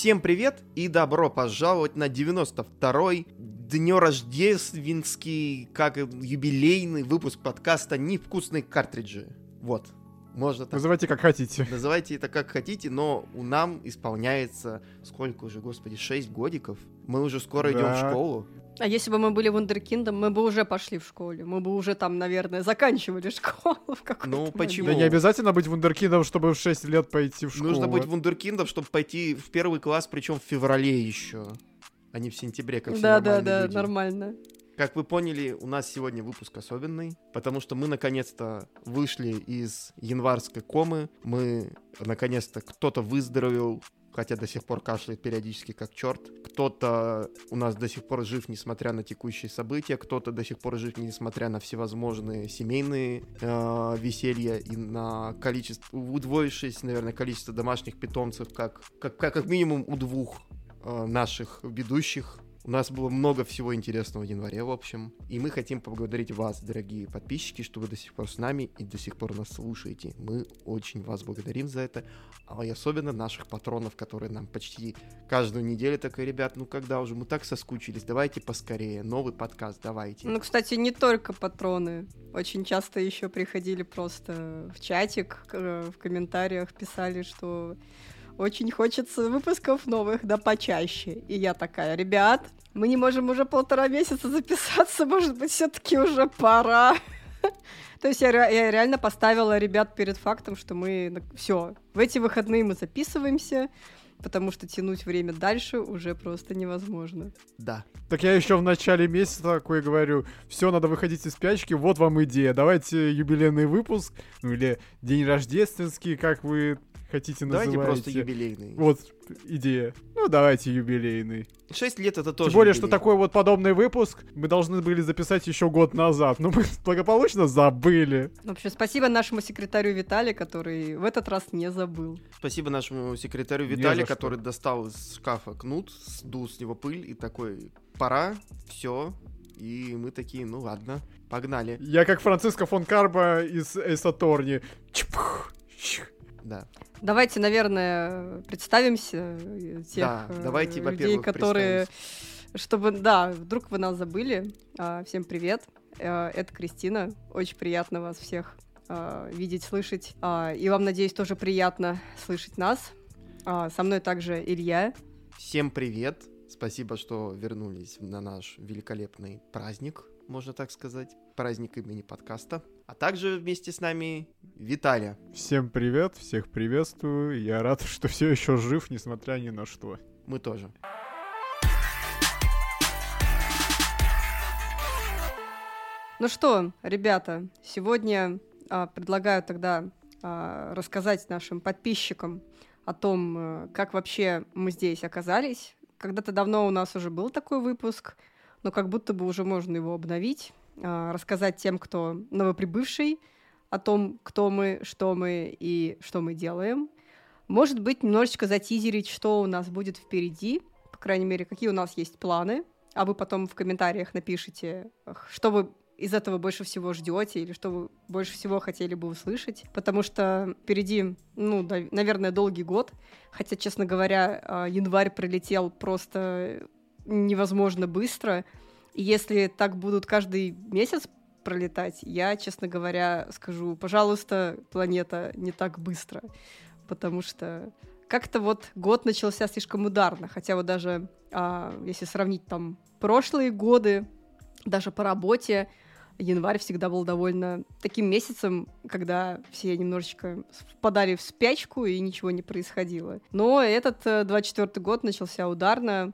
Всем 0.00 0.22
привет 0.22 0.62
и 0.76 0.88
добро 0.88 1.28
пожаловать 1.28 1.94
на 1.94 2.08
92-й 2.08 3.26
днерождественский, 3.36 5.68
как 5.74 5.98
юбилейный 5.98 7.02
выпуск 7.02 7.38
подкаста 7.38 7.98
«Невкусные 7.98 8.62
картриджи». 8.62 9.28
Вот, 9.60 9.88
можно 10.32 10.64
так. 10.64 10.72
Называйте 10.72 11.06
как 11.06 11.20
хотите. 11.20 11.68
Называйте 11.70 12.14
это 12.14 12.30
как 12.30 12.48
хотите, 12.48 12.88
но 12.88 13.28
у 13.34 13.42
нам 13.42 13.82
исполняется 13.84 14.80
сколько 15.02 15.44
уже, 15.44 15.60
господи, 15.60 15.96
6 15.96 16.30
годиков. 16.30 16.78
Мы 17.06 17.22
уже 17.22 17.38
скоро 17.38 17.70
Да. 17.70 17.78
идем 17.78 17.92
в 17.92 17.98
школу. 17.98 18.46
А 18.80 18.86
если 18.86 19.10
бы 19.10 19.18
мы 19.18 19.30
были 19.30 19.50
вундеркиндом, 19.50 20.18
мы 20.18 20.30
бы 20.30 20.42
уже 20.42 20.64
пошли 20.64 20.96
в 20.98 21.06
школе. 21.06 21.44
Мы 21.44 21.60
бы 21.60 21.74
уже 21.74 21.94
там, 21.94 22.16
наверное, 22.16 22.62
заканчивали 22.62 23.28
школу 23.28 23.76
в 23.94 24.02
какой-то 24.02 24.26
Ну, 24.28 24.36
момент. 24.38 24.56
почему? 24.56 24.86
Да 24.86 24.94
не 24.94 25.02
обязательно 25.02 25.52
быть 25.52 25.66
вундеркиндом, 25.66 26.24
чтобы 26.24 26.54
в 26.54 26.58
6 26.58 26.84
лет 26.86 27.10
пойти 27.10 27.44
в 27.46 27.50
школу. 27.54 27.68
Нужно 27.70 27.88
быть 27.88 28.06
вундеркиндом, 28.06 28.66
чтобы 28.66 28.86
пойти 28.90 29.34
в 29.34 29.50
первый 29.50 29.80
класс, 29.80 30.06
причем 30.06 30.40
в 30.40 30.42
феврале 30.42 30.98
еще, 30.98 31.46
а 32.12 32.18
не 32.18 32.30
в 32.30 32.34
сентябре, 32.36 32.80
как 32.80 32.94
все 32.94 33.02
Да, 33.02 33.20
да, 33.20 33.30
нормальные 33.34 33.44
да, 33.44 33.62
люди. 33.64 33.74
нормально. 33.74 34.34
Как 34.78 34.96
вы 34.96 35.04
поняли, 35.04 35.50
у 35.60 35.66
нас 35.66 35.92
сегодня 35.92 36.22
выпуск 36.22 36.56
особенный, 36.56 37.12
потому 37.34 37.60
что 37.60 37.74
мы 37.74 37.86
наконец-то 37.86 38.66
вышли 38.86 39.32
из 39.32 39.92
январской 40.00 40.62
комы, 40.62 41.10
мы 41.22 41.70
наконец-то 42.00 42.62
кто-то 42.62 43.02
выздоровел, 43.02 43.82
хотя 44.12 44.36
до 44.36 44.46
сих 44.46 44.64
пор 44.64 44.80
кашляет 44.80 45.22
периодически 45.22 45.72
как 45.72 45.94
черт, 45.94 46.20
кто-то 46.44 47.30
у 47.50 47.56
нас 47.56 47.74
до 47.74 47.88
сих 47.88 48.06
пор 48.06 48.24
жив, 48.24 48.48
несмотря 48.48 48.92
на 48.92 49.02
текущие 49.02 49.50
события, 49.50 49.96
кто-то 49.96 50.32
до 50.32 50.44
сих 50.44 50.58
пор 50.58 50.76
жив, 50.78 50.96
несмотря 50.96 51.48
на 51.48 51.60
всевозможные 51.60 52.48
семейные 52.48 53.22
э, 53.40 53.96
веселья 53.98 54.56
и 54.56 54.76
на 54.76 55.34
количество, 55.34 55.96
удвоившееся, 55.96 56.86
наверное, 56.86 57.12
количество 57.12 57.54
домашних 57.54 57.98
питомцев, 57.98 58.52
как, 58.52 58.82
как, 59.00 59.16
как, 59.16 59.34
как 59.34 59.46
минимум 59.46 59.84
у 59.86 59.96
двух 59.96 60.40
э, 60.84 61.06
наших 61.06 61.60
ведущих. 61.62 62.40
У 62.62 62.70
нас 62.70 62.90
было 62.90 63.08
много 63.08 63.42
всего 63.44 63.74
интересного 63.74 64.22
в 64.22 64.28
январе, 64.28 64.62
в 64.62 64.70
общем. 64.70 65.14
И 65.30 65.38
мы 65.38 65.48
хотим 65.50 65.80
поблагодарить 65.80 66.30
вас, 66.30 66.60
дорогие 66.60 67.06
подписчики, 67.06 67.62
что 67.62 67.80
вы 67.80 67.88
до 67.88 67.96
сих 67.96 68.12
пор 68.12 68.28
с 68.28 68.36
нами 68.36 68.70
и 68.76 68.84
до 68.84 68.98
сих 68.98 69.16
пор 69.16 69.34
нас 69.34 69.48
слушаете. 69.48 70.14
Мы 70.18 70.46
очень 70.66 71.02
вас 71.02 71.22
благодарим 71.22 71.68
за 71.68 71.80
это. 71.80 72.04
А 72.46 72.62
и 72.62 72.68
особенно 72.68 73.12
наших 73.12 73.46
патронов, 73.46 73.96
которые 73.96 74.30
нам 74.30 74.46
почти 74.46 74.94
каждую 75.28 75.64
неделю 75.64 75.98
такой, 75.98 76.26
ребят, 76.26 76.56
ну 76.56 76.66
когда 76.66 77.00
уже, 77.00 77.14
мы 77.14 77.24
так 77.24 77.44
соскучились, 77.46 78.02
давайте 78.04 78.40
поскорее, 78.42 79.02
новый 79.04 79.32
подкаст, 79.32 79.80
давайте. 79.82 80.28
Ну, 80.28 80.38
кстати, 80.38 80.74
не 80.74 80.90
только 80.90 81.32
патроны. 81.32 82.06
Очень 82.34 82.64
часто 82.64 83.00
еще 83.00 83.30
приходили 83.30 83.84
просто 83.84 84.70
в 84.76 84.80
чатик, 84.80 85.44
к- 85.46 85.90
в 85.90 85.98
комментариях 85.98 86.74
писали, 86.74 87.22
что 87.22 87.76
очень 88.40 88.70
хочется 88.70 89.28
выпусков 89.28 89.86
новых, 89.86 90.24
да 90.24 90.38
почаще. 90.38 91.12
И 91.28 91.34
я 91.38 91.52
такая, 91.54 91.94
ребят, 91.94 92.42
мы 92.72 92.88
не 92.88 92.96
можем 92.96 93.28
уже 93.28 93.44
полтора 93.44 93.88
месяца 93.88 94.30
записаться, 94.30 95.04
может 95.04 95.38
быть, 95.38 95.50
все-таки 95.50 95.98
уже 95.98 96.26
пора. 96.26 96.96
То 98.00 98.08
есть 98.08 98.22
я, 98.22 98.30
я 98.48 98.70
реально 98.70 98.96
поставила 98.96 99.58
ребят 99.58 99.94
перед 99.94 100.16
фактом, 100.16 100.56
что 100.56 100.74
мы 100.74 101.22
все, 101.34 101.74
в 101.92 101.98
эти 101.98 102.18
выходные 102.18 102.64
мы 102.64 102.74
записываемся, 102.74 103.68
потому 104.22 104.52
что 104.52 104.66
тянуть 104.66 105.04
время 105.04 105.34
дальше 105.34 105.78
уже 105.78 106.14
просто 106.14 106.54
невозможно. 106.54 107.32
Да. 107.58 107.84
Так 108.08 108.22
я 108.22 108.34
еще 108.34 108.56
в 108.56 108.62
начале 108.62 109.06
месяца 109.06 109.42
такой 109.42 109.82
говорю, 109.82 110.24
все, 110.48 110.70
надо 110.70 110.88
выходить 110.88 111.26
из 111.26 111.32
спячки, 111.32 111.74
вот 111.74 111.98
вам 111.98 112.22
идея, 112.24 112.54
давайте 112.54 113.12
юбилейный 113.12 113.66
выпуск, 113.66 114.14
ну 114.42 114.52
или 114.52 114.78
день 115.02 115.26
рождественский, 115.26 116.16
как 116.16 116.42
вы 116.42 116.78
хотите 117.10 117.44
называть. 117.44 117.70
Давайте 117.70 117.92
просто 117.92 118.10
юбилейный. 118.10 118.74
Вот 118.74 119.00
идея. 119.44 119.94
Ну, 120.14 120.28
давайте 120.28 120.72
юбилейный. 120.72 121.48
Шесть 121.70 121.98
лет 121.98 122.18
это 122.18 122.32
тоже 122.32 122.50
Тем 122.50 122.58
более, 122.58 122.74
что 122.74 122.86
юбилей. 122.86 122.98
такой 122.98 123.16
вот 123.16 123.32
подобный 123.32 123.72
выпуск 123.72 124.24
мы 124.34 124.48
должны 124.48 124.80
были 124.82 125.00
записать 125.02 125.46
еще 125.46 125.70
год 125.70 125.94
назад, 125.94 126.38
но 126.40 126.50
мы 126.50 126.64
благополучно 126.84 127.46
забыли. 127.46 128.30
В 128.44 128.50
общем, 128.50 128.70
спасибо 128.70 129.08
нашему 129.08 129.40
секретарю 129.40 129.92
Виталию, 129.92 130.34
который 130.34 130.96
в 130.96 131.04
этот 131.04 131.28
раз 131.28 131.52
не 131.52 131.70
забыл. 131.70 132.18
Спасибо 132.38 132.70
нашему 132.70 133.16
секретарю 133.16 133.66
Виталию, 133.66 134.06
что. 134.06 134.14
который 134.14 134.38
достал 134.38 134.86
из 134.86 135.14
шкафа 135.14 135.52
кнут, 135.52 135.90
сдул 135.90 136.48
с 136.48 136.58
него 136.58 136.74
пыль 136.74 137.08
и 137.08 137.14
такой, 137.14 137.70
пора, 137.98 138.34
все. 138.68 139.12
И 139.56 139.94
мы 139.94 140.10
такие, 140.10 140.46
ну 140.46 140.60
ладно, 140.60 141.00
погнали. 141.28 141.76
Я 141.80 142.04
как 142.04 142.20
Франциско 142.20 142.64
фон 142.64 142.84
Карба 142.86 143.42
из 143.42 143.76
Эйсаторни. 143.76 144.62
Чпух, 144.90 145.52
щх. 145.78 146.08
Да. 146.44 146.66
Давайте, 147.02 147.40
наверное, 147.40 148.42
представимся 148.42 149.38
э, 149.40 149.82
тех 149.82 150.04
Да, 150.04 150.26
э, 150.28 150.42
давайте, 150.42 150.80
людей, 150.80 151.18
которые... 151.18 151.86
Чтобы, 152.54 152.90
да, 152.90 153.30
вдруг 153.30 153.70
вы 153.70 153.78
нас 153.78 153.96
забыли. 153.96 154.52
А, 154.76 155.04
Всем 155.04 155.24
привет. 155.24 155.62
Э, 155.98 156.28
Это 156.28 156.52
Кристина. 156.52 157.10
Очень 157.32 157.56
приятно 157.56 158.00
вас 158.00 158.18
всех 158.18 158.56
а, 158.88 159.30
видеть, 159.30 159.62
слышать. 159.62 160.14
А, 160.20 160.52
И 160.52 160.68
вам, 160.68 160.84
надеюсь, 160.84 161.12
тоже 161.12 161.36
приятно 161.36 162.00
слышать 162.24 162.58
нас. 162.58 162.92
Со 163.44 163.82
мной 163.82 164.00
также 164.00 164.42
Илья. 164.44 164.92
Всем 165.38 165.70
привет. 165.70 166.24
Спасибо, 166.50 166.96
что 166.98 167.32
вернулись 167.32 167.96
на 168.00 168.20
наш 168.20 168.56
великолепный 168.58 169.40
праздник, 169.52 170.04
можно 170.28 170.52
так 170.52 170.70
сказать. 170.70 171.16
Праздник 171.40 171.78
имени 171.78 172.02
подкаста. 172.02 172.62
А 172.86 172.94
также 172.94 173.38
вместе 173.38 173.72
с 173.72 173.80
нами 173.80 174.28
Виталя. 174.56 175.16
Всем 175.32 175.70
привет, 175.70 176.14
всех 176.14 176.50
приветствую. 176.50 177.42
Я 177.42 177.62
рад, 177.62 177.80
что 177.80 178.08
все 178.08 178.28
еще 178.28 178.58
жив, 178.58 178.90
несмотря 178.90 179.38
ни 179.38 179.48
на 179.48 179.64
что. 179.64 179.98
Мы 180.26 180.38
тоже. 180.38 180.70
Ну 186.18 186.28
что, 186.28 186.72
ребята, 186.82 187.48
сегодня 187.62 188.38
а, 188.68 188.86
предлагаю 188.88 189.42
тогда 189.42 189.88
а, 190.22 190.74
рассказать 190.74 191.26
нашим 191.30 191.62
подписчикам 191.62 192.42
о 192.84 192.92
том, 192.92 193.38
э, 193.38 193.68
как 193.72 193.94
вообще 193.94 194.44
мы 194.52 194.72
здесь 194.72 195.04
оказались. 195.04 195.74
Когда-то 195.96 196.32
давно 196.32 196.66
у 196.66 196.70
нас 196.70 196.94
уже 196.96 197.08
был 197.08 197.30
такой 197.30 197.62
выпуск, 197.62 198.18
но 198.62 198.70
как 198.70 198.90
будто 198.90 199.14
бы 199.14 199.24
уже 199.24 199.44
можно 199.44 199.74
его 199.76 199.94
обновить, 199.94 200.52
рассказать 200.76 201.56
тем, 201.56 201.78
кто 201.78 202.16
новоприбывший, 202.30 203.18
о 203.70 203.78
том, 203.78 204.18
кто 204.22 204.50
мы, 204.50 204.80
что 204.82 205.14
мы 205.14 205.56
и 205.58 205.96
что 206.00 206.20
мы 206.20 206.34
делаем. 206.34 206.90
Может 207.48 207.80
быть, 207.80 208.02
немножечко 208.02 208.46
затизерить, 208.46 209.08
что 209.08 209.40
у 209.40 209.46
нас 209.46 209.68
будет 209.68 209.96
впереди, 209.96 210.60
по 210.92 210.98
крайней 210.98 211.24
мере, 211.24 211.44
какие 211.44 211.68
у 211.68 211.72
нас 211.72 211.96
есть 211.96 212.18
планы, 212.18 212.64
а 212.94 213.04
вы 213.04 213.14
потом 213.14 213.46
в 213.46 213.54
комментариях 213.54 214.12
напишите, 214.12 214.90
что 215.30 215.50
вы 215.50 215.70
из 215.96 216.14
этого 216.14 216.38
больше 216.38 216.64
всего 216.64 216.92
ждете 216.94 217.40
или 217.40 217.52
что 217.52 217.70
вы 217.70 217.88
больше 218.08 218.32
всего 218.32 218.58
хотели 218.58 218.94
бы 218.94 219.08
услышать, 219.08 219.64
потому 219.74 220.02
что 220.02 220.54
впереди, 220.62 221.14
ну, 221.36 221.62
да, 221.62 221.76
наверное, 221.90 222.30
долгий 222.30 222.62
год, 222.62 222.92
хотя, 223.30 223.54
честно 223.54 223.84
говоря, 223.84 224.40
а, 224.42 224.66
январь 224.66 225.10
пролетел 225.10 225.70
просто 225.70 226.66
невозможно 227.04 227.86
быстро, 227.86 228.44
если 228.94 229.46
так 229.46 229.76
будут 229.76 230.06
каждый 230.06 230.50
месяц 230.50 231.08
пролетать, 231.44 232.00
я, 232.02 232.36
честно 232.36 232.68
говоря, 232.68 233.28
скажу, 233.32 233.76
пожалуйста, 233.76 234.58
планета, 234.70 235.32
не 235.34 235.52
так 235.52 235.78
быстро, 235.78 236.22
потому 236.88 237.22
что 237.22 237.72
как-то 238.08 238.40
вот 238.40 238.66
год 238.74 239.04
начался 239.04 239.46
слишком 239.46 239.86
ударно, 239.86 240.28
хотя 240.28 240.56
вот 240.56 240.66
даже 240.66 241.08
а, 241.32 241.72
если 241.86 242.04
сравнить 242.04 242.44
там 242.44 242.76
прошлые 242.98 243.50
годы, 243.50 244.06
даже 244.64 244.90
по 244.90 245.04
работе, 245.04 245.68
январь 246.18 246.58
всегда 246.58 246.88
был 246.90 247.04
довольно 247.04 247.62
таким 247.80 248.06
месяцем, 248.06 248.68
когда 248.88 249.40
все 249.50 249.76
немножечко 249.76 250.42
впадали 250.50 251.16
в 251.16 251.22
спячку 251.22 251.86
и 251.86 251.98
ничего 252.00 252.30
не 252.30 252.42
происходило. 252.42 253.20
Но 253.32 253.62
этот 253.62 254.06
э, 254.06 254.24
24 254.24 254.82
год 254.82 255.02
начался 255.02 255.48
ударно, 255.48 256.12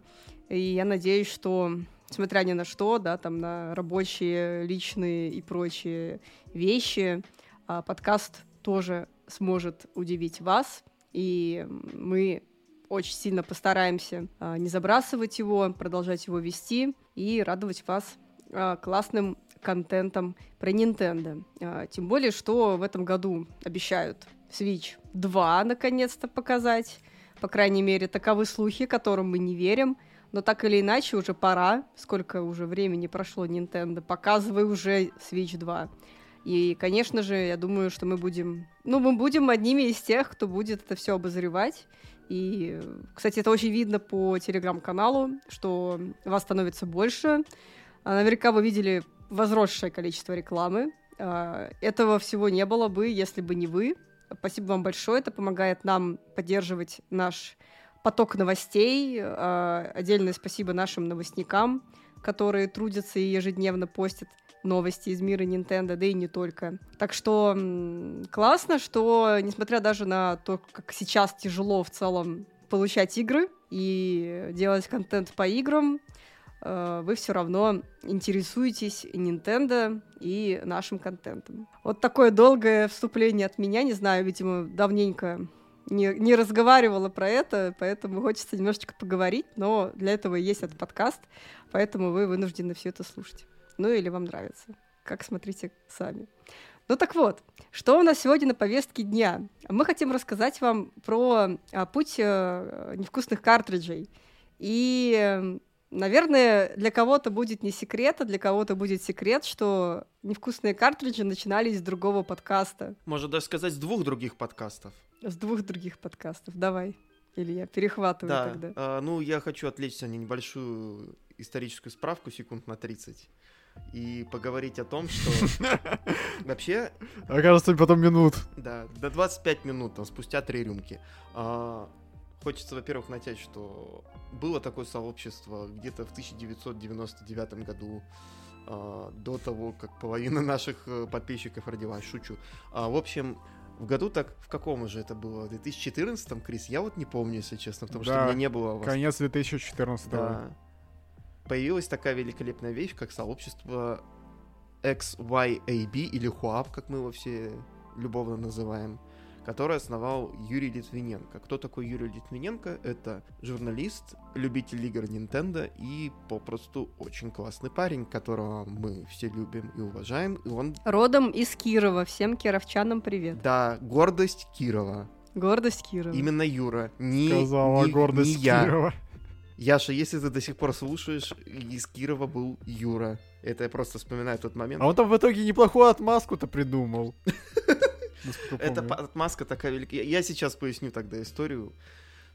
и 0.48 0.60
я 0.60 0.84
надеюсь, 0.84 1.28
что 1.28 1.72
несмотря 2.10 2.40
ни 2.40 2.52
на 2.52 2.64
что, 2.64 2.98
да, 2.98 3.16
там 3.16 3.38
на 3.38 3.74
рабочие, 3.74 4.66
личные 4.66 5.30
и 5.30 5.42
прочие 5.42 6.20
вещи, 6.52 7.22
а, 7.66 7.82
подкаст 7.82 8.42
тоже 8.62 9.08
сможет 9.26 9.86
удивить 9.94 10.40
вас, 10.40 10.84
и 11.12 11.66
мы 11.68 12.42
очень 12.88 13.14
сильно 13.14 13.42
постараемся 13.42 14.28
а, 14.38 14.56
не 14.56 14.68
забрасывать 14.68 15.38
его, 15.38 15.72
продолжать 15.72 16.26
его 16.26 16.38
вести 16.38 16.94
и 17.14 17.42
радовать 17.42 17.82
вас 17.86 18.16
а, 18.52 18.76
классным 18.76 19.36
контентом 19.62 20.36
про 20.60 20.70
Nintendo. 20.70 21.42
Тем 21.90 22.06
более, 22.06 22.30
что 22.30 22.76
в 22.76 22.82
этом 22.82 23.04
году 23.04 23.48
обещают 23.64 24.26
Switch 24.50 24.96
2 25.12 25.64
наконец-то 25.64 26.28
показать. 26.28 27.00
По 27.40 27.48
крайней 27.48 27.82
мере, 27.82 28.06
таковы 28.06 28.44
слухи, 28.44 28.86
которым 28.86 29.30
мы 29.30 29.38
не 29.38 29.54
верим. 29.54 29.96
Но 30.32 30.42
так 30.42 30.64
или 30.64 30.80
иначе, 30.80 31.16
уже 31.16 31.34
пора, 31.34 31.84
сколько 31.96 32.42
уже 32.42 32.66
времени 32.66 33.06
прошло 33.06 33.46
Nintendo, 33.46 34.00
показывай 34.00 34.64
уже 34.64 35.10
Switch 35.18 35.56
2. 35.56 35.88
И, 36.44 36.76
конечно 36.76 37.22
же, 37.22 37.34
я 37.34 37.56
думаю, 37.56 37.90
что 37.90 38.06
мы 38.06 38.16
будем... 38.16 38.68
Ну, 38.84 39.00
мы 39.00 39.16
будем 39.16 39.50
одними 39.50 39.82
из 39.82 40.00
тех, 40.00 40.30
кто 40.30 40.46
будет 40.46 40.84
это 40.84 40.94
все 40.94 41.16
обозревать 41.16 41.86
И, 42.28 42.80
кстати, 43.14 43.40
это 43.40 43.50
очень 43.50 43.72
видно 43.72 43.98
по 43.98 44.38
телеграм-каналу, 44.38 45.30
что 45.48 46.00
вас 46.24 46.42
становится 46.42 46.86
больше. 46.86 47.42
А, 48.04 48.14
наверняка 48.14 48.52
вы 48.52 48.62
видели 48.62 49.02
возросшее 49.28 49.90
количество 49.90 50.34
рекламы. 50.34 50.92
А, 51.18 51.70
этого 51.80 52.20
всего 52.20 52.48
не 52.48 52.64
было 52.64 52.86
бы, 52.86 53.08
если 53.08 53.40
бы 53.40 53.56
не 53.56 53.66
вы. 53.66 53.96
Спасибо 54.32 54.66
вам 54.66 54.84
большое. 54.84 55.18
Это 55.18 55.32
помогает 55.32 55.82
нам 55.82 56.18
поддерживать 56.36 57.00
наш 57.10 57.56
поток 58.06 58.36
новостей. 58.36 59.18
А, 59.20 59.90
отдельное 59.92 60.32
спасибо 60.32 60.72
нашим 60.72 61.08
новостникам, 61.08 61.82
которые 62.22 62.68
трудятся 62.68 63.18
и 63.18 63.24
ежедневно 63.24 63.88
постят 63.88 64.28
новости 64.62 65.08
из 65.08 65.20
мира 65.20 65.42
Nintendo, 65.42 65.96
да 65.96 66.06
и 66.06 66.14
не 66.14 66.28
только. 66.28 66.78
Так 66.98 67.12
что 67.12 67.58
классно, 68.30 68.78
что, 68.78 69.40
несмотря 69.42 69.80
даже 69.80 70.06
на 70.06 70.36
то, 70.36 70.60
как 70.70 70.92
сейчас 70.92 71.34
тяжело 71.34 71.82
в 71.82 71.90
целом 71.90 72.46
получать 72.68 73.18
игры 73.18 73.48
и 73.70 74.50
делать 74.52 74.86
контент 74.86 75.32
по 75.32 75.44
играм, 75.44 75.98
э, 76.62 77.00
вы 77.02 77.16
все 77.16 77.32
равно 77.32 77.82
интересуетесь 78.04 79.04
Nintendo 79.04 80.00
и 80.20 80.62
нашим 80.64 81.00
контентом. 81.00 81.66
Вот 81.82 82.00
такое 82.00 82.30
долгое 82.30 82.86
вступление 82.86 83.46
от 83.46 83.58
меня, 83.58 83.82
не 83.82 83.94
знаю, 83.94 84.24
видимо, 84.24 84.62
давненько 84.68 85.48
не, 85.88 86.14
не 86.14 86.34
разговаривала 86.34 87.08
про 87.08 87.28
это, 87.28 87.74
поэтому 87.78 88.20
хочется 88.20 88.56
немножечко 88.56 88.94
поговорить, 88.98 89.46
но 89.56 89.90
для 89.94 90.12
этого 90.12 90.34
есть 90.34 90.62
этот 90.62 90.78
подкаст, 90.78 91.20
поэтому 91.70 92.10
вы 92.10 92.26
вынуждены 92.26 92.74
все 92.74 92.90
это 92.90 93.04
слушать. 93.04 93.46
Ну 93.78 93.88
или 93.88 94.08
вам 94.08 94.24
нравится. 94.24 94.74
Как 95.04 95.22
смотрите 95.22 95.70
сами. 95.88 96.26
Ну 96.88 96.96
так 96.96 97.14
вот, 97.14 97.42
что 97.70 97.98
у 97.98 98.02
нас 98.02 98.18
сегодня 98.18 98.48
на 98.48 98.54
повестке 98.54 99.02
дня? 99.02 99.42
Мы 99.68 99.84
хотим 99.84 100.12
рассказать 100.12 100.60
вам 100.60 100.92
про 101.04 101.58
а, 101.72 101.86
путь 101.86 102.16
а, 102.18 102.94
невкусных 102.94 103.42
картриджей. 103.42 104.08
И, 104.58 105.58
наверное, 105.90 106.74
для 106.76 106.90
кого-то 106.92 107.30
будет 107.30 107.62
не 107.64 107.72
секрет, 107.72 108.20
а 108.20 108.24
для 108.24 108.38
кого-то 108.38 108.76
будет 108.76 109.02
секрет, 109.02 109.44
что 109.44 110.06
невкусные 110.22 110.74
картриджи 110.74 111.24
начинались 111.24 111.78
с 111.78 111.82
другого 111.82 112.22
подкаста. 112.22 112.94
Можно 113.04 113.28
даже 113.28 113.46
сказать, 113.46 113.72
с 113.72 113.76
двух 113.76 114.04
других 114.04 114.36
подкастов. 114.36 114.92
С 115.22 115.36
двух 115.36 115.62
других 115.62 115.98
подкастов. 115.98 116.56
Давай. 116.56 116.96
Или 117.36 117.52
я 117.52 117.66
перехватываю 117.66 118.28
да. 118.28 118.48
тогда. 118.50 118.72
А, 118.76 119.00
ну, 119.00 119.20
я 119.20 119.40
хочу 119.40 119.68
отвлечься 119.68 120.06
на 120.06 120.12
небольшую 120.12 121.16
историческую 121.38 121.92
справку, 121.92 122.30
секунд 122.30 122.66
на 122.66 122.76
30 122.76 123.28
и 123.92 124.26
поговорить 124.30 124.78
о 124.78 124.84
том, 124.84 125.08
что 125.08 125.30
вообще... 126.44 126.92
Окажется, 127.28 127.76
потом 127.76 128.00
минут. 128.00 128.34
Да, 128.56 128.86
до 128.96 129.10
25 129.10 129.64
минут, 129.64 129.94
там, 129.94 130.04
спустя 130.04 130.42
три 130.42 130.64
рюмки. 130.64 131.00
А, 131.34 131.88
хочется, 132.42 132.74
во-первых, 132.74 133.08
начать, 133.08 133.38
что 133.38 134.04
было 134.32 134.60
такое 134.60 134.84
сообщество 134.84 135.68
где-то 135.68 136.04
в 136.04 136.12
1999 136.12 137.64
году, 137.64 138.02
а, 138.66 139.10
до 139.12 139.38
того, 139.38 139.72
как 139.72 139.98
половина 140.00 140.40
наших 140.42 140.76
э, 140.86 141.06
подписчиков 141.10 141.68
родилась, 141.68 142.04
шучу. 142.04 142.36
А, 142.72 142.88
в 142.88 142.96
общем, 142.96 143.38
в 143.78 143.86
году 143.86 144.10
так, 144.10 144.34
в 144.40 144.48
каком 144.48 144.86
же 144.88 145.00
это 145.00 145.14
было? 145.14 145.46
В 145.46 145.48
2014 145.50 146.42
Крис? 146.42 146.66
Я 146.66 146.80
вот 146.80 146.96
не 146.96 147.04
помню, 147.04 147.36
если 147.36 147.56
честно, 147.56 147.86
потому 147.86 148.04
да, 148.04 148.12
что 148.12 148.22
у 148.22 148.24
меня 148.26 148.34
не 148.34 148.48
было... 148.48 148.74
Вас... 148.74 148.84
Конец 148.86 149.18
2014 149.18 150.10
Да 150.10 150.50
появилась 151.46 151.88
такая 151.88 152.14
великолепная 152.14 152.72
вещь, 152.72 152.94
как 152.94 153.12
сообщество 153.12 154.00
XYAB 154.82 155.94
или 155.94 156.30
HUAB, 156.30 156.68
как 156.72 156.88
мы 156.88 156.98
его 156.98 157.10
все 157.12 157.52
любовно 157.96 158.36
называем, 158.36 159.00
которое 159.46 159.76
основал 159.76 160.32
Юрий 160.50 160.70
Литвиненко. 160.70 161.38
Кто 161.38 161.56
такой 161.56 161.86
Юрий 161.86 162.08
Литвиненко? 162.08 162.80
Это 162.82 163.22
журналист, 163.42 164.16
любитель 164.34 164.84
игр 164.84 165.04
Nintendo 165.04 165.70
и 165.78 166.10
попросту 166.28 166.90
очень 166.98 167.30
классный 167.30 167.70
парень, 167.70 168.04
которого 168.06 168.64
мы 168.64 169.06
все 169.08 169.28
любим 169.28 169.70
и 169.76 169.80
уважаем. 169.80 170.34
И 170.44 170.48
он... 170.48 170.74
Родом 170.84 171.30
из 171.30 171.54
Кирова. 171.54 172.04
Всем 172.04 172.36
кировчанам 172.36 173.00
привет. 173.00 173.40
Да, 173.40 173.78
гордость 173.80 174.48
Кирова. 174.58 175.08
Гордость 175.36 175.84
Кирова. 175.88 176.12
Именно 176.12 176.42
Юра. 176.42 176.90
Не, 176.98 177.28
Сказала 177.28 177.86
не, 177.86 177.92
гордость 177.92 178.38
не 178.38 178.42
я. 178.42 178.64
Кирова. 178.64 178.94
Яша, 179.58 179.92
если 179.92 180.18
ты 180.18 180.28
до 180.28 180.40
сих 180.40 180.56
пор 180.56 180.74
слушаешь, 180.74 181.32
из 181.46 181.86
Кирова 181.86 182.26
был 182.26 182.58
Юра. 182.66 183.16
Это 183.42 183.62
я 183.62 183.70
просто 183.70 183.98
вспоминаю 183.98 184.38
тот 184.38 184.56
момент. 184.56 184.82
А 184.82 184.88
он 184.88 184.94
там 184.96 185.08
в 185.08 185.16
итоге 185.16 185.44
неплохую 185.44 185.86
отмазку-то 185.86 186.48
придумал. 186.48 187.14
Это 188.58 188.80
отмазка 188.82 189.44
такая 189.44 189.72
великая. 189.72 190.02
Я 190.02 190.22
сейчас 190.22 190.54
поясню 190.54 190.90
тогда 190.90 191.20
историю, 191.22 191.72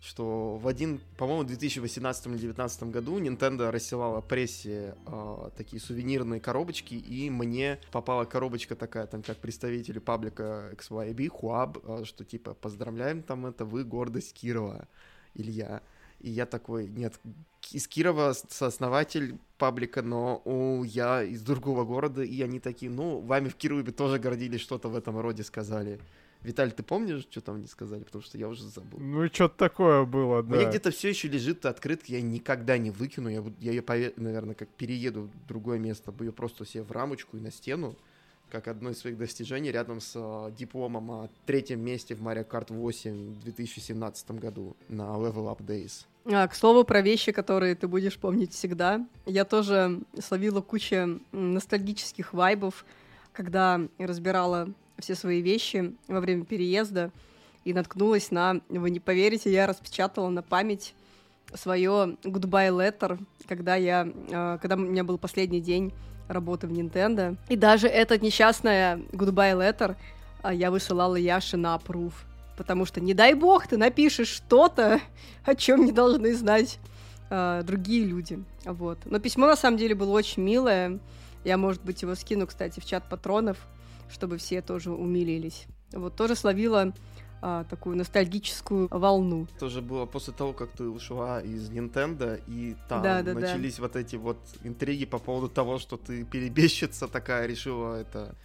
что 0.01 0.57
в 0.57 0.67
один, 0.67 0.99
по-моему, 1.17 1.43
в 1.43 1.47
2018 1.47 2.25
или 2.25 2.31
2019 2.33 2.83
году 2.83 3.19
Nintendo 3.19 3.69
рассылала 3.69 4.19
прессе 4.21 4.95
э, 5.05 5.49
такие 5.55 5.79
сувенирные 5.79 6.39
коробочки, 6.39 6.95
и 6.95 7.29
мне 7.29 7.79
попала 7.91 8.25
коробочка 8.25 8.75
такая, 8.75 9.05
там, 9.05 9.21
как 9.21 9.37
представителю 9.37 10.01
паблика 10.01 10.73
XYB, 10.73 11.27
Хуаб, 11.27 11.77
э, 11.83 12.03
что 12.05 12.25
типа, 12.25 12.55
поздравляем, 12.55 13.21
там, 13.21 13.45
это 13.45 13.63
вы 13.63 13.83
гордость 13.83 14.33
Кирова, 14.33 14.87
Илья. 15.35 15.83
И 16.21 16.29
я 16.29 16.45
такой, 16.45 16.87
нет, 16.87 17.19
из 17.71 17.87
Кирова 17.87 18.33
сооснователь 18.33 19.39
паблика, 19.57 20.01
но 20.01 20.41
о, 20.45 20.83
я 20.83 21.23
из 21.23 21.41
другого 21.41 21.83
города, 21.83 22.21
и 22.21 22.41
они 22.41 22.59
такие, 22.59 22.91
ну, 22.91 23.19
вами 23.19 23.49
в 23.49 23.55
Кирове 23.55 23.91
тоже 23.91 24.19
гордились, 24.19 24.61
что-то 24.61 24.89
в 24.89 24.95
этом 24.95 25.19
роде 25.19 25.43
сказали. 25.43 25.99
Виталь, 26.43 26.71
ты 26.71 26.81
помнишь, 26.81 27.27
что 27.29 27.41
там 27.41 27.61
не 27.61 27.67
сказали? 27.67 28.03
Потому 28.03 28.23
что 28.23 28.37
я 28.37 28.47
уже 28.47 28.63
забыл. 28.63 28.99
Ну, 28.99 29.27
что-то 29.27 29.57
такое 29.57 30.05
было, 30.05 30.41
да. 30.41 30.55
У 30.55 30.59
меня 30.59 30.69
где-то 30.69 30.89
все 30.89 31.09
еще 31.09 31.27
лежит 31.27 31.65
открытка, 31.65 32.11
я 32.11 32.21
никогда 32.21 32.77
не 32.77 32.89
выкину. 32.89 33.29
Я, 33.29 33.43
я 33.59 33.71
ее, 33.71 34.13
наверное, 34.15 34.55
как 34.55 34.67
перееду 34.69 35.23
в 35.23 35.47
другое 35.47 35.77
место, 35.77 36.13
ее 36.19 36.31
просто 36.31 36.65
себе 36.65 36.83
в 36.83 36.91
рамочку 36.91 37.37
и 37.37 37.39
на 37.39 37.51
стену 37.51 37.95
как 38.51 38.67
одно 38.67 38.89
из 38.89 38.99
своих 38.99 39.17
достижений 39.17 39.71
рядом 39.71 40.01
с 40.01 40.13
э, 40.15 40.51
дипломом 40.57 41.09
о 41.11 41.29
третьем 41.45 41.79
месте 41.79 42.13
в 42.13 42.21
Mario 42.21 42.47
Kart 42.47 42.73
8 42.73 43.33
в 43.33 43.43
2017 43.43 44.31
году 44.31 44.75
на 44.89 45.03
Level 45.03 45.55
Up 45.55 45.65
Days. 45.65 46.05
А, 46.25 46.47
к 46.47 46.53
слову 46.53 46.83
про 46.83 47.01
вещи, 47.01 47.31
которые 47.31 47.75
ты 47.75 47.87
будешь 47.87 48.17
помнить 48.17 48.53
всегда. 48.53 49.05
Я 49.25 49.45
тоже 49.45 50.01
словила 50.19 50.61
кучу 50.61 51.21
ностальгических 51.31 52.33
вайбов, 52.33 52.85
когда 53.31 53.81
разбирала 53.97 54.69
все 54.99 55.15
свои 55.15 55.41
вещи 55.41 55.95
во 56.07 56.19
время 56.19 56.45
переезда 56.45 57.11
и 57.63 57.73
наткнулась 57.73 58.31
на, 58.31 58.61
вы 58.69 58.91
не 58.91 58.99
поверите, 58.99 59.51
я 59.51 59.65
распечатала 59.65 60.29
на 60.29 60.43
память 60.43 60.93
свое 61.53 62.17
goodbye 62.23 62.69
letter, 62.69 63.19
когда 63.47 63.75
я, 63.75 64.07
э, 64.07 64.57
когда 64.61 64.75
у 64.75 64.79
меня 64.79 65.03
был 65.03 65.17
последний 65.17 65.61
день 65.61 65.93
работы 66.31 66.67
в 66.67 66.71
Nintendo. 66.71 67.37
И 67.49 67.55
даже 67.55 67.87
этот 67.87 68.21
несчастная 68.21 68.97
goodbye 69.11 69.55
letter 69.57 69.95
а, 70.41 70.53
я 70.53 70.71
высылала 70.71 71.15
Яше 71.15 71.57
на 71.57 71.75
approve 71.75 72.13
потому 72.61 72.85
что, 72.85 73.01
не 73.01 73.15
дай 73.15 73.33
бог, 73.33 73.65
ты 73.65 73.75
напишешь 73.75 74.27
что-то, 74.27 75.01
о 75.45 75.55
чем 75.55 75.83
не 75.83 75.91
должны 75.91 76.35
знать 76.35 76.77
э, 77.31 77.63
другие 77.65 78.05
люди. 78.05 78.43
Вот. 78.65 78.99
Но 79.05 79.17
письмо, 79.17 79.47
на 79.47 79.55
самом 79.55 79.77
деле, 79.77 79.95
было 79.95 80.11
очень 80.11 80.43
милое. 80.43 80.99
Я, 81.43 81.57
может 81.57 81.83
быть, 81.83 82.03
его 82.03 82.13
скину, 82.13 82.45
кстати, 82.45 82.79
в 82.79 82.85
чат 82.85 83.09
патронов, 83.09 83.57
чтобы 84.11 84.37
все 84.37 84.61
тоже 84.61 84.91
умилились. 84.91 85.65
Вот, 85.91 86.15
тоже 86.15 86.35
словила 86.35 86.93
а, 87.41 87.63
такую 87.63 87.97
ностальгическую 87.97 88.87
волну. 88.91 89.47
Тоже 89.59 89.81
было 89.81 90.05
после 90.05 90.33
того, 90.33 90.53
как 90.53 90.69
ты 90.71 90.83
ушла 90.83 91.41
из 91.41 91.69
Nintendo, 91.69 92.39
и 92.47 92.75
там 92.87 93.01
да, 93.01 93.23
да, 93.23 93.33
начались 93.33 93.77
да. 93.77 93.83
вот 93.83 93.95
эти 93.95 94.15
вот 94.15 94.37
интриги 94.63 95.05
по 95.05 95.17
поводу 95.17 95.49
того, 95.49 95.79
что 95.79 95.97
ты 95.97 96.23
перебежчица 96.23 97.07
такая 97.07 97.47
решила 97.47 97.95
это 97.95 98.35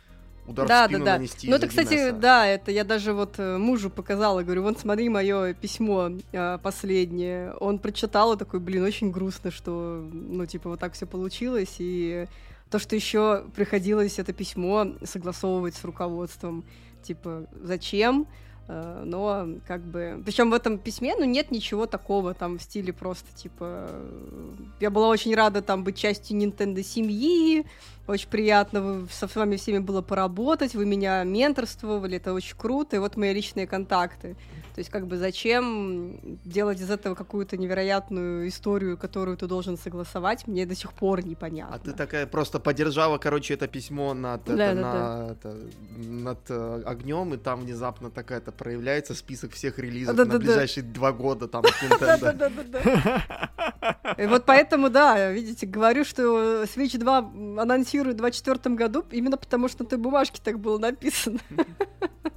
удар 0.46 0.66
да, 0.66 0.84
в 0.84 0.88
спину 0.88 1.04
да, 1.04 1.12
да. 1.12 1.18
нанести. 1.18 1.50
Ну, 1.50 1.56
это, 1.56 1.68
кстати, 1.68 2.10
да, 2.10 2.46
это 2.46 2.70
я 2.70 2.84
даже 2.84 3.12
вот 3.12 3.34
э, 3.38 3.58
мужу 3.58 3.90
показала, 3.90 4.42
говорю, 4.42 4.62
вон 4.62 4.76
смотри 4.76 5.08
мое 5.08 5.54
письмо 5.54 6.10
э, 6.32 6.58
последнее. 6.62 7.52
Он 7.54 7.78
прочитал 7.78 8.32
и 8.32 8.38
такой, 8.38 8.60
блин, 8.60 8.82
очень 8.82 9.10
грустно, 9.10 9.50
что, 9.50 10.08
ну, 10.12 10.46
типа, 10.46 10.70
вот 10.70 10.80
так 10.80 10.94
все 10.94 11.06
получилось, 11.06 11.76
и 11.78 12.26
то, 12.70 12.78
что 12.78 12.96
еще 12.96 13.44
приходилось 13.54 14.18
это 14.18 14.32
письмо 14.32 14.94
согласовывать 15.04 15.74
с 15.74 15.84
руководством, 15.84 16.64
типа, 17.02 17.46
зачем? 17.62 18.26
Э, 18.68 19.02
но 19.04 19.48
как 19.66 19.82
бы... 19.82 20.22
Причем 20.24 20.50
в 20.50 20.54
этом 20.54 20.78
письме, 20.78 21.14
ну, 21.16 21.24
нет 21.24 21.50
ничего 21.50 21.86
такого 21.86 22.34
там 22.34 22.58
в 22.58 22.62
стиле 22.62 22.92
просто, 22.92 23.26
типа... 23.34 23.88
Я 24.80 24.90
была 24.90 25.08
очень 25.08 25.34
рада 25.34 25.62
там 25.62 25.84
быть 25.84 25.96
частью 25.96 26.38
Nintendo 26.38 26.82
семьи, 26.82 27.66
Очень 28.06 28.28
приятно 28.28 29.06
с 29.10 29.34
вами 29.34 29.56
всеми 29.56 29.78
было 29.78 30.00
поработать, 30.00 30.74
вы 30.74 30.86
меня 30.86 31.24
менторствовали, 31.24 32.18
это 32.18 32.32
очень 32.32 32.56
круто, 32.56 32.96
и 32.96 32.98
вот 33.00 33.16
мои 33.16 33.34
личные 33.34 33.66
контакты. 33.66 34.36
То 34.76 34.80
есть, 34.80 34.90
как 34.90 35.06
бы, 35.06 35.16
зачем 35.16 36.38
делать 36.44 36.80
из 36.82 36.90
этого 36.90 37.14
какую-то 37.14 37.56
невероятную 37.56 38.48
историю, 38.48 38.98
которую 38.98 39.38
ты 39.38 39.46
должен 39.46 39.78
согласовать, 39.78 40.46
мне 40.46 40.66
до 40.66 40.74
сих 40.74 40.92
пор 40.92 41.24
непонятно. 41.24 41.74
А 41.74 41.78
ты 41.78 41.92
такая 41.92 42.26
просто 42.26 42.60
подержала, 42.60 43.16
короче, 43.16 43.54
это 43.54 43.68
письмо 43.68 44.12
над, 44.12 44.42
это, 44.42 44.54
Да, 44.56 44.74
да, 44.74 44.80
на- 44.80 45.30
это, 45.32 45.56
над 45.96 46.38
э, 46.50 46.82
огнем, 46.84 47.32
и 47.32 47.38
там 47.38 47.62
внезапно 47.62 48.10
такая-то 48.10 48.52
проявляется 48.52 49.14
список 49.14 49.52
всех 49.52 49.78
релизов 49.78 50.14
Да-да-да. 50.14 50.34
на 50.34 50.40
ближайшие 50.44 50.84
два 50.84 51.12
года 51.12 51.48
там. 51.48 51.64
И 54.18 54.26
вот 54.26 54.44
поэтому, 54.44 54.90
да, 54.90 55.30
видите, 55.30 55.64
говорю, 55.66 56.04
что 56.04 56.64
Switch 56.64 56.98
2 56.98 57.22
анонсируют 57.96 58.16
в 58.16 58.22
2024 58.22 58.74
году, 58.74 59.04
именно 59.10 59.36
потому 59.36 59.68
что 59.68 59.84
на 59.84 59.90
той 59.90 59.98
бумажке 59.98 60.40
так 60.42 60.58
было 60.58 60.78
написано. 60.78 61.40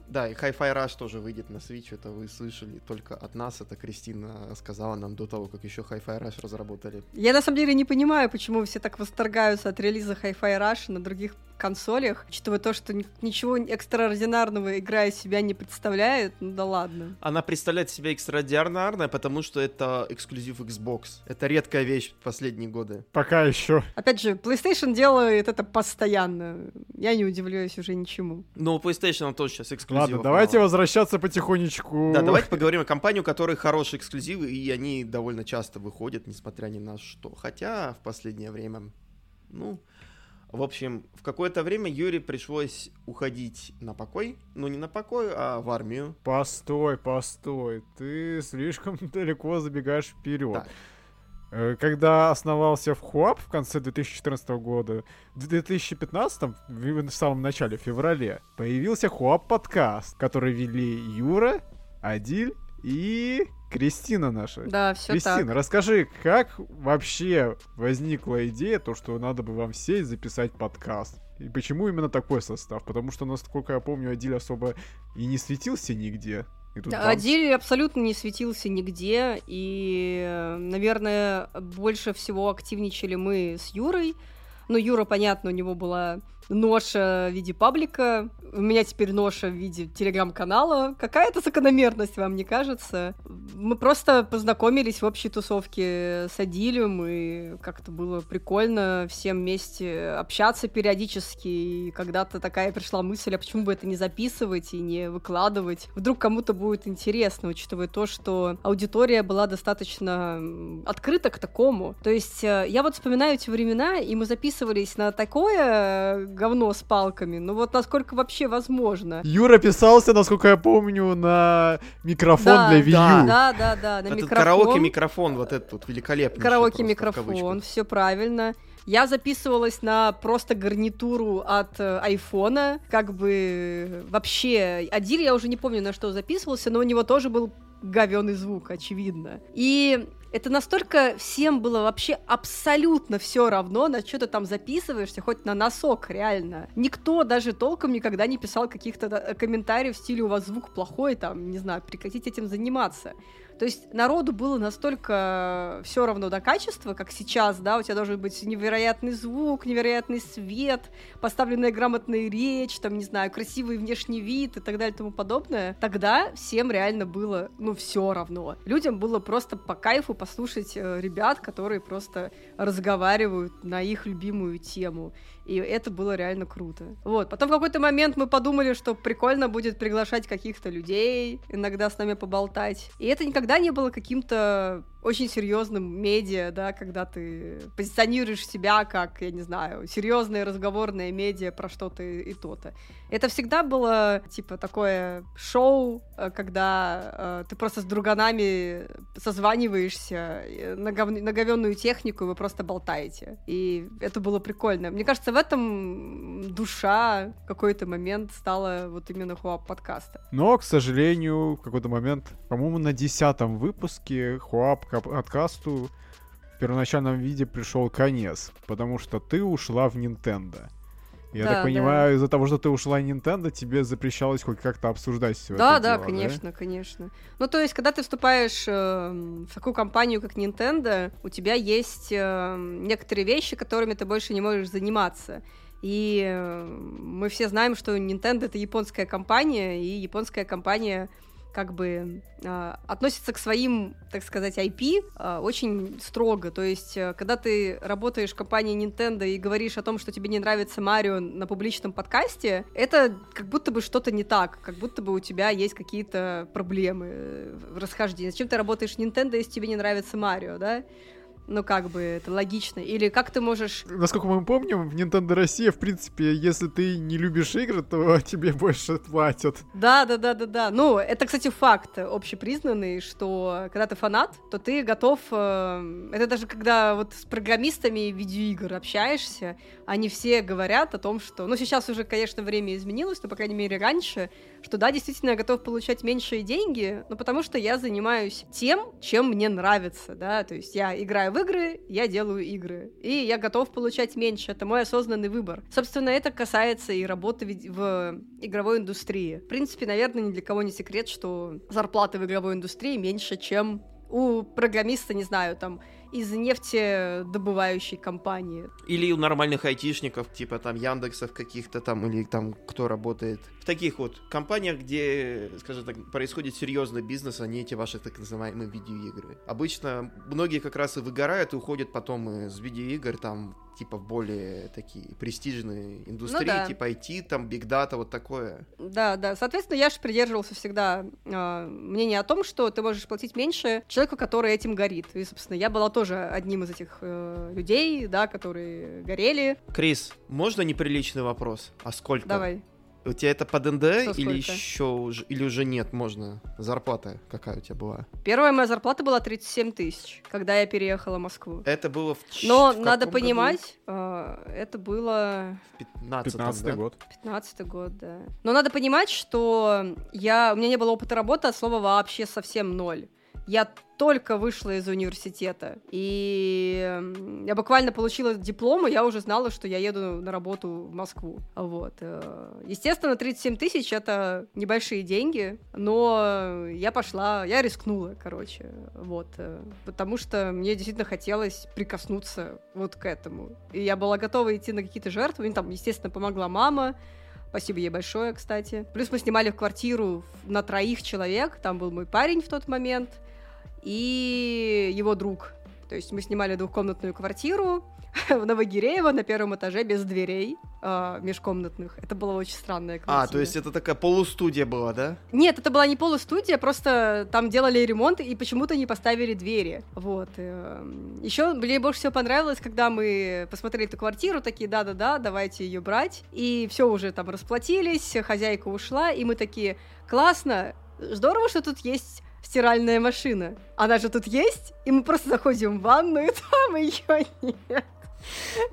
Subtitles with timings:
[0.10, 3.76] Да, и Hi-Fi Rush тоже выйдет на Switch, это вы слышали только от нас, это
[3.76, 7.04] Кристина сказала нам до того, как еще Hi-Fi Rush разработали.
[7.14, 11.00] Я на самом деле не понимаю, почему все так восторгаются от релиза Hi-Fi Rush на
[11.04, 16.64] других консолях, учитывая то, что ни- ничего экстраординарного игра из себя не представляет, ну да
[16.66, 17.18] ладно.
[17.20, 21.20] Она представляет себя экстраординарной, потому что это эксклюзив Xbox.
[21.26, 23.04] Это редкая вещь в последние годы.
[23.12, 23.84] Пока еще.
[23.96, 26.72] Опять же, PlayStation делает это постоянно.
[26.96, 28.46] Я не удивляюсь уже ничему.
[28.56, 29.99] Но у PlayStation он тоже сейчас эксклюзив.
[30.02, 32.12] Ладно, давайте возвращаться потихонечку.
[32.14, 36.68] Да, давайте поговорим о компании, у которой хорошие эксклюзивы, и они довольно часто выходят, несмотря
[36.68, 37.34] ни на что.
[37.36, 38.92] Хотя в последнее время,
[39.50, 39.80] ну,
[40.52, 44.40] в общем, в какое-то время Юре пришлось уходить на покой.
[44.56, 46.16] Ну, не на покой, а в армию.
[46.24, 47.84] Постой, постой.
[47.98, 50.54] Ты слишком далеко забегаешь вперед.
[50.54, 50.68] Так.
[51.52, 55.04] Э, Когда основался в Хуап в конце 2014 года,
[55.36, 61.62] в 2015, в самом начале, в феврале, появился Хуап подкаст, который вели Юра,
[62.02, 62.54] Адиль
[62.84, 64.64] и Кристина наша.
[64.64, 65.56] Да, все Кристина, так.
[65.56, 71.22] расскажи, как вообще возникла идея, то, что надо бы вам сесть записать подкаст?
[71.40, 72.84] И почему именно такой состав?
[72.84, 74.76] Потому что, насколько я помню, Адиль особо
[75.16, 76.46] и не светился нигде.
[76.80, 76.94] И тут.
[76.94, 84.16] Адиль абсолютно не светился нигде, и, наверное, больше всего активничали мы с Юрой.
[84.68, 86.20] Ну, Юра, понятно, у него была
[86.50, 90.96] ноша в виде паблика, у меня теперь ноша в виде телеграм-канала.
[91.00, 93.14] Какая-то закономерность, вам не кажется?
[93.54, 100.68] Мы просто познакомились в общей тусовке с Адилем, и как-то было прикольно всем вместе общаться
[100.68, 105.88] периодически, и когда-то такая пришла мысль, а почему бы это не записывать и не выкладывать?
[105.96, 110.42] Вдруг кому-то будет интересно, учитывая то, что аудитория была достаточно
[110.86, 111.96] открыта к такому.
[112.04, 116.72] То есть э, я вот вспоминаю эти времена, и мы записывались на такое э, говно
[116.74, 119.22] с палками, ну вот насколько вообще возможно.
[119.24, 123.22] Юра писался, насколько я помню, на микрофон Да, для Wii да.
[123.22, 123.28] U.
[123.28, 124.38] Да, да, да, на Этот микрофон.
[124.38, 126.42] караоке-микрофон, вот этот вот великолепный.
[126.42, 128.54] Караоке-микрофон, все правильно.
[128.86, 134.88] Я записывалась на просто гарнитуру от э, айфона, как бы вообще.
[134.92, 137.52] Адиль я уже не помню, на что записывался, но у него тоже был
[137.84, 139.42] говёный звук, очевидно.
[139.54, 145.46] И это настолько всем было вообще абсолютно все равно, на что ты там записываешься, хоть
[145.46, 146.70] на носок, реально.
[146.76, 151.16] Никто даже толком никогда не писал каких-то да, комментариев в стиле «у вас звук плохой»,
[151.16, 153.14] там, не знаю, прекратите этим заниматься.
[153.60, 158.18] То есть народу было настолько все равно до качества, как сейчас, да, у тебя должен
[158.18, 160.90] быть невероятный звук, невероятный свет,
[161.20, 165.76] поставленная грамотная речь, там, не знаю, красивый внешний вид и так далее и тому подобное.
[165.82, 168.56] Тогда всем реально было, ну, все равно.
[168.64, 175.12] Людям было просто по кайфу послушать э, ребят, которые просто разговаривают на их любимую тему.
[175.50, 176.96] И это было реально круто.
[177.04, 177.32] Вот.
[177.32, 182.14] Потом в какой-то момент мы подумали, что прикольно будет приглашать каких-то людей, иногда с нами
[182.14, 182.92] поболтать.
[183.00, 189.22] И это никогда не было каким-то очень серьезным медиа, да, когда ты позиционируешь себя как,
[189.22, 192.74] я не знаю, серьезное разговорное медиа про что-то и, то-то.
[193.10, 198.88] Это всегда было, типа, такое шоу, э, когда э, ты просто с друганами
[199.18, 203.38] созваниваешься э, на, гов- на говенную технику, и вы просто болтаете.
[203.48, 204.92] И это было прикольно.
[204.92, 210.22] Мне кажется, в этом душа в какой-то момент стала вот именно хуап подкаста.
[210.32, 215.90] Но, к сожалению, в какой-то момент, по-моему, на десятом выпуске Хуап подкасту
[216.56, 220.70] в первоначальном виде пришел конец, потому что ты ушла в Nintendo.
[221.32, 221.64] Я Да, так да.
[221.64, 225.74] понимаю, из-за того, что ты ушла в Nintendo, тебе запрещалось хоть как-то обсуждать все Да,
[225.74, 227.12] это да, дело, конечно, конечно.
[227.38, 229.12] Ну, то есть, когда ты вступаешь э,
[229.48, 234.42] в такую компанию, как Nintendo, у тебя есть э, некоторые вещи, которыми ты больше не
[234.42, 235.44] можешь заниматься.
[235.84, 241.10] И э, мы все знаем, что Nintendo это японская компания, и японская компания
[241.54, 246.52] как бы э, относится к своим, так сказать, IP э, очень строго.
[246.52, 250.30] То есть, э, когда ты работаешь в компании Nintendo и говоришь о том, что тебе
[250.30, 255.02] не нравится Марио на публичном подкасте, это как будто бы что-то не так, как будто
[255.02, 258.32] бы у тебя есть какие-то проблемы, э, расхождения.
[258.32, 260.84] Зачем ты работаешь в Nintendo, если тебе не нравится Марио, да?
[261.50, 262.80] Ну, как бы, это логично.
[262.80, 263.84] Или как ты можешь...
[263.90, 268.54] Насколько мы помним, в Nintendo Россия, в принципе, если ты не любишь игры, то тебе
[268.54, 269.58] больше платят.
[269.74, 270.70] Да, да, да, да, да.
[270.70, 275.20] Ну, это, кстати, факт общепризнанный, что когда ты фанат, то ты готов...
[275.32, 281.48] Э, это даже когда вот с программистами видеоигр общаешься, они все говорят о том, что...
[281.48, 284.30] Ну, сейчас уже, конечно, время изменилось, но, по крайней мере, раньше,
[284.62, 289.30] что да, действительно, я готов получать меньшие деньги, но потому что я занимаюсь тем, чем
[289.30, 293.72] мне нравится, да, то есть я играю в игры, я делаю игры, и я готов
[293.72, 295.64] получать меньше, это мой осознанный выбор.
[295.72, 299.38] Собственно, это касается и работы в игровой индустрии.
[299.38, 303.84] В принципе, наверное, ни для кого не секрет, что зарплаты в игровой индустрии меньше, чем
[304.10, 305.82] у программиста, не знаю, там,
[306.12, 308.70] из нефтедобывающей компании.
[308.88, 313.40] Или у нормальных айтишников, типа там Яндексов каких-то там, или там кто работает.
[313.62, 318.18] В таких вот компаниях, где, скажем так, происходит серьезный бизнес, а не эти ваши так
[318.18, 319.38] называемые видеоигры.
[319.46, 324.68] Обычно многие как раз и выгорают и уходят потом из видеоигр там типа в более
[324.68, 326.66] такие престижные индустрии, ну, да.
[326.66, 328.68] типа IT, там Big Data, вот такое.
[328.78, 329.38] Да, да.
[329.38, 334.18] Соответственно, я же придерживался всегда э, мнения о том, что ты можешь платить меньше человеку,
[334.18, 335.08] который этим горит.
[335.14, 339.58] И, собственно, я была тоже одним из этих э, людей, да, которые горели.
[339.74, 341.72] Крис, можно неприличный вопрос?
[341.82, 342.28] А сколько?
[342.28, 342.62] Давай.
[343.10, 343.84] У тебя это под НД
[344.20, 346.40] или еще уже, или уже нет, можно?
[346.60, 348.06] Зарплата какая у тебя была?
[348.24, 351.64] Первая моя зарплата была 37 тысяч, когда я переехала в Москву.
[351.66, 355.58] Это было в Но в надо понимать, э, это было...
[356.00, 356.72] 15 да?
[356.74, 356.98] год.
[357.24, 358.20] 15 год, да.
[358.44, 360.52] Но надо понимать, что я...
[360.54, 363.08] у меня не было опыта работы от слова вообще совсем ноль.
[363.50, 367.02] Я только вышла из университета, и
[367.48, 371.40] я буквально получила диплом, и я уже знала, что я еду на работу в Москву.
[371.56, 371.96] Вот.
[372.02, 379.60] Э, естественно, 37 тысяч— это небольшие деньги, но я пошла, я рискнула, короче, вот, э,
[379.84, 383.58] потому что мне действительно хотелось прикоснуться вот к этому.
[383.74, 386.96] И я была готова идти на какие-то жертвы, мне там, естественно, помогла мама,
[387.50, 388.86] Спасибо ей большое, кстати.
[388.94, 391.56] Плюс мы снимали квартиру на троих человек.
[391.56, 393.10] Там был мой парень в тот момент
[393.84, 395.54] и его друг.
[395.90, 397.84] То есть мы снимали двухкомнатную квартиру
[398.30, 401.98] в Новогиреево на первом этаже без дверей э, межкомнатных.
[401.98, 403.24] Это было очень странная квартира.
[403.24, 405.18] А, то есть это такая полустудия была, да?
[405.32, 409.84] Нет, это была не полустудия, просто там делали ремонт и почему-то не поставили двери.
[409.96, 410.30] Вот.
[410.38, 410.84] Э,
[411.22, 416.24] Еще мне больше всего понравилось, когда мы посмотрели эту квартиру, такие, да-да-да, давайте ее брать.
[416.32, 419.78] И все уже там расплатились, хозяйка ушла, и мы такие,
[420.08, 423.56] классно, здорово, что тут есть стиральная машина.
[423.76, 427.86] Она же тут есть, и мы просто заходим в ванну, и там ее нет.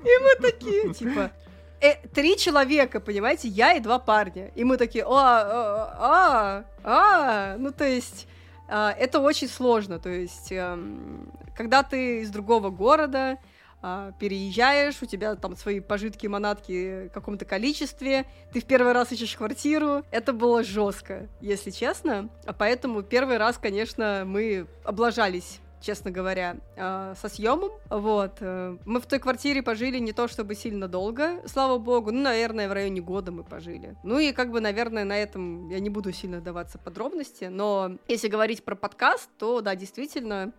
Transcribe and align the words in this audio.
И 0.03 0.23
мы 0.23 0.35
такие, 0.41 0.93
типа, 0.93 1.31
э, 1.79 1.93
три 2.13 2.37
человека, 2.37 2.99
понимаете, 2.99 3.47
я 3.47 3.73
и 3.73 3.79
два 3.79 3.99
парня. 3.99 4.51
И 4.55 4.63
мы 4.63 4.77
такие, 4.77 5.05
а, 5.07 5.11
а, 5.11 5.95
а, 5.99 6.63
а, 6.83 7.57
ну 7.57 7.71
то 7.71 7.85
есть... 7.85 8.27
А, 8.69 8.91
это 8.91 9.21
очень 9.21 9.47
сложно, 9.47 9.97
то 9.97 10.09
есть, 10.09 10.51
эм, 10.51 11.31
когда 11.55 11.83
ты 11.83 12.21
из 12.21 12.31
другого 12.31 12.69
города, 12.69 13.37
а, 13.81 14.11
переезжаешь, 14.19 15.01
у 15.01 15.05
тебя 15.05 15.35
там 15.35 15.55
свои 15.55 15.79
пожитки, 15.79 16.27
манатки 16.27 17.07
в 17.07 17.09
каком-то 17.09 17.45
количестве, 17.45 18.25
ты 18.51 18.59
в 18.59 18.65
первый 18.65 18.93
раз 18.93 19.11
ищешь 19.11 19.35
квартиру. 19.35 20.03
Это 20.11 20.33
было 20.33 20.63
жестко, 20.63 21.27
если 21.41 21.69
честно. 21.69 22.29
А 22.45 22.53
поэтому 22.53 23.03
первый 23.03 23.37
раз, 23.37 23.57
конечно, 23.57 24.23
мы 24.25 24.67
облажались 24.83 25.59
честно 25.81 26.11
говоря, 26.11 26.57
э, 26.75 27.13
со 27.19 27.29
съемом. 27.29 27.71
Вот. 27.89 28.37
Э, 28.39 28.77
мы 28.85 28.99
в 28.99 29.05
той 29.05 29.19
квартире 29.19 29.61
пожили 29.61 29.99
не 29.99 30.11
то 30.11 30.27
чтобы 30.27 30.55
сильно 30.55 30.87
долго, 30.87 31.41
слава 31.45 31.77
богу, 31.77 32.11
ну, 32.11 32.21
наверное, 32.21 32.67
в 32.67 32.73
районе 32.73 33.01
года 33.01 33.31
мы 33.31 33.43
пожили. 33.43 33.95
Ну 34.03 34.19
и 34.19 34.31
как 34.31 34.51
бы, 34.51 34.59
наверное, 34.59 35.03
на 35.03 35.17
этом 35.17 35.69
я 35.69 35.79
не 35.79 35.89
буду 35.89 36.11
сильно 36.11 36.41
даваться 36.41 36.77
подробности, 36.77 37.45
но 37.45 37.97
если 38.07 38.27
говорить 38.27 38.63
про 38.63 38.75
подкаст, 38.75 39.29
то 39.37 39.61
да, 39.61 39.75
действительно, 39.75 40.43
а, 40.43 40.51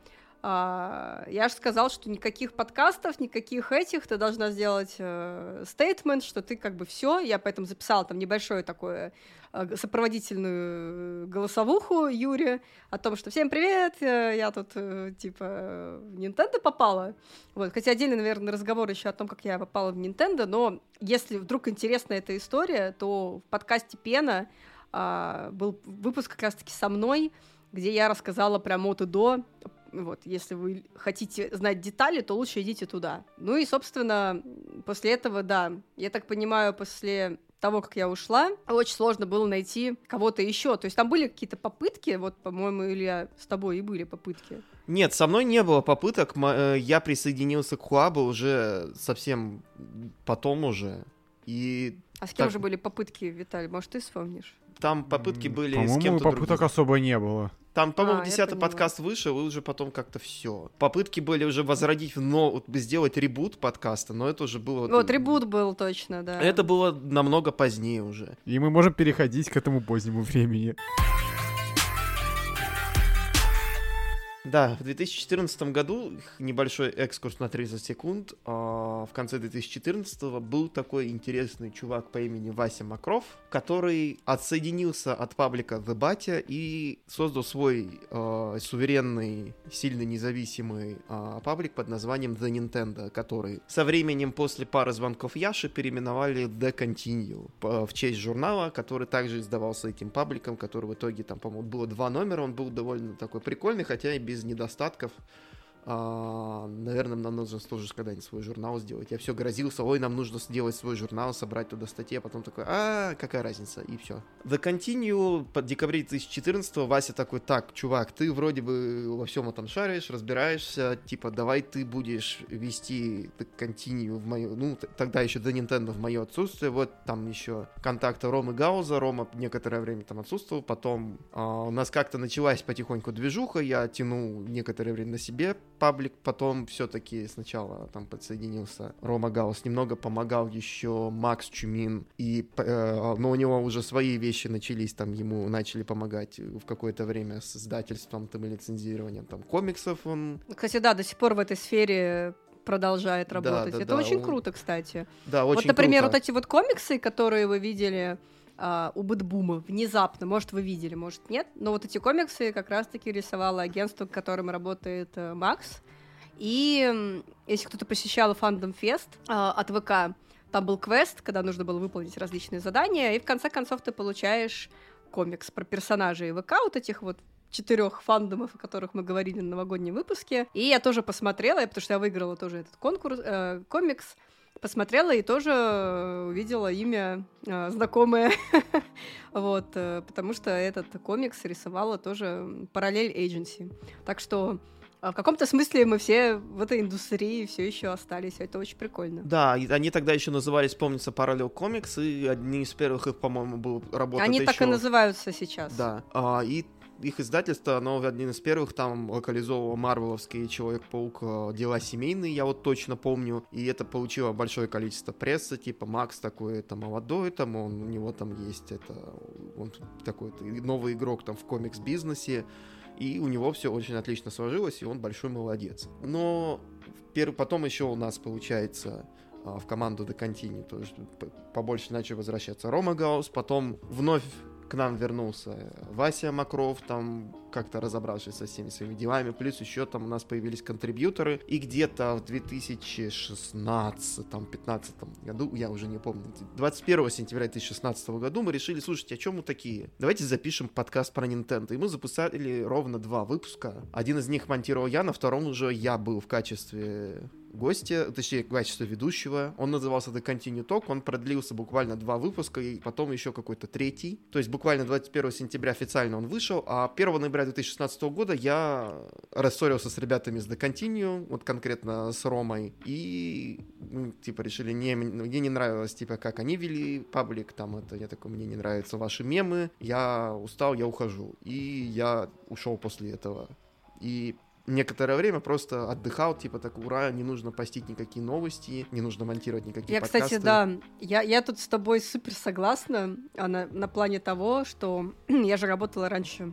я 0.42 1.46
же 1.48 1.54
сказал, 1.54 1.90
что 1.90 2.08
никаких 2.08 2.52
подкастов, 2.52 3.18
никаких 3.18 3.72
этих, 3.72 4.06
ты 4.06 4.16
должна 4.16 4.50
сделать 4.50 4.92
стейтмент, 4.92 6.22
э, 6.22 6.26
что 6.26 6.42
ты 6.42 6.56
как 6.56 6.76
бы 6.76 6.86
все. 6.86 7.18
Я 7.18 7.38
поэтому 7.40 7.66
записала 7.66 8.04
там 8.04 8.18
небольшое 8.20 8.62
такое 8.62 9.12
э, 9.52 9.74
сопроводительную 9.74 11.26
голосовуху 11.26 12.06
Юре 12.06 12.60
о 12.90 12.98
том, 12.98 13.16
что 13.16 13.30
всем 13.30 13.50
привет, 13.50 13.94
э, 14.00 14.36
я 14.36 14.52
тут 14.52 14.74
типа 15.18 15.98
в 16.02 16.20
Nintendo 16.20 16.60
попала. 16.62 17.16
Вот, 17.56 17.72
хотя 17.74 17.90
отдельный, 17.90 18.16
наверное, 18.16 18.52
разговор 18.52 18.88
еще 18.88 19.08
о 19.08 19.12
том, 19.12 19.26
как 19.26 19.44
я 19.44 19.58
попала 19.58 19.90
в 19.90 19.98
Nintendo, 19.98 20.46
но 20.46 20.80
если 21.00 21.38
вдруг 21.38 21.66
интересна 21.66 22.14
эта 22.14 22.36
история, 22.36 22.94
то 22.96 23.42
в 23.44 23.50
подкасте 23.50 23.96
Пена 23.96 24.48
а, 24.92 25.50
был 25.50 25.80
выпуск 25.84 26.30
как 26.30 26.42
раз-таки 26.42 26.72
со 26.72 26.88
мной, 26.88 27.32
где 27.72 27.92
я 27.92 28.08
рассказала 28.08 28.58
прям 28.58 28.86
от 28.86 29.00
и 29.00 29.06
до 29.06 29.44
вот, 29.92 30.20
если 30.24 30.54
вы 30.54 30.84
хотите 30.94 31.54
знать 31.54 31.80
детали, 31.80 32.20
то 32.20 32.34
лучше 32.34 32.60
идите 32.60 32.86
туда. 32.86 33.24
Ну 33.36 33.56
и, 33.56 33.64
собственно, 33.64 34.42
после 34.84 35.12
этого, 35.12 35.42
да, 35.42 35.72
я 35.96 36.10
так 36.10 36.26
понимаю, 36.26 36.74
после 36.74 37.38
того, 37.60 37.80
как 37.80 37.96
я 37.96 38.08
ушла, 38.08 38.50
очень 38.68 38.94
сложно 38.94 39.26
было 39.26 39.46
найти 39.46 39.96
кого-то 40.06 40.42
еще. 40.42 40.76
То 40.76 40.84
есть 40.86 40.96
там 40.96 41.08
были 41.08 41.26
какие-то 41.28 41.56
попытки, 41.56 42.16
вот, 42.16 42.36
по-моему, 42.36 42.84
Илья, 42.84 43.28
с 43.38 43.46
тобой 43.46 43.78
и 43.78 43.80
были 43.80 44.04
попытки. 44.04 44.62
Нет, 44.86 45.12
со 45.12 45.26
мной 45.26 45.44
не 45.44 45.62
было 45.62 45.80
попыток. 45.80 46.34
Э, 46.36 46.76
я 46.78 47.00
присоединился 47.00 47.76
к 47.76 47.82
Хуабу 47.82 48.22
уже 48.22 48.92
совсем 48.94 49.62
потом 50.24 50.64
уже. 50.64 51.04
И 51.46 51.98
а 52.20 52.26
с 52.26 52.30
кем 52.30 52.46
так... 52.46 52.52
же 52.52 52.58
были 52.58 52.76
попытки, 52.76 53.24
Виталий? 53.26 53.68
Может, 53.68 53.90
ты 53.90 54.00
вспомнишь? 54.00 54.54
Там 54.80 55.04
попытки 55.04 55.48
были 55.48 55.86
с 55.86 55.98
кем-то 55.98 56.24
попыток 56.24 56.48
другим. 56.48 56.66
особо 56.66 56.98
не 57.00 57.18
было. 57.18 57.50
Там, 57.74 57.92
по-моему, 57.92 58.22
а, 58.22 58.24
десятый 58.24 58.58
подкаст 58.58 58.98
вышел, 58.98 59.38
и 59.38 59.42
уже 59.44 59.62
потом 59.62 59.92
как-то 59.92 60.18
все. 60.18 60.70
Попытки 60.78 61.20
были 61.20 61.44
уже 61.44 61.62
возродить, 61.62 62.16
но 62.16 62.64
сделать 62.74 63.16
ребут 63.16 63.58
подкаста, 63.58 64.14
но 64.14 64.28
это 64.28 64.44
уже 64.44 64.58
было... 64.58 64.88
Вот, 64.88 65.10
ребут 65.10 65.44
был 65.44 65.74
точно, 65.74 66.24
да. 66.24 66.40
Это 66.40 66.64
было 66.64 66.90
намного 66.90 67.52
позднее 67.52 68.02
уже. 68.02 68.36
И 68.46 68.58
мы 68.58 68.70
можем 68.70 68.94
переходить 68.94 69.48
к 69.48 69.56
этому 69.56 69.80
позднему 69.80 70.22
времени. 70.22 70.74
Да, 74.50 74.76
в 74.80 74.82
2014 74.82 75.62
году, 75.72 76.12
небольшой 76.38 76.88
экскурс 76.88 77.38
на 77.38 77.50
30 77.50 77.84
секунд, 77.84 78.32
а, 78.46 79.04
в 79.04 79.12
конце 79.12 79.38
2014 79.38 80.40
был 80.40 80.68
такой 80.70 81.08
интересный 81.08 81.70
чувак 81.70 82.10
по 82.10 82.18
имени 82.18 82.48
Вася 82.48 82.82
Макров, 82.82 83.24
который 83.50 84.18
отсоединился 84.24 85.14
от 85.14 85.36
паблика 85.36 85.74
The 85.76 85.94
Batya 85.94 86.42
и 86.48 86.98
создал 87.06 87.44
свой 87.44 88.00
э, 88.10 88.58
суверенный, 88.60 89.54
сильно 89.70 90.02
независимый 90.02 90.96
э, 91.08 91.40
паблик 91.44 91.72
под 91.72 91.88
названием 91.88 92.32
The 92.32 92.50
Nintendo, 92.50 93.10
который 93.10 93.60
со 93.66 93.84
временем 93.84 94.32
после 94.32 94.64
пары 94.64 94.92
звонков 94.92 95.36
Яши 95.36 95.68
переименовали 95.68 96.46
The 96.46 96.74
Continue 96.74 97.86
в 97.86 97.92
честь 97.92 98.18
журнала, 98.18 98.70
который 98.70 99.06
также 99.06 99.40
издавался 99.40 99.88
этим 99.88 100.08
пабликом, 100.08 100.56
который 100.56 100.86
в 100.86 100.94
итоге 100.94 101.22
там, 101.22 101.38
по-моему, 101.38 101.68
было 101.68 101.86
два 101.86 102.08
номера, 102.08 102.42
он 102.42 102.54
был 102.54 102.70
довольно 102.70 103.14
такой 103.14 103.42
прикольный, 103.42 103.84
хотя 103.84 104.14
и 104.14 104.18
без 104.18 104.37
недостатков. 104.44 105.12
А, 105.84 106.66
наверное, 106.66 107.16
нам 107.16 107.36
нужно 107.36 107.58
тоже 107.60 107.92
когда-нибудь 107.94 108.24
свой 108.24 108.42
журнал 108.42 108.78
сделать. 108.78 109.10
Я 109.10 109.18
все 109.18 109.34
грозился, 109.34 109.82
ой, 109.84 109.98
нам 109.98 110.16
нужно 110.16 110.38
сделать 110.38 110.74
свой 110.76 110.96
журнал, 110.96 111.32
собрать 111.32 111.68
туда 111.68 111.86
статьи, 111.86 112.18
а 112.18 112.20
потом 112.20 112.42
такой, 112.42 112.64
а, 112.66 113.14
какая 113.14 113.42
разница, 113.42 113.80
и 113.80 113.96
все. 113.96 114.22
The 114.44 114.60
Continue 114.60 115.46
под 115.52 115.66
декабре 115.66 116.00
2014 116.00 116.76
Вася 116.76 117.12
такой, 117.12 117.40
так, 117.40 117.72
чувак, 117.72 118.12
ты 118.12 118.32
вроде 118.32 118.60
бы 118.60 119.16
во 119.16 119.24
всем 119.24 119.48
этом 119.48 119.66
шаришь, 119.66 120.10
разбираешься, 120.10 120.98
типа, 121.06 121.30
давай 121.30 121.62
ты 121.62 121.84
будешь 121.84 122.40
вести 122.48 123.30
The 123.38 123.46
Continue 123.58 124.16
в 124.16 124.26
мою, 124.26 124.56
ну, 124.56 124.76
тогда 124.96 125.22
еще 125.22 125.38
The 125.38 125.52
Nintendo 125.52 125.92
в 125.92 125.98
мое 125.98 126.22
отсутствие, 126.22 126.70
вот 126.70 126.92
там 127.06 127.26
еще 127.28 127.68
контакты 127.82 128.30
Ромы 128.30 128.52
Гауза, 128.52 129.00
Рома 129.00 129.26
некоторое 129.34 129.80
время 129.80 130.04
там 130.04 130.20
отсутствовал, 130.20 130.62
потом 130.62 131.18
а, 131.32 131.62
у 131.62 131.70
нас 131.70 131.90
как-то 131.90 132.18
началась 132.18 132.62
потихоньку 132.62 133.12
движуха, 133.12 133.60
я 133.60 133.88
тянул 133.88 134.42
некоторое 134.42 134.92
время 134.92 135.12
на 135.12 135.18
себе, 135.18 135.56
паблик, 135.78 136.12
потом 136.22 136.66
все-таки 136.66 137.26
сначала 137.26 137.88
там 137.92 138.06
подсоединился 138.06 138.94
Рома 139.00 139.30
Гаус, 139.30 139.64
немного 139.64 139.96
помогал 139.96 140.48
еще 140.48 141.10
Макс 141.10 141.46
Чумин, 141.46 142.06
и, 142.18 142.48
э, 142.56 143.14
но 143.18 143.30
у 143.30 143.34
него 143.34 143.60
уже 143.60 143.82
свои 143.82 144.16
вещи 144.16 144.48
начались, 144.48 144.94
там 144.94 145.12
ему 145.12 145.48
начали 145.48 145.82
помогать 145.82 146.38
в 146.38 146.64
какое-то 146.64 147.04
время 147.04 147.40
с 147.40 147.56
издательством 147.56 148.26
там, 148.28 148.44
и 148.44 148.48
лицензированием 148.48 149.24
там 149.24 149.42
комиксов 149.42 150.06
он... 150.06 150.40
Кстати, 150.54 150.78
да, 150.78 150.94
до 150.94 151.02
сих 151.02 151.16
пор 151.18 151.34
в 151.34 151.38
этой 151.38 151.56
сфере 151.56 152.34
продолжает 152.64 153.32
работать. 153.32 153.72
Да, 153.72 153.78
да, 153.78 153.84
Это 153.84 153.94
да, 153.94 153.96
очень 153.96 154.16
он... 154.18 154.24
круто, 154.24 154.52
кстати. 154.52 155.06
Да, 155.26 155.46
очень 155.46 155.56
Вот, 155.56 155.64
например, 155.64 156.02
круто. 156.02 156.16
вот 156.16 156.22
эти 156.22 156.30
вот 156.30 156.46
комиксы, 156.46 156.98
которые 156.98 157.46
вы 157.46 157.58
видели 157.58 158.18
Uh, 158.58 158.90
у 158.96 159.04
BetBoom 159.04 159.55
а 159.55 159.62
внезапно, 159.68 160.26
может, 160.26 160.50
вы 160.50 160.62
видели, 160.62 160.96
может, 160.96 161.30
нет, 161.30 161.46
но 161.54 161.70
вот 161.70 161.84
эти 161.84 161.98
комиксы 161.98 162.52
как 162.52 162.70
раз-таки 162.70 163.12
рисовало 163.12 163.62
агентство, 163.62 164.04
которым 164.04 164.50
работает 164.50 165.16
uh, 165.16 165.32
Макс, 165.32 165.80
и 166.38 167.22
если 167.46 167.66
кто-то 167.66 167.86
посещал 167.86 168.34
Fandom 168.34 168.74
Fest 168.74 169.08
uh, 169.28 169.52
от 169.52 169.70
ВК, 169.70 170.16
там 170.50 170.66
был 170.66 170.76
квест, 170.76 171.22
когда 171.22 171.42
нужно 171.42 171.64
было 171.64 171.78
выполнить 171.78 172.16
различные 172.16 172.60
задания, 172.60 173.12
и 173.12 173.20
в 173.20 173.24
конце 173.24 173.48
концов 173.48 173.80
ты 173.82 173.92
получаешь 173.92 174.70
комикс 175.12 175.50
про 175.52 175.64
персонажей 175.64 176.32
ВК, 176.32 176.54
вот 176.64 176.74
этих 176.74 177.02
вот 177.02 177.18
четырех 177.50 178.02
фандомов, 178.02 178.54
о 178.54 178.58
которых 178.58 178.94
мы 178.94 179.02
говорили 179.02 179.40
на 179.40 179.50
новогоднем 179.50 179.94
выпуске. 179.94 180.46
И 180.52 180.62
я 180.62 180.80
тоже 180.80 181.02
посмотрела, 181.02 181.60
потому 181.60 181.82
что 181.82 181.94
я 181.94 181.98
выиграла 181.98 182.36
тоже 182.36 182.58
этот 182.58 182.76
конкурс, 182.76 183.20
э, 183.22 183.62
комикс 183.68 184.16
посмотрела 184.60 185.14
и 185.14 185.22
тоже 185.22 185.50
э, 185.50 186.26
увидела 186.28 186.70
имя 186.72 187.24
э, 187.46 187.70
знакомое, 187.70 188.32
вот, 189.32 189.66
э, 189.74 190.02
потому 190.06 190.32
что 190.32 190.50
этот 190.50 190.86
комикс 191.02 191.44
рисовала 191.44 191.98
тоже 191.98 192.66
параллель 192.72 193.12
Agency. 193.12 193.72
Так 194.04 194.20
что 194.20 194.58
в 195.00 195.12
каком-то 195.12 195.46
смысле 195.46 195.86
мы 195.86 195.98
все 195.98 196.34
в 196.34 196.60
этой 196.60 196.80
индустрии 196.80 197.46
все 197.46 197.66
еще 197.66 197.88
остались. 197.88 198.34
Это 198.38 198.58
очень 198.58 198.76
прикольно. 198.76 199.22
Да, 199.22 199.52
они 199.52 199.90
тогда 199.90 200.12
еще 200.12 200.32
назывались, 200.32 200.74
помнится, 200.74 201.10
Parallel 201.12 201.52
Comics, 201.52 202.02
и 202.02 202.26
одни 202.26 202.62
из 202.62 202.74
первых 202.74 203.06
их, 203.06 203.16
по-моему, 203.16 203.56
был 203.58 203.82
работа. 203.92 204.24
Они 204.24 204.40
так 204.40 204.56
еще... 204.56 204.64
и 204.64 204.66
называются 204.66 205.32
сейчас. 205.32 205.72
Да. 205.76 206.02
А, 206.12 206.42
и 206.44 206.64
их 207.00 207.20
издательство, 207.20 207.76
оно 207.76 208.00
один 208.04 208.30
из 208.30 208.40
первых 208.40 208.72
там 208.72 209.10
локализовывало 209.10 209.76
марвеловский 209.76 210.48
Человек-паук 210.48 211.18
э, 211.20 211.52
дела 211.54 211.80
семейные, 211.80 212.34
я 212.34 212.44
вот 212.44 212.62
точно 212.62 212.96
помню, 212.96 213.44
и 213.52 213.64
это 213.66 213.84
получило 213.84 214.32
большое 214.32 214.68
количество 214.68 215.12
прессы, 215.12 215.56
типа 215.56 215.86
Макс 215.86 216.18
такой, 216.18 216.58
это 216.58 216.76
молодой, 216.76 217.30
там 217.30 217.56
он, 217.56 217.82
у 217.82 217.86
него 217.86 218.12
там 218.12 218.34
есть 218.46 218.72
это, 218.72 218.94
он 219.56 219.72
такой 220.04 220.32
новый 220.60 220.94
игрок 220.94 221.24
там 221.24 221.36
в 221.36 221.44
комикс-бизнесе, 221.44 222.44
и 222.98 223.20
у 223.20 223.28
него 223.28 223.52
все 223.52 223.72
очень 223.72 223.94
отлично 223.94 224.30
сложилось, 224.30 224.82
и 224.82 224.84
он 224.84 225.00
большой 225.00 225.30
молодец. 225.30 225.88
Но 226.02 226.60
потом 227.36 227.64
еще 227.64 227.84
у 227.84 227.94
нас 227.94 228.18
получается 228.18 229.08
а, 229.44 229.58
в 229.58 229.66
команду 229.66 230.04
до 230.04 230.12
Continue, 230.12 230.64
то 230.64 230.78
есть 230.78 230.94
побольше 231.54 231.92
начал 231.92 232.16
возвращаться 232.16 232.70
Рома 232.70 232.94
Гаус, 232.94 233.28
потом 233.28 233.78
вновь 233.82 234.24
к 234.68 234.74
нам 234.74 234.96
вернулся 234.96 235.72
Вася 235.90 236.32
Макров, 236.32 236.80
там 236.86 237.34
как-то 237.50 237.80
разобравшись 237.80 238.34
со 238.34 238.44
всеми 238.46 238.68
своими 238.68 238.94
делами, 238.94 239.30
плюс 239.30 239.60
еще 239.60 239.86
там 239.86 240.04
у 240.04 240.06
нас 240.06 240.22
появились 240.24 240.62
контрибьюторы, 240.62 241.40
и 241.46 241.56
где-то 241.58 242.16
в 242.16 242.24
2016-15 242.30 245.24
году, 245.24 245.54
я 245.54 245.70
уже 245.70 245.88
не 245.88 245.98
помню, 245.98 246.24
21 246.56 247.10
сентября 247.10 247.46
2016 247.46 248.10
году 248.10 248.42
мы 248.42 248.52
решили, 248.52 248.80
слушайте, 248.80 249.14
о 249.14 249.18
чем 249.18 249.36
мы 249.36 249.42
такие? 249.42 249.88
Давайте 249.98 250.24
запишем 250.24 250.68
подкаст 250.68 251.14
про 251.14 251.26
Nintendo, 251.26 251.74
и 251.74 251.78
мы 251.78 251.88
записали 251.88 252.62
ровно 252.62 252.98
два 252.98 253.24
выпуска. 253.24 253.82
Один 253.92 254.18
из 254.18 254.28
них 254.28 254.48
монтировал 254.48 254.86
я, 254.86 255.02
на 255.02 255.12
втором 255.12 255.46
уже 255.46 255.72
я 255.72 255.96
был 255.96 256.20
в 256.20 256.26
качестве 256.26 257.30
гостя, 257.52 258.10
точнее, 258.12 258.44
в 258.44 258.48
качестве 258.48 258.86
ведущего. 258.86 259.54
Он 259.58 259.70
назывался 259.70 260.10
The 260.10 260.22
Continue 260.22 260.66
Talk, 260.66 260.84
он 260.88 261.02
продлился 261.02 261.54
буквально 261.54 261.96
два 261.96 262.18
выпуска, 262.18 262.60
и 262.60 262.78
потом 262.78 263.12
еще 263.12 263.32
какой-то 263.32 263.66
третий. 263.66 264.20
То 264.30 264.38
есть 264.38 264.50
буквально 264.50 264.84
21 264.84 265.32
сентября 265.32 265.72
официально 265.72 266.16
он 266.16 266.26
вышел, 266.26 266.64
а 266.66 266.92
1 266.94 267.20
ноября 267.20 267.44
2016 267.44 268.02
года 268.02 268.34
я 268.34 268.92
рассорился 269.32 269.90
с 269.90 269.98
ребятами 269.98 270.38
из 270.38 270.48
The 270.48 270.58
Continue, 270.58 271.26
вот 271.28 271.44
конкретно 271.44 272.12
с 272.12 272.24
Ромой, 272.24 272.74
и 272.84 273.60
мы, 273.90 274.12
типа, 274.22 274.42
решили, 274.42 274.72
не, 274.72 274.94
мне 274.94 275.40
не 275.40 275.50
нравилось, 275.50 275.94
типа, 275.94 276.16
как 276.16 276.38
они 276.38 276.56
вели 276.56 277.00
паблик, 277.00 277.52
там 277.52 277.76
это, 277.76 277.96
я 277.96 278.08
такой, 278.08 278.30
мне 278.30 278.46
не 278.46 278.56
нравятся 278.56 278.98
ваши 278.98 279.24
мемы, 279.24 279.70
я 279.80 280.34
устал, 280.34 280.74
я 280.74 280.86
ухожу. 280.86 281.34
И 281.42 281.52
я 281.52 282.28
ушел 282.48 282.76
после 282.76 283.12
этого. 283.12 283.48
И 284.00 284.36
некоторое 284.68 285.16
время 285.16 285.40
просто 285.40 285.90
отдыхал, 285.90 286.36
типа 286.36 286.58
так, 286.58 286.78
ура, 286.78 287.10
не 287.10 287.24
нужно 287.24 287.50
постить 287.50 287.88
никакие 287.88 288.24
новости, 288.24 288.86
не 288.90 289.00
нужно 289.00 289.24
монтировать 289.24 289.66
никакие 289.66 289.94
я, 289.94 290.00
подкасты. 290.00 290.36
кстати, 290.36 290.42
да, 290.42 290.68
я, 291.00 291.22
я 291.22 291.42
тут 291.42 291.58
с 291.58 291.68
тобой 291.68 292.00
супер 292.00 292.34
согласна 292.34 293.16
а 293.36 293.48
на, 293.48 293.66
на 293.66 293.88
плане 293.88 294.20
того, 294.20 294.64
что 294.64 295.12
я 295.28 295.56
же 295.56 295.66
работала 295.66 296.08
раньше 296.08 296.52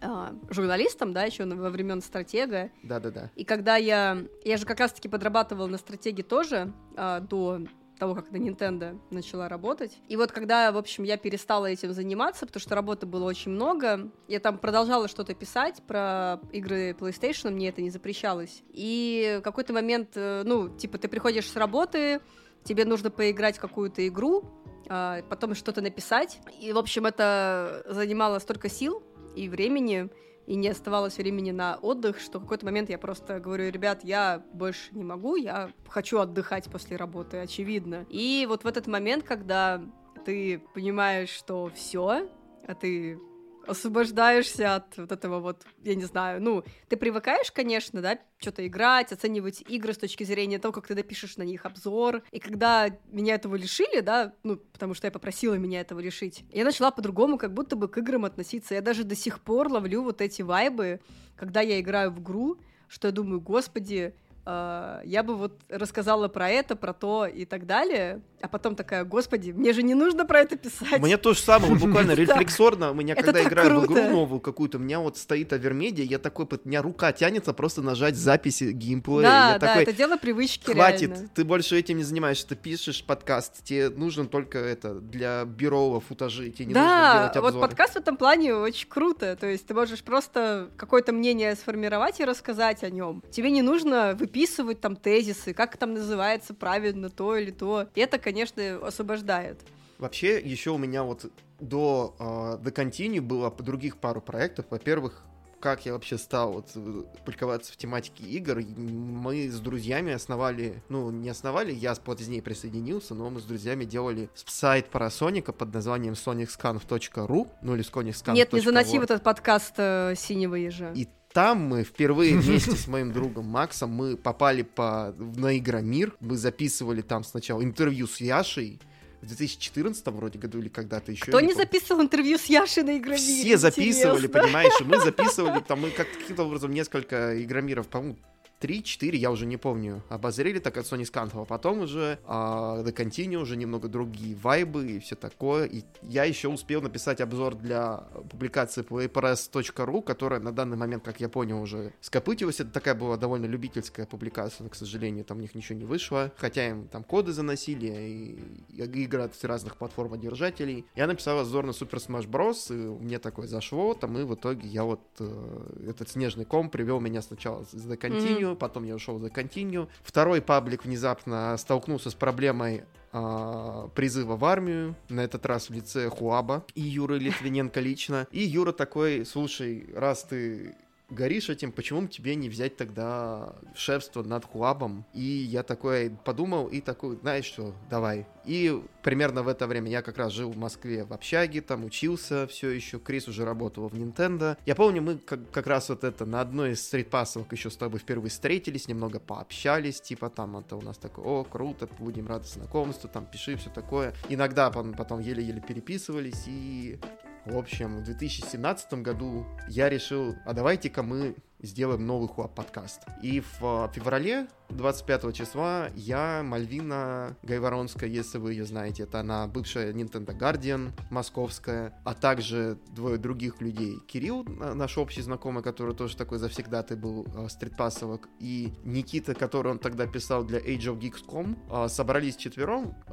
а, 0.00 0.34
журналистом, 0.50 1.12
да, 1.12 1.24
еще 1.24 1.44
во 1.44 1.70
времен 1.70 2.00
стратега. 2.00 2.70
Да, 2.82 2.98
да, 2.98 3.10
да. 3.10 3.30
И 3.36 3.44
когда 3.44 3.76
я. 3.76 4.24
Я 4.44 4.56
же 4.56 4.64
как 4.64 4.80
раз-таки 4.80 5.08
подрабатывала 5.08 5.66
на 5.66 5.78
стратеге 5.78 6.22
тоже 6.22 6.72
а, 6.96 7.20
до 7.20 7.60
того, 8.02 8.16
как 8.16 8.32
на 8.32 8.36
Nintendo 8.36 8.98
начала 9.10 9.48
работать. 9.48 9.96
И 10.08 10.16
вот 10.16 10.32
когда, 10.32 10.72
в 10.72 10.76
общем, 10.76 11.04
я 11.04 11.16
перестала 11.16 11.66
этим 11.66 11.92
заниматься, 11.92 12.46
потому 12.46 12.60
что 12.60 12.74
работы 12.74 13.06
было 13.06 13.24
очень 13.24 13.52
много, 13.52 14.10
я 14.26 14.40
там 14.40 14.58
продолжала 14.58 15.06
что-то 15.06 15.34
писать 15.34 15.80
про 15.86 16.40
игры 16.50 16.96
PlayStation, 16.98 17.50
мне 17.50 17.68
это 17.68 17.80
не 17.80 17.90
запрещалось. 17.90 18.64
И 18.70 19.36
в 19.38 19.42
какой-то 19.42 19.72
момент, 19.72 20.08
э, 20.16 20.42
ну, 20.44 20.68
типа, 20.68 20.98
ты 20.98 21.06
приходишь 21.06 21.48
с 21.48 21.54
работы, 21.54 22.20
тебе 22.64 22.84
нужно 22.84 23.08
поиграть 23.12 23.58
в 23.58 23.60
какую-то 23.60 24.04
игру, 24.08 24.50
а 24.88 25.22
потом 25.30 25.54
что-то 25.54 25.80
написать. 25.80 26.40
И, 26.60 26.72
в 26.72 26.78
общем, 26.78 27.06
это 27.06 27.84
занимало 27.88 28.40
столько 28.40 28.68
сил 28.68 29.00
и 29.36 29.48
времени, 29.48 30.10
и 30.46 30.54
не 30.56 30.68
оставалось 30.68 31.18
времени 31.18 31.50
на 31.50 31.76
отдых, 31.76 32.18
что 32.18 32.38
в 32.38 32.42
какой-то 32.42 32.66
момент 32.66 32.90
я 32.90 32.98
просто 32.98 33.40
говорю, 33.40 33.70
ребят, 33.70 34.04
я 34.04 34.42
больше 34.52 34.94
не 34.94 35.04
могу, 35.04 35.36
я 35.36 35.70
хочу 35.88 36.18
отдыхать 36.18 36.70
после 36.70 36.96
работы, 36.96 37.38
очевидно. 37.38 38.06
И 38.08 38.46
вот 38.48 38.64
в 38.64 38.66
этот 38.66 38.86
момент, 38.86 39.24
когда 39.24 39.82
ты 40.24 40.62
понимаешь, 40.74 41.30
что 41.30 41.70
все, 41.74 42.28
а 42.66 42.74
ты 42.74 43.18
освобождаешься 43.66 44.76
от 44.76 44.96
вот 44.96 45.12
этого 45.12 45.40
вот, 45.40 45.62
я 45.82 45.94
не 45.94 46.04
знаю, 46.04 46.42
ну, 46.42 46.64
ты 46.88 46.96
привыкаешь, 46.96 47.50
конечно, 47.52 48.00
да, 48.00 48.18
что-то 48.38 48.66
играть, 48.66 49.12
оценивать 49.12 49.62
игры 49.68 49.92
с 49.92 49.98
точки 49.98 50.24
зрения 50.24 50.58
того, 50.58 50.72
как 50.72 50.86
ты 50.86 50.94
напишешь 50.94 51.36
на 51.36 51.42
них 51.42 51.64
обзор. 51.64 52.22
И 52.30 52.40
когда 52.40 52.88
меня 53.06 53.34
этого 53.34 53.56
лишили, 53.56 54.00
да, 54.00 54.34
ну, 54.42 54.56
потому 54.56 54.94
что 54.94 55.06
я 55.06 55.10
попросила 55.10 55.54
меня 55.54 55.80
этого 55.80 56.00
решить, 56.00 56.44
я 56.50 56.64
начала 56.64 56.90
по-другому 56.90 57.38
как 57.38 57.52
будто 57.52 57.76
бы 57.76 57.88
к 57.88 57.98
играм 57.98 58.24
относиться. 58.24 58.74
Я 58.74 58.80
даже 58.80 59.04
до 59.04 59.14
сих 59.14 59.40
пор 59.40 59.68
ловлю 59.68 60.02
вот 60.02 60.20
эти 60.20 60.42
вайбы, 60.42 61.00
когда 61.36 61.60
я 61.60 61.80
играю 61.80 62.10
в 62.10 62.20
игру, 62.20 62.58
что 62.88 63.08
я 63.08 63.12
думаю, 63.12 63.40
господи, 63.40 64.14
я 64.44 65.22
бы 65.24 65.36
вот 65.36 65.60
рассказала 65.68 66.28
про 66.28 66.50
это, 66.50 66.74
про 66.74 66.92
то 66.92 67.26
и 67.26 67.44
так 67.44 67.64
далее, 67.66 68.22
а 68.40 68.48
потом 68.48 68.74
такая, 68.74 69.04
господи, 69.04 69.52
мне 69.52 69.72
же 69.72 69.84
не 69.84 69.94
нужно 69.94 70.26
про 70.26 70.40
это 70.40 70.56
писать. 70.56 71.00
Мне 71.00 71.16
то 71.16 71.32
же 71.32 71.38
самое, 71.40 71.72
вот 71.72 71.80
буквально 71.80 72.10
рефлексорно, 72.16 72.90
у 72.90 72.94
меня 72.94 73.14
когда 73.14 73.42
играю 73.42 73.80
в 73.80 73.86
игру 73.86 74.02
новую 74.02 74.40
какую-то, 74.40 74.78
у 74.78 74.80
меня 74.80 74.98
вот 74.98 75.16
стоит 75.16 75.52
овермедиа, 75.52 76.04
я 76.04 76.18
такой, 76.18 76.46
у 76.46 76.68
меня 76.68 76.82
рука 76.82 77.12
тянется 77.12 77.52
просто 77.52 77.82
нажать 77.82 78.16
записи 78.16 78.72
геймплея. 78.72 79.22
Да, 79.22 79.58
да, 79.60 79.82
это 79.82 79.92
дело 79.92 80.16
привычки 80.16 80.72
Хватит, 80.72 81.32
ты 81.34 81.44
больше 81.44 81.78
этим 81.78 81.98
не 81.98 82.04
занимаешься, 82.04 82.48
ты 82.48 82.56
пишешь 82.56 83.04
подкаст, 83.04 83.62
тебе 83.62 83.90
нужен 83.90 84.26
только 84.26 84.58
это 84.58 84.94
для 84.94 85.44
бюро 85.44 86.00
футажи, 86.00 86.50
тебе 86.50 86.66
не 86.66 86.74
нужно 86.74 86.88
Да, 86.88 87.18
делать 87.18 87.36
вот 87.36 87.44
обзоры. 87.46 87.68
подкаст 87.68 87.94
в 87.94 87.96
этом 87.98 88.16
плане 88.16 88.54
очень 88.54 88.88
круто. 88.88 89.36
То 89.36 89.46
есть 89.46 89.66
ты 89.66 89.74
можешь 89.74 90.02
просто 90.02 90.68
какое-то 90.76 91.12
мнение 91.12 91.54
сформировать 91.54 92.18
и 92.18 92.24
рассказать 92.24 92.82
о 92.82 92.90
нем. 92.90 93.22
Тебе 93.30 93.50
не 93.50 93.62
нужно 93.62 94.16
выписывать 94.18 94.31
там 94.80 94.96
тезисы, 94.96 95.54
как 95.54 95.76
там 95.76 95.94
называется 95.94 96.54
правильно 96.54 97.10
то 97.10 97.36
или 97.36 97.50
то. 97.50 97.88
Это, 97.94 98.18
конечно, 98.18 98.86
освобождает. 98.86 99.60
Вообще, 99.98 100.40
еще 100.40 100.70
у 100.70 100.78
меня 100.78 101.04
вот 101.04 101.30
до 101.60 102.16
э, 102.18 102.24
The 102.64 102.72
Continue 102.74 103.20
было 103.20 103.50
других 103.52 103.98
пару 103.98 104.20
проектов. 104.20 104.66
Во-первых, 104.70 105.24
как 105.62 105.86
я 105.86 105.92
вообще 105.92 106.18
стал 106.18 106.52
вот 106.52 106.70
э, 106.74 107.04
публиковаться 107.18 107.72
в 107.72 107.76
тематике 107.76 108.24
игр. 108.24 108.60
Мы 108.76 109.48
с 109.48 109.60
друзьями 109.60 110.12
основали, 110.12 110.82
ну, 110.88 111.10
не 111.10 111.28
основали, 111.28 111.72
я 111.72 111.94
позднее 111.94 112.42
присоединился, 112.42 113.14
но 113.14 113.30
мы 113.30 113.40
с 113.40 113.44
друзьями 113.44 113.84
делали 113.84 114.28
сайт 114.34 114.90
про 114.90 115.08
Соника 115.08 115.52
под 115.52 115.72
названием 115.72 116.14
sonicscanf.ru, 116.14 117.48
ну 117.62 117.74
или 117.74 117.84
sonicscanf.org. 117.84 118.36
Нет, 118.36 118.52
не 118.52 118.60
заноси 118.60 118.98
в 118.98 119.02
этот 119.02 119.22
подкаст 119.22 119.74
э, 119.78 120.14
синего 120.16 120.56
ежа. 120.56 120.92
И 120.94 121.06
там 121.32 121.58
мы 121.58 121.84
впервые 121.84 122.36
вместе 122.38 122.72
с 122.72 122.86
моим 122.86 123.12
другом 123.12 123.46
Максом 123.46 123.90
мы 123.90 124.16
попали 124.16 124.62
по, 124.62 125.14
на 125.18 125.56
Игромир. 125.58 126.14
Мы 126.20 126.36
записывали 126.36 127.02
там 127.02 127.24
сначала 127.24 127.62
интервью 127.62 128.06
с 128.06 128.20
Яшей 128.20 128.80
в 129.22 129.26
2014 129.26 130.04
вроде 130.08 130.38
году 130.38 130.58
или 130.58 130.68
когда-то 130.68 131.12
еще. 131.12 131.22
Кто 131.22 131.40
не 131.40 131.48
помню. 131.48 131.62
записывал 131.62 132.02
интервью 132.02 132.38
с 132.38 132.46
Яшей 132.46 132.82
на 132.82 132.98
Игромире? 132.98 133.44
Все 133.44 133.56
записывали, 133.56 134.26
Интересно. 134.26 134.42
понимаешь, 134.42 134.80
и 134.80 134.84
мы 134.84 134.98
записывали, 135.04 135.60
там 135.60 135.80
мы 135.80 135.90
как 135.90 136.08
каким-то 136.10 136.44
образом 136.44 136.72
несколько 136.72 137.42
игромиров, 137.42 137.86
по-моему, 137.88 138.18
3-4, 138.62 139.16
я 139.16 139.30
уже 139.30 139.46
не 139.46 139.56
помню, 139.56 140.02
обозрели 140.08 140.60
так 140.60 140.76
от 140.76 140.86
Sony 140.86 141.04
Скантова. 141.04 141.44
Потом 141.44 141.80
уже 141.80 142.18
а, 142.24 142.82
The 142.82 142.94
Continue, 142.94 143.36
уже 143.36 143.56
немного 143.56 143.88
другие 143.88 144.36
вайбы 144.36 144.86
и 144.86 144.98
все 145.00 145.16
такое. 145.16 145.66
И 145.66 145.82
я 146.02 146.24
еще 146.24 146.48
успел 146.48 146.80
написать 146.80 147.20
обзор 147.20 147.56
для 147.56 148.04
публикации 148.30 148.82
playpress.ru, 148.82 150.02
которая 150.02 150.40
на 150.40 150.52
данный 150.52 150.76
момент, 150.76 151.04
как 151.04 151.20
я 151.20 151.28
понял, 151.28 151.60
уже 151.60 151.92
скопытилась. 152.00 152.60
Это 152.60 152.70
такая 152.70 152.94
была 152.94 153.16
довольно 153.16 153.46
любительская 153.46 154.06
публикация, 154.06 154.64
но, 154.64 154.70
к 154.70 154.76
сожалению, 154.76 155.24
там 155.24 155.38
у 155.38 155.40
них 155.40 155.54
ничего 155.54 155.78
не 155.78 155.84
вышло. 155.84 156.32
Хотя 156.36 156.68
им 156.68 156.86
там 156.88 157.02
коды 157.02 157.32
заносили, 157.32 157.86
и, 157.86 158.82
игры 159.02 159.22
от 159.22 159.44
разных 159.44 159.76
платформодержателей. 159.76 160.86
Я 160.94 161.06
написал 161.06 161.40
обзор 161.40 161.66
на 161.66 161.70
Super 161.70 161.98
Smash 161.98 162.28
Bros. 162.28 162.72
И 162.72 163.02
мне 163.02 163.18
такое 163.18 163.46
зашло, 163.46 163.94
там 163.94 164.16
и 164.18 164.22
в 164.22 164.34
итоге 164.34 164.68
я 164.68 164.84
вот 164.84 165.00
э, 165.18 165.88
этот 165.88 166.08
снежный 166.08 166.44
ком 166.44 166.70
привел 166.70 167.00
меня 167.00 167.22
сначала 167.22 167.64
с 167.64 167.74
The 167.74 167.98
Continue, 167.98 168.51
потом 168.56 168.84
я 168.84 168.94
ушел 168.94 169.18
The 169.18 169.32
Continue. 169.32 169.88
Второй 170.02 170.40
паблик 170.40 170.84
внезапно 170.84 171.56
столкнулся 171.56 172.10
с 172.10 172.14
проблемой 172.14 172.84
а, 173.12 173.88
призыва 173.94 174.36
в 174.36 174.44
армию, 174.44 174.94
на 175.10 175.20
этот 175.20 175.44
раз 175.44 175.68
в 175.68 175.72
лице 175.72 176.08
Хуаба 176.08 176.64
и 176.74 176.80
Юры 176.80 177.18
Литвиненко 177.18 177.78
лично. 177.80 178.26
И 178.30 178.42
Юра 178.42 178.72
такой, 178.72 179.26
слушай, 179.26 179.90
раз 179.94 180.24
ты 180.24 180.74
горишь 181.12 181.48
этим, 181.48 181.72
почему 181.72 182.06
тебе 182.08 182.34
не 182.34 182.48
взять 182.48 182.76
тогда 182.76 183.54
шефство 183.74 184.22
над 184.22 184.44
Хуабом? 184.44 185.04
И 185.12 185.22
я 185.22 185.62
такой 185.62 186.10
подумал 186.24 186.66
и 186.66 186.80
такой, 186.80 187.16
знаешь 187.16 187.44
что, 187.44 187.74
давай. 187.90 188.26
И 188.44 188.82
примерно 189.02 189.42
в 189.42 189.48
это 189.48 189.66
время 189.66 189.90
я 189.90 190.02
как 190.02 190.18
раз 190.18 190.32
жил 190.32 190.50
в 190.50 190.56
Москве 190.56 191.04
в 191.04 191.12
общаге, 191.12 191.60
там 191.60 191.84
учился 191.84 192.46
все 192.46 192.70
еще. 192.70 192.98
Крис 192.98 193.28
уже 193.28 193.44
работал 193.44 193.88
в 193.88 193.94
Nintendo. 193.94 194.56
Я 194.66 194.74
помню, 194.74 195.02
мы 195.02 195.18
как, 195.18 195.50
как 195.50 195.66
раз 195.66 195.88
вот 195.88 196.04
это 196.04 196.24
на 196.26 196.40
одной 196.40 196.72
из 196.72 196.84
стритпассовок 196.84 197.52
еще 197.52 197.70
с 197.70 197.76
тобой 197.76 198.00
впервые 198.00 198.30
встретились, 198.30 198.88
немного 198.88 199.20
пообщались, 199.20 200.00
типа 200.00 200.30
там 200.30 200.56
это 200.56 200.76
у 200.76 200.80
нас 200.80 200.98
такое, 200.98 201.24
о, 201.24 201.44
круто, 201.44 201.88
будем 201.98 202.26
рады 202.26 202.46
знакомству, 202.46 203.08
там 203.08 203.26
пиши, 203.26 203.56
все 203.56 203.70
такое. 203.70 204.14
Иногда 204.28 204.70
потом 204.70 205.20
еле-еле 205.20 205.60
переписывались 205.60 206.44
и 206.46 206.98
в 207.44 207.56
общем, 207.56 207.98
в 207.98 208.04
2017 208.04 208.94
году 208.94 209.46
я 209.68 209.88
решил, 209.88 210.36
а 210.44 210.52
давайте-ка 210.52 211.02
мы 211.02 211.34
сделаем 211.62 212.06
новый 212.06 212.28
хуап 212.28 212.54
подкаст. 212.54 213.02
И 213.22 213.40
в 213.40 213.62
э, 213.62 213.88
феврале 213.94 214.48
25 214.70 215.34
числа 215.34 215.88
я, 215.94 216.42
Мальвина 216.42 217.36
Гайворонская, 217.42 218.08
если 218.08 218.38
вы 218.38 218.52
ее 218.52 218.64
знаете, 218.64 219.04
это 219.04 219.20
она 219.20 219.46
бывшая 219.46 219.92
Nintendo 219.92 220.36
Guardian 220.36 220.90
московская, 221.10 221.98
а 222.04 222.14
также 222.14 222.78
двое 222.90 223.18
других 223.18 223.60
людей. 223.60 223.98
Кирилл, 224.06 224.44
на- 224.44 224.74
наш 224.74 224.98
общий 224.98 225.22
знакомый, 225.22 225.62
который 225.62 225.94
тоже 225.94 226.16
такой 226.16 226.38
завсегдатый 226.38 226.96
был 226.96 227.26
э, 227.34 227.48
стритпассовок, 227.48 228.28
и 228.40 228.72
Никита, 228.84 229.34
который 229.34 229.72
он 229.72 229.78
тогда 229.78 230.06
писал 230.06 230.44
для 230.44 230.58
Age 230.58 230.94
of 230.94 230.98
Geeks.com, 230.98 231.58
э, 231.70 231.88
собрались 231.88 232.36
четвером 232.36 232.94
э, 233.08 233.12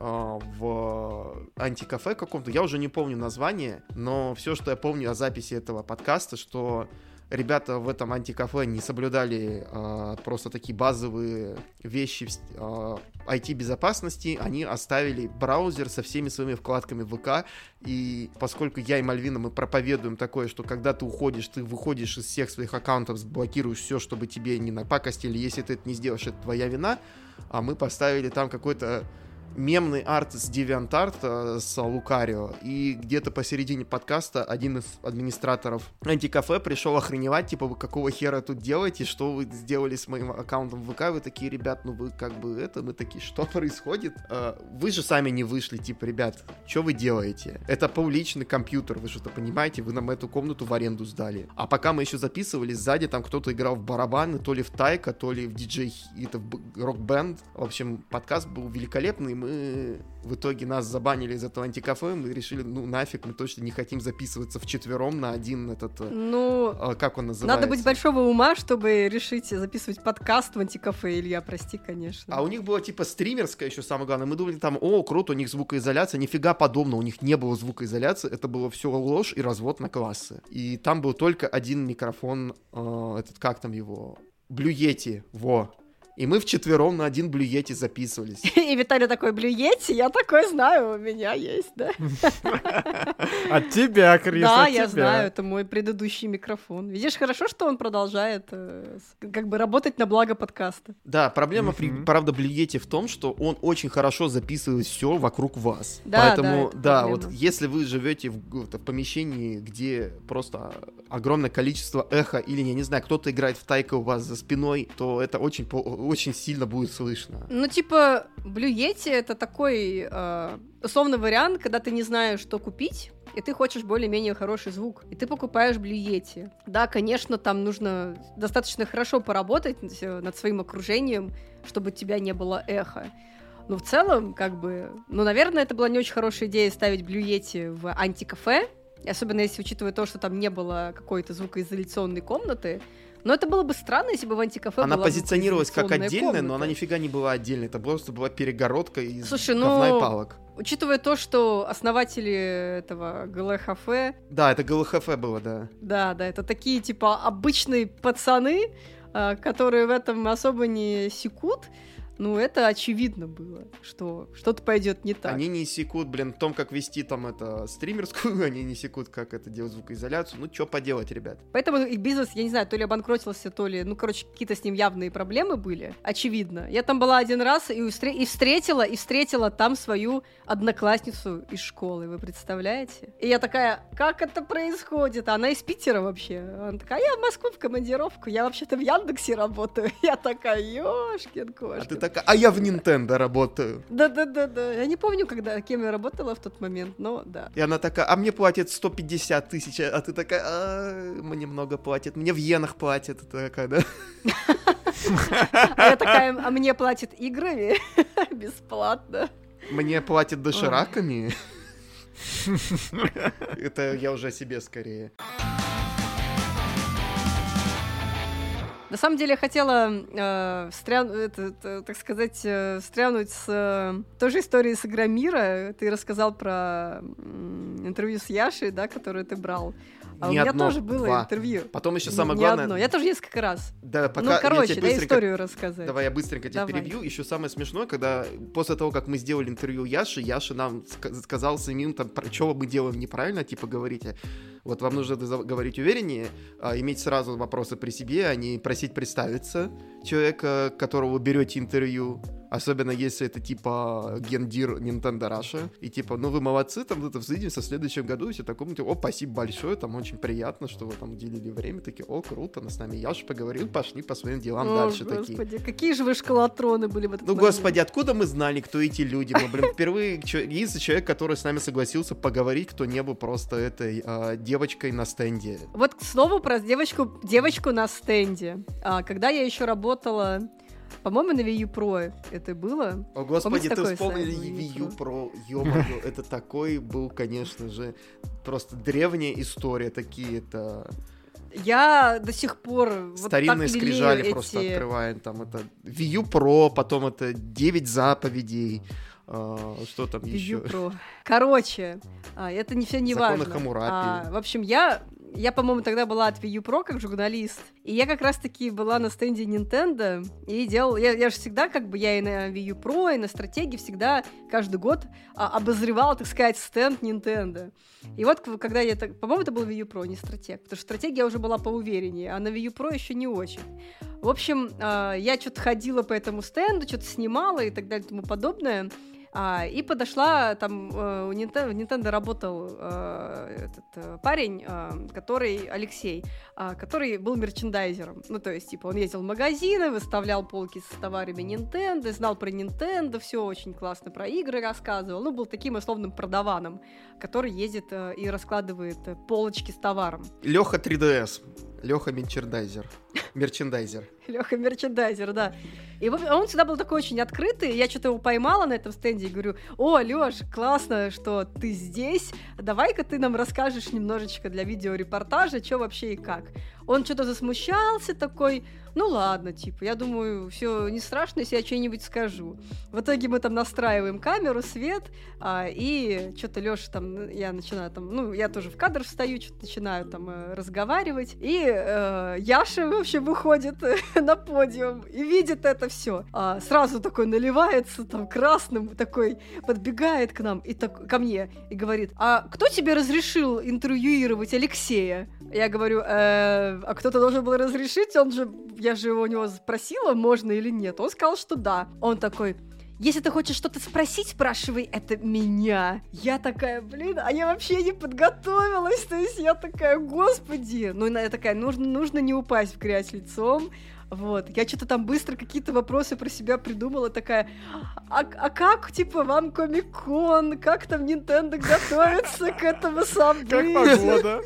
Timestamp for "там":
28.30-28.50, 53.08-53.24, 74.56-74.78, 80.78-81.02, 83.60-83.71, 127.38-127.63, 140.17-140.39, 167.04-167.26, 176.84-177.00, 179.50-179.76, 241.94-242.10, 256.84-257.06, 259.76-259.96, 260.94-261.12, 295.20-295.42, 300.08-300.22, 330.56-330.89, 373.40-373.54, 376.92-377.30, 377.92-378.14, 380.04-380.30, 388.04-388.28, 414.88-415.06, 420.88-421.06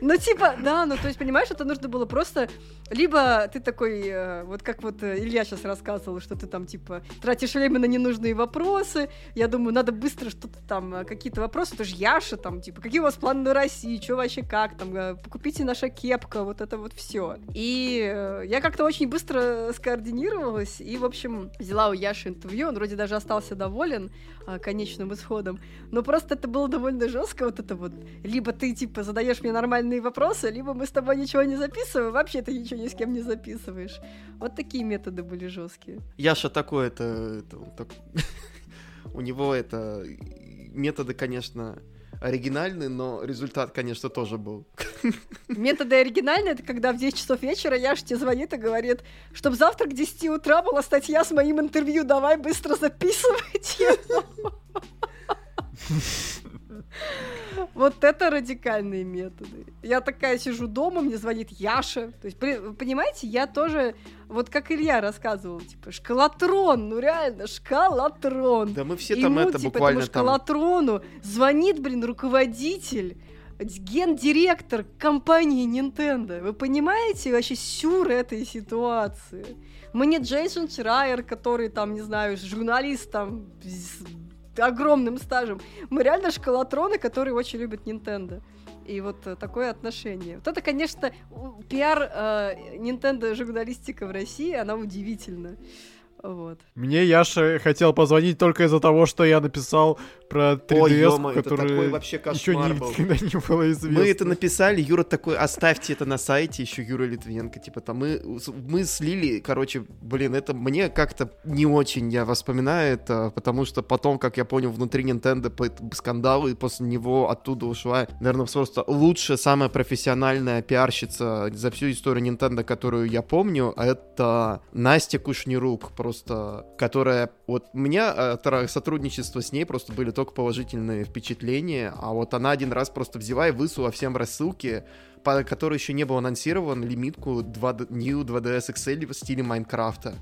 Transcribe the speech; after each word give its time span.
Ну, 0.00 0.16
типа, 0.16 0.54
да, 0.62 0.84
ну, 0.84 0.96
то 0.96 1.06
есть, 1.06 1.18
понимаешь, 1.18 1.50
это 1.50 1.64
нужно 1.64 1.88
было 1.88 2.06
просто... 2.06 2.48
Либо 2.90 3.48
ты 3.48 3.60
такой, 3.60 4.02
э, 4.06 4.44
вот 4.44 4.62
как 4.62 4.82
вот 4.82 5.02
э, 5.02 5.18
Илья 5.18 5.44
сейчас 5.44 5.64
рассказывал, 5.64 6.20
что 6.20 6.36
ты 6.36 6.46
там, 6.46 6.66
типа, 6.66 7.02
тратишь 7.22 7.54
время 7.54 7.78
на 7.78 7.86
ненужные 7.86 8.34
вопросы. 8.34 9.08
Я 9.34 9.48
думаю, 9.48 9.72
надо 9.72 9.90
быстро 9.90 10.28
что-то 10.28 10.58
там, 10.68 10.94
э, 10.94 11.04
какие-то 11.04 11.40
вопросы. 11.40 11.76
Ты 11.76 11.84
же 11.84 11.94
Яша 11.96 12.36
там, 12.36 12.60
типа, 12.60 12.82
какие 12.82 13.00
у 13.00 13.04
вас 13.04 13.14
планы 13.14 13.42
на 13.42 13.54
России, 13.54 13.98
что 14.00 14.16
вообще 14.16 14.42
как 14.42 14.76
там, 14.76 14.94
э, 14.94 15.16
купите 15.30 15.64
наша 15.64 15.88
кепка, 15.88 16.44
вот 16.44 16.60
это 16.60 16.76
вот 16.76 16.92
все. 16.92 17.38
И 17.54 18.44
я 18.46 18.60
как-то 18.60 18.84
очень 18.84 19.08
быстро 19.08 19.72
скоординировалась 19.74 20.80
и, 20.80 20.98
в 20.98 21.04
общем, 21.04 21.50
взяла 21.58 21.88
у 21.88 21.92
Яши 21.92 22.28
интервью. 22.28 22.68
Он 22.68 22.74
вроде 22.74 22.96
даже 22.96 23.16
остался 23.16 23.54
доволен 23.54 24.10
конечным 24.60 25.12
исходом. 25.14 25.58
Но 25.90 26.02
просто 26.02 26.34
это 26.34 26.48
было 26.48 26.68
довольно 26.68 27.08
жестко, 27.08 27.46
вот 27.46 27.60
это 27.60 27.74
вот. 27.76 27.92
Либо 28.22 28.52
ты, 28.52 28.74
типа, 28.74 29.02
задаешь 29.02 29.40
мне 29.40 29.52
нормальные 29.52 30.02
вопросы, 30.02 30.50
либо 30.50 30.74
мы 30.74 30.86
с 30.86 30.90
тобой 30.90 31.16
ничего 31.16 31.42
не 31.44 31.56
записываем, 31.56 32.12
вообще 32.12 32.42
ты 32.42 32.52
ничего 32.58 32.73
ни 32.76 32.88
с 32.88 32.94
кем 32.94 33.12
не 33.12 33.20
записываешь. 33.20 34.00
Вот 34.38 34.56
такие 34.56 34.84
методы 34.84 35.22
были 35.22 35.46
жесткие. 35.46 36.00
Яша 36.16 36.48
такой, 36.50 36.88
это... 36.88 37.04
это 37.44 37.58
так- 37.76 37.94
У 39.14 39.20
него 39.20 39.54
это... 39.54 40.04
Методы, 40.72 41.14
конечно, 41.14 41.78
оригинальные, 42.20 42.88
но 42.88 43.22
результат, 43.22 43.72
конечно, 43.72 44.08
тоже 44.08 44.38
был. 44.38 44.66
Методы 45.48 45.96
оригинальные, 45.96 46.54
это 46.54 46.62
когда 46.62 46.92
в 46.92 46.96
10 46.98 47.16
часов 47.16 47.42
вечера 47.42 47.76
Яша 47.76 48.04
тебе 48.04 48.18
звонит 48.18 48.52
и 48.52 48.56
говорит, 48.56 49.02
чтобы 49.32 49.56
завтра 49.56 49.86
к 49.86 49.92
10 49.92 50.30
утра 50.30 50.62
была 50.62 50.82
статья 50.82 51.24
с 51.24 51.30
моим 51.30 51.60
интервью, 51.60 52.04
давай 52.04 52.36
быстро 52.36 52.76
записывать 52.76 53.78
его. 53.78 54.52
Вот 57.74 58.02
это 58.04 58.30
радикальные 58.30 59.04
методы. 59.04 59.66
Я 59.82 60.00
такая 60.00 60.38
сижу 60.38 60.66
дома, 60.66 61.00
мне 61.00 61.16
звонит 61.16 61.50
Яша. 61.50 62.10
То 62.12 62.26
есть, 62.26 62.38
понимаете, 62.38 63.26
я 63.26 63.46
тоже, 63.46 63.94
вот 64.28 64.50
как 64.50 64.70
Илья 64.70 65.00
рассказывал, 65.00 65.60
типа, 65.60 65.92
шкалатрон, 65.92 66.88
ну 66.88 66.98
реально, 66.98 67.46
шкалатрон. 67.46 68.74
Да 68.74 68.84
мы 68.84 68.96
все 68.96 69.14
там 69.14 69.24
ему, 69.24 69.40
это 69.40 69.58
типа, 69.58 69.70
буквально 69.70 70.00
этому 70.00 70.12
там... 70.12 70.22
шкалатрону 70.22 71.02
звонит, 71.22 71.80
блин, 71.80 72.04
руководитель, 72.04 73.16
гендиректор 73.58 74.84
компании 74.98 75.66
Nintendo. 75.66 76.42
Вы 76.42 76.52
понимаете 76.52 77.32
вообще 77.32 77.54
сюр 77.54 78.08
этой 78.08 78.44
ситуации? 78.44 79.56
Мы 79.92 80.06
не 80.06 80.18
Джейсон 80.18 80.68
Шрайер, 80.68 81.22
который 81.22 81.68
там, 81.68 81.94
не 81.94 82.00
знаю, 82.00 82.36
журналист 82.36 83.12
там 83.12 83.46
огромным 84.58 85.18
стажем. 85.18 85.60
Мы 85.90 86.02
реально 86.02 86.30
шкалатроны, 86.30 86.98
которые 86.98 87.34
очень 87.34 87.58
любят 87.58 87.86
Nintendo. 87.86 88.42
И 88.86 89.00
вот 89.00 89.26
э, 89.26 89.36
такое 89.36 89.70
отношение. 89.70 90.36
Вот 90.36 90.48
это, 90.48 90.60
конечно, 90.60 91.10
пиар 91.68 92.02
э, 92.02 92.76
Nintendo 92.76 93.34
журналистика 93.34 94.06
в 94.06 94.10
России, 94.10 94.52
она 94.52 94.74
удивительна. 94.74 95.56
Вот. 96.24 96.58
Мне 96.74 97.04
Яша 97.04 97.58
хотел 97.62 97.92
позвонить 97.92 98.38
только 98.38 98.64
из-за 98.64 98.80
того, 98.80 99.04
что 99.04 99.24
я 99.24 99.40
написал 99.40 99.98
про 100.30 100.54
3DS, 100.54 100.80
Ой, 100.80 100.92
ё-моё, 100.92 101.38
это 101.38 101.50
который 101.50 101.68
такой 101.68 101.88
вообще 101.90 102.16
еще 102.16 102.52
кошмар 102.54 102.74
был. 102.74 102.90
никогда 102.90 103.14
не 103.14 103.46
было 103.46 103.70
известно. 103.72 104.00
Мы 104.00 104.08
это 104.08 104.24
написали, 104.24 104.80
Юра 104.80 105.02
такой, 105.02 105.36
оставьте 105.36 105.92
это 105.92 106.06
на 106.06 106.16
сайте, 106.16 106.62
еще 106.62 106.82
Юра 106.82 107.04
Литвенко, 107.04 107.58
типа 107.60 107.82
там 107.82 107.98
мы, 107.98 108.22
мы 108.68 108.84
слили, 108.84 109.38
короче, 109.40 109.84
блин, 110.00 110.34
это 110.34 110.54
мне 110.54 110.88
как-то 110.88 111.30
не 111.44 111.66
очень 111.66 112.08
я 112.08 112.24
воспоминаю 112.24 112.94
это, 112.94 113.30
потому 113.34 113.66
что 113.66 113.82
потом, 113.82 114.18
как 114.18 114.38
я 114.38 114.46
понял, 114.46 114.70
внутри 114.70 115.04
Nintendo 115.04 115.52
скандал, 115.94 116.48
и 116.48 116.54
после 116.54 116.86
него 116.86 117.28
оттуда 117.30 117.66
ушла, 117.66 118.08
наверное, 118.20 118.46
просто 118.46 118.82
лучшая, 118.86 119.36
самая 119.36 119.68
профессиональная 119.68 120.62
пиарщица 120.62 121.50
за 121.52 121.70
всю 121.70 121.90
историю 121.90 122.24
Nintendo, 122.24 122.64
которую 122.64 123.10
я 123.10 123.20
помню, 123.20 123.74
это 123.76 124.62
Настя 124.72 125.18
Кушнирук, 125.18 125.92
просто, 125.92 126.13
которая, 126.78 127.30
вот 127.46 127.66
у 127.72 127.78
меня 127.78 128.14
э, 128.16 128.36
тра- 128.42 128.68
сотрудничество 128.68 129.40
с 129.42 129.52
ней 129.52 129.64
просто 129.66 129.92
были 129.92 130.10
только 130.10 130.32
положительные 130.32 131.04
впечатления, 131.04 131.92
а 132.00 132.12
вот 132.12 132.34
она 132.34 132.50
один 132.52 132.72
раз 132.72 132.90
просто 132.90 133.18
взяла 133.18 133.48
и 133.48 133.52
высунула 133.52 133.90
всем 133.90 134.12
в 134.12 134.16
рассылке, 134.16 134.84
по 135.22 135.42
которой 135.42 135.74
еще 135.74 135.92
не 135.92 136.04
был 136.04 136.16
анонсирован, 136.18 136.84
лимитку 136.84 137.42
2, 137.42 137.76
New 137.90 138.22
2DS 138.22 138.72
XL 138.74 139.06
в 139.06 139.14
стиле 139.14 139.42
Майнкрафта. 139.42 140.14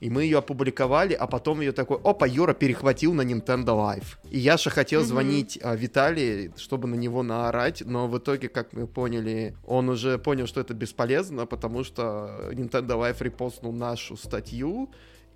И 0.00 0.10
мы 0.10 0.22
ее 0.22 0.38
опубликовали, 0.38 1.12
а 1.12 1.26
потом 1.26 1.60
ее 1.60 1.72
такой, 1.72 1.98
опа, 2.04 2.24
Юра 2.24 2.54
перехватил 2.54 3.14
на 3.14 3.22
Nintendo 3.22 3.74
Live. 3.74 4.04
И 4.30 4.38
Яша 4.38 4.70
хотел 4.70 5.00
Мгм. 5.00 5.08
звонить 5.08 5.58
а, 5.60 5.74
Виталии, 5.74 6.52
чтобы 6.56 6.86
на 6.86 6.94
него 6.94 7.24
наорать, 7.24 7.82
но 7.84 8.06
в 8.06 8.16
итоге, 8.16 8.48
как 8.48 8.72
мы 8.72 8.86
поняли, 8.86 9.56
он 9.66 9.88
уже 9.88 10.16
понял, 10.18 10.46
что 10.46 10.60
это 10.60 10.72
бесполезно, 10.72 11.46
потому 11.46 11.82
что 11.82 12.30
Nintendo 12.52 12.90
Live 12.90 13.16
репостнул 13.24 13.72
нашу 13.72 14.16
статью, 14.16 14.88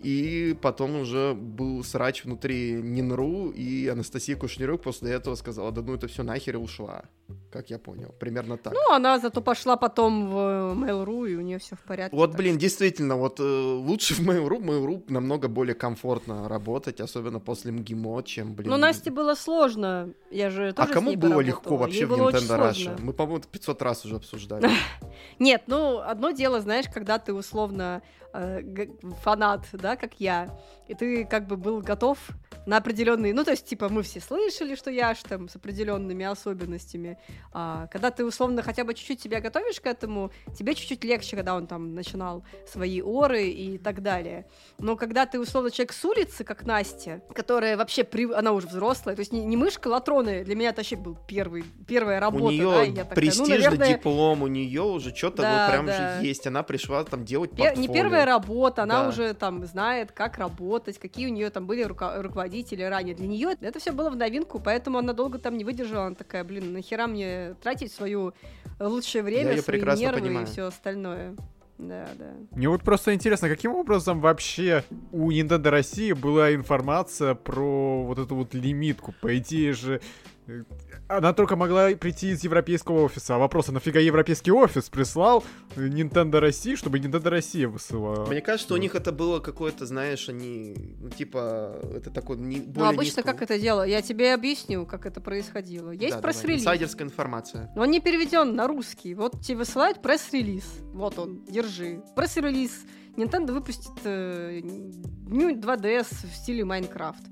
и 0.02 0.54
потом 0.60 0.96
уже 0.96 1.34
был 1.34 1.82
срач 1.84 2.24
внутри 2.24 2.72
Нинру, 2.82 3.50
и 3.50 3.88
Анастасия 3.88 4.36
Кушнирюк 4.36 4.82
после 4.82 5.12
этого 5.12 5.34
сказала, 5.36 5.72
да 5.72 5.82
ну 5.82 5.94
это 5.94 6.08
все 6.08 6.22
нахер 6.22 6.54
и 6.54 6.58
ушла. 6.58 7.04
Как 7.50 7.70
я 7.70 7.78
понял, 7.78 8.14
примерно 8.18 8.56
так. 8.58 8.72
Ну, 8.74 8.92
она 8.94 9.18
зато 9.18 9.40
пошла 9.40 9.76
потом 9.76 10.30
в 10.30 10.36
э, 10.36 10.74
Mail.ru, 10.74 11.30
и 11.30 11.34
у 11.36 11.40
нее 11.40 11.58
все 11.58 11.76
в 11.76 11.80
порядке. 11.80 12.16
Вот, 12.16 12.34
блин, 12.34 12.54
что- 12.54 12.60
действительно, 12.60 13.16
вот 13.16 13.40
э, 13.40 13.42
лучше 13.42 14.14
в 14.14 14.20
Mail.ru, 14.20 14.58
Mail.ru 14.60 15.04
намного 15.08 15.48
более 15.48 15.74
комфортно 15.74 16.48
работать, 16.48 17.00
особенно 17.00 17.40
после 17.40 17.72
МГИМО, 17.72 18.22
чем, 18.24 18.54
блин... 18.54 18.70
Ну, 18.70 18.76
Насте 18.76 19.10
было 19.10 19.34
сложно. 19.34 20.12
Я 20.30 20.50
же 20.50 20.68
А 20.68 20.72
тоже 20.72 20.90
с 20.90 20.92
кому 20.94 21.10
было 21.12 21.20
поработала. 21.20 21.40
легко 21.42 21.76
вообще 21.76 21.98
Ей 22.00 22.04
в 22.06 22.12
Nintendo 22.12 22.70
Russia? 22.70 23.00
Мы, 23.00 23.12
по-моему, 23.12 23.38
это 23.38 23.48
500 23.48 23.82
раз 23.82 24.04
уже 24.04 24.16
обсуждали. 24.16 24.68
Нет, 25.38 25.62
ну, 25.66 26.00
одно 26.00 26.30
дело, 26.30 26.60
знаешь, 26.60 26.86
когда 26.92 27.18
ты 27.18 27.32
условно 27.32 28.02
э, 28.32 28.86
фанат, 29.22 29.66
да, 29.72 29.96
как 29.96 30.14
я, 30.18 30.56
и 30.88 30.94
ты 30.94 31.24
как 31.24 31.46
бы 31.46 31.56
был 31.56 31.80
готов 31.80 32.18
на 32.66 32.76
определенные, 32.76 33.34
ну, 33.34 33.44
то 33.44 33.50
есть, 33.50 33.66
типа, 33.66 33.88
мы 33.88 34.02
все 34.02 34.20
слышали, 34.20 34.74
что 34.74 34.90
я 34.90 35.14
ж 35.14 35.18
там 35.28 35.48
с 35.48 35.56
определенными 35.56 36.24
особенностями. 36.24 37.18
А, 37.52 37.86
когда 37.88 38.10
ты 38.10 38.24
условно 38.24 38.62
хотя 38.62 38.84
бы 38.84 38.94
чуть-чуть 38.94 39.20
себя 39.20 39.40
готовишь 39.40 39.80
к 39.80 39.86
этому, 39.86 40.30
тебе 40.56 40.74
чуть-чуть 40.74 41.02
легче, 41.04 41.36
когда 41.36 41.56
он 41.56 41.66
там 41.66 41.94
начинал 41.94 42.44
свои 42.66 43.00
оры 43.02 43.48
и 43.48 43.78
так 43.78 44.02
далее. 44.02 44.46
Но 44.78 44.96
когда 44.96 45.26
ты 45.26 45.40
условно 45.40 45.70
человек 45.70 45.92
с 45.92 46.04
улицы, 46.04 46.44
как 46.44 46.64
Настя, 46.64 47.22
которая 47.34 47.76
вообще, 47.76 48.04
при... 48.04 48.32
она 48.32 48.52
уже 48.52 48.68
взрослая, 48.68 49.16
то 49.16 49.20
есть 49.20 49.32
не, 49.32 49.44
не 49.44 49.56
мышка 49.56 49.88
Латроны, 49.88 50.44
для 50.44 50.54
меня 50.54 50.70
это 50.70 50.80
вообще 50.80 50.96
был 50.96 51.16
первый, 51.26 51.64
первая 51.86 52.20
работа, 52.20 52.44
у 52.44 52.50
нее 52.50 52.64
да, 52.64 52.82
я 52.82 52.92
такая, 52.92 53.08
ну, 53.08 53.14
престижный 53.14 53.58
наверное, 53.58 53.88
диплом, 53.88 54.42
у 54.42 54.46
нее 54.46 54.82
уже 54.82 55.14
что-то 55.14 55.42
Да, 55.42 55.66
вот 55.66 55.72
прям 55.72 55.86
да. 55.86 56.20
же 56.20 56.26
есть. 56.26 56.46
Она 56.46 56.62
пришла 56.62 57.04
там 57.04 57.24
делать 57.24 57.50
портфолио. 57.50 57.80
не 57.80 57.88
первая 57.88 58.21
работа, 58.24 58.82
она 58.84 59.02
Да. 59.02 59.08
уже 59.08 59.34
там 59.34 59.64
знает, 59.66 60.12
как 60.12 60.38
работать, 60.38 60.98
какие 60.98 61.26
у 61.26 61.30
нее 61.30 61.50
там 61.50 61.66
были 61.66 61.82
рука- 61.82 62.20
руководители 62.22 62.82
ранее. 62.82 63.14
Для 63.14 63.26
нее 63.26 63.56
это 63.60 63.78
все 63.78 63.92
было 63.92 64.10
в 64.10 64.16
новинку, 64.16 64.60
поэтому 64.60 64.98
она 64.98 65.12
долго 65.12 65.38
там 65.38 65.56
не 65.56 65.64
выдержала. 65.64 66.06
Она 66.06 66.14
такая, 66.16 66.44
блин, 66.44 66.72
нахера 66.72 67.06
мне 67.06 67.54
тратить 67.62 67.92
свое 67.92 68.32
лучшее 68.80 69.22
время, 69.22 69.52
её 69.52 69.62
свои 69.62 69.80
нервы 69.80 70.20
понимаю. 70.20 70.46
и 70.46 70.50
все 70.50 70.66
остальное. 70.66 71.34
Да, 71.78 72.06
да. 72.16 72.30
Мне 72.52 72.68
вот 72.68 72.82
просто 72.82 73.12
интересно, 73.12 73.48
каким 73.48 73.74
образом 73.74 74.20
вообще 74.20 74.84
у 75.10 75.32
Nintendo 75.32 75.68
России 75.70 76.12
была 76.12 76.54
информация 76.54 77.34
про 77.34 78.04
вот 78.04 78.18
эту 78.18 78.36
вот 78.36 78.54
лимитку? 78.54 79.12
По 79.20 79.36
идее 79.38 79.72
же, 79.72 80.00
э, 80.46 80.62
она 81.08 81.32
только 81.32 81.56
могла 81.56 81.90
прийти 81.90 82.30
из 82.30 82.42
европейского 82.44 83.02
офиса. 83.02 83.34
А 83.34 83.38
вопрос, 83.38 83.68
а 83.68 83.72
нафига 83.72 84.00
европейский 84.00 84.50
офис 84.50 84.88
прислал 84.88 85.44
Nintendo 85.76 86.38
России, 86.38 86.74
чтобы 86.74 86.98
Nintendo 86.98 87.28
Россия 87.28 87.68
высылала? 87.68 88.26
Мне 88.26 88.40
кажется, 88.40 88.72
у 88.74 88.76
них 88.78 88.94
это 88.94 89.12
было 89.12 89.40
какое-то, 89.40 89.84
знаешь, 89.86 90.28
они, 90.28 90.96
ну, 91.00 91.10
типа, 91.10 91.78
это 91.94 92.10
такой 92.10 92.36
не, 92.38 92.58
Ну, 92.60 92.64
более 92.72 92.90
обычно 92.90 93.20
низкого- 93.20 93.32
как 93.32 93.42
это 93.42 93.58
дело? 93.58 93.82
Я 93.82 94.00
тебе 94.02 94.32
объясню, 94.34 94.86
как 94.86 95.04
это 95.06 95.20
происходило. 95.20 95.90
Есть 95.90 96.16
Да, 96.16 96.22
пресс-релиз. 96.22 96.62
Инсайдерская 96.62 97.06
информация. 97.06 97.70
Но 97.76 97.82
он 97.82 97.90
не 97.90 98.00
переведен 98.00 98.54
на 98.56 98.66
русский. 98.66 99.14
Вот 99.14 99.40
тебе 99.42 99.58
высылают 99.58 100.00
пресс-релиз. 100.02 100.64
Вот 100.94 101.18
он, 101.18 101.44
держи. 101.44 102.02
Пресс-релиз. 102.16 102.70
Nintendo 103.16 103.52
выпустит 103.52 103.92
э, 104.04 104.60
New 104.62 105.54
2DS 105.60 106.06
в 106.26 106.34
стиле 106.34 106.64
Minecraft. 106.64 107.22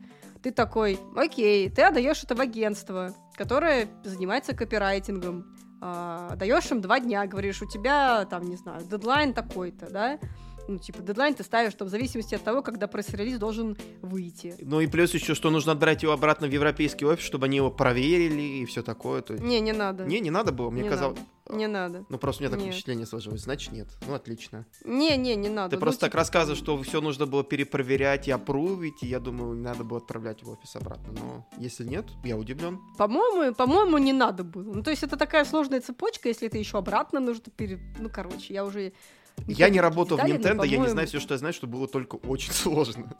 Ты 0.42 0.52
такой, 0.52 0.98
окей, 1.16 1.68
ты 1.68 1.82
отдаешь 1.82 2.22
это 2.24 2.34
в 2.34 2.40
агентство, 2.40 3.14
которое 3.34 3.88
занимается 4.04 4.54
копирайтингом. 4.54 5.54
А, 5.82 6.34
даешь 6.36 6.70
им 6.70 6.80
два 6.80 7.00
дня, 7.00 7.26
говоришь, 7.26 7.62
у 7.62 7.66
тебя 7.66 8.24
там, 8.26 8.44
не 8.44 8.56
знаю, 8.56 8.82
дедлайн 8.82 9.32
такой-то, 9.32 9.90
да? 9.90 10.18
Ну, 10.68 10.78
типа, 10.78 11.02
дедлайн 11.02 11.34
ты 11.34 11.42
ставишь 11.42 11.74
там 11.74 11.88
в 11.88 11.90
зависимости 11.90 12.34
от 12.34 12.42
того, 12.42 12.62
когда 12.62 12.86
пресс-релиз 12.86 13.38
должен 13.38 13.76
выйти. 14.02 14.54
Ну 14.60 14.80
и 14.80 14.86
плюс 14.86 15.14
еще, 15.14 15.34
что 15.34 15.50
нужно 15.50 15.72
отправить 15.72 16.02
его 16.02 16.12
обратно 16.12 16.46
в 16.46 16.50
европейский 16.50 17.04
офис, 17.04 17.24
чтобы 17.24 17.46
они 17.46 17.56
его 17.56 17.70
проверили 17.70 18.42
и 18.42 18.64
все 18.66 18.82
такое. 18.82 19.22
То 19.22 19.34
есть... 19.34 19.44
Не, 19.44 19.60
не 19.60 19.72
надо. 19.72 20.04
Не, 20.04 20.20
не 20.20 20.30
надо 20.30 20.52
было, 20.52 20.70
мне 20.70 20.82
Не 20.82 20.88
казалось. 20.88 21.18
Не 21.52 21.66
надо. 21.66 22.04
Ну 22.08 22.18
просто 22.18 22.42
у 22.42 22.46
меня 22.46 22.50
такое 22.50 22.66
Нет. 22.66 22.74
впечатление 22.74 23.06
сложилось. 23.06 23.42
Значит, 23.42 23.72
нет. 23.72 23.88
Ну, 24.06 24.14
отлично. 24.14 24.66
Не, 24.84 25.16
не, 25.16 25.34
не 25.34 25.48
надо. 25.48 25.70
Ты 25.70 25.76
Ну, 25.76 25.80
просто 25.80 26.02
так 26.02 26.10
типа, 26.10 26.18
рассказываешь, 26.18 26.58
что 26.58 26.80
все 26.82 27.00
нужно 27.00 27.26
было 27.26 27.42
перепроверять 27.42 28.28
и 28.28 28.30
опрувить, 28.30 29.02
и 29.02 29.08
я 29.08 29.18
думаю, 29.18 29.56
надо 29.56 29.82
было 29.82 29.98
отправлять 29.98 30.42
в 30.44 30.50
офис 30.50 30.76
обратно. 30.76 31.12
Но 31.12 31.48
если 31.58 31.84
нет, 31.84 32.06
я 32.24 32.36
удивлен. 32.36 32.78
По-моему, 32.96 33.54
по-моему, 33.54 33.98
не 33.98 34.12
надо 34.12 34.44
было. 34.44 34.74
Ну, 34.74 34.82
то 34.82 34.90
есть 34.90 35.02
это 35.02 35.16
такая 35.16 35.44
сложная 35.44 35.80
цепочка, 35.80 36.28
если 36.28 36.46
это 36.46 36.56
еще 36.56 36.78
обратно 36.78 37.18
нужно 37.18 37.44
пере... 37.56 37.80
Ну, 37.98 38.08
короче, 38.08 38.54
я 38.54 38.64
уже... 38.64 38.92
Я 39.46 39.68
не 39.68 39.80
работал 39.80 40.16
в 40.16 40.22
но, 40.22 40.28
Nintendo, 40.28 40.66
я 40.66 40.78
не 40.78 40.88
знаю 40.88 41.08
все, 41.08 41.20
что 41.20 41.34
я 41.34 41.38
знаю, 41.38 41.52
что 41.52 41.66
было 41.66 41.88
только 41.88 42.16
очень 42.26 42.52
сложно. 42.52 43.12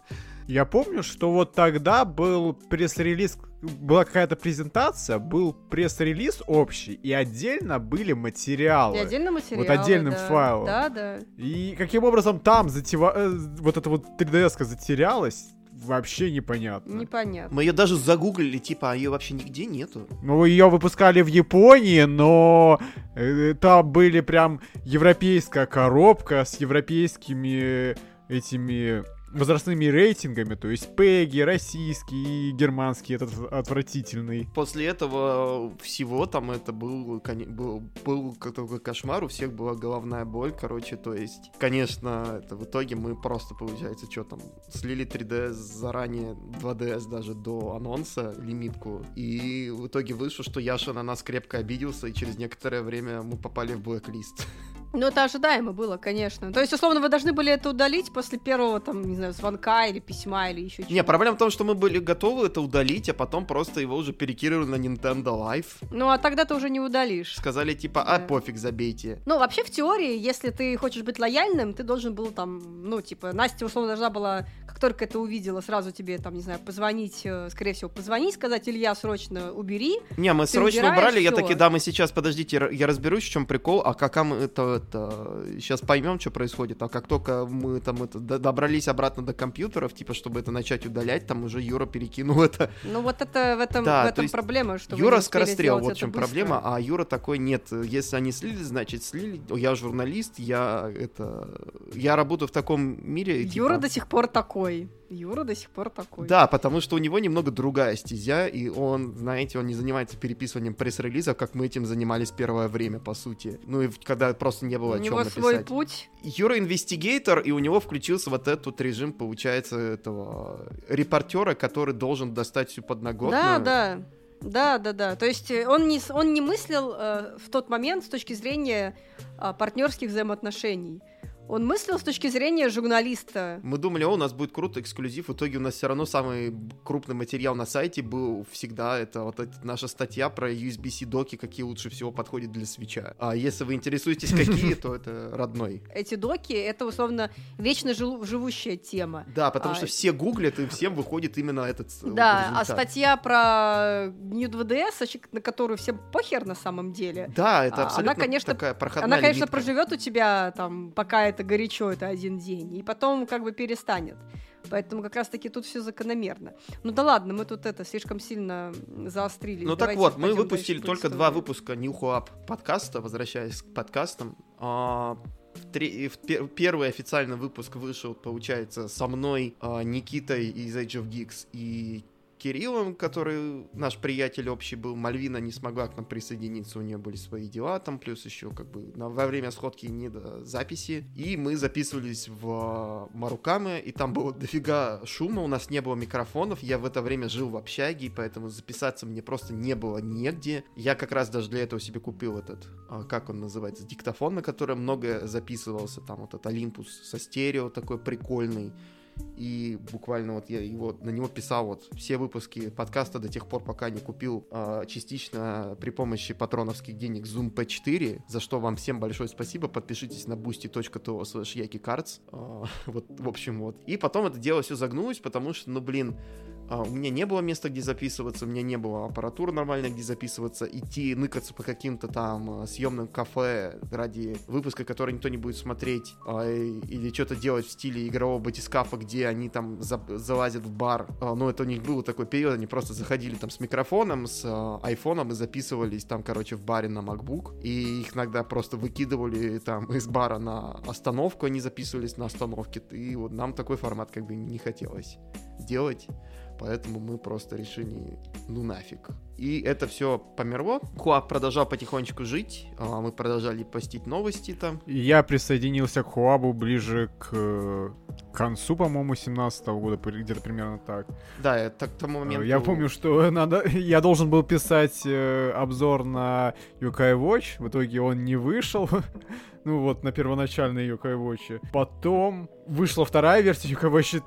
Я 0.47 0.65
помню, 0.65 1.03
что 1.03 1.33
вот 1.33 1.55
тогда 1.55 2.05
был 2.05 2.55
пресс-релиз, 2.55 3.39
была 3.63 4.05
какая-то 4.05 4.37
презентация, 4.37 5.19
был 5.19 5.53
пресс-релиз 5.53 6.43
общий, 6.47 6.95
и 6.95 7.13
отдельно 7.13 7.79
были 7.79 8.13
материалы. 8.13 8.97
И 8.97 9.01
отдельно 9.01 9.31
материалы, 9.31 9.67
Вот 9.67 9.79
отдельным 9.79 10.13
да. 10.13 10.29
файлом. 10.29 10.67
Да, 10.67 10.89
да. 10.89 11.19
И 11.37 11.75
каким 11.77 12.05
образом 12.05 12.41
там 12.41 12.69
затева... 12.69 13.13
э, 13.15 13.29
вот 13.29 13.77
эта 13.77 13.89
вот 13.89 14.07
3DS 14.19 14.65
затерялась, 14.65 15.55
вообще 15.85 16.31
непонятно. 16.31 16.95
Непонятно. 16.95 17.55
Мы 17.55 17.65
ее 17.65 17.73
даже 17.73 17.97
загуглили, 17.97 18.59
типа, 18.59 18.93
а 18.93 18.95
ее 18.95 19.11
вообще 19.11 19.35
нигде 19.35 19.67
нету. 19.67 20.07
Ну, 20.23 20.45
ее 20.45 20.69
выпускали 20.69 21.23
в 21.23 21.27
Японии, 21.27 22.03
но 22.03 22.81
э, 23.15 23.55
там 23.61 23.91
были 23.91 24.21
прям 24.21 24.61
европейская 24.85 25.67
коробка 25.67 26.45
с 26.45 26.61
европейскими 26.61 27.97
этими 28.29 29.03
возрастными 29.33 29.85
рейтингами, 29.87 30.55
то 30.55 30.69
есть 30.69 30.95
Пеги, 30.97 31.41
российский 31.41 32.53
германский 32.53 33.15
этот 33.15 33.31
отвратительный. 33.53 34.49
После 34.55 34.87
этого 34.87 35.77
всего 35.79 36.27
там 36.27 36.51
это 36.51 36.73
был, 36.73 37.21
был, 37.21 37.81
был 38.05 38.35
такой 38.37 38.81
кошмар, 38.81 39.25
у 39.25 39.29
всех 39.29 39.53
была 39.53 39.75
головная 39.75 40.25
боль, 40.25 40.53
короче, 40.53 40.97
то 40.97 41.15
есть, 41.15 41.51
конечно, 41.59 42.41
это 42.43 42.57
в 42.57 42.65
итоге 42.65 42.97
мы 42.97 43.21
просто, 43.21 43.55
получается, 43.55 44.07
что 44.11 44.25
там, 44.25 44.41
слили 44.69 45.07
3DS 45.07 45.53
заранее, 45.53 46.35
2DS 46.61 47.09
даже 47.09 47.35
до 47.35 47.75
анонса, 47.77 48.35
лимитку, 48.39 49.05
и 49.17 49.71
в 49.71 49.87
итоге 49.87 50.15
вышло, 50.15 50.45
что 50.45 50.61
Яша 50.61 50.93
на 50.93 51.03
нас 51.03 51.23
крепко 51.23 51.59
обиделся, 51.59 52.09
и 52.09 52.15
через 52.15 52.39
некоторое 52.39 52.83
время 52.83 53.23
мы 53.23 53.37
попали 53.37 53.75
в 53.75 53.81
блэк-лист. 53.81 54.47
Ну, 54.93 55.07
это 55.07 55.25
ожидаемо 55.25 55.73
было, 55.73 55.97
конечно. 55.97 56.53
То 56.53 56.61
есть, 56.61 56.73
условно, 56.73 57.01
вы 57.01 57.09
должны 57.09 57.33
были 57.33 57.53
это 57.53 57.71
удалить 57.71 58.13
после 58.13 58.39
первого, 58.39 58.81
там, 58.81 59.03
не 59.03 59.17
знаю, 59.17 59.33
звонка 59.33 59.87
или 59.87 60.01
письма 60.01 60.51
или 60.51 60.63
еще 60.63 60.77
чего-то. 60.79 60.93
Не, 60.95 61.05
проблема 61.05 61.37
в 61.37 61.39
том, 61.39 61.51
что 61.51 61.65
мы 61.65 61.75
были 61.75 61.99
готовы 61.99 62.47
это 62.47 62.61
удалить, 62.61 63.09
а 63.09 63.15
потом 63.15 63.47
просто 63.47 63.81
его 63.81 63.97
уже 63.97 64.13
перекидывали 64.13 64.67
на 64.67 64.75
Nintendo 64.77 65.25
Live. 65.39 65.67
Ну, 65.91 66.09
а 66.11 66.19
тогда 66.19 66.45
ты 66.45 66.55
уже 66.55 66.71
не 66.71 66.81
удалишь. 66.81 67.37
Сказали 67.37 67.75
типа, 67.75 68.03
а 68.03 68.19
Да. 68.19 68.27
пофиг, 68.27 68.57
забейте. 68.57 69.21
Ну, 69.27 69.39
вообще, 69.39 69.63
в 69.63 69.71
теории, 69.71 70.19
если 70.19 70.51
ты 70.51 70.77
хочешь 70.77 71.03
быть 71.03 71.19
лояльным, 71.19 71.73
ты 71.73 71.83
должен 71.85 72.15
был 72.15 72.27
там, 72.33 72.61
ну, 72.89 73.01
типа, 73.01 73.33
Настя, 73.33 73.67
условно, 73.67 73.89
должна 73.89 74.11
была, 74.11 74.47
как 74.67 74.81
только 74.81 75.05
это 75.05 75.19
увидела, 75.21 75.61
сразу 75.61 75.93
тебе, 75.93 76.19
там, 76.19 76.35
не 76.35 76.41
знаю, 76.43 76.59
позвонить, 76.59 77.23
э, 77.25 77.49
скорее 77.51 77.73
всего, 77.75 77.91
позвонить, 77.91 78.35
сказать, 78.35 78.69
Илья, 78.69 78.95
срочно 78.95 79.53
убери. 79.53 80.01
Не, 80.17 80.33
мы 80.33 80.47
срочно 80.47 80.91
убрали, 80.93 81.21
я 81.21 81.31
всё. 81.31 81.41
таки, 81.41 81.55
да, 81.55 81.71
мы 81.71 81.79
сейчас, 81.79 82.11
подождите, 82.11 82.69
я 82.73 82.87
разберусь, 82.87 83.25
в 83.25 83.31
чем 83.31 83.47
прикол, 83.47 83.83
а 83.85 83.95
как 83.95 84.17
это, 84.17 84.80
это, 84.89 85.45
сейчас 85.59 85.81
поймем, 85.81 86.19
что 86.21 86.31
происходит, 86.31 86.83
а 86.83 86.89
как 86.89 87.07
только 87.07 87.47
мы 87.47 87.81
там 87.81 88.03
это, 88.03 88.19
добрались 88.19 88.89
обратно 88.89 89.25
до 89.25 89.33
компьютеров, 89.33 89.93
типа, 89.95 90.15
чтобы 90.15 90.41
это 90.41 90.51
начать 90.51 90.87
удалять, 90.87 91.27
там 91.27 91.45
уже 91.45 91.61
Юра 91.61 91.87
перекинул 91.87 92.43
это. 92.43 92.71
Ну, 92.85 93.01
вот 93.03 93.21
это 93.21 93.57
в 93.57 93.61
этом, 93.61 93.85
Да, 93.85 94.03
в 94.03 94.15
то 94.15 94.23
этом 94.23 94.29
проблема, 94.29 94.79
что 94.79 94.97
Юра 94.97 95.21
скорострел, 95.21 95.79
вот 95.79 95.95
в 95.95 95.99
чем 95.99 96.11
быстро. 96.11 96.27
проблема, 96.27 96.61
а 96.65 96.81
Юра 96.81 97.05
такой, 97.05 97.39
нет, 97.39 97.69
если 97.71 98.17
они 98.17 98.33
слили, 98.33 98.63
значит 98.63 99.03
слили, 99.05 99.41
я 99.55 99.75
журналист, 99.75 100.39
я 100.39 100.91
это, 100.97 101.49
я 101.95 102.17
работаю 102.17 102.49
в 102.49 102.53
таком 102.53 102.99
мире, 103.03 103.45
типа- 103.45 103.55
Юра 103.57 103.79
до 103.79 103.89
сих 103.89 104.07
пор 104.09 104.27
такой. 104.27 104.89
Юра 105.11 105.43
до 105.45 105.55
сих 105.55 105.71
пор 105.71 105.91
такой. 105.91 106.29
Да, 106.29 106.47
потому 106.47 106.81
что 106.81 106.95
у 106.97 106.99
него 106.99 107.19
немного 107.19 107.51
другая 107.51 107.97
стезя, 107.97 108.47
и 108.47 108.69
он, 108.69 109.17
знаете, 109.17 109.59
он 109.59 109.67
не 109.67 109.75
занимается 109.75 110.17
переписыванием 110.17 110.75
пресс-релизов, 110.75 111.37
как 111.37 111.55
мы 111.55 111.67
этим 111.67 111.85
занимались 111.85 112.31
первое 112.31 112.69
время, 112.69 113.01
по 113.01 113.15
сути. 113.15 113.61
Ну 113.65 113.83
и 113.83 113.89
когда 114.05 114.33
просто 114.35 114.67
не 114.67 114.79
было 114.79 114.93
У 114.93 114.95
о 114.95 114.99
чем 114.99 115.07
него 115.07 115.19
написать. 115.19 115.43
свой 115.43 115.65
путь. 115.65 116.11
Юра 116.23 116.59
инвестигейтор, 116.59 117.41
и 117.41 117.51
у 117.51 117.59
него 117.59 117.81
включился 117.81 118.31
вот 118.31 118.47
этот 118.47 118.81
режим, 118.81 119.13
получается, 119.13 119.77
этого 119.79 120.73
репортера, 120.89 121.55
который 121.55 121.93
должен 121.93 122.33
достать 122.33 122.71
всю 122.71 122.83
подноготную. 122.83 123.43
Да, 123.43 123.59
да. 123.59 124.03
Да, 124.41 124.79
да, 124.79 124.93
да. 124.93 125.17
То 125.17 125.27
есть 125.27 125.51
э, 125.51 125.67
он 125.69 125.87
не, 125.87 126.01
он 126.11 126.33
не 126.33 126.41
мыслил 126.41 126.95
э, 126.97 127.37
в 127.39 127.51
тот 127.51 127.69
момент 127.69 128.05
с 128.05 128.09
точки 128.09 128.33
зрения 128.33 128.97
а, 129.37 129.53
партнерских 129.53 130.09
взаимоотношений. 130.09 131.03
Он 131.51 131.67
мыслил 131.67 131.99
с 131.99 132.03
точки 132.03 132.29
зрения 132.29 132.69
журналиста. 132.69 133.59
Мы 133.65 133.77
думали, 133.77 134.05
о, 134.05 134.11
у 134.13 134.17
нас 134.17 134.33
будет 134.33 134.53
круто, 134.53 134.81
эксклюзив. 134.81 135.27
В 135.29 135.33
итоге 135.33 135.59
у 135.59 135.61
нас 135.61 135.75
все 135.75 135.89
равно 135.89 136.07
самый 136.07 136.55
крупный 136.85 137.17
материал 137.17 137.57
на 137.57 137.67
сайте 137.67 138.03
был 138.03 138.47
всегда. 138.53 138.97
Это 138.99 139.25
вот 139.25 139.41
эта 139.41 139.59
наша 139.65 139.89
статья 139.89 140.29
про 140.31 140.53
USB-C 140.53 141.07
доки, 141.07 141.35
какие 141.35 141.65
лучше 141.65 141.91
всего 141.91 142.13
подходят 142.13 142.53
для 142.53 142.67
свеча. 142.67 143.15
А 143.19 143.35
если 143.35 143.65
вы 143.65 143.75
интересуетесь, 143.75 144.31
какие, 144.31 144.75
то 144.75 144.95
это 144.95 145.31
родной. 145.33 145.83
Эти 145.93 146.15
доки— 146.15 146.53
это, 146.55 146.87
условно, 146.87 147.31
вечно 147.59 147.95
живу- 147.95 148.25
живущая 148.25 148.77
тема. 148.77 149.25
Да, 149.35 149.51
потому 149.51 149.73
А, 149.73 149.77
что 149.77 149.87
все 149.87 150.13
гуглят, 150.13 150.61
и 150.61 150.67
всем 150.69 150.95
выходит 150.95 151.37
именно 151.37 151.63
этот 151.63 151.89
э, 152.03 152.11
Да, 152.13 152.53
а 152.55 152.65
статья 152.65 153.17
про 153.17 154.07
New 154.21 154.49
2DS, 154.49 155.21
на 155.33 155.41
которую 155.41 155.79
всем 155.79 156.01
похер 156.13 156.47
на 156.47 156.55
самом 156.55 156.93
деле, 156.93 157.29
Да, 157.35 157.65
это 157.65 157.83
А, 157.83 157.87
абсолютно 157.87 158.41
такая 158.41 158.75
проходная 158.75 159.05
она, 159.05 159.21
конечно, 159.21 159.47
проживет 159.49 159.93
у 159.93 159.97
тебя 159.97 160.53
там, 160.57 160.93
пока 160.93 161.27
это 161.27 161.40
горячо, 161.43 161.91
это 161.91 162.07
один 162.07 162.39
день, 162.39 162.77
и 162.77 162.83
потом 162.83 163.27
как 163.27 163.43
бы 163.43 163.53
перестанет. 163.53 164.17
Поэтому 164.69 165.03
как 165.03 165.17
раз-таки 165.17 165.49
тут 165.49 165.65
все 165.65 165.81
закономерно. 165.81 166.53
Ну 166.85 166.93
да 166.93 167.03
ладно, 167.03 167.33
мы 167.33 167.45
тут 167.47 167.65
это 167.67 167.83
слишком 167.85 168.21
сильно 168.21 168.73
заострились. 169.07 169.65
Ну 169.65 169.71
так 169.77 169.79
Давайте 169.97 170.01
вот, 170.01 170.19
мы 170.19 170.35
выпустили 170.35 170.79
только 170.81 171.07
истории. 171.09 171.15
два 171.15 171.31
выпуска 171.31 171.75
New 171.77 171.93
Huap 171.93 172.29
подкаста, 172.47 173.01
возвращаясь 173.01 173.63
к 173.63 173.73
подкастам. 173.73 174.37
А, 174.59 175.17
в 175.55 175.73
тре- 175.73 176.09
в 176.11 176.19
пе- 176.19 176.47
Первый 176.47 176.89
официальный 176.89 177.37
выпуск 177.37 177.77
вышел, 177.77 178.15
получается, 178.15 178.89
со 178.89 179.07
мной, 179.09 179.57
а, 179.61 179.83
Никитой 179.83 180.49
из 180.51 180.77
Age 180.77 181.03
of 181.03 181.09
Geeks 181.09 181.47
и 181.55 182.05
Кириллом, 182.41 182.95
который 182.95 183.69
наш 183.75 183.99
приятель 183.99 184.49
общий 184.49 184.77
был. 184.77 184.97
Мальвина 184.97 185.37
не 185.37 185.53
смогла 185.53 185.89
к 185.89 185.97
нам 185.97 186.07
присоединиться, 186.07 186.79
у 186.79 186.83
нее 186.83 186.97
были 186.97 187.17
свои 187.17 187.49
дела 187.49 187.79
там, 187.79 187.99
плюс 187.99 188.25
еще 188.25 188.51
как 188.51 188.71
бы 188.71 188.93
на- 188.97 189.11
во 189.11 189.27
время 189.27 189.51
сходки 189.51 189.87
не 189.87 190.09
до 190.09 190.43
записи. 190.45 191.05
И 191.15 191.37
мы 191.37 191.57
записывались 191.57 192.29
в 192.29 192.49
а, 192.51 193.09
Марукаме, 193.13 193.81
и 193.81 193.93
там 193.93 194.13
было 194.13 194.33
дофига 194.33 195.03
шума, 195.05 195.43
у 195.43 195.47
нас 195.47 195.69
не 195.71 195.81
было 195.83 195.95
микрофонов, 195.95 196.63
я 196.63 196.79
в 196.79 196.87
это 196.87 197.03
время 197.03 197.29
жил 197.29 197.51
в 197.51 197.57
общаге, 197.57 198.07
и 198.07 198.11
поэтому 198.11 198.49
записаться 198.49 199.07
мне 199.07 199.23
просто 199.23 199.53
не 199.53 199.75
было 199.75 199.99
негде. 199.99 200.65
Я 200.77 200.95
как 200.95 201.13
раз 201.13 201.29
даже 201.29 201.51
для 201.51 201.61
этого 201.63 201.81
себе 201.81 202.01
купил 202.01 202.39
этот, 202.39 202.67
а, 202.89 203.05
как 203.05 203.29
он 203.29 203.41
называется, 203.41 203.85
диктофон, 203.85 204.37
на 204.37 204.43
котором 204.43 204.81
многое 204.81 205.27
записывался, 205.27 206.01
там 206.01 206.21
вот 206.21 206.35
этот 206.35 206.47
Olympus 206.47 206.87
со 207.05 207.19
стерео 207.19 207.69
такой 207.69 207.99
прикольный. 207.99 208.73
И 209.37 209.79
буквально 209.93 210.35
вот 210.35 210.51
я 210.51 210.61
его 210.61 210.97
на 211.01 211.11
него 211.11 211.29
писал 211.29 211.67
вот 211.67 211.89
все 211.97 212.19
выпуски 212.19 212.71
подкаста 212.71 213.19
до 213.19 213.29
тех 213.29 213.47
пор, 213.47 213.63
пока 213.63 213.89
не 213.91 214.01
купил 214.01 214.47
а, 214.51 214.85
частично 214.85 215.77
при 215.81 215.91
помощи 215.91 216.35
патроновских 216.35 216.97
денег 216.97 217.25
Zoom 217.25 217.53
P4, 217.53 218.23
за 218.29 218.41
что 218.41 218.61
вам 218.61 218.77
всем 218.77 219.01
большое 219.01 219.29
спасибо. 219.29 219.69
Подпишитесь 219.69 220.27
на 220.27 220.35
boosty.to 220.35 221.23
slash 221.23 221.57
yakicards. 221.57 222.21
А, 222.33 222.65
вот, 222.87 223.07
в 223.09 223.29
общем, 223.29 223.61
вот. 223.61 223.83
И 223.87 223.97
потом 223.97 224.27
это 224.27 224.39
дело 224.39 224.63
все 224.63 224.77
загнулось, 224.77 225.19
потому 225.19 225.55
что, 225.55 225.71
ну, 225.71 225.81
блин, 225.81 226.17
у 226.79 226.91
меня 226.91 227.11
не 227.11 227.27
было 227.27 227.41
места, 227.41 227.69
где 227.69 227.83
записываться, 227.83 228.45
у 228.45 228.49
меня 228.49 228.63
не 228.63 228.77
было 228.77 229.07
аппаратуры 229.07 229.53
нормальной, 229.53 229.91
где 229.91 230.03
записываться, 230.03 230.65
идти 230.67 231.15
ныкаться 231.15 231.53
по 231.53 231.63
каким-то 231.63 232.07
там 232.09 232.63
а, 232.63 232.67
съемным 232.67 233.09
кафе 233.09 233.79
ради 233.91 234.37
выпуска, 234.47 234.85
который 234.85 235.15
никто 235.15 235.29
не 235.29 235.37
будет 235.37 235.57
смотреть, 235.57 236.15
а, 236.27 236.49
или 236.49 237.13
что-то 237.13 237.35
делать 237.37 237.67
в 237.67 237.71
стиле 237.71 238.07
игрового 238.07 238.39
батискафа, 238.39 238.97
где 238.97 239.27
они 239.27 239.49
там 239.49 239.83
за- 239.83 240.01
залазят 240.09 240.65
в 240.65 240.71
бар. 240.71 241.09
А, 241.21 241.35
Ну, 241.35 241.49
это 241.49 241.63
у 241.63 241.67
них 241.67 241.83
был 241.83 242.03
такой 242.03 242.27
период, 242.27 242.55
они 242.55 242.67
просто 242.67 242.95
заходили 242.95 243.35
там 243.35 243.51
с 243.51 243.59
микрофоном, 243.61 244.27
с 244.27 244.43
а, 244.45 244.79
айфоном 244.83 245.31
и 245.31 245.33
записывались 245.33 246.05
там, 246.05 246.23
короче, 246.23 246.57
в 246.57 246.65
баре 246.65 246.89
на 246.89 247.01
MacBook, 247.01 247.61
и 247.63 248.01
их 248.03 248.15
иногда 248.17 248.45
просто 248.45 248.77
выкидывали 248.77 249.59
там 249.59 249.87
из 249.87 250.07
бара 250.07 250.39
на 250.39 250.73
остановку, 250.87 251.47
они 251.47 251.61
записывались 251.61 252.17
на 252.17 252.27
остановке, 252.27 252.81
и 252.93 253.17
вот 253.17 253.33
нам 253.33 253.55
такой 253.55 253.77
формат 253.77 254.11
как 254.11 254.27
бы 254.27 254.37
не 254.37 254.59
хотелось. 254.59 255.19
делать. 255.69 256.07
Поэтому 256.61 257.01
мы 257.01 257.17
просто 257.17 257.57
решили, 257.57 258.19
ну 258.49 258.63
нафиг. 258.63 259.09
И 259.39 259.63
это 259.63 259.87
все 259.87 260.19
померло. 260.19 260.81
Хуап 260.99 261.27
продолжал 261.27 261.65
потихонечку 261.65 262.27
жить. 262.27 262.69
а 262.79 263.01
Мы 263.01 263.13
продолжали 263.13 263.63
постить 263.65 264.07
новости 264.07 264.53
там. 264.53 264.83
Я 264.87 265.23
присоединился 265.23 266.03
к 266.03 266.09
Хуабу 266.09 266.53
ближе 266.53 267.09
к 267.19 267.31
э, 267.33 267.91
концу, 268.35 268.77
по-моему, 268.77 269.15
17 269.15 269.67
года, 269.69 269.97
где-то 269.97 270.43
примерно 270.43 270.79
так. 270.79 271.07
Да, 271.43 271.57
это 271.57 271.87
к 271.87 271.93
тому 271.93 272.19
моменту... 272.19 272.45
Э, 272.45 272.47
Я 272.47 272.61
помню, 272.61 272.91
что 272.91 273.31
надо, 273.31 273.67
я 273.67 274.03
должен 274.03 274.29
был 274.29 274.43
писать 274.43 275.01
э, 275.07 275.53
обзор 275.53 276.05
на 276.05 276.53
Yokai 276.81 277.15
Watch, 277.15 277.57
в 277.59 277.69
итоге 277.69 278.03
он 278.03 278.25
не 278.25 278.37
вышел. 278.37 278.87
ну 279.65 279.81
вот, 279.81 280.05
на 280.05 280.13
первоначальной 280.13 280.87
Yokai 280.87 281.17
Watch. 281.17 281.61
Потом 281.73 282.51
вышла 282.67 283.07
вторая 283.07 283.41
версия 283.41 283.69
Yokai 283.69 283.91
Watch, 283.91 284.23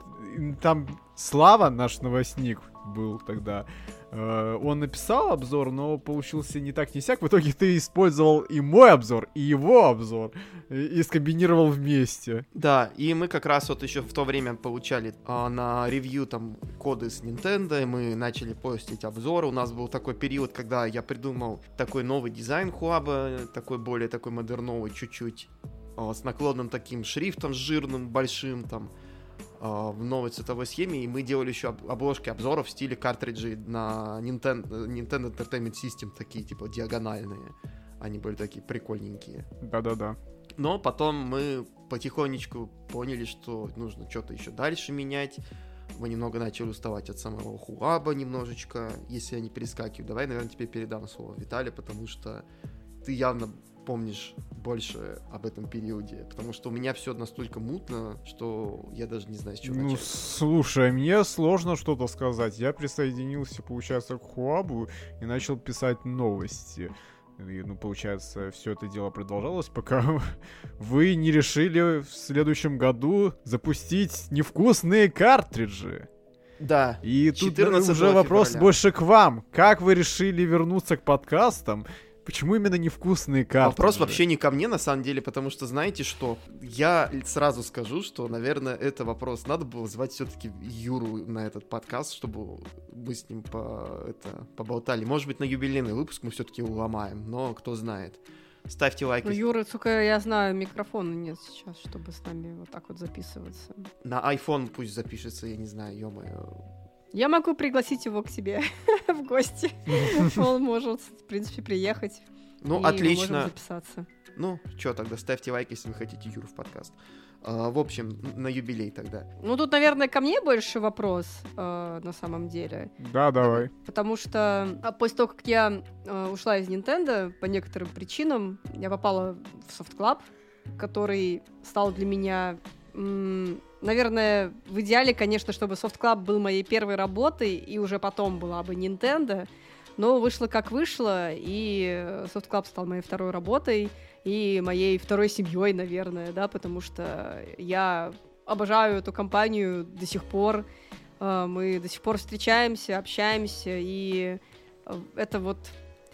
там 0.62 0.88
Слава, 1.16 1.70
наш 1.70 2.02
новостник, 2.02 2.60
был 2.86 3.20
тогда. 3.20 3.66
Э, 4.12 4.58
Он 4.62 4.80
написал 4.80 5.32
обзор, 5.32 5.72
но 5.72 6.00
получился 6.00 6.60
не 6.60 6.72
так 6.72 6.96
не 6.96 7.02
сяк. 7.02 7.22
В 7.22 7.28
итоге 7.28 7.54
ты 7.54 7.78
использовал 7.78 8.42
и 8.42 8.60
мой 8.62 8.92
обзор, 8.92 9.30
и 9.36 9.40
его 9.40 9.86
обзор, 9.86 10.32
и, 10.70 11.04
скомбинировал 11.04 11.70
вместе. 11.70 12.46
Да, 12.56 12.92
и 12.98 13.14
мы 13.14 13.28
как 13.28 13.46
раз 13.46 13.70
вот 13.70 13.84
еще 13.84 14.02
в 14.02 14.12
то 14.12 14.26
время 14.26 14.56
получали 14.56 15.14
а, 15.26 15.50
на 15.50 15.88
ревью 15.88 16.26
там 16.26 16.58
коды 16.80 17.12
с 17.12 17.22
Nintendo, 17.22 17.82
и 17.82 17.86
мы 17.86 18.16
начали 18.16 18.54
постить 18.54 19.06
обзоры. 19.06 19.48
У 19.48 19.52
нас 19.52 19.72
был 19.72 19.88
такой 19.88 20.16
период, 20.16 20.52
когда 20.52 20.88
я 20.88 21.04
придумал 21.04 21.62
такой 21.78 22.04
новый 22.04 22.32
дизайн 22.32 22.72
Хуаба, 22.72 23.42
такой 23.54 23.78
более 23.78 24.10
такой 24.10 24.32
модерновый 24.32 24.92
чуть-чуть, 24.92 25.48
а, 25.96 26.12
с 26.12 26.24
наклонным 26.24 26.70
таким 26.70 27.04
шрифтом, 27.04 27.54
жирным, 27.54 28.10
большим 28.10 28.64
там, 28.64 28.90
в 29.70 30.04
новой 30.04 30.30
цветовой 30.30 30.66
схеме, 30.66 31.04
и 31.04 31.08
мы 31.08 31.22
делали 31.22 31.50
еще 31.50 31.70
об- 31.70 31.90
обложки 31.90 32.30
обзоров 32.30 32.68
в 32.68 32.70
стиле 32.70 32.96
картриджей 32.96 33.56
на 33.56 34.20
Nintendo, 34.22 34.88
Nintendo 34.88 35.34
Entertainment 35.34 35.74
System, 35.74 36.10
такие 36.18 36.44
типа 36.44 36.68
диагональные. 36.68 37.54
Они 38.02 38.20
были 38.20 38.36
такие 38.36 38.62
прикольненькие. 38.62 39.46
Да-да-да. 39.62 40.18
Но 40.58 40.78
потом 40.80 41.16
мы 41.16 41.66
потихонечку 41.90 42.68
поняли, 42.90 43.24
что 43.24 43.70
нужно 43.78 44.10
что-то 44.10 44.34
еще 44.34 44.52
дальше 44.52 44.92
менять. 44.92 45.38
Мы 46.00 46.10
немного 46.10 46.40
начали 46.40 46.68
уставать 46.68 47.10
от 47.10 47.20
самого 47.20 47.58
Хуаба 47.58 48.14
немножечко. 48.14 48.92
Если 49.08 49.36
я 49.36 49.42
не 49.42 49.50
перескакиваю, 49.50 50.08
давай, 50.08 50.28
наверное, 50.28 50.50
тебе 50.50 50.68
передам 50.68 51.08
слово 51.08 51.36
Виталий, 51.36 51.72
потому 51.72 52.08
что 52.08 52.44
ты 53.06 53.14
явно 53.14 53.54
помнишь 53.86 54.34
больше 54.52 55.20
об 55.32 55.46
этом 55.46 55.68
периоде. 55.68 56.26
Потому 56.30 56.54
что 56.54 56.70
у 56.70 56.72
меня 56.72 56.94
все 56.94 57.14
настолько 57.14 57.60
мутно, 57.60 58.18
что 58.26 58.90
я 58.94 59.08
даже 59.08 59.28
не 59.28 59.36
знаю, 59.36 59.58
с 59.58 59.60
чего 59.60 59.76
Ну, 59.76 59.84
начать. 59.92 60.02
слушай, 60.06 60.92
мне 60.92 61.24
сложно 61.24 61.76
что-то 61.76 62.08
сказать. 62.08 62.58
Я 62.60 62.72
присоединился, 62.74 63.62
получается, 63.62 64.18
к 64.18 64.22
Хуабу 64.24 64.88
и 65.22 65.26
начал 65.26 65.58
писать 65.58 66.06
новости. 66.06 66.92
И, 67.40 67.64
ну, 67.64 67.76
получается, 67.76 68.52
все 68.52 68.72
это 68.74 68.88
дело 68.88 69.10
продолжалось, 69.10 69.68
пока 69.68 70.04
вы 70.80 71.16
не 71.16 71.32
решили 71.32 72.02
в 72.02 72.10
следующем 72.14 72.78
году 72.78 73.34
запустить 73.44 74.28
невкусные 74.32 75.12
картриджи. 75.12 76.08
Да. 76.60 77.00
И 77.04 77.32
тут 77.32 77.50
14 77.56 77.90
уже 77.90 78.12
вопрос 78.12 78.50
февраля. 78.50 78.62
больше 78.64 78.92
к 78.92 79.02
вам. 79.02 79.44
Как 79.52 79.82
вы 79.82 79.96
решили 79.96 80.44
вернуться 80.44 80.96
к 80.96 81.04
подкастам? 81.04 81.86
Почему 82.26 82.56
именно 82.56 82.76
невкусные 82.76 83.46
картриджи? 83.46 83.70
Вопрос 83.70 84.00
вообще 84.00 84.26
не 84.26 84.38
ко 84.38 84.52
мне, 84.52 84.68
на 84.68 84.78
самом 84.78 85.04
деле, 85.04 85.22
потому 85.22 85.50
что, 85.50 85.68
знаете 85.68 86.04
что, 86.04 86.38
я 86.62 87.12
сразу 87.26 87.64
скажу, 87.64 88.02
что, 88.02 88.28
наверное, 88.28 88.76
это 88.76 89.04
вопрос. 89.04 89.46
Надо 89.48 89.66
было 89.66 89.88
звать 89.88 90.12
все-таки 90.14 90.52
Юру 90.62 91.18
на 91.26 91.46
этот 91.46 91.70
подкаст, 91.70 92.14
чтобы 92.14 92.64
мы 92.92 93.14
с 93.14 93.30
ним 93.30 93.44
по, 93.44 94.06
это, 94.08 94.48
поболтали. 94.56 95.06
Может 95.06 95.28
быть, 95.28 95.40
на 95.40 95.44
юбилейный 95.44 95.94
выпуск 95.94 96.24
мы 96.24 96.32
все-таки 96.32 96.62
уломаем, 96.62 97.30
но 97.30 97.54
кто 97.54 97.76
знает. 97.76 98.20
Ставьте 98.66 99.06
лайки. 99.06 99.26
Ну, 99.26 99.32
Юры, 99.34 99.66
сука, 99.66 100.02
я 100.02 100.20
знаю, 100.22 100.56
микрофона 100.56 101.14
нет 101.14 101.38
сейчас, 101.46 101.78
чтобы 101.80 102.14
с 102.14 102.24
нами 102.24 102.58
вот 102.58 102.70
так 102.72 102.88
вот 102.88 102.98
записываться. 102.98 103.74
На 104.06 104.22
iPhone 104.34 104.70
пусть 104.70 104.94
запишется, 104.94 105.48
я 105.48 105.58
не 105.58 105.66
знаю, 105.66 105.98
ё-моё. 105.98 106.83
Я 107.14 107.30
могу 107.30 107.54
пригласить 107.54 108.06
его 108.06 108.24
к 108.24 108.30
себе 108.30 108.62
в 109.08 109.24
гости. 109.24 109.72
Он 110.38 110.64
может, 110.64 111.00
в 111.00 111.26
принципе, 111.28 111.62
приехать. 111.62 112.22
Ну, 112.62 112.80
и 112.80 112.82
мы 112.82 112.90
отлично. 112.90 113.44
записаться. 113.44 114.08
Ну, 114.36 114.60
что 114.80 114.94
тогда, 114.94 115.16
ставьте 115.18 115.52
лайк, 115.52 115.70
если 115.70 115.90
вы 115.90 115.94
хотите 115.94 116.30
Юру 116.30 116.48
в 116.48 116.56
подкаст. 116.56 116.92
А, 117.44 117.70
в 117.70 117.78
общем, 117.78 118.20
на 118.36 118.48
юбилей 118.48 118.90
тогда. 118.90 119.28
Ну, 119.44 119.58
тут, 119.58 119.72
наверное, 119.72 120.08
ко 120.08 120.22
мне 120.22 120.42
больше 120.42 120.80
вопрос 120.80 121.28
э, 121.56 122.02
на 122.04 122.14
самом 122.14 122.48
деле. 122.48 122.90
Да, 123.12 123.32
давай. 123.32 123.70
Потому 123.86 124.16
что 124.18 124.80
а, 124.82 124.92
после 124.92 125.18
того, 125.18 125.28
как 125.30 125.46
я 125.46 125.84
э, 126.06 126.30
ушла 126.32 126.58
из 126.58 126.68
Nintendo, 126.68 127.32
по 127.32 127.46
некоторым 127.46 127.90
причинам, 127.90 128.60
я 128.74 128.90
попала 128.90 129.38
в 129.68 129.80
Soft 129.80 129.96
Club, 129.98 130.20
который 130.80 131.44
стал 131.64 131.92
для 131.92 132.06
меня, 132.06 132.58
м, 132.94 133.60
наверное, 133.84 134.52
в 134.68 134.80
идеале, 134.82 135.14
конечно, 135.14 135.54
чтобы 135.54 135.76
Soft 135.76 136.00
Club 136.00 136.18
был 136.18 136.40
моей 136.40 136.64
первой 136.64 136.96
работой, 136.96 137.56
и 137.56 137.78
уже 137.78 138.00
потом 138.00 138.40
была 138.40 138.64
бы 138.64 138.74
Nintendo. 138.74 139.48
Но 139.98 140.20
вышло 140.20 140.48
как 140.48 140.72
вышло, 140.72 141.30
и 141.32 142.26
Soft 142.34 142.50
Club 142.50 142.66
стал 142.66 142.86
моей 142.86 143.02
второй 143.02 143.30
работой 143.32 143.90
и 144.24 144.62
моей 144.64 144.98
второй 144.98 145.30
семьей, 145.30 145.74
наверное, 145.74 146.32
да, 146.32 146.48
потому 146.48 146.82
что 146.82 147.46
я 147.58 148.12
обожаю 148.46 148.98
эту 148.98 149.14
компанию 149.14 149.84
до 149.84 150.06
сих 150.06 150.24
пор. 150.24 150.66
Э, 151.20 151.46
Мы 151.48 151.80
до 151.80 151.90
сих 151.90 152.02
пор 152.02 152.18
встречаемся, 152.18 152.98
общаемся, 152.98 153.78
и 153.78 154.40
э, 154.86 154.94
это 155.16 155.40
вот 155.40 155.58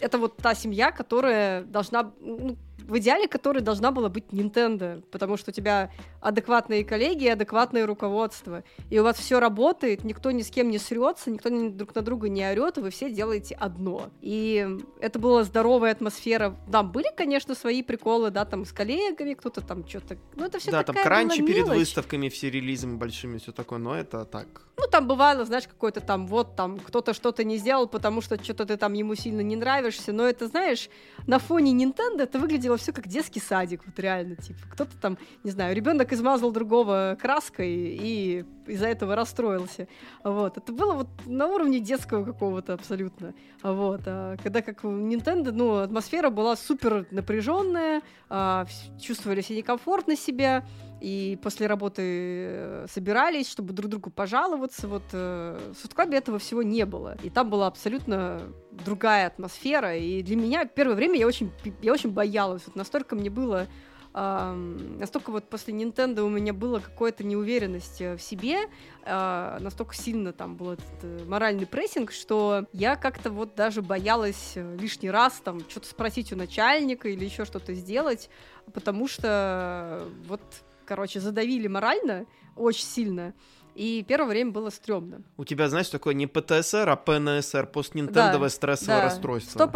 это 0.00 0.18
вот 0.18 0.36
та 0.36 0.54
семья, 0.54 0.92
которая 0.92 1.62
должна, 1.62 2.12
ну, 2.20 2.56
в 2.86 2.98
идеале, 2.98 3.28
которой 3.28 3.60
должна 3.60 3.90
была 3.90 4.08
быть 4.08 4.24
Nintendo, 4.30 5.02
потому 5.10 5.36
что 5.36 5.50
у 5.50 5.54
тебя 5.54 5.90
адекватные 6.20 6.84
коллеги, 6.84 7.26
адекватное 7.26 7.86
руководство, 7.86 8.62
и 8.90 8.98
у 8.98 9.02
вас 9.02 9.16
все 9.18 9.40
работает, 9.40 10.04
никто 10.04 10.30
ни 10.30 10.42
с 10.42 10.50
кем 10.50 10.70
не 10.70 10.78
срется, 10.78 11.30
никто 11.30 11.48
ни 11.48 11.68
друг 11.68 11.94
на 11.94 12.02
друга 12.02 12.28
не 12.28 12.44
орет, 12.44 12.78
и 12.78 12.80
вы 12.80 12.90
все 12.90 13.10
делаете 13.10 13.54
одно. 13.54 14.10
И 14.20 14.68
это 15.00 15.18
была 15.18 15.44
здоровая 15.44 15.92
атмосфера. 15.92 16.56
Там 16.70 16.92
были, 16.92 17.08
конечно, 17.16 17.54
свои 17.54 17.82
приколы, 17.82 18.30
да, 18.30 18.44
там 18.44 18.64
с 18.64 18.72
коллегами, 18.72 19.34
кто-то 19.34 19.60
там 19.60 19.86
что-то, 19.86 20.16
ну 20.36 20.46
это 20.46 20.58
все 20.58 20.70
да, 20.70 20.82
там 20.82 20.96
такая 20.96 21.04
кранчи 21.04 21.40
была 21.40 21.48
перед 21.48 21.68
выставками, 21.68 22.28
все 22.28 22.50
релизами 22.50 22.96
большими, 22.96 23.38
все 23.38 23.52
такое, 23.52 23.78
но 23.78 23.94
это 23.94 24.24
так. 24.24 24.70
Ну, 24.80 24.86
там 24.86 25.06
бывало, 25.06 25.44
знаешь, 25.44 25.68
какой-то 25.68 26.00
там, 26.00 26.26
вот 26.26 26.56
там, 26.56 26.78
кто-то 26.78 27.12
что-то 27.12 27.44
не 27.44 27.58
сделал, 27.58 27.86
потому 27.86 28.22
что 28.22 28.42
что-то 28.42 28.64
ты 28.64 28.78
там 28.78 28.94
ему 28.94 29.14
сильно 29.14 29.42
не 29.42 29.54
нравишься, 29.54 30.12
но 30.12 30.26
это, 30.26 30.46
знаешь, 30.46 30.88
на 31.26 31.38
фоне 31.38 31.72
Nintendo 31.72 32.22
это 32.22 32.38
выглядело 32.38 32.78
все 32.80 32.92
как 32.92 33.06
детский 33.06 33.40
садик, 33.40 33.82
вот 33.86 33.98
реально, 33.98 34.36
типа, 34.36 34.60
кто-то 34.70 34.96
там, 35.00 35.18
не 35.44 35.50
знаю, 35.50 35.74
ребенок 35.76 36.12
измазал 36.12 36.50
другого 36.50 37.16
краской 37.20 37.70
и 37.70 38.44
из-за 38.66 38.86
этого 38.88 39.14
расстроился, 39.14 39.88
вот, 40.24 40.56
это 40.56 40.72
было 40.72 40.94
вот 40.94 41.08
на 41.26 41.46
уровне 41.46 41.80
детского 41.80 42.24
какого-то 42.24 42.74
абсолютно, 42.74 43.34
вот, 43.62 44.02
а 44.06 44.36
когда 44.42 44.62
как 44.62 44.84
у 44.84 44.88
Nintendo, 44.88 45.50
ну, 45.52 45.76
атмосфера 45.76 46.30
была 46.30 46.56
супер 46.56 47.06
напряженная, 47.10 48.02
а, 48.28 48.64
вс- 48.64 49.00
чувствовали 49.00 49.40
все 49.40 49.56
некомфортно 49.56 50.16
себя, 50.16 50.64
и 51.00 51.38
после 51.42 51.66
работы 51.66 52.02
э, 52.02 52.86
собирались, 52.90 53.48
чтобы 53.48 53.72
друг 53.72 53.90
другу 53.90 54.10
пожаловаться. 54.10 54.88
Вот 54.88 55.02
э, 55.12 55.72
в 55.74 55.78
Софтклабе 55.78 56.18
этого 56.18 56.38
всего 56.38 56.62
не 56.62 56.84
было. 56.84 57.16
И 57.22 57.30
там 57.30 57.50
была 57.50 57.66
абсолютно 57.66 58.42
другая 58.70 59.26
атмосфера. 59.26 59.96
И 59.96 60.22
для 60.22 60.36
меня 60.36 60.64
первое 60.64 60.96
время 60.96 61.18
я 61.18 61.26
очень, 61.26 61.50
я 61.82 61.92
очень 61.92 62.10
боялась. 62.10 62.62
Вот 62.66 62.76
настолько 62.76 63.16
мне 63.16 63.30
было 63.30 63.66
ам, 64.12 64.98
настолько 64.98 65.30
вот 65.30 65.48
после 65.48 65.74
Nintendo 65.74 66.20
у 66.22 66.28
меня 66.28 66.52
было 66.52 66.80
какая-то 66.80 67.24
неуверенность 67.24 68.00
э, 68.00 68.16
в 68.16 68.22
себе, 68.22 68.58
а, 69.04 69.58
настолько 69.60 69.94
сильно 69.94 70.32
там 70.32 70.56
был 70.56 70.72
этот 70.72 70.86
э, 71.02 71.24
моральный 71.26 71.66
прессинг, 71.66 72.12
что 72.12 72.66
я 72.72 72.96
как-то 72.96 73.30
вот 73.30 73.54
даже 73.54 73.82
боялась 73.82 74.54
лишний 74.56 75.10
раз 75.10 75.40
там 75.44 75.60
что-то 75.68 75.88
спросить 75.88 76.32
у 76.32 76.36
начальника 76.36 77.08
или 77.08 77.24
еще 77.24 77.44
что-то 77.44 77.72
сделать, 77.74 78.28
потому 78.72 79.08
что 79.08 80.08
вот, 80.26 80.42
короче, 80.90 81.20
задавили 81.20 81.68
морально 81.68 82.26
очень 82.56 82.84
сильно. 82.84 83.32
И 83.76 84.04
первое 84.08 84.30
время 84.30 84.50
было 84.50 84.70
стрёмно. 84.70 85.22
У 85.36 85.44
тебя, 85.44 85.68
знаешь, 85.68 85.88
такое 85.88 86.14
не 86.14 86.26
ПТСР, 86.26 86.88
а 86.88 86.96
ПНСР, 86.96 87.66
постнинтендовое 87.66 88.48
стрессовое 88.48 88.96
Да, 88.96 89.04
расстройство. 89.04 89.70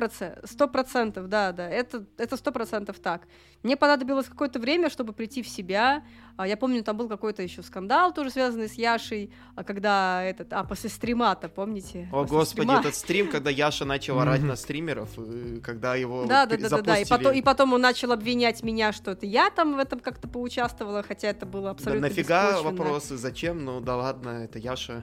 Сто 0.45 0.67
процентов, 0.67 1.29
да, 1.29 1.53
да, 1.53 1.71
это 1.71 2.05
это 2.19 2.37
сто 2.37 2.51
процентов 2.51 2.99
так. 2.99 3.29
Мне 3.65 3.77
понадобилось 3.77 4.27
какое-то 4.29 4.59
время, 4.61 4.91
чтобы 4.91 5.13
прийти 5.15 5.43
в 5.43 5.49
себя. 5.49 6.05
А, 6.37 6.47
Я 6.47 6.57
помню, 6.59 6.85
там 6.85 6.97
был 6.99 7.09
какой-то 7.09 7.43
еще 7.43 7.63
скандал, 7.63 8.13
тоже 8.13 8.31
связанный 8.31 8.69
с 8.69 8.75
Яшей, 8.75 9.31
а 9.57 9.65
когда 9.65 10.23
этот, 10.23 10.53
а 10.53 10.65
после 10.65 10.91
стрима-то, 10.91 11.49
помните? 11.49 12.09
О, 12.13 12.23
После 12.25 12.37
господи, 12.37 12.67
стрима. 12.67 12.81
этот 12.81 12.95
стрим, 12.95 13.31
когда 13.31 13.49
Яша 13.51 13.85
начал 13.87 14.21
орать 14.21 14.43
на 14.43 14.55
стримеров, 14.57 15.09
когда 15.63 15.95
его 15.97 16.27
Да, 16.27 16.45
да, 16.45 16.57
да, 16.59 16.69
да, 16.69 16.83
да. 16.83 16.99
И 16.99 17.07
потом, 17.07 17.33
и 17.33 17.41
потом 17.41 17.73
он 17.73 17.81
начал 17.81 18.13
обвинять 18.13 18.63
меня, 18.63 18.93
что 18.93 19.13
это 19.13 19.25
я 19.25 19.49
там 19.51 19.77
в 19.77 19.79
этом 19.79 19.99
как-то 19.99 20.29
поучаствовала, 20.29 21.03
хотя 21.03 21.29
это 21.29 21.47
было 21.47 21.65
Да 21.65 21.71
абсолютно 21.71 22.09
нафига 22.09 22.51
беспочвенно. 22.53 22.71
вопросы, 22.77 23.17
зачем? 23.17 23.65
Ну 23.65 23.81
да 23.81 23.97
ладно, 23.97 24.29
это 24.45 24.59
Яша. 24.59 25.03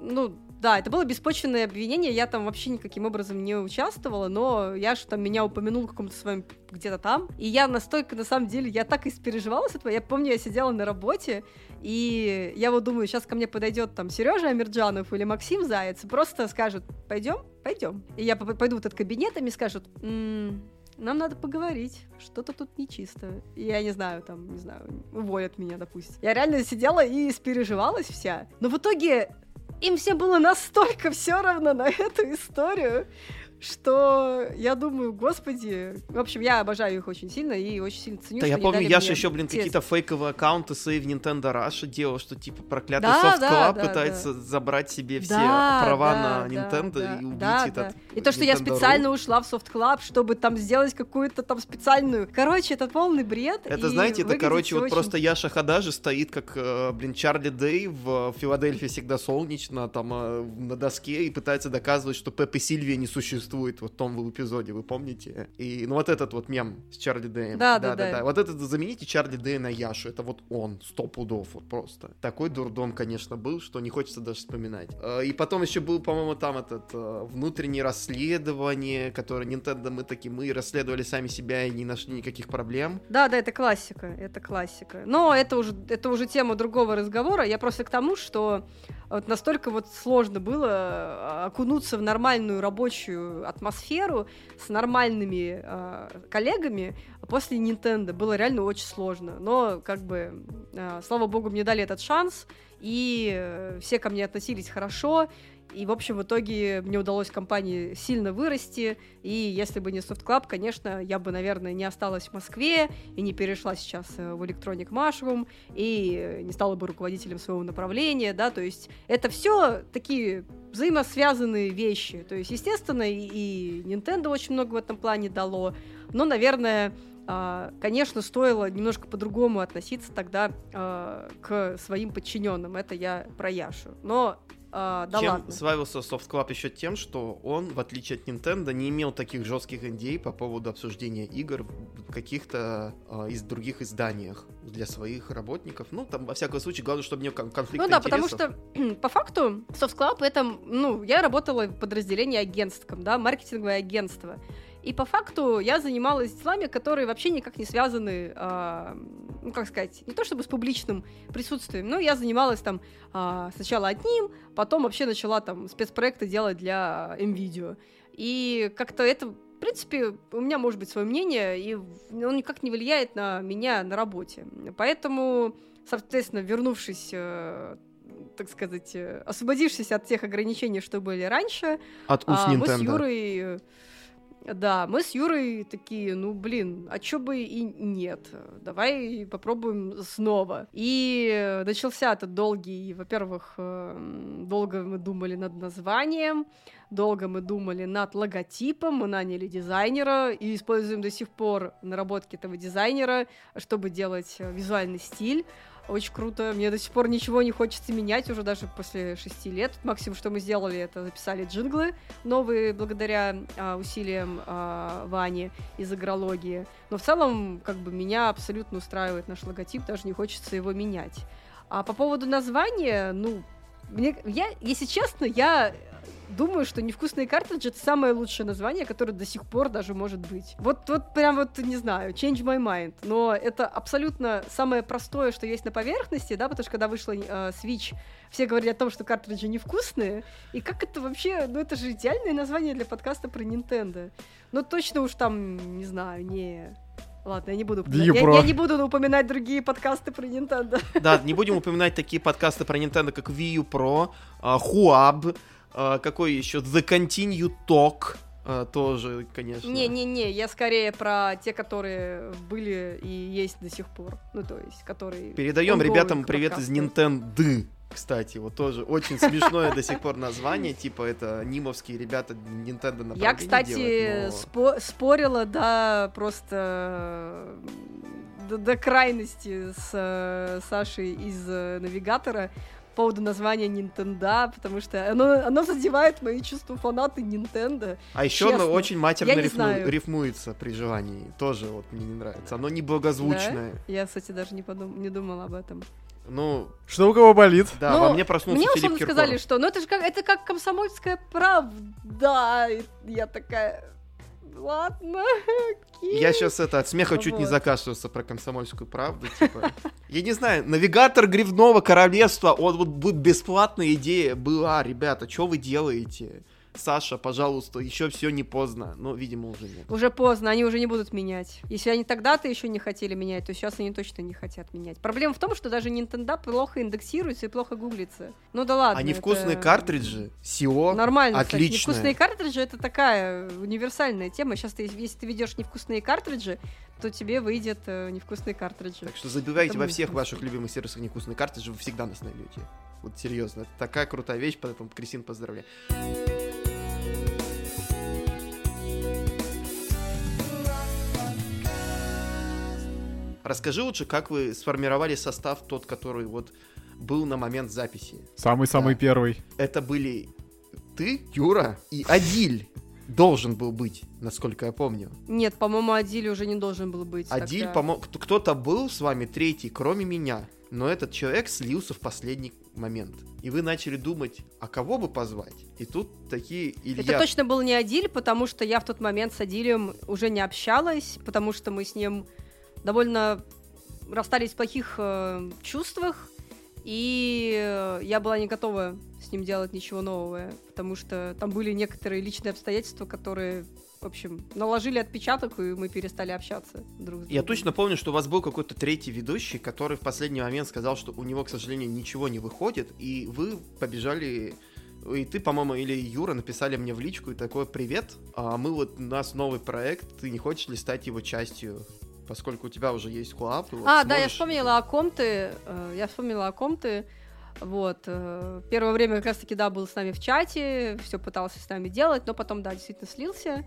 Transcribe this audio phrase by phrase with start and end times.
[0.00, 4.94] ну, да, это было беспочвенное обвинение, я там вообще никаким образом не участвовала, но я
[4.94, 8.84] же там меня упомянул каком-то своем где-то там, и я настолько, на самом деле, я
[8.84, 11.44] так испереживалась этого, я помню, я сидела на работе,
[11.82, 16.46] и я вот думаю, сейчас ко мне подойдет там Сережа Амирджанов или Максим Заяц, просто
[16.46, 18.04] скажет, пойдем, пойдем.
[18.16, 20.62] И я пойду в этот кабинет, и мне скажут, м-м,
[20.98, 23.42] нам надо поговорить, что-то тут нечисто.
[23.56, 26.16] И я не знаю, там, не знаю, уволят меня, допустим.
[26.20, 28.46] Я реально сидела и испереживалась вся.
[28.60, 29.34] Но в итоге
[29.80, 33.06] им всем было настолько все равно на эту историю,
[33.60, 38.40] что я думаю, господи, в общем, я обожаю их очень сильно и очень сильно ценю.
[38.40, 42.62] Да, я помню, Яша еще, блин, какие-то фейковые аккаунты Save Nintendo Russia делал, что типа
[42.62, 44.40] проклятый да, Soft Club да, пытается да.
[44.40, 47.88] забрать себе все да, права да, на Nintendo да, и убить да, этот.
[47.88, 47.94] Да.
[48.14, 49.14] И то, что я специально Ru.
[49.14, 52.28] ушла в Soft Club, чтобы там сделать какую-то там специальную.
[52.32, 53.60] Короче, это полный бред.
[53.64, 54.94] Это, знаете, это, короче, вот очень...
[54.94, 60.42] просто Яша Хадажи стоит, как, э, блин, Чарли Дэй в Филадельфии всегда солнечно, там э,
[60.42, 64.72] на доске и пытается доказывать, что Пеппи Сильвия не существует существует вот в том эпизоде,
[64.72, 65.48] вы помните?
[65.58, 67.58] И, ну, вот этот вот мем с Чарли Дэем.
[67.58, 68.12] Да, да, да.
[68.12, 68.24] да.
[68.24, 72.10] Вот этот, замените Чарли Дэй на Яшу, это вот он, сто пудов, вот просто.
[72.20, 74.90] Такой дурдом, конечно, был, что не хочется даже вспоминать.
[75.02, 80.30] Э, и потом еще был, по-моему, там этот э, внутреннее расследование, которое Nintendo мы такие,
[80.30, 83.00] мы расследовали сами себя и не нашли никаких проблем.
[83.08, 85.02] Да, да, это классика, это классика.
[85.06, 87.44] Но это уже, это уже тема другого разговора.
[87.44, 88.64] Я просто к тому, что
[89.10, 94.26] вот настолько вот сложно было э, окунуться в нормальную рабочую атмосферу
[94.58, 96.94] с нормальными э, коллегами
[97.28, 98.12] после Nintendo.
[98.12, 99.38] Было реально очень сложно.
[99.38, 102.46] Но, как бы, э, слава богу, мне дали этот шанс,
[102.80, 105.28] и э, все ко мне относились хорошо,
[105.74, 110.24] и, в общем, в итоге мне удалось компании сильно вырасти, и если бы не Soft
[110.24, 114.42] Club, конечно, я бы, наверное, не осталась в Москве и не перешла сейчас э, в
[114.42, 120.44] Electronic Mushroom, и не стала бы руководителем своего направления, да, то есть это все такие
[120.72, 125.74] взаимосвязанные вещи, то есть, естественно, и Nintendo очень много в этом плане дало,
[126.12, 126.92] но, наверное,
[127.32, 132.74] а, конечно, стоило немножко по-другому относиться тогда э, к своим подчиненным.
[132.74, 133.90] Это я про Яшу.
[134.02, 134.40] Но
[134.72, 135.52] а, да Чем ладно.
[135.52, 139.82] славился Soft Club еще тем, что он, в отличие от Nintendo, не имел таких жестких
[139.82, 141.66] NDA по поводу обсуждения игр
[142.08, 145.88] в каких-то а, из других изданиях для своих работников.
[145.90, 148.02] Ну, там, во всяком случае, главное, чтобы не конфликт Ну да, интересов.
[148.04, 153.78] потому что, по факту, Soft Club это, ну, я работала в подразделении агентском, да, маркетинговое
[153.78, 154.38] агентство.
[154.82, 158.96] И по факту я занималась делами, которые вообще никак не связаны, э,
[159.42, 162.80] ну, как сказать, не то чтобы с публичным присутствием, но я занималась там
[163.12, 167.76] э, сначала одним, потом вообще начала там спецпроекты делать для MVideo.
[168.12, 172.70] И как-то это, в принципе, у меня может быть свое мнение, и он никак не
[172.70, 174.46] влияет на меня на работе.
[174.76, 175.56] Поэтому,
[175.88, 177.76] соответственно, вернувшись э,
[178.36, 182.78] так сказать, э, освободившись от тех ограничений, что были раньше, от уст а, мы с
[182.80, 183.60] Юрой
[184.46, 188.28] да, мы с Юрой такие, ну, блин, а чё бы и нет,
[188.62, 190.66] давай попробуем снова.
[190.72, 196.46] И начался этот долгий, во-первых, эм, долго мы думали над названием,
[196.90, 202.56] долго мы думали над логотипом, мы наняли дизайнера и используем до сих пор наработки этого
[202.56, 203.26] дизайнера,
[203.56, 205.44] чтобы делать э, визуальный стиль.
[205.88, 206.52] Очень круто.
[206.54, 209.72] Мне до сих пор ничего не хочется менять, уже даже после шести лет.
[209.82, 216.66] Максимум, что мы сделали, это записали джинглы новые благодаря а, усилиям а, Вани из агрологии.
[216.90, 221.24] Но в целом, как бы, меня абсолютно устраивает наш логотип, даже не хочется его менять.
[221.68, 223.42] А по поводу названия, ну,
[223.90, 225.72] мне, я, если честно, я
[226.36, 230.56] думаю, что невкусные картриджи это самое лучшее название, которое до сих пор даже может быть.
[230.58, 232.94] Вот, вот прям вот, не знаю, change my mind.
[233.02, 237.50] Но это абсолютно самое простое, что есть на поверхности, да, потому что когда вышла э,
[237.62, 237.94] Switch,
[238.30, 240.24] все говорили о том, что картриджи невкусные.
[240.52, 244.10] И как это вообще, ну это же идеальное название для подкаста про Nintendo.
[244.52, 246.76] Ну точно уж там, не знаю, не...
[247.22, 248.16] Ладно, я не буду упоминать.
[248.16, 250.82] Я, я не буду упоминать другие подкасты про Nintendo.
[251.00, 254.10] Да, не будем упоминать такие подкасты про Nintendo, как Wii U Pro,
[254.40, 256.58] Huab, а, какой еще?
[256.58, 258.16] The Continue Talk.
[258.44, 259.68] А, тоже, конечно.
[259.68, 264.18] Не-не-не, я скорее про те, которые были и есть до сих пор.
[264.32, 265.32] Ну, то есть, которые...
[265.34, 267.66] Передаем ребятам привет из Nintendo.
[267.92, 273.14] Кстати, вот тоже очень смешное до сих пор название, типа это нимовские ребята Nintendo на
[273.14, 274.60] Я, кстати, делают, но...
[274.60, 277.48] спо- спорила, да, просто
[278.48, 282.52] до, до крайности с э, Сашей из э, Навигатора,
[283.00, 287.96] поводу названия Nintendo, потому что оно, оно задевает мои чувства фанаты Nintendo.
[288.12, 291.32] А еще оно очень матерно рифму, рифмуется при желании.
[291.38, 292.56] Тоже вот мне не нравится.
[292.56, 293.72] Оно не благозвучное.
[293.72, 293.78] Да?
[293.86, 295.00] Я, кстати, даже не, подум...
[295.00, 295.82] не думала об этом.
[296.28, 297.68] Ну, Что у кого болит?
[297.80, 300.22] да, Ну, во мне проснулся Мне Филипп условно сказали, что ну это же как это
[300.22, 302.68] как комсомольская правда.
[302.68, 303.82] И я такая.
[304.56, 305.24] Ладно,
[306.00, 306.20] окей.
[306.20, 309.72] Я сейчас это от смеха чуть не закашлялся про комсомольскую правду, типа.
[310.08, 316.42] Я не знаю, навигатор Гривного королевства, он вот бесплатная идея была, ребята, что вы делаете?
[316.74, 318.94] Саша, пожалуйста, еще все не поздно.
[318.96, 319.90] Но, видимо, уже нет.
[319.90, 321.60] Уже поздно, они уже не будут менять.
[321.68, 324.98] Если они тогда-то еще не хотели менять, то сейчас они точно не хотят менять.
[324.98, 328.32] Проблема в том, что даже Nintendo плохо индексируется и плохо гуглится.
[328.52, 329.02] Ну да ладно.
[329.02, 331.56] Невкусные это картриджи, SEO, Нормально, кстати.
[331.56, 331.90] отлично.
[331.90, 334.56] Невкусные картриджи это такая универсальная тема.
[334.56, 336.58] Сейчас ты, если ты ведешь невкусные картриджи,
[337.00, 339.06] то тебе выйдет э, невкусные картриджи.
[339.06, 340.20] Так что забивайте во всех вкусно.
[340.20, 342.60] ваших любимых сервисах невкусные картриджи, вы всегда нас найдете.
[343.02, 345.64] Вот серьезно, это такая крутая вещь, поэтому Кристин поздравляю.
[353.42, 356.52] Расскажи лучше, как вы сформировали состав тот, который вот
[356.98, 358.16] был на момент записи.
[358.36, 359.00] Самый-самый Да.
[359.00, 359.38] первый.
[359.56, 360.28] Это были
[360.96, 362.68] ты, Юра и Адиль.
[363.08, 365.10] Должен был быть, насколько я помню.
[365.26, 367.26] Нет, по-моему, Адиль уже не должен был быть.
[367.30, 367.80] Адиль, тогда.
[367.80, 370.48] помо- кто- кто-то был с вами третий, кроме меня.
[370.70, 373.16] Но этот человек слился в последний момент.
[373.42, 375.54] И вы начали думать, а кого бы позвать?
[375.78, 377.02] И тут такие Илья...
[377.02, 380.40] Это точно был не Адиль, потому что я в тот момент с Адилем уже не
[380.40, 382.26] общалась, потому что мы с ним
[382.84, 383.44] довольно
[384.10, 386.28] расстались в плохих э, чувствах,
[386.84, 392.22] и я была не готова с ним делать ничего нового, потому что там были некоторые
[392.22, 393.66] личные обстоятельства, которые,
[394.00, 397.28] в общем, наложили отпечаток, и мы перестали общаться друг с другом.
[397.28, 400.96] Я точно помню, что у вас был какой-то третий ведущий, который в последний момент сказал,
[400.96, 404.54] что у него, к сожалению, ничего не выходит, и вы побежали...
[405.14, 408.98] И ты, по-моему, или Юра написали мне в личку и такой «Привет, а мы вот,
[408.98, 411.84] у нас новый проект, ты не хочешь ли стать его частью?»
[412.26, 413.68] Поскольку у тебя уже есть хуап.
[413.68, 415.52] ты вот А, да, я вспомнила о ком ты.
[415.66, 417.04] э, Я вспомнила о ком ты.
[417.60, 418.04] Вот.
[418.06, 421.88] э, Первое время как раз-таки, да, был с нами в чате, все пытался с нами
[421.88, 423.66] делать, но потом, да, действительно слился.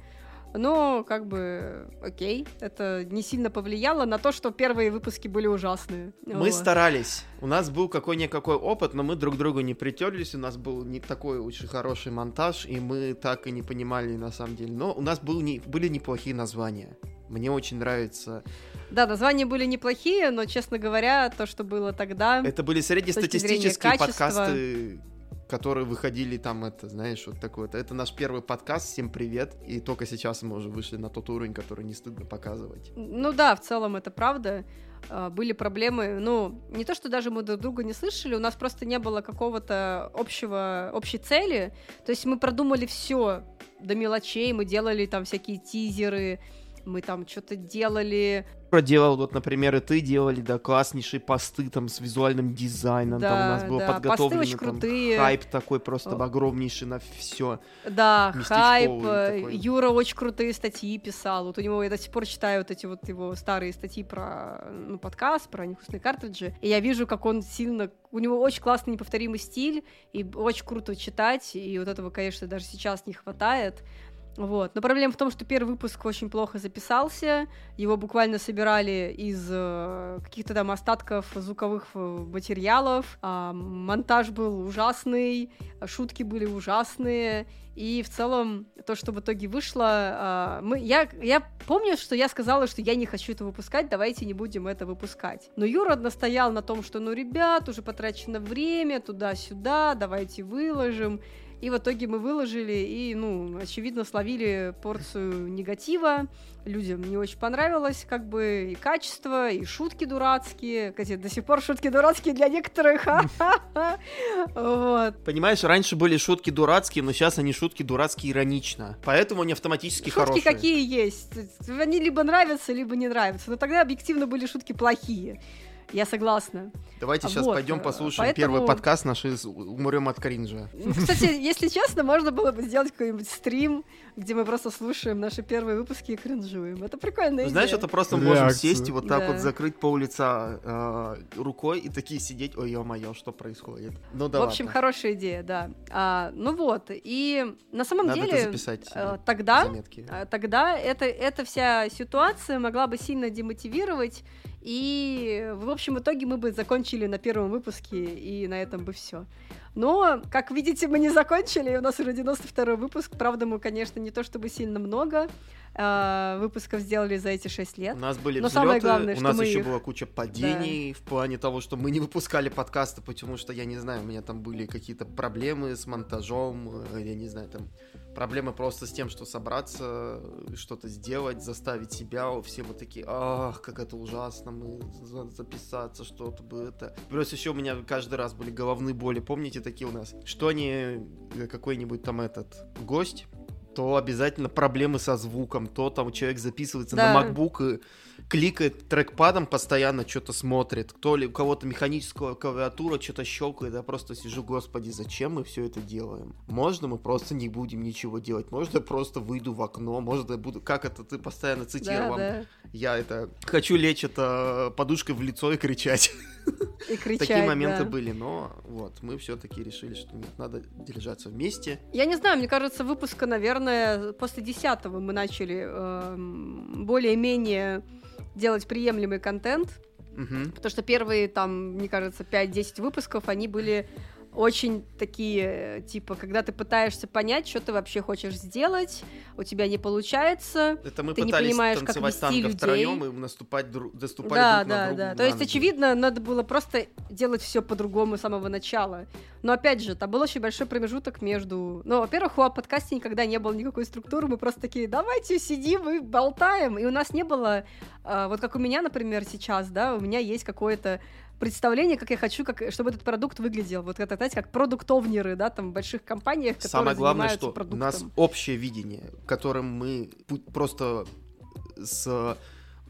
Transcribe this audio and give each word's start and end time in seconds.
Но, 0.53 1.03
как 1.03 1.27
бы, 1.27 1.87
окей, 2.01 2.47
это 2.59 3.03
не 3.05 3.21
сильно 3.21 3.49
повлияло 3.49 4.05
на 4.05 4.17
то, 4.17 4.31
что 4.31 4.51
первые 4.51 4.91
выпуски 4.91 5.27
были 5.27 5.47
ужасные. 5.47 6.13
Мы 6.25 6.35
Вот. 6.35 6.53
старались. 6.53 7.23
У 7.41 7.47
нас 7.47 7.69
был 7.69 7.89
какой-никакой 7.89 8.55
опыт, 8.55 8.93
но 8.93 9.03
мы 9.03 9.15
друг 9.15 9.37
другу 9.37 9.61
не 9.61 9.73
притерлись. 9.73 10.35
У 10.35 10.37
нас 10.37 10.57
был 10.57 10.83
не 10.83 10.99
такой 10.99 11.39
очень 11.39 11.67
хороший 11.67 12.11
монтаж, 12.11 12.65
и 12.65 12.79
мы 12.79 13.13
так 13.13 13.47
и 13.47 13.51
не 13.51 13.63
понимали 13.63 14.15
на 14.15 14.31
самом 14.31 14.55
деле. 14.55 14.73
Но 14.73 14.93
у 14.93 15.01
нас 15.01 15.19
был 15.19 15.41
не, 15.41 15.59
были 15.65 15.87
неплохие 15.87 16.35
названия. 16.35 16.97
Мне 17.29 17.51
очень 17.51 17.77
нравится. 17.77 18.43
Да, 18.91 19.07
названия 19.07 19.45
были 19.45 19.65
неплохие, 19.65 20.29
но, 20.29 20.45
честно 20.45 20.77
говоря, 20.77 21.31
то, 21.35 21.47
что 21.47 21.63
было 21.63 21.93
тогда... 21.93 22.43
Это 22.45 22.61
были 22.61 22.79
среднестатистические 22.81 23.97
подкасты, 23.97 24.99
которые 25.47 25.85
выходили 25.85 26.37
там, 26.37 26.63
это, 26.65 26.87
знаешь, 26.87 27.25
вот 27.27 27.39
такой 27.39 27.67
вот. 27.67 27.75
Это 27.75 27.93
наш 27.93 28.13
первый 28.13 28.41
подкаст, 28.41 28.87
всем 28.87 29.09
привет. 29.09 29.55
И 29.67 29.79
только 29.79 30.05
сейчас 30.05 30.41
мы 30.41 30.55
уже 30.55 30.69
вышли 30.69 30.97
на 30.97 31.09
тот 31.09 31.29
уровень, 31.29 31.53
который 31.53 31.85
не 31.85 31.93
стыдно 31.93 32.25
показывать. 32.25 32.91
Ну 32.95 33.33
да, 33.33 33.55
в 33.55 33.61
целом 33.61 33.95
это 33.95 34.11
правда. 34.11 34.65
А, 35.09 35.29
Были 35.29 35.51
проблемы, 35.51 36.19
ну, 36.19 36.61
не 36.69 36.85
то, 36.85 36.95
что 36.95 37.09
даже 37.09 37.29
мы 37.29 37.43
друг 37.43 37.59
друга 37.59 37.83
не 37.83 37.93
слышали, 37.93 38.35
у 38.35 38.39
нас 38.39 38.55
просто 38.55 38.85
не 38.85 38.99
было 38.99 39.21
какого-то 39.21 40.11
общего, 40.13 40.91
общей 40.93 41.17
цели. 41.17 41.73
То 42.05 42.11
есть 42.11 42.25
мы 42.25 42.39
продумали 42.39 42.85
все 42.85 43.43
до 43.81 43.95
мелочей, 43.95 44.53
мы 44.53 44.65
делали 44.65 45.05
там 45.05 45.25
всякие 45.25 45.57
тизеры, 45.57 46.39
мы 46.85 47.01
там 47.01 47.27
что-то 47.27 47.55
делали. 47.55 48.47
Проделал, 48.73 49.17
вот, 49.17 49.35
например, 49.35 49.75
и 49.75 49.79
ты 49.81 50.01
делали, 50.01 50.41
да, 50.41 50.57
класснейшие 50.57 51.19
посты 51.19 51.69
там 51.69 51.87
с 51.87 51.99
визуальным 51.99 52.55
дизайном. 52.55 53.21
там 53.21 53.31
у 53.31 53.35
Да, 53.35 53.47
нас 53.49 53.63
было 53.65 53.79
да, 53.81 53.93
подготовлено 53.93 54.45
там 54.45 54.57
крутые. 54.57 55.19
хайп 55.19 55.43
такой 55.45 55.79
просто 55.79 56.15
О. 56.15 56.23
огромнейший 56.23 56.87
на 56.87 56.97
все. 57.19 57.59
Да, 57.87 58.33
хайп. 58.33 58.89
такой. 59.03 59.55
Юра 59.55 59.89
очень 59.89 60.15
крутые 60.15 60.53
статьи 60.53 60.97
писал. 60.97 61.45
Вот 61.45 61.59
у 61.59 61.61
него 61.61 61.83
я 61.83 61.89
до 61.91 61.99
сих 61.99 62.11
пор 62.11 62.25
читаю 62.25 62.61
вот 62.61 62.71
эти 62.71 62.87
вот 62.87 63.07
его 63.07 63.35
старые 63.35 63.73
статьи 63.73 64.03
про 64.03 64.67
ну, 64.71 64.97
подкаст, 64.97 65.51
про 65.51 65.67
невкусные 65.67 65.99
картриджи. 65.99 66.55
И 66.61 66.67
я 66.67 66.79
вижу, 66.79 67.05
как 67.05 67.27
он 67.27 67.43
сильно... 67.43 67.91
У 68.09 68.17
него 68.17 68.41
очень 68.41 68.63
классный 68.63 68.93
неповторимый 68.93 69.37
стиль, 69.37 69.83
и 70.13 70.23
очень 70.23 70.65
круто 70.65 70.95
читать, 70.95 71.55
и 71.55 71.77
вот 71.77 71.87
этого, 71.87 72.09
конечно, 72.09 72.47
даже 72.47 72.65
сейчас 72.65 73.05
не 73.05 73.13
хватает. 73.13 73.83
Вот. 74.37 74.73
Но 74.75 74.81
проблема 74.81 75.13
в 75.13 75.17
том, 75.17 75.29
что 75.31 75.45
первый 75.45 75.69
выпуск 75.69 76.03
очень 76.05 76.29
плохо 76.29 76.57
записался. 76.57 77.47
Его 77.77 77.97
буквально 77.97 78.39
собирали 78.39 79.13
из 79.15 79.47
э, 79.49 80.19
каких-то 80.23 80.53
там 80.53 80.71
остатков 80.71 81.31
звуковых 81.35 81.87
э, 81.93 81.99
материалов. 81.99 83.17
А, 83.21 83.53
монтаж 83.53 84.29
был 84.31 84.61
ужасный, 84.65 85.51
шутки 85.85 86.23
были 86.23 86.45
ужасные. 86.45 87.45
И 87.75 88.03
в 88.03 88.09
целом 88.09 88.67
то, 88.85 88.95
что 88.95 89.11
в 89.11 89.19
итоге 89.19 89.47
вышло, 89.47 89.87
а, 89.87 90.61
мы, 90.61 90.79
я, 90.79 91.07
я 91.21 91.41
помню, 91.65 91.97
что 91.97 92.15
я 92.15 92.29
сказала, 92.29 92.67
что 92.67 92.81
я 92.81 92.95
не 92.95 93.05
хочу 93.05 93.31
это 93.31 93.45
выпускать, 93.45 93.89
давайте 93.89 94.25
не 94.25 94.33
будем 94.33 94.67
это 94.67 94.85
выпускать. 94.85 95.49
Но 95.55 95.65
Юра 95.65 95.95
настоял 95.95 96.51
на 96.51 96.61
том, 96.61 96.83
что, 96.83 96.99
ну, 96.99 97.13
ребят, 97.13 97.67
уже 97.69 97.81
потрачено 97.81 98.39
время 98.39 98.99
туда-сюда, 98.99 99.95
давайте 99.95 100.43
выложим. 100.43 101.19
И 101.63 101.69
в 101.69 101.77
итоге 101.77 102.07
мы 102.07 102.19
выложили 102.19 102.73
и, 102.73 103.15
ну, 103.15 103.57
очевидно, 103.57 104.03
словили 104.03 104.73
порцию 104.81 105.47
негатива. 105.47 106.27
Людям 106.65 107.01
не 107.01 107.15
очень 107.15 107.37
понравилось, 107.39 108.05
как 108.09 108.27
бы, 108.27 108.67
и 108.73 108.75
качество, 108.75 109.49
и 109.49 109.63
шутки 109.63 110.03
дурацкие. 110.03 110.91
Кстати, 110.91 111.15
до 111.15 111.29
сих 111.29 111.45
пор 111.45 111.61
шутки 111.61 111.87
дурацкие 111.87 112.33
для 112.33 112.49
некоторых. 112.49 113.07
Вот. 114.55 115.15
Понимаешь, 115.23 115.63
раньше 115.63 115.95
были 115.95 116.17
шутки 116.17 116.49
дурацкие, 116.49 117.01
но 117.03 117.13
сейчас 117.13 117.39
они 117.39 117.53
шутки 117.53 117.81
дурацкие 117.81 118.33
иронично. 118.33 118.97
Поэтому 119.05 119.41
они 119.43 119.53
автоматически 119.53 120.09
Шутки 120.09 120.19
хорошие. 120.19 120.41
какие 120.43 120.85
есть. 120.85 121.31
Они 121.69 121.99
либо 121.99 122.23
нравятся, 122.23 122.73
либо 122.73 122.95
не 122.97 123.07
нравятся. 123.07 123.49
Но 123.49 123.55
тогда 123.55 123.81
объективно 123.81 124.27
были 124.27 124.45
шутки 124.47 124.73
плохие. 124.73 125.39
Я 125.93 126.05
согласна. 126.05 126.71
Давайте 126.99 127.27
сейчас 127.27 127.45
Вот, 127.45 127.53
пойдем 127.53 127.77
э, 127.77 127.83
послушаем 127.83 128.27
поэтому- 128.29 128.35
первый 128.55 128.67
подкаст 128.67 129.05
наш 129.05 129.25
из 129.25 129.45
«Умрем 129.45 130.09
от 130.09 130.19
кринжа». 130.19 130.69
Кстати, 130.97 131.25
если 131.25 131.67
честно, 131.67 132.03
можно 132.03 132.31
было 132.31 132.51
бы 132.51 132.63
сделать 132.63 132.91
какой-нибудь 132.91 133.29
стрим, 133.29 133.85
где 134.15 134.33
мы 134.35 134.45
просто 134.45 134.69
слушаем 134.71 135.19
наши 135.19 135.41
первые 135.41 135.77
выпуски 135.77 136.11
и 136.11 136.15
кринжуем. 136.15 136.83
Это 136.83 136.97
прикольная 136.97 137.45
Ну. 137.45 137.49
Знаешь, 137.49 137.71
это 137.73 137.87
просто 137.87 138.17
можем 138.17 138.45
Реакцию. 138.45 138.75
сесть 138.75 138.89
и 138.89 138.91
вот 138.91 139.07
так 139.07 139.19
Да. 139.21 139.27
вот 139.33 139.41
закрыть 139.41 139.75
пол 139.79 139.97
лица 139.97 140.59
э, 140.63 141.15
рукой 141.41 141.79
и 141.79 141.89
такие 141.89 142.19
сидеть, 142.19 142.57
ой, 142.57 142.71
ё-моё, 142.71 143.13
что 143.13 143.31
происходит? 143.31 143.93
Ну 144.13 144.29
да 144.29 144.39
В 144.39 144.43
общем, 144.43 144.65
ладно. 144.65 144.73
хорошая 144.81 145.13
идея, 145.13 145.43
да. 145.43 145.71
А, 145.91 146.31
ну 146.33 146.55
вот, 146.55 146.85
и 146.89 147.55
на 147.71 147.85
самом 147.85 148.07
Надо 148.07 148.19
это 148.21 148.29
деле 148.31 148.43
записать 148.43 148.87
э, 148.93 149.15
э, 149.15 149.17
тогда 149.25 149.65
заметки. 149.65 150.05
А, 150.09 150.25
Тогда 150.25 150.77
это, 150.77 151.05
эта 151.05 151.43
вся 151.45 151.89
ситуация 151.89 152.59
могла 152.59 152.87
бы 152.87 152.97
сильно 152.97 153.29
демотивировать, 153.29 154.23
и 154.61 155.51
в 155.55 155.69
общем 155.69 155.97
итоге 155.99 156.25
мы 156.25 156.37
бы 156.37 156.51
закончили 156.51 157.07
на 157.07 157.17
первом 157.17 157.49
выпуске, 157.49 158.03
и 158.05 158.47
на 158.47 158.61
этом 158.61 158.83
бы 158.85 158.93
все. 158.93 159.25
Но, 159.75 160.21
как 160.31 160.51
видите, 160.51 160.87
мы 160.87 160.99
не 160.99 161.09
закончили, 161.09 161.75
у 161.75 161.81
нас 161.81 161.99
уже 161.99 162.13
92 162.13 162.75
выпуск. 162.75 163.11
Правда, 163.17 163.45
мы, 163.45 163.59
конечно, 163.59 163.99
не 163.99 164.11
то 164.11 164.23
чтобы 164.23 164.49
сильно 164.49 164.79
много 164.79 165.27
э, 165.75 166.37
выпусков 166.39 166.81
сделали 166.81 167.17
за 167.17 167.29
эти 167.29 167.47
шесть 167.47 167.77
лет. 167.79 167.95
У 167.95 167.99
нас 167.99 168.17
были 168.17 168.39
Но 168.39 168.47
взлеты, 168.47 168.53
самое 168.53 168.79
главное, 168.81 169.15
у 169.17 169.19
нас 169.21 169.39
еще 169.41 169.59
их- 169.59 169.65
была 169.65 169.79
куча 169.79 170.05
падений 170.05 170.93
в 170.93 170.99
плане 171.01 171.37
того, 171.37 171.61
что 171.61 171.75
мы 171.75 171.89
не 171.89 171.99
выпускали 171.99 172.49
подкасты, 172.49 173.01
потому 173.01 173.37
что, 173.37 173.51
я 173.53 173.65
не 173.65 173.77
знаю, 173.77 174.01
у 174.03 174.05
меня 174.05 174.21
там 174.21 174.41
были 174.41 174.65
какие-то 174.67 175.05
проблемы 175.05 175.75
с 175.75 175.87
монтажом, 175.87 176.83
э, 176.93 177.01
я 177.01 177.15
не 177.15 177.27
знаю, 177.27 177.49
там 177.49 177.67
проблемы 178.15 178.53
просто 178.53 178.85
с 178.85 178.91
тем, 178.91 179.09
что 179.09 179.25
собраться, 179.25 180.19
э, 180.21 180.55
что-то 180.55 180.87
сделать, 180.87 181.43
заставить 181.43 181.91
себя, 181.91 182.41
все 182.41 182.63
вот 182.63 182.77
такие, 182.77 183.05
ах, 183.07 183.61
как 183.61 183.79
это 183.79 183.95
ужасно, 183.97 184.51
мы 184.51 184.79
за- 185.05 185.29
записаться, 185.29 186.03
что-то 186.03 186.43
бы 186.43 186.63
это. 186.63 186.95
Плюс 187.09 187.31
еще 187.33 187.51
у 187.51 187.53
меня 187.53 187.75
каждый 187.87 188.15
раз 188.15 188.33
были 188.33 188.51
головные 188.51 188.93
боли, 188.93 189.19
помните 189.19 189.59
такие 189.61 189.87
у 189.87 189.91
нас? 189.91 190.13
Что 190.25 190.47
они, 190.49 190.69
э, 190.69 191.47
какой-нибудь 191.49 192.03
там 192.03 192.21
этот 192.21 192.65
гость, 192.85 193.25
то 193.75 193.95
обязательно 193.95 194.49
проблемы 194.49 194.99
со 194.99 195.17
звуком, 195.17 195.65
то 195.67 195.89
там 195.89 196.11
человек 196.11 196.37
записывается 196.39 196.95
Да. 196.95 197.13
на 197.13 197.27
MacBook 197.27 197.77
и 197.77 197.81
кликает 198.29 198.87
трекпадом 198.89 199.45
постоянно, 199.45 200.07
что-то 200.07 200.33
смотрит, 200.33 200.93
то 200.99 201.15
ли 201.15 201.27
у 201.27 201.31
кого-то 201.31 201.67
механическая 201.67 202.33
клавиатура 202.33 202.99
что-то 202.99 203.23
щелкает, 203.23 203.73
я 203.73 203.83
просто 203.83 204.15
сижу, 204.15 204.43
господи, 204.43 204.89
зачем 204.89 205.33
мы 205.33 205.43
все 205.43 205.65
это 205.65 205.81
делаем? 205.81 206.35
Можно 206.47 206.87
мы 206.87 206.97
просто 206.97 207.35
не 207.35 207.49
будем 207.49 207.83
ничего 207.83 208.19
делать? 208.19 208.51
Можно 208.51 208.77
я 208.77 208.83
просто 208.83 209.19
выйду 209.19 209.53
в 209.53 209.61
окно? 209.61 209.99
Может 210.01 210.29
я 210.29 210.37
буду... 210.37 210.61
Как 210.61 210.85
это 210.85 211.03
ты 211.03 211.17
постоянно 211.17 211.63
Да, 211.65 211.69
цитировал? 211.69 212.17
да. 212.17 212.45
Я 212.71 212.97
это... 212.97 213.29
Хочу 213.45 213.75
лечь 213.75 214.03
это 214.03 214.73
подушкой 214.75 215.15
в 215.15 215.21
лицо 215.21 215.51
и 215.51 215.57
кричать. 215.57 216.11
И 216.89 216.97
кричать, 216.97 217.27
Такие 217.27 217.43
моменты 217.45 217.83
да. 217.83 217.89
были, 217.89 218.11
но 218.11 218.61
вот, 218.65 219.01
мы 219.01 219.17
все-таки 219.17 219.63
решили, 219.63 219.93
что 219.93 220.15
нет, 220.15 220.37
надо 220.37 220.61
держаться 220.75 221.29
вместе. 221.29 221.79
Я 221.93 222.05
не 222.05 222.15
знаю, 222.15 222.37
мне 222.37 222.47
кажется, 222.47 222.83
выпуска, 222.83 223.25
наверное, 223.25 224.11
после 224.13 224.43
десятого 224.43 224.99
мы 224.99 225.13
начали 225.13 225.65
эм, 225.65 226.85
более-менее 226.85 227.83
делать 228.35 228.67
приемлемый 228.67 229.19
контент, 229.19 229.79
Мгм. 230.15 230.51
потому 230.51 230.69
что 230.69 230.81
первые, 230.81 231.27
там, 231.27 231.73
мне 231.73 231.87
кажется, 231.87 232.23
5-10 232.23 232.81
выпусков, 232.81 233.29
они 233.29 233.47
были 233.47 233.87
очень 234.35 234.83
такие, 234.97 235.81
типа, 235.87 236.15
когда 236.15 236.41
ты 236.41 236.51
пытаешься 236.51 237.07
понять, 237.07 237.47
что 237.47 237.59
ты 237.59 237.71
вообще 237.73 238.01
хочешь 238.01 238.35
сделать, 238.35 239.03
у 239.37 239.43
тебя 239.43 239.67
не 239.67 239.77
получается. 239.77 240.77
Это 240.83 241.03
мы 241.03 241.13
Ты 241.13 241.21
не 241.21 241.31
понимаешь, 241.31 241.77
как 241.79 241.87
танцевать 241.87 242.13
вести 242.13 242.21
танго 242.21 242.37
людей. 242.37 242.57
втроем 242.57 243.03
и 243.05 243.11
наступать, 243.11 243.67
дру- 243.67 243.91
наступали 243.99 244.35
Да, 244.39 244.57
друг 244.63 244.67
на 244.69 244.75
да, 244.75 244.87
друга 244.87 244.97
да. 245.03 245.09
на 245.11 245.15
То 245.15 245.25
есть, 245.25 245.41
очевидно, 245.41 245.95
надо 245.95 246.21
было 246.21 246.43
просто 246.43 246.87
делать 247.09 247.41
все 247.41 247.61
по-другому 247.61 248.17
с 248.17 248.21
самого 248.21 248.47
начала. 248.49 249.05
Но 249.41 249.51
опять 249.53 249.81
же, 249.83 249.95
там 249.95 250.09
был 250.09 250.21
очень 250.21 250.39
большой 250.41 250.67
промежуток 250.67 251.21
между. 251.21 251.81
Ну, 251.85 251.99
во-первых, 251.99 252.37
у 252.37 252.49
подкасте 252.49 252.95
никогда 252.95 253.25
не 253.25 253.39
было 253.39 253.53
никакой 253.53 253.85
структуры. 253.85 254.27
Мы 254.27 254.37
просто 254.37 254.61
такие, 254.61 254.87
давайте 254.87 255.37
сидим 255.37 255.89
и 255.89 255.99
болтаем. 255.99 256.77
И 256.79 256.85
у 256.85 256.91
нас 256.91 257.11
не 257.11 257.23
было, 257.23 257.65
а, 258.03 258.27
вот 258.29 258.39
как 258.39 258.55
у 258.55 258.59
меня, 258.59 258.81
например, 258.81 259.25
сейчас, 259.25 259.69
да, 259.69 259.95
у 259.95 259.99
меня 259.99 260.19
есть 260.19 260.43
какое-то 260.43 261.01
представление, 261.39 261.97
как 261.97 262.09
я 262.09 262.17
хочу, 262.17 262.43
как, 262.43 262.63
чтобы 262.71 262.89
этот 262.91 263.03
продукт 263.03 263.39
выглядел. 263.39 263.81
Вот 263.83 263.99
это, 263.99 264.15
знаете, 264.15 264.35
как 264.35 264.51
продуктовнеры, 264.51 265.35
да, 265.35 265.49
там 265.49 265.71
в 265.71 265.73
больших 265.73 266.03
компаниях, 266.03 266.55
которые 266.57 266.69
Самое 266.69 266.95
главное, 266.97 267.29
что 267.29 267.49
у 267.49 267.51
продуктом. 267.51 267.79
нас 267.79 268.03
общее 268.15 268.55
видение, 268.55 269.11
которым 269.25 269.65
мы 269.73 270.09
просто 270.53 271.05
с 271.77 272.37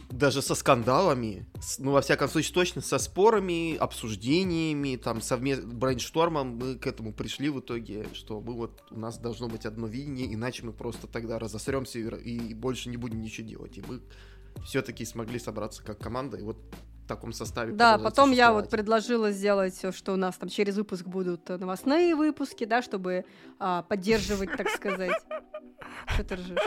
даже 0.09 0.43
со 0.43 0.53
скандалами, 0.53 1.47
с- 1.59 1.79
ну, 1.79 1.91
во 1.91 2.01
всяком 2.01 2.29
случае, 2.29 2.53
точно 2.53 2.81
со 2.81 2.99
спорами, 2.99 3.75
обсуждениями, 3.75 4.95
там, 4.95 5.21
совместным 5.21 5.71
брейнштормом 5.79 6.57
мы 6.57 6.75
к 6.75 6.85
этому 6.85 7.13
пришли 7.13 7.49
в 7.49 7.59
итоге, 7.61 8.05
что 8.13 8.39
мы 8.39 8.53
вот, 8.53 8.83
у 8.91 8.99
нас 8.99 9.17
должно 9.17 9.47
быть 9.47 9.65
одно 9.65 9.87
видение, 9.87 10.31
иначе 10.31 10.63
мы 10.65 10.71
просто 10.71 11.07
тогда 11.07 11.39
разосремся 11.39 11.97
и, 11.99 12.03
и 12.49 12.53
больше 12.53 12.89
не 12.89 12.97
будем 12.97 13.21
ничего 13.21 13.47
делать. 13.47 13.77
И 13.77 13.83
мы 13.87 14.01
все-таки 14.63 15.03
смогли 15.03 15.39
собраться 15.39 15.81
как 15.83 15.97
команда, 15.99 16.37
и 16.37 16.43
вот 16.43 16.57
таком 17.15 17.33
составе 17.33 17.73
Да, 17.73 17.97
потом 17.97 18.31
я 18.31 18.51
вот 18.51 18.69
предложила 18.69 19.31
сделать, 19.31 19.79
что 19.95 20.13
у 20.13 20.15
нас 20.17 20.35
там 20.37 20.49
через 20.49 20.75
выпуск 20.77 21.05
будут 21.05 21.47
новостные 21.49 22.15
выпуски, 22.15 22.65
да, 22.65 22.81
чтобы 22.81 23.25
а, 23.59 23.83
поддерживать, 23.83 24.55
так 24.57 24.69
сказать. 24.69 25.11
Что 26.07 26.23
ты 26.23 26.35
ржешь? 26.35 26.57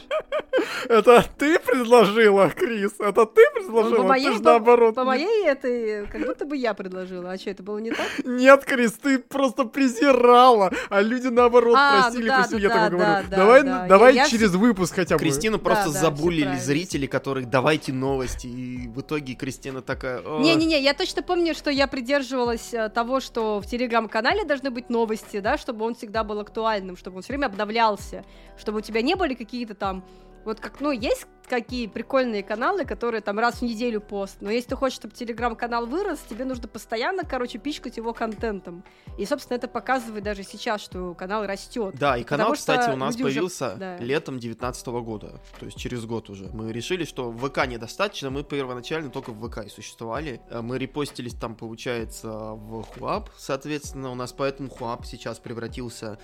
Это 0.89 1.25
ты 1.37 1.59
предложила, 1.59 2.49
Крис? 2.51 2.93
Это 2.99 3.27
ты 3.27 3.43
предложила? 3.55 3.91
Ну, 3.91 3.97
по 3.97 4.03
моей- 4.05 4.37
ты 4.37 4.43
наоборот. 4.43 4.95
По 4.95 5.05
моей 5.05 5.47
этой, 5.47 6.07
как 6.07 6.23
будто 6.25 6.47
бы 6.47 6.57
я 6.57 6.73
предложила. 6.75 7.33
А 7.33 7.37
что, 7.39 7.51
это 7.51 7.63
было 7.63 7.79
не 7.79 7.91
так? 7.91 8.07
Нет, 8.25 8.65
Крис, 8.65 8.93
ты 8.93 9.19
просто 9.19 9.65
презирала, 9.65 10.71
а 10.89 11.03
люди 11.03 11.27
наоборот 11.29 11.77
А, 11.79 11.97
ну 11.97 12.03
просили, 12.03 12.29
да, 12.29 12.39
просили. 12.39 12.61
да, 12.61 12.63
я 12.63 12.69
так 12.69 12.79
да, 12.79 12.97
говорю, 12.97 12.99
да, 13.31 13.37
давай, 13.37 13.63
да. 13.63 13.87
давай 13.87 14.15
Я- 14.15 14.23
я 14.25 14.29
через 14.31 14.55
выпуск 14.55 14.95
хотя 14.95 15.17
бы. 15.17 15.19
Кристину 15.19 15.59
просто 15.59 15.87
да, 15.87 15.91
всё 15.91 16.01
забулили 16.01 16.57
зрители, 16.57 17.07
которые 17.07 17.47
давайте 17.47 17.93
новости, 17.93 18.47
и 18.47 18.89
в 18.89 19.01
итоге 19.01 19.35
Кристина 19.35 19.83
такая... 19.83 20.21
«О, 20.37 20.41
Не-не-не, 20.41 20.81
я 20.81 20.95
точно 20.95 21.23
помню, 21.23 21.55
что 21.55 21.71
я 21.71 21.87
придерживалась 21.87 22.75
э, 22.75 22.89
того, 22.89 23.21
что 23.21 23.61
в 23.61 23.67
телеграм-канале 23.67 24.45
должны 24.45 24.71
быть 24.71 24.91
новости, 24.91 25.41
да, 25.41 25.59
чтобы 25.59 25.85
он 25.85 25.95
всегда 25.95 26.25
был 26.25 26.41
актуальным, 26.41 26.97
чтобы 26.97 27.17
он 27.17 27.23
все 27.23 27.33
время 27.33 27.47
обновлялся, 27.47 28.25
чтобы 28.59 28.79
у 28.79 28.81
тебя 28.81 29.03
не 29.03 29.15
были 29.15 29.35
какие-то 29.35 29.75
там 29.75 30.05
вот 30.47 30.61
как, 30.61 30.81
ну, 30.81 30.91
есть 30.91 31.27
какие 31.49 31.87
прикольные 31.87 32.43
каналы, 32.43 32.85
которые 32.85 33.21
там 33.21 33.39
раз 33.39 33.57
в 33.57 33.63
неделю 33.63 34.01
пост, 34.01 34.39
но 34.41 34.51
если 34.51 34.71
ты 34.71 34.77
хочешь, 34.77 34.97
чтобы 34.97 35.15
телеграм-канал 35.15 35.87
вырос, 35.87 36.19
тебе 36.29 36.45
нужно 36.45 36.67
постоянно, 36.67 37.23
короче, 37.23 37.59
пичкать 37.59 37.97
его 37.99 38.13
контентом. 38.13 38.83
И, 39.17 39.25
собственно, 39.27 39.57
это 39.57 39.69
показывает 39.69 40.25
даже 40.25 40.43
сейчас, 40.43 40.81
что 40.81 41.15
канал 41.15 41.47
растет. 41.47 41.95
Да, 41.97 42.17
и 42.17 42.25
канал, 42.25 42.47
Потому 42.51 42.57
кстати, 42.57 42.91
у 42.91 42.97
нас 42.97 43.15
уже- 43.15 43.25
появился 43.25 43.77
да. 43.77 43.97
летом 43.99 44.41
19 44.41 44.87
года, 45.03 45.41
то 45.61 45.67
есть 45.67 45.79
через 45.79 46.05
год 46.05 46.31
уже. 46.31 46.49
Мы 46.53 46.73
решили, 46.73 47.05
что 47.05 47.31
в 47.31 47.49
ВК 47.49 47.65
недостаточно, 47.69 48.31
мы 48.31 48.43
первоначально 48.43 49.11
только 49.11 49.31
в 49.31 49.49
ВК 49.49 49.67
и 49.67 49.69
существовали. 49.69 50.41
Э, 50.51 50.63
Мы 50.63 50.79
репостились 50.79 51.35
там, 51.35 51.55
получается, 51.55 52.29
в 52.29 52.83
Хуаб, 52.83 53.31
соответственно, 53.37 54.11
у 54.11 54.17
нас 54.17 54.33
поэтому 54.33 54.69
Хуаб 54.69 55.07
сейчас 55.07 55.39
превратился 55.39 56.19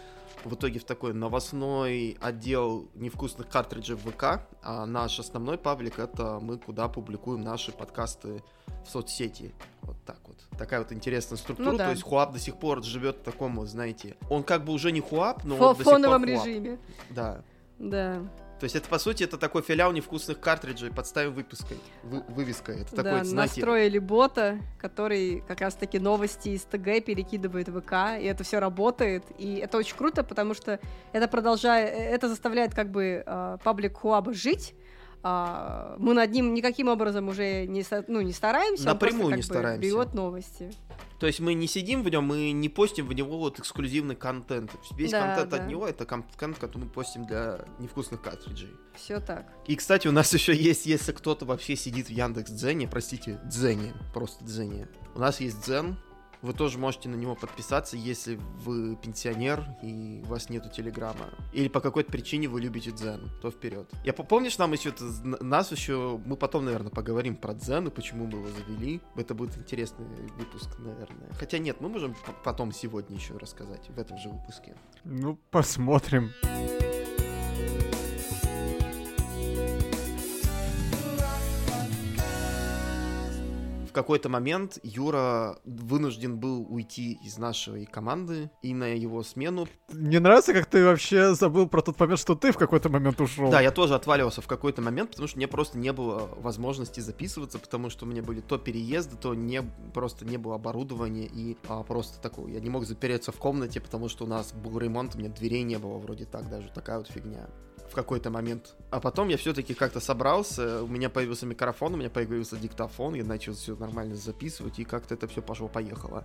в 0.45 0.55
итоге 0.55 0.80
в 0.80 0.85
такой 0.85 1.12
новостной 1.12 2.16
отдел 2.20 2.89
невкусных 2.95 3.49
картриджей 3.49 3.97
в 3.97 4.11
ВК, 4.11 4.41
а 4.62 4.87
наш 4.87 5.18
основной 5.18 5.59
паблик 5.59 5.99
это 5.99 6.39
мы 6.41 6.59
куда 6.59 6.89
публикуем 6.89 7.43
наши 7.43 7.72
подкасты 7.72 8.43
в 8.85 8.91
соцсети. 8.91 9.55
Вот 9.83 9.97
так 10.05 10.18
вот. 10.26 10.37
Такая 10.59 10.80
вот 10.80 10.93
интересная 10.93 11.39
структура. 11.39 11.72
Ну 11.72 11.78
да. 11.78 11.85
То 11.87 11.91
есть 11.93 12.03
Хуаб 12.03 12.33
до 12.33 12.39
сих 12.39 12.57
пор 12.57 12.83
живет 12.83 13.16
в 13.18 13.22
таком, 13.22 13.64
знаете, 13.66 14.16
он 14.28 14.43
как 14.43 14.64
бы 14.64 14.72
уже 14.72 14.93
не 14.93 15.01
Хуаб, 15.01 15.45
но 15.45 15.57
Фо- 15.57 15.68
он 15.68 15.72
до 15.72 15.76
сих 15.76 15.85
пор 15.85 15.95
фоновом 15.95 16.24
Хуаб. 16.24 16.47
режиме. 16.47 16.78
Да. 17.11 17.43
Да. 17.78 18.22
То 18.62 18.66
есть 18.66 18.76
это, 18.76 18.88
по 18.88 19.00
сути, 19.00 19.24
это 19.24 19.38
такой 19.38 19.62
филиал 19.62 19.90
невкусных 19.90 20.38
картриджей, 20.38 20.92
подставим 20.92 21.32
выпуской, 21.32 21.78
вы- 22.04 22.22
вывеской. 22.28 22.82
Это 22.82 22.94
да, 22.94 23.02
такой, 23.02 23.24
знаете, 23.24 23.54
настроили 23.56 23.98
бота, 23.98 24.60
который 24.78 25.42
как 25.48 25.62
раз-таки 25.62 25.98
новости 25.98 26.50
из 26.50 26.62
ТГ 26.62 27.04
перекидывает 27.04 27.68
в 27.68 27.80
ВК, 27.80 28.20
и 28.20 28.24
это 28.24 28.44
все 28.44 28.60
работает. 28.60 29.24
И 29.36 29.56
это 29.56 29.78
очень 29.78 29.96
круто, 29.96 30.22
потому 30.22 30.54
что 30.54 30.78
это 31.12 31.26
продолжает, 31.26 31.92
это 31.92 32.28
заставляет 32.28 32.72
как 32.72 32.92
бы 32.92 33.24
а, 33.26 33.56
паблик 33.64 33.96
Хуаба 33.96 34.32
жить. 34.32 34.76
А, 35.25 35.95
мы 35.99 36.14
над 36.14 36.31
ним 36.33 36.53
никаким 36.53 36.89
образом 36.89 37.29
уже 37.29 37.66
не, 37.66 37.85
ну, 38.09 38.20
не 38.20 38.33
стараемся. 38.33 38.87
Напрямую 38.87 39.20
просто, 39.29 39.37
не 39.37 39.43
стараемся. 39.43 39.83
берет 39.89 40.14
новости. 40.14 40.70
То 41.20 41.29
есть 41.29 41.39
мы 41.39 41.55
не 41.55 41.68
сидим 41.68 42.03
в 42.03 42.09
нем, 42.09 42.25
мы 42.25 42.51
не 42.51 42.68
постим 42.68 43.07
в 43.07 43.12
него 43.12 43.39
вот 43.39 43.61
эксклюзивный 43.61 44.16
контент. 44.16 44.73
Весь 44.97 45.12
Да, 45.12 45.20
контент 45.29 45.51
да. 45.51 45.57
от 45.59 45.68
него 45.68 45.87
это 45.87 46.05
контент, 46.05 46.59
который 46.59 46.85
мы 46.85 46.89
постим 46.91 47.25
для 47.27 47.64
невкусных 47.79 48.20
картриджей. 48.23 48.70
Все 48.97 49.20
так. 49.20 49.47
И, 49.68 49.77
кстати, 49.77 50.09
у 50.09 50.12
нас 50.12 50.33
еще 50.35 50.53
есть, 50.55 50.87
если 50.87 51.12
кто-то 51.12 51.45
вообще 51.45 51.77
сидит 51.77 52.09
в 52.09 52.11
Яндекс 52.11 52.51
Дзене, 52.51 52.89
простите, 52.89 53.41
Дзене, 53.45 53.93
просто 54.12 54.45
Дзене. 54.45 54.89
У 55.14 55.20
нас 55.20 55.41
есть 55.41 55.61
Дзен, 55.64 55.97
вы 56.43 56.53
тоже 56.53 56.78
можете 56.78 57.09
на 57.09 57.14
него 57.14 57.34
подписаться, 57.34 57.97
если 57.97 58.38
вы 58.64 58.97
пенсионер 58.97 59.64
и 59.82 60.22
у 60.24 60.28
вас 60.28 60.51
нету 60.51 60.68
телеграма. 60.68 61.30
Или 61.53 61.68
по 61.68 61.80
какой-то 61.80 62.11
причине 62.11 62.49
вы 62.49 62.61
любите 62.61 62.90
Дзен, 62.90 63.30
то 63.40 63.51
вперед. 63.51 63.88
Я 64.05 64.12
по- 64.12 64.24
помнишь, 64.24 64.59
нам 64.59 64.72
еще 64.72 64.93
нас 65.40 65.70
еще, 65.72 66.20
мы 66.26 66.36
потом, 66.36 66.64
наверное, 66.64 66.90
поговорим 66.90 67.36
про 67.36 67.55
Дзен 67.55 67.86
и 67.86 67.90
почему 67.90 68.26
мы 68.26 68.38
его 68.38 68.49
завели. 68.49 69.01
Это 69.16 69.34
будет 69.34 69.57
интересный 69.57 70.05
выпуск, 70.36 70.78
наверное. 70.78 71.30
Хотя 71.38 71.59
нет, 71.59 71.80
мы 71.80 71.88
можем 71.88 72.14
потом 72.45 72.72
сегодня 72.72 73.16
еще 73.16 73.36
рассказать 73.36 73.88
в 73.88 73.99
этом 73.99 74.18
же 74.18 74.28
выпуске. 74.28 74.74
Ну, 75.05 75.38
посмотрим. 75.51 76.30
В 83.93 83.95
какой-то 83.95 84.30
момент 84.30 84.78
Юра 84.82 85.59
вынужден 85.66 86.38
был 86.38 86.66
уйти 86.66 87.18
из 87.22 87.36
нашей 87.36 87.84
команды, 87.84 88.51
и 88.62 88.72
на 88.72 88.84
его 88.84 89.22
смену... 89.22 89.68
Мне 89.93 90.18
нравится, 90.18 90.55
как 90.55 90.64
ты 90.64 90.82
вообще 90.82 91.34
забыл 91.34 91.68
про 91.68 91.82
тот 91.82 92.01
момент, 92.01 92.18
что 92.18 92.34
ты 92.34 92.53
в 92.53 92.57
какой-то 92.57 92.88
момент 92.88 93.20
ушел. 93.20 93.51
Да, 93.51 93.61
я 93.61 93.70
тоже 93.70 93.95
отваливался 93.95 94.40
в 94.40 94.47
какой-то 94.47 94.80
момент, 94.80 95.11
потому 95.11 95.28
что 95.28 95.36
мне 95.36 95.47
просто 95.47 95.76
не 95.76 95.93
было 95.93 96.26
возможности 96.38 97.01
записываться, 97.01 97.59
потому 97.59 97.90
что 97.90 98.07
у 98.07 98.09
меня 98.09 98.22
были 98.22 98.40
то 98.40 98.57
переезды, 98.57 99.18
то 99.18 99.34
не, 99.34 99.61
просто 99.93 100.24
не 100.24 100.38
было 100.38 100.55
оборудования, 100.55 101.26
и 101.26 101.59
а, 101.68 101.82
просто 101.82 102.18
такое. 102.18 102.51
Я 102.51 102.61
не 102.61 102.70
мог 102.70 102.86
запереться 102.86 103.30
в 103.30 103.36
комнате, 103.36 103.82
потому 103.82 104.09
что 104.09 104.24
у 104.24 104.26
нас 104.26 104.55
был 104.55 104.78
ремонт, 104.78 105.16
у 105.16 105.18
меня 105.18 105.28
дверей 105.28 105.64
не 105.64 105.76
было, 105.76 105.99
вроде 105.99 106.24
так 106.24 106.49
даже, 106.49 106.70
такая 106.70 106.97
вот 106.97 107.09
фигня. 107.09 107.47
В 107.93 107.95
какой-то 107.95 108.30
момент. 108.30 108.74
А 108.90 109.01
потом 109.01 109.28
я 109.28 109.36
все-таки 109.36 109.74
как-то 109.74 110.01
собрался, 110.01 110.82
у 110.82 110.86
меня 110.86 111.11
появился 111.11 111.47
микрофон, 111.47 111.95
у 111.95 111.97
меня 111.99 112.09
появился 112.09 112.57
диктофон, 112.57 113.14
я 113.14 113.24
начал 113.24 113.53
все 113.53 113.76
нормально 113.76 114.16
записывать, 114.16 114.78
и 114.78 114.84
как-то 114.84 115.14
это 115.14 115.28
все 115.28 115.43
пошло-поехало. 115.43 116.24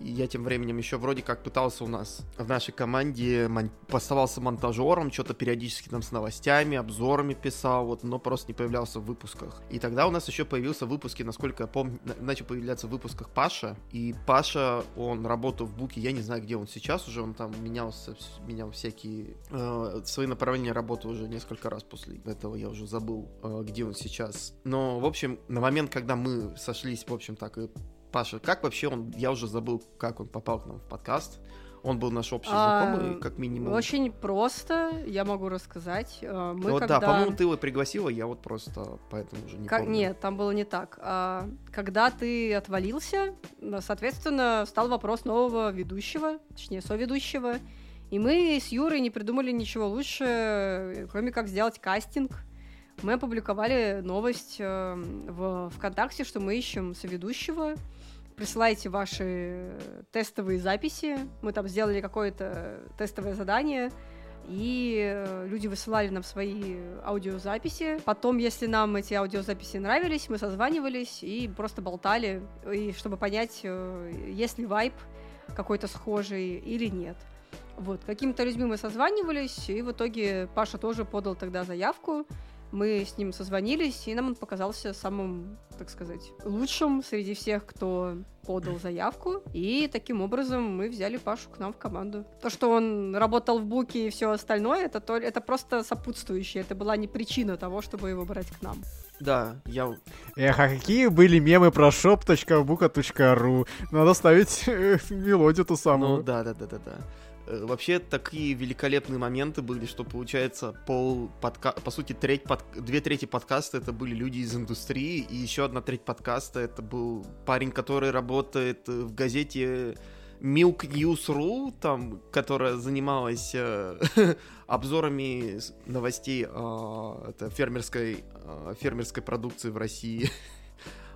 И 0.00 0.10
я 0.10 0.26
тем 0.26 0.44
временем 0.44 0.76
еще 0.78 0.96
вроде 0.96 1.22
как 1.22 1.42
пытался 1.42 1.84
у 1.84 1.86
нас 1.86 2.20
в 2.36 2.48
нашей 2.48 2.72
команде 2.72 3.48
мон... 3.48 3.70
оставался 3.90 4.40
монтажером, 4.40 5.10
что-то 5.10 5.34
периодически 5.34 5.88
там 5.88 6.02
с 6.02 6.12
новостями, 6.12 6.76
обзорами 6.76 7.34
писал, 7.34 7.86
вот, 7.86 8.02
но 8.02 8.18
просто 8.18 8.48
не 8.48 8.54
появлялся 8.54 9.00
в 9.00 9.04
выпусках. 9.04 9.62
И 9.70 9.78
тогда 9.78 10.06
у 10.06 10.10
нас 10.10 10.28
еще 10.28 10.44
появился 10.44 10.86
в 10.86 10.90
выпуске, 10.90 11.24
насколько 11.24 11.62
я 11.62 11.66
помню, 11.66 11.98
начал 12.20 12.44
появляться 12.44 12.86
в 12.86 12.90
выпусках 12.90 13.30
Паша. 13.30 13.76
И 13.90 14.14
Паша, 14.26 14.84
он 14.96 15.24
работал 15.26 15.66
в 15.66 15.76
Буке, 15.76 16.00
я 16.00 16.12
не 16.12 16.20
знаю, 16.20 16.42
где 16.42 16.56
он 16.56 16.68
сейчас 16.68 17.08
уже, 17.08 17.22
он 17.22 17.34
там 17.34 17.52
менялся, 17.62 18.16
менял 18.46 18.70
всякие 18.72 19.36
э, 19.50 20.02
свои 20.04 20.26
направления 20.26 20.72
работы 20.72 20.97
уже 21.04 21.28
несколько 21.28 21.70
раз 21.70 21.82
после 21.82 22.18
этого, 22.24 22.54
я 22.56 22.68
уже 22.68 22.86
забыл, 22.86 23.28
э, 23.42 23.62
где 23.64 23.84
он 23.84 23.94
сейчас. 23.94 24.54
Но, 24.64 24.98
в 24.98 25.04
общем, 25.06 25.38
на 25.48 25.60
момент, 25.60 25.92
когда 25.92 26.16
мы 26.16 26.56
сошлись, 26.56 27.04
в 27.06 27.12
общем, 27.14 27.36
так 27.36 27.58
и 27.58 27.68
Паша, 28.12 28.38
как 28.38 28.62
вообще 28.62 28.88
он, 28.88 29.10
я 29.16 29.30
уже 29.30 29.46
забыл, 29.46 29.82
как 29.98 30.20
он 30.20 30.28
попал 30.28 30.60
к 30.60 30.66
нам 30.66 30.78
в 30.78 30.88
подкаст. 30.88 31.40
Он 31.84 31.98
был 32.00 32.10
наш 32.10 32.32
общий 32.32 32.50
А, 32.52 32.92
знакомый, 32.92 33.20
как 33.20 33.38
минимум. 33.38 33.72
Очень 33.72 34.10
просто, 34.10 34.90
я 35.06 35.24
могу 35.24 35.48
рассказать. 35.48 36.18
Э, 36.22 36.52
Мы 36.52 36.72
вот 36.72 36.80
когда... 36.80 36.98
да, 36.98 37.06
по-моему, 37.06 37.36
ты 37.36 37.44
его 37.44 37.56
пригласила, 37.56 38.08
я 38.08 38.26
вот 38.26 38.42
просто 38.42 38.98
поэтому 39.10 39.44
уже 39.46 39.58
не 39.58 39.68
Как- 39.68 39.80
помню. 39.82 39.94
Нет, 39.94 40.20
там 40.20 40.36
было 40.36 40.50
не 40.50 40.64
так. 40.64 40.98
А, 41.00 41.48
когда 41.72 42.10
ты 42.10 42.52
отвалился, 42.54 43.34
соответственно, 43.80 44.64
стал 44.66 44.88
вопрос 44.88 45.24
нового 45.24 45.70
ведущего, 45.70 46.38
точнее, 46.50 46.80
соведущего. 46.82 47.54
И 48.10 48.18
мы 48.18 48.58
с 48.60 48.68
Юрой 48.68 49.00
не 49.00 49.10
придумали 49.10 49.50
ничего 49.50 49.86
лучше, 49.88 51.08
кроме 51.10 51.30
как 51.30 51.48
сделать 51.48 51.78
кастинг. 51.78 52.32
Мы 53.02 53.12
опубликовали 53.12 54.00
новость 54.02 54.56
э, 54.58 54.94
в 54.96 55.70
ВКонтакте, 55.76 56.24
что 56.24 56.40
мы 56.40 56.56
ищем 56.56 56.94
соведущего. 56.94 57.74
Присылайте 58.34 58.88
ваши 58.88 59.72
тестовые 60.10 60.58
записи. 60.58 61.18
Мы 61.42 61.52
там 61.52 61.68
сделали 61.68 62.00
какое-то 62.00 62.80
тестовое 62.96 63.34
задание. 63.34 63.90
И 64.48 64.98
э, 65.14 65.46
люди 65.46 65.66
высылали 65.66 66.08
нам 66.08 66.22
свои 66.22 66.76
аудиозаписи. 67.04 68.00
Потом, 68.04 68.38
если 68.38 68.66
нам 68.66 68.96
эти 68.96 69.14
аудиозаписи 69.14 69.76
нравились, 69.76 70.28
мы 70.28 70.38
созванивались 70.38 71.22
и 71.22 71.46
просто 71.46 71.82
болтали, 71.82 72.42
и 72.72 72.92
чтобы 72.92 73.16
понять, 73.18 73.60
э, 73.62 74.12
есть 74.28 74.58
ли 74.58 74.64
вайб 74.64 74.94
какой-то 75.54 75.86
схожий 75.86 76.56
или 76.56 76.86
нет. 76.86 77.16
Вот, 77.78 78.04
какими-то 78.04 78.44
людьми 78.44 78.64
мы 78.64 78.76
созванивались, 78.76 79.68
и 79.68 79.82
в 79.82 79.92
итоге 79.92 80.48
Паша 80.54 80.78
тоже 80.78 81.04
подал 81.04 81.34
тогда 81.36 81.64
заявку. 81.64 82.26
Мы 82.70 83.06
с 83.06 83.16
ним 83.16 83.32
созвонились, 83.32 84.06
и 84.08 84.14
нам 84.14 84.26
он 84.26 84.34
показался 84.34 84.92
самым, 84.92 85.56
так 85.78 85.88
сказать, 85.88 86.32
лучшим 86.44 87.02
среди 87.02 87.32
всех, 87.32 87.64
кто 87.64 88.18
подал 88.46 88.78
заявку. 88.78 89.42
И 89.54 89.88
таким 89.90 90.20
образом 90.20 90.64
мы 90.76 90.90
взяли 90.90 91.16
Пашу 91.16 91.48
к 91.48 91.58
нам 91.58 91.72
в 91.72 91.78
команду. 91.78 92.26
То, 92.42 92.50
что 92.50 92.70
он 92.70 93.16
работал 93.16 93.58
в 93.58 93.64
Буке 93.64 94.08
и 94.08 94.10
все 94.10 94.30
остальное, 94.30 94.84
это, 94.84 95.00
то, 95.00 95.16
это 95.16 95.40
просто 95.40 95.82
сопутствующее. 95.82 96.60
Это 96.62 96.74
была 96.74 96.96
не 96.98 97.08
причина 97.08 97.56
того, 97.56 97.80
чтобы 97.80 98.10
его 98.10 98.26
брать 98.26 98.50
к 98.50 98.60
нам. 98.60 98.76
Да, 99.18 99.56
я... 99.64 99.96
Эх, 100.36 100.58
а 100.60 100.68
какие 100.68 101.06
были 101.06 101.38
мемы 101.38 101.70
про 101.70 101.88
shop.buka.ru? 101.88 103.66
Надо 103.92 104.14
ставить 104.14 104.64
э, 104.68 104.98
мелодию 105.10 105.64
ту 105.64 105.72
Ну 105.72 105.76
самую. 105.78 106.22
да, 106.22 106.44
да, 106.44 106.52
да, 106.54 106.66
да, 106.66 106.78
да. 106.84 106.92
Э, 107.48 107.64
Вообще 107.64 107.98
такие 107.98 108.54
великолепные 108.54 109.18
моменты 109.18 109.62
были, 109.62 109.86
что 109.86 110.04
получается 110.04 110.74
пол 110.86 111.30
подка... 111.40 111.72
по 111.72 111.90
сути 111.90 112.12
треть 112.12 112.44
под... 112.44 112.62
две 112.76 113.00
трети 113.00 113.24
подкаста 113.24 113.78
это 113.78 113.92
были 113.92 114.14
люди 114.14 114.38
из 114.38 114.54
индустрии 114.54 115.26
и 115.28 115.36
еще 115.36 115.64
одна 115.64 115.80
треть 115.80 116.02
подкаста 116.02 116.60
это 116.60 116.82
был 116.82 117.26
парень, 117.46 117.72
который 117.72 118.10
работает 118.10 118.86
в 118.88 119.14
газете 119.14 119.96
Milk 120.40 120.86
News.ru, 120.88 121.72
там, 121.80 122.20
которая 122.30 122.76
занималась 122.76 123.52
э, 123.54 123.98
обзорами 124.66 125.58
новостей 125.86 126.46
э, 126.48 127.24
это 127.28 127.50
фермерской 127.50 128.24
э, 128.34 128.74
фермерской 128.78 129.22
продукции 129.22 129.70
в 129.70 129.76
России. 129.76 130.30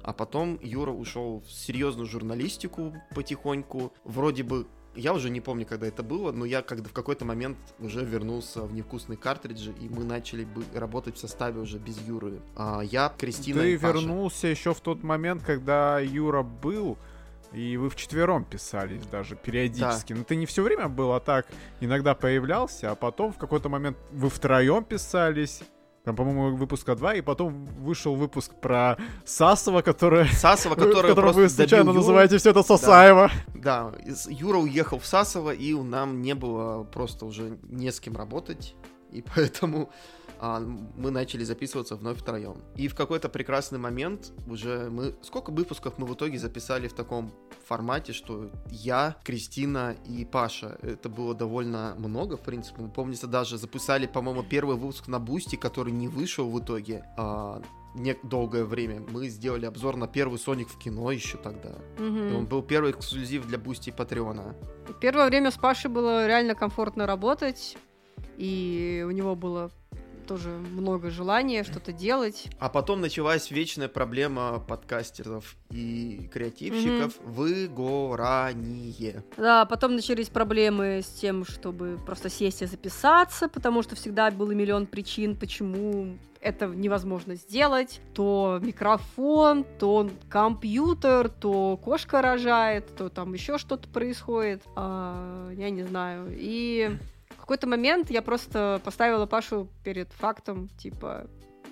А 0.05 0.13
потом 0.13 0.59
Юра 0.61 0.91
ушел 0.91 1.45
в 1.47 1.53
серьезную 1.53 2.09
журналистику 2.09 2.93
потихоньку. 3.15 3.93
Вроде 4.03 4.43
бы 4.43 4.67
я 4.95 5.15
уже 5.15 5.31
не 5.31 5.41
помню, 5.41 5.67
когда 5.67 5.87
это 5.87 6.03
было, 6.03 6.33
но 6.33 6.45
я 6.45 6.63
когда 6.63 6.89
в 6.89 6.93
какой-то 6.93 7.25
момент 7.25 7.59
уже 7.79 8.05
вернулся 8.05 8.63
в 8.63 8.73
невкусные 8.73 9.17
картриджи, 9.17 9.73
и 9.81 9.89
мы 9.89 10.05
начали 10.05 10.45
бы 10.45 10.65
работать 10.75 11.17
в 11.17 11.19
составе 11.19 11.61
уже 11.61 11.79
без 11.79 11.99
Юры. 12.01 12.41
А 12.57 12.83
я, 12.83 13.13
Кристина 13.17 13.63
Ты 13.63 13.75
и 13.75 13.79
Паша. 13.79 13.99
вернулся 13.99 14.47
еще 14.49 14.75
в 14.75 14.81
тот 14.81 15.03
момент, 15.03 15.43
когда 15.43 15.99
Юра 15.99 16.43
был, 16.43 16.99
и 17.53 17.77
вы 17.77 17.91
вчетвером 17.91 18.45
писались 18.45 19.07
даже 19.07 19.37
периодически. 19.37 20.13
Но 20.13 20.25
ты 20.25 20.37
не 20.37 20.47
все 20.47 20.63
время 20.63 20.89
был, 20.89 21.13
а 21.13 21.21
так 21.21 21.47
иногда 21.81 22.15
появлялся, 22.15 22.91
а 22.91 22.95
потом 22.95 23.33
в 23.33 23.39
какой-то 23.39 23.69
момент 23.69 23.97
вы 24.11 24.31
втроем 24.31 24.85
писались. 24.85 25.63
Там, 26.05 26.17
по-моему, 26.17 26.57
выпуска 26.57 26.97
2, 26.97 27.15
и 27.15 27.21
потом 27.21 27.65
вышел 27.79 28.17
выпуск 28.17 28.53
про 28.61 28.97
Сасова, 29.25 29.83
который... 29.83 30.27
Сасова, 30.29 30.75
который 30.75 31.11
которого 31.11 31.33
вы 31.33 31.49
случайно 31.49 31.91
Юру. 31.91 31.99
называете 31.99 32.39
все 32.39 32.51
это 32.51 32.65
Сосаева. 32.65 33.31
Да, 33.55 33.93
из- 34.05 34.29
Юра 34.29 34.59
уехал 34.59 34.99
в 34.99 35.07
Сасово, 35.07 35.53
и 35.53 35.73
у 35.75 35.85
нам 35.85 36.21
не 36.21 36.35
было 36.35 36.83
просто 36.83 37.25
уже 37.25 37.57
не 37.63 37.93
с 37.93 38.01
кем 38.01 38.17
работать, 38.17 38.75
и 39.13 39.23
поэтому 39.35 39.91
мы 40.43 41.11
начали 41.13 41.45
записываться 41.45 41.95
вновь 41.95 42.19
втроем. 42.19 42.57
И 42.75 42.89
в 42.89 42.95
какой-то 42.97 43.29
прекрасный 43.29 43.79
момент 43.79 44.33
уже 44.49 44.91
мы... 44.91 45.15
Сколько 45.23 45.51
выпусков 45.53 45.99
мы 45.99 46.07
в 46.07 46.15
итоге 46.15 46.39
записали 46.39 46.89
в 46.89 46.95
таком 46.95 47.33
формате, 47.65 48.13
что 48.13 48.51
я, 48.69 49.17
Кристина 49.23 49.95
и 50.05 50.25
Паша. 50.25 50.79
Это 50.83 51.09
было 51.09 51.35
довольно 51.35 51.95
много, 51.97 52.37
в 52.37 52.41
принципе. 52.43 52.83
Мы, 52.83 52.89
помнится, 52.89 53.29
даже 53.29 53.57
записали, 53.57 54.07
по-моему, 54.07 54.43
первый 54.43 54.77
выпуск 54.77 55.07
на 55.07 55.21
Boosty, 55.21 55.55
который 55.57 55.93
не 55.93 56.09
вышел 56.09 56.51
в 56.51 56.59
итоге. 56.59 57.05
а, 57.17 57.63
не 57.95 58.17
долгое 58.23 58.65
время. 58.65 59.03
Мы 59.11 59.29
сделали 59.29 59.67
обзор 59.67 59.97
на 59.97 60.09
первый 60.09 60.39
Соник 60.39 60.69
в 60.71 60.79
кино 60.79 61.13
еще 61.13 61.37
тогда. 61.37 61.75
И 61.99 62.03
Мгм. 62.03 62.37
он 62.37 62.47
был 62.47 62.63
первый 62.63 62.93
эксклюзив 62.93 63.47
для 63.47 63.59
Boosty 63.59 63.91
и 63.91 63.93
Patreon 63.93 64.41
а. 64.41 64.55
Первое 65.01 65.27
время 65.27 65.51
с 65.51 65.59
Пашей 65.59 65.91
было 65.91 66.27
реально 66.27 66.55
комфортно 66.55 67.07
работать, 67.07 67.77
и 68.39 69.05
у 69.07 69.11
него 69.11 69.37
было 69.37 69.71
тоже 70.23 70.51
много 70.51 71.11
желания 71.11 71.65
что-то 71.65 71.93
делать. 71.93 72.49
А 72.59 72.69
потом 72.69 73.01
началась 73.01 73.51
вечная 73.51 73.89
проблема 73.89 74.61
подкастеров 74.61 75.57
и 75.71 76.29
креативщиков 76.33 77.15
выгорание. 77.25 79.25
Да, 79.37 79.65
потом 79.65 79.95
начались 79.95 80.29
проблемы 80.29 81.03
с 81.03 81.09
тем, 81.09 81.45
чтобы 81.45 81.99
просто 82.05 82.31
сесть 82.31 82.63
и 82.63 82.67
записаться, 82.67 83.49
потому 83.49 83.83
что 83.83 83.97
всегда 83.97 84.31
было 84.31 84.53
миллион 84.53 84.87
причин, 84.87 85.37
почему 85.37 86.17
это 86.43 86.67
невозможно 86.67 87.37
сделать. 87.37 88.01
То 88.15 88.59
микрофон, 88.61 89.65
то 89.79 90.11
компьютер, 90.29 91.29
то 91.29 91.79
кошка 91.83 92.21
рожает, 92.21 92.95
то 92.97 93.09
там 93.09 93.33
еще 93.33 93.59
что-то 93.59 93.89
происходит. 93.89 94.63
А, 94.77 95.51
я 95.53 95.71
не 95.71 95.85
знаю. 95.85 96.27
И 96.31 96.99
какой-то 97.53 97.67
момент 97.67 98.11
я 98.11 98.23
просто 98.23 98.81
поставила 98.83 99.27
Пашу 99.27 99.69
перед 99.85 100.11
фактом, 100.15 100.71
типа, 100.79 101.27